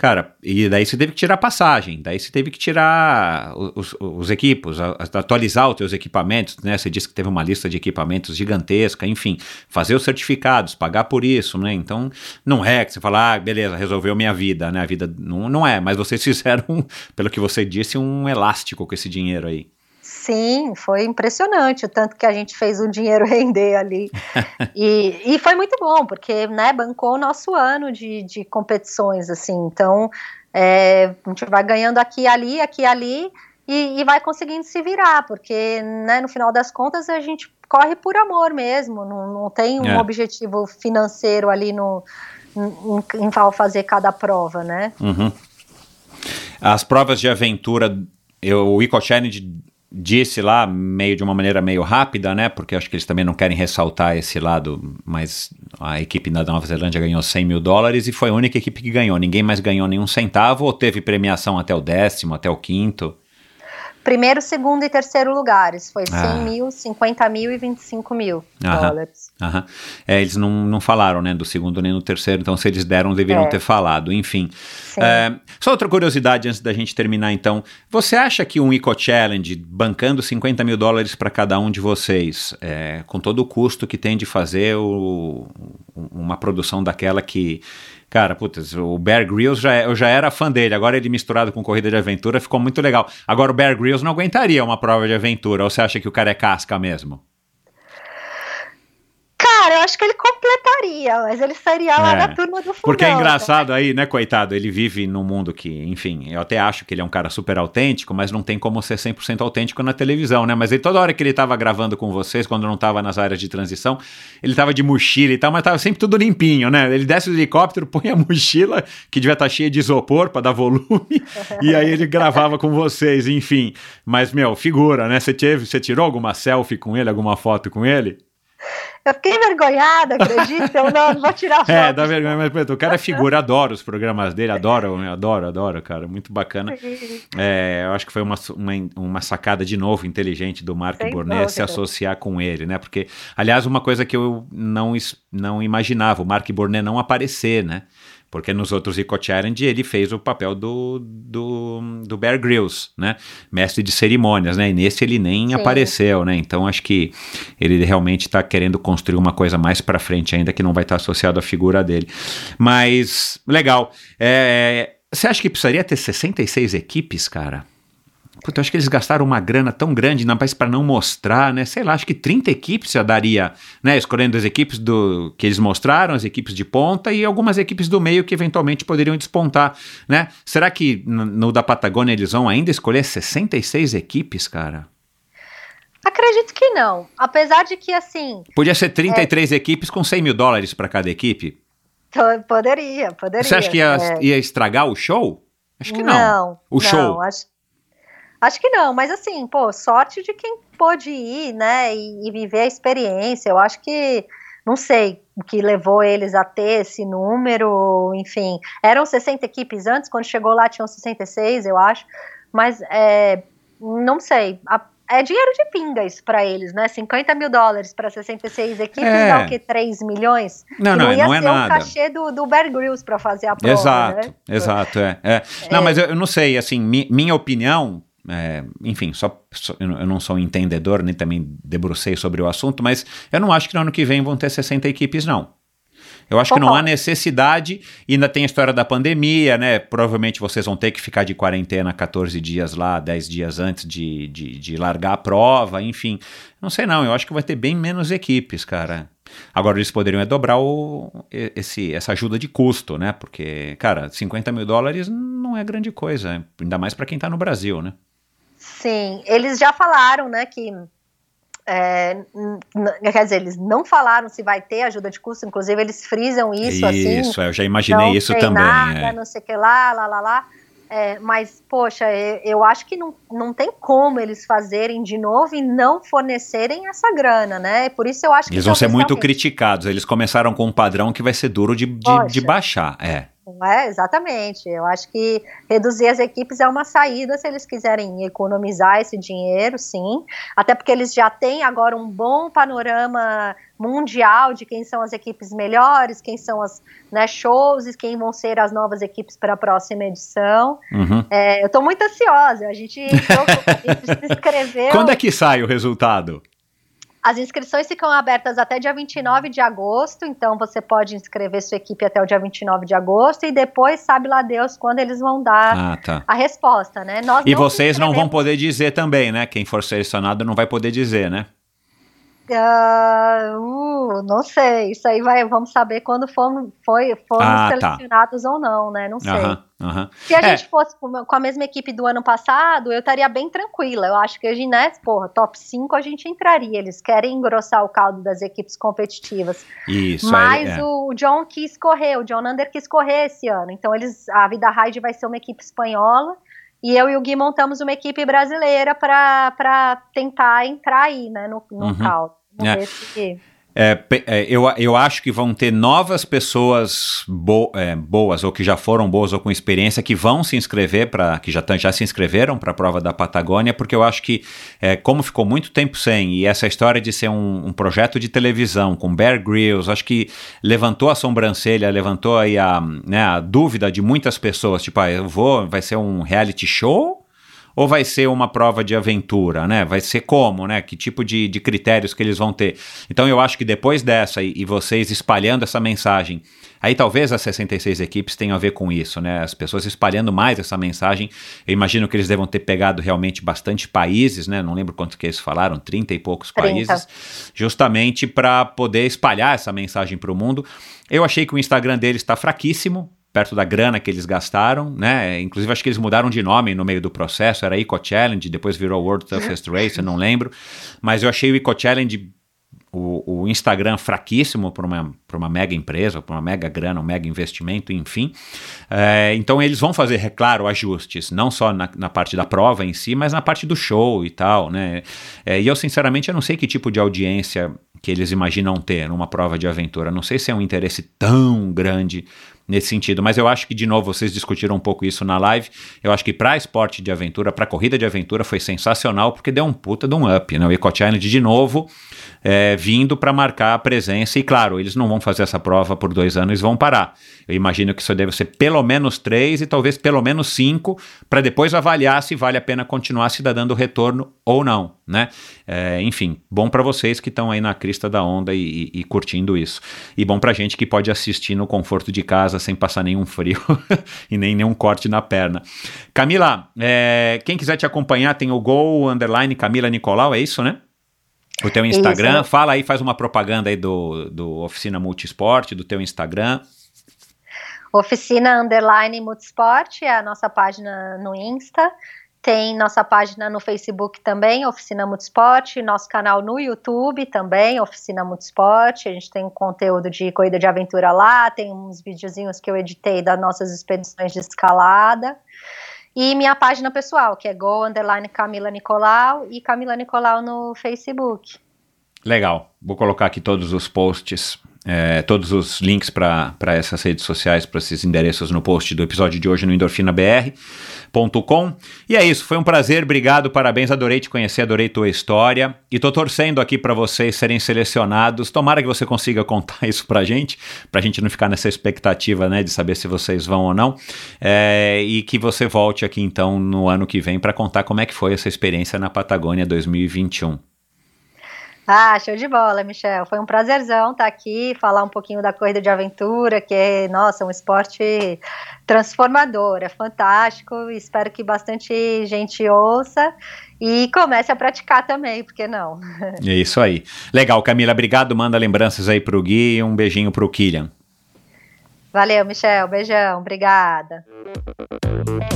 [0.02, 4.30] Cara, e daí você teve que tirar passagem, daí você teve que tirar os, os
[4.30, 6.76] equipos, atualizar os teus equipamentos, né?
[6.76, 11.24] Você disse que teve uma lista de equipamentos gigantesca, enfim, fazer os certificados, pagar por
[11.24, 11.72] isso, né?
[11.72, 12.10] Então,
[12.44, 14.80] não é que você fala, ah, beleza, resolveu minha vida, né?
[14.80, 18.94] A vida não, não é, mas vocês fizeram, pelo que você disse, um elástico com
[18.96, 19.71] esse dinheiro aí.
[20.22, 24.08] Sim, foi impressionante o tanto que a gente fez o dinheiro render ali.
[24.72, 29.66] e, e foi muito bom, porque né, bancou o nosso ano de, de competições, assim.
[29.66, 30.08] Então,
[30.54, 33.32] é, a gente vai ganhando aqui ali, aqui ali,
[33.66, 37.96] e, e vai conseguindo se virar, porque né, no final das contas a gente corre
[37.96, 39.98] por amor mesmo, não, não tem um é.
[39.98, 42.04] objetivo financeiro ali no,
[42.56, 44.92] em, em fazer cada prova, né?
[45.00, 45.32] Uhum.
[46.60, 47.98] As provas de aventura,
[48.40, 52.48] eu, o Eco Challenge disse lá, meio de uma maneira meio rápida, né?
[52.48, 56.66] Porque acho que eles também não querem ressaltar esse lado, mas a equipe da Nova
[56.66, 59.18] Zelândia ganhou 100 mil dólares e foi a única equipe que ganhou.
[59.18, 63.14] Ninguém mais ganhou nenhum centavo ou teve premiação até o décimo, até o quinto?
[64.02, 65.90] Primeiro, segundo e terceiro lugares.
[65.90, 66.34] Foi 100 ah.
[66.36, 69.32] mil, 50 mil e 25 mil aham, dólares.
[69.40, 69.64] Aham.
[70.06, 73.14] É, eles não, não falaram, né, do segundo nem do terceiro, então se eles deram,
[73.14, 73.48] deveriam é.
[73.48, 74.12] ter falado.
[74.12, 74.50] Enfim.
[74.98, 77.62] É, só outra curiosidade antes da gente terminar, então.
[77.90, 82.54] Você acha que um Eco Challenge, bancando 50 mil dólares para cada um de vocês,
[82.60, 85.46] é, com todo o custo que tem de fazer o,
[85.94, 87.60] uma produção daquela que
[88.12, 91.50] Cara, putz, o Bear Grylls já, é, eu já era fã dele, agora ele misturado
[91.50, 93.08] com corrida de aventura ficou muito legal.
[93.26, 96.12] Agora o Bear Grylls não aguentaria uma prova de aventura, ou você acha que o
[96.12, 97.24] cara é casca mesmo?
[99.62, 102.80] Cara, eu acho que ele completaria, mas ele sairia lá é, da turma do fogão.
[102.82, 103.76] Porque é engraçado né?
[103.76, 104.56] aí, né, coitado?
[104.56, 107.56] Ele vive num mundo que, enfim, eu até acho que ele é um cara super
[107.58, 110.56] autêntico, mas não tem como ser 100% autêntico na televisão, né?
[110.56, 113.38] Mas ele, toda hora que ele tava gravando com vocês, quando não tava nas áreas
[113.38, 113.98] de transição,
[114.42, 116.92] ele tava de mochila e tal, mas tava sempre tudo limpinho, né?
[116.92, 118.82] Ele desce do helicóptero, põe a mochila,
[119.12, 121.22] que devia estar tá cheia de isopor para dar volume,
[121.62, 123.74] e aí ele gravava com vocês, enfim.
[124.04, 125.20] Mas, meu, figura, né?
[125.20, 128.18] Você, teve, você tirou alguma selfie com ele, alguma foto com ele?
[129.04, 130.78] Eu fiquei envergonhada, acredita?
[130.78, 131.70] Eu não, não vou tirar foto.
[131.72, 135.82] É, dá vergonha, mas o cara é figura, adoro os programas dele, adoro, adoro, adoro,
[135.82, 136.74] cara, muito bacana.
[137.36, 141.48] É, eu acho que foi uma, uma, uma, sacada de novo inteligente do Mark Sem
[141.48, 142.78] se associar com ele, né?
[142.78, 144.92] Porque, aliás, uma coisa que eu não,
[145.32, 147.82] não imaginava, o Mark Bornet não aparecer, né?
[148.32, 153.16] Porque nos outros Eco Challenge ele fez o papel do, do, do Bear Grylls, né?
[153.52, 154.70] Mestre de cerimônias, né?
[154.70, 155.54] E nesse ele nem Sim.
[155.54, 156.34] apareceu, né?
[156.34, 157.12] Então acho que
[157.60, 160.96] ele realmente está querendo construir uma coisa mais para frente ainda que não vai estar
[160.96, 162.08] tá associado à figura dele.
[162.56, 163.92] Mas, legal.
[164.18, 167.66] É, você acha que precisaria ter 66 equipes, cara?
[168.42, 171.64] Puta, eu acho que eles gastaram uma grana tão grande na para não mostrar, né?
[171.64, 173.96] Sei lá, acho que 30 equipes já daria, né?
[173.96, 178.00] Escolhendo as equipes do que eles mostraram, as equipes de ponta e algumas equipes do
[178.00, 180.28] meio que eventualmente poderiam despontar, né?
[180.44, 184.88] Será que no, no da Patagônia eles vão ainda escolher 66 equipes, cara?
[186.04, 187.06] Acredito que não.
[187.16, 188.42] Apesar de que, assim.
[188.56, 189.54] Podia ser 33 é...
[189.54, 191.62] equipes com 100 mil dólares para cada equipe?
[192.48, 193.44] Poderia, poderia.
[193.44, 194.18] Você acha que ia, é...
[194.20, 195.46] ia estragar o show?
[195.78, 196.12] Acho que não.
[196.12, 196.60] Não.
[196.68, 197.22] O não, show.
[197.22, 197.46] Acho,
[198.42, 202.60] acho que não, mas assim, pô, sorte de quem pôde ir, né, e, e viver
[202.60, 203.50] a experiência.
[203.50, 204.26] Eu acho que
[204.66, 208.58] não sei o que levou eles a ter esse número, enfim.
[208.82, 212.04] Eram 60 equipes antes, quando chegou lá tinham 66, eu acho.
[212.52, 213.42] Mas é,
[213.80, 214.60] não sei.
[214.66, 214.80] A,
[215.10, 216.88] é dinheiro de pinga isso para eles, né?
[216.88, 219.28] 50 mil dólares para 66 equipes é.
[219.28, 219.58] dá o quê?
[219.58, 220.64] 3 milhões?
[220.78, 221.74] Não, não, não, ia não é ser nada.
[221.74, 224.34] o cachê do, do Bear Grylls para fazer a prova, Exato, né?
[224.48, 225.42] exato, é, é.
[225.70, 225.82] Não, é.
[225.82, 230.20] mas eu, eu, não sei, assim, mi, minha opinião, é, enfim, só, só, eu não
[230.20, 233.80] sou um entendedor, nem também debrucei sobre o assunto, mas eu não acho que no
[233.80, 235.54] ano que vem vão ter 60 equipes, não.
[236.30, 239.78] Eu acho que não há necessidade, ainda tem a história da pandemia, né?
[239.78, 244.28] Provavelmente vocês vão ter que ficar de quarentena 14 dias lá, 10 dias antes de,
[244.28, 246.18] de, de largar a prova, enfim.
[246.60, 249.10] Não sei não, eu acho que vai ter bem menos equipes, cara.
[249.52, 253.12] Agora eles poderiam é dobrar o, esse, essa ajuda de custo, né?
[253.12, 257.36] Porque, cara, 50 mil dólares não é grande coisa, ainda mais para quem tá no
[257.36, 257.92] Brasil, né?
[258.82, 260.72] Sim, eles já falaram, né, que
[261.64, 262.16] é,
[263.12, 266.62] quer dizer, eles não falaram se vai ter ajuda de custo, inclusive eles frisam isso,
[266.64, 267.20] isso assim.
[267.20, 268.64] Isso, eu já imaginei isso também.
[268.64, 269.12] Nada, é.
[269.12, 270.46] Não sei o que lá, lá, lá, lá.
[270.90, 275.54] É, mas, poxa, eu, eu, acho que não, não tem como eles fazerem de novo
[275.54, 277.88] e não fornecerem essa grana, né?
[277.88, 278.56] Por isso eu acho que.
[278.56, 279.86] Eles vão ser muito criticados.
[279.86, 282.98] Eles começaram com um padrão que vai ser duro de, de, de baixar.
[283.00, 283.28] É.
[283.62, 284.68] É, exatamente.
[284.68, 289.78] Eu acho que reduzir as equipes é uma saída se eles quiserem economizar esse dinheiro,
[289.78, 290.24] sim.
[290.56, 295.52] Até porque eles já têm agora um bom panorama mundial de quem são as equipes
[295.52, 299.56] melhores, quem são as né, shows e quem vão ser as novas equipes para a
[299.56, 300.78] próxima edição.
[300.92, 301.24] Uhum.
[301.28, 302.68] É, eu estou muito ansiosa.
[302.68, 304.90] A gente, a gente se inscreveu.
[304.90, 306.42] Quando é que sai o resultado?
[307.22, 312.04] As inscrições ficam abertas até dia 29 de agosto, então você pode inscrever sua equipe
[312.04, 315.78] até o dia 29 de agosto e depois sabe lá Deus quando eles vão dar
[315.78, 316.24] ah, tá.
[316.26, 317.20] a resposta, né?
[317.24, 319.46] Nós e vocês não vão poder dizer também, né?
[319.46, 321.46] Quem for selecionado não vai poder dizer, né?
[322.50, 327.78] Uh, uh, não sei, isso aí vai, vamos saber quando foram, foi, foram ah, tá.
[327.78, 328.50] selecionados tá.
[328.50, 329.08] ou não, né?
[329.08, 329.32] Não sei.
[330.16, 330.56] Se a é.
[330.56, 334.06] gente fosse com a mesma equipe do ano passado, eu estaria bem tranquila.
[334.06, 336.78] Eu acho que a Ginés, porra, top 5 a gente entraria.
[336.78, 339.64] Eles querem engrossar o caldo das equipes competitivas.
[339.88, 340.84] Isso, Mas é, é.
[340.84, 343.72] o John quis correr, o John Under quis correr esse ano.
[343.72, 346.36] Então eles, a Vida Ride vai ser uma equipe espanhola.
[346.82, 351.62] E eu e o Gui montamos uma equipe brasileira para tentar entrar aí, né, no,
[351.70, 351.98] no uhum.
[351.98, 352.34] caldo.
[352.56, 352.76] Vamos é.
[352.76, 353.40] ver se...
[353.74, 358.62] É, é, eu, eu acho que vão ter novas pessoas bo, é, boas, ou que
[358.62, 362.04] já foram boas ou com experiência, que vão se inscrever, para que já, já se
[362.04, 364.44] inscreveram para a prova da Patagônia, porque eu acho que,
[364.80, 368.28] é, como ficou muito tempo sem, e essa história de ser um, um, projeto de
[368.28, 370.28] televisão com Bear Grylls, acho que
[370.62, 375.28] levantou a sobrancelha, levantou aí a, né, a dúvida de muitas pessoas, tipo, ah, eu
[375.28, 377.21] vou, vai ser um reality show?
[377.74, 379.84] Ou vai ser uma prova de aventura, né?
[379.84, 380.82] Vai ser como, né?
[380.82, 382.76] Que tipo de, de critérios que eles vão ter.
[383.08, 386.42] Então eu acho que depois dessa e, e vocês espalhando essa mensagem,
[386.80, 389.42] aí talvez as 66 equipes tenham a ver com isso, né?
[389.42, 391.30] As pessoas espalhando mais essa mensagem.
[391.66, 394.62] Eu imagino que eles devam ter pegado realmente bastante países, né?
[394.62, 396.68] Não lembro quanto que eles falaram, 30 e poucos 30.
[396.68, 397.08] países,
[397.54, 400.64] justamente para poder espalhar essa mensagem para o mundo.
[401.10, 405.40] Eu achei que o Instagram deles está fraquíssimo, perto da grana que eles gastaram, né?
[405.40, 408.76] Inclusive acho que eles mudaram de nome no meio do processo, era Eco Challenge, depois
[408.76, 410.50] virou World Toughest Race, eu não lembro.
[411.00, 412.30] Mas eu achei o Eco Challenge
[412.92, 417.26] o, o, Instagram fraquíssimo para uma, uma mega empresa, para uma mega grana, um mega
[417.26, 418.32] investimento, enfim.
[418.90, 422.84] É, então eles vão fazer, é claro, ajustes, não só na, na, parte da prova
[422.84, 425.02] em si, mas na parte do show e tal, né?
[425.46, 429.08] É, e eu, sinceramente, eu não sei que tipo de audiência que eles imaginam ter
[429.08, 430.10] numa prova de aventura.
[430.10, 432.26] Não sei se é um interesse tão grande
[432.66, 433.22] nesse sentido.
[433.22, 435.68] Mas eu acho que, de novo, vocês discutiram um pouco isso na live.
[436.02, 439.64] Eu acho que para esporte de aventura, para corrida de aventura, foi sensacional, porque deu
[439.64, 440.58] um puta de um up.
[440.58, 440.66] Né?
[440.66, 441.88] O Eco Challenge, de novo,
[442.42, 444.38] é, vindo para marcar a presença.
[444.38, 447.14] E claro, eles não vão fazer essa prova por dois anos, vão parar.
[447.46, 450.98] Eu imagino que isso deve ser pelo menos três e talvez pelo menos cinco,
[451.28, 454.94] para depois avaliar se vale a pena continuar se dando retorno ou não.
[455.06, 455.28] Né?
[455.66, 459.04] É, enfim, bom para vocês que estão aí na crista da onda e, e, e
[459.04, 459.80] curtindo isso.
[460.16, 463.60] E bom para gente que pode assistir no conforto de casa sem passar nenhum frio
[464.30, 465.62] e nem nenhum corte na perna.
[466.14, 470.78] Camila, é, quem quiser te acompanhar tem o Gol Underline Camila Nicolau, é isso, né?
[471.64, 472.50] O teu Instagram, isso.
[472.50, 476.60] fala aí, faz uma propaganda aí do, do Oficina Multisport, do teu Instagram.
[477.92, 481.92] Oficina Underline Multisport é a nossa página no Insta.
[482.40, 489.06] tem nossa página no Facebook também, Oficina Multisport, nosso canal no YouTube também, Oficina Multisport.
[489.06, 493.22] A gente tem conteúdo de corrida de aventura lá, tem uns videozinhos que eu editei
[493.22, 495.36] das nossas expedições de escalada.
[496.14, 501.58] E minha página pessoal, que é Go Underline Camila Nicolau e Camila Nicolau no Facebook.
[502.24, 502.70] Legal.
[502.80, 507.78] Vou colocar aqui todos os posts é, todos os links para essas redes sociais, para
[507.78, 511.76] esses endereços no post do episódio de hoje no endorfinabr.com.
[512.08, 515.76] E é isso, foi um prazer, obrigado, parabéns, adorei te conhecer, adorei tua história.
[515.90, 518.50] E tô torcendo aqui para vocês serem selecionados.
[518.50, 520.58] Tomara que você consiga contar isso pra gente,
[520.90, 523.96] pra gente não ficar nessa expectativa, né, de saber se vocês vão ou não.
[524.40, 528.06] É, e que você volte aqui então no ano que vem para contar como é
[528.06, 530.71] que foi essa experiência na Patagônia 2021.
[531.86, 533.26] Ah, show de bola, Michel.
[533.26, 537.44] Foi um prazerzão estar aqui, falar um pouquinho da corrida de aventura, que é, nossa,
[537.44, 538.38] um esporte
[538.86, 540.90] transformador, é fantástico.
[540.90, 543.34] Espero que bastante gente ouça
[543.80, 545.98] e comece a praticar também, porque não?
[546.46, 547.02] É isso aí.
[547.34, 548.34] Legal, Camila, obrigado.
[548.36, 550.90] Manda lembranças aí pro Gui e um beijinho pro Killian.
[552.12, 552.86] Valeu, Michel.
[552.88, 553.40] Beijão.
[553.40, 554.24] Obrigada.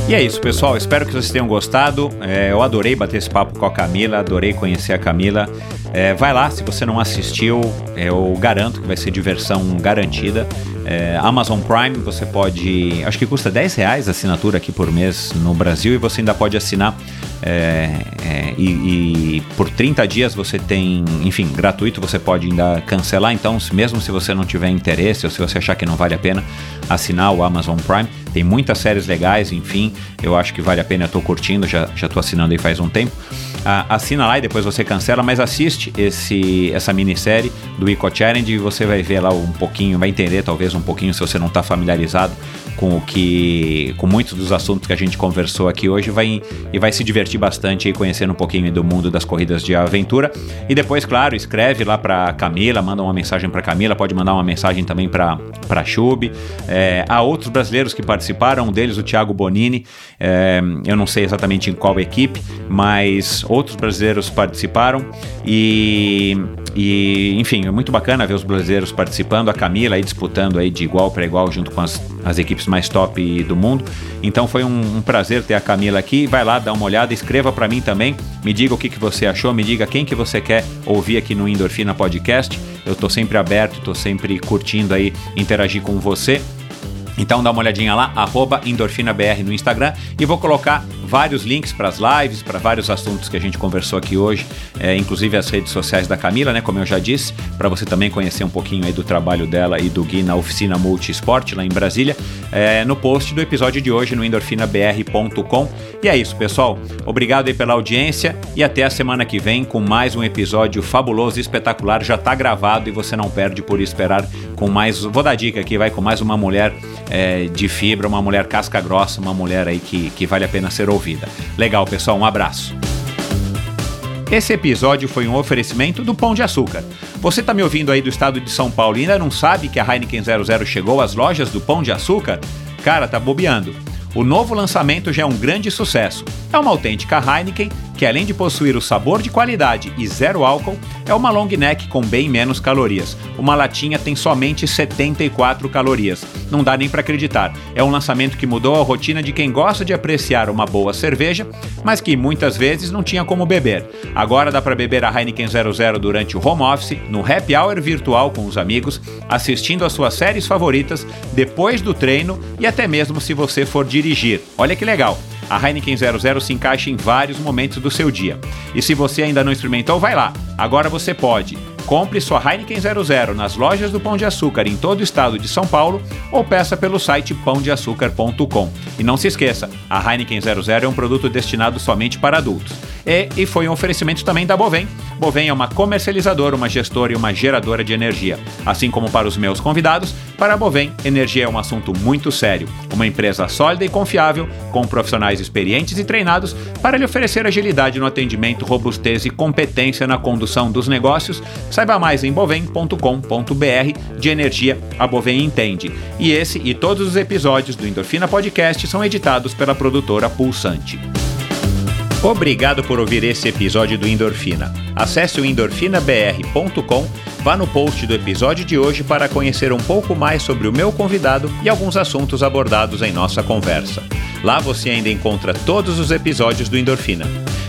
[0.09, 0.77] E é isso, pessoal.
[0.77, 2.11] Espero que vocês tenham gostado.
[2.21, 5.49] É, eu adorei bater esse papo com a Camila, adorei conhecer a Camila.
[5.93, 7.61] É, vai lá, se você não assistiu,
[7.97, 10.47] eu garanto que vai ser diversão garantida.
[10.85, 13.03] É, Amazon Prime, você pode.
[13.05, 16.33] Acho que custa 10 reais a assinatura aqui por mês no Brasil e você ainda
[16.33, 16.97] pode assinar.
[17.43, 17.91] É,
[18.25, 23.33] é, e, e, por 30 dias você tem, enfim, gratuito, você pode ainda cancelar.
[23.33, 26.19] Então, mesmo se você não tiver interesse ou se você achar que não vale a
[26.19, 26.45] pena
[26.89, 29.91] assinar o Amazon Prime, tem muitas séries legais, enfim,
[30.23, 32.79] eu acho que vale a pena, eu tô curtindo, já, já tô assinando aí faz
[32.79, 33.11] um tempo.
[33.65, 38.53] Ah, assina lá e depois você cancela, mas assiste esse, essa minissérie do Eco Challenge
[38.53, 41.47] e você vai ver lá um pouquinho, vai entender talvez um pouquinho se você não
[41.47, 42.35] está familiarizado
[42.77, 46.79] com o que, com muitos dos assuntos que a gente conversou aqui hoje, vai e
[46.79, 50.31] vai se divertir bastante aí conhecendo um pouquinho do mundo das corridas de aventura.
[50.69, 54.45] E depois, claro, escreve lá para Camila, manda uma mensagem para Camila, pode mandar uma
[54.45, 56.31] mensagem também para para Chub.
[56.69, 59.85] É, há outros brasileiros que participaram, um deles o Thiago Bonini.
[60.19, 65.07] É, eu não sei exatamente em qual equipe, mas outros brasileiros participaram
[65.45, 66.37] e,
[66.77, 70.85] e enfim, é muito bacana ver os brasileiros participando, a Camila aí disputando aí de
[70.85, 73.83] igual para igual junto com as, as equipes mais top do mundo.
[74.23, 76.27] Então foi um, um, prazer ter a Camila aqui.
[76.27, 78.15] Vai lá, dá uma olhada, escreva para mim também,
[78.45, 81.35] me diga o que, que você achou, me diga quem que você quer ouvir aqui
[81.35, 82.61] no Endorfina Podcast.
[82.85, 86.43] Eu tô sempre aberto, tô sempre curtindo aí interagir com você.
[87.19, 88.13] Então dá uma olhadinha lá,
[88.65, 93.37] endorfinabr no Instagram e vou colocar vários links para as lives, para vários assuntos que
[93.37, 94.47] a gente conversou aqui hoje,
[94.79, 98.11] é, inclusive as redes sociais da Camila, né, como eu já disse, para você também
[98.11, 101.69] conhecer um pouquinho aí do trabalho dela e do Gui na oficina Multisport lá em
[101.69, 102.17] Brasília,
[102.53, 105.69] é, no post do episódio de hoje no endorfinabr.com.
[106.03, 106.79] E é isso, pessoal.
[107.05, 111.41] Obrigado aí pela audiência e até a semana que vem com mais um episódio fabuloso,
[111.41, 112.03] espetacular.
[112.03, 115.03] Já está gravado e você não perde por esperar com mais.
[115.03, 116.73] Vou dar dica aqui, vai com mais uma mulher
[117.11, 120.71] é, de fibra, uma mulher casca grossa, uma mulher aí que, que vale a pena
[120.71, 121.29] ser ouvida.
[121.57, 122.75] Legal, pessoal, um abraço.
[124.31, 126.83] Esse episódio foi um oferecimento do Pão de Açúcar.
[127.21, 129.79] Você está me ouvindo aí do estado de São Paulo e ainda não sabe que
[129.79, 132.41] a Heineken 00 chegou às lojas do Pão de Açúcar?
[132.83, 133.73] Cara, tá bobeando.
[134.17, 136.25] O novo lançamento já é um grande sucesso.
[136.53, 140.79] É uma autêntica Heineken que, além de possuir o sabor de qualidade e zero álcool,
[141.07, 143.17] é uma long neck com bem menos calorias.
[143.39, 146.25] Uma latinha tem somente 74 calorias.
[146.51, 147.53] Não dá nem para acreditar.
[147.75, 151.47] É um lançamento que mudou a rotina de quem gosta de apreciar uma boa cerveja,
[151.83, 153.87] mas que muitas vezes não tinha como beber.
[154.15, 158.31] Agora dá para beber a Heineken 00 durante o home office, no happy hour virtual
[158.31, 163.33] com os amigos, assistindo às suas séries favoritas, depois do treino e até mesmo se
[163.33, 164.41] você for dirigir.
[164.59, 165.19] Olha que legal!
[165.49, 168.39] A Heineken 00 se encaixa em vários momentos do seu dia.
[168.75, 170.33] E se você ainda não experimentou, vai lá.
[170.59, 171.57] Agora você pode.
[171.87, 175.47] Compre sua Heineken 00 nas lojas do Pão de Açúcar em todo o estado de
[175.47, 178.73] São Paulo ou peça pelo site pãodeaçucar.com.
[178.99, 182.75] E não se esqueça, a Heineken 00 é um produto destinado somente para adultos.
[183.07, 184.89] E, e foi um oferecimento também da Bovem.
[185.17, 188.37] Bovem é uma comercializadora, uma gestora e uma geradora de energia.
[188.67, 192.69] Assim como para os meus convidados, para a Bovem, energia é um assunto muito sério.
[192.93, 198.07] Uma empresa sólida e confiável, com profissionais experientes e treinados para lhe oferecer agilidade no
[198.07, 201.41] atendimento, robustez e competência na condução dos negócios.
[201.77, 204.19] Saiba mais em bovem.com.br.
[204.19, 205.93] De energia, a Bovem entende.
[206.19, 210.99] E esse e todos os episódios do Endorfina Podcast são editados pela produtora Pulsante.
[212.23, 214.73] Obrigado por ouvir esse episódio do Endorfina.
[214.95, 217.07] Acesse o endorfinabr.com,
[217.43, 220.91] vá no post do episódio de hoje para conhecer um pouco mais sobre o meu
[220.91, 224.03] convidado e alguns assuntos abordados em nossa conversa.
[224.43, 227.27] Lá você ainda encontra todos os episódios do Endorfina.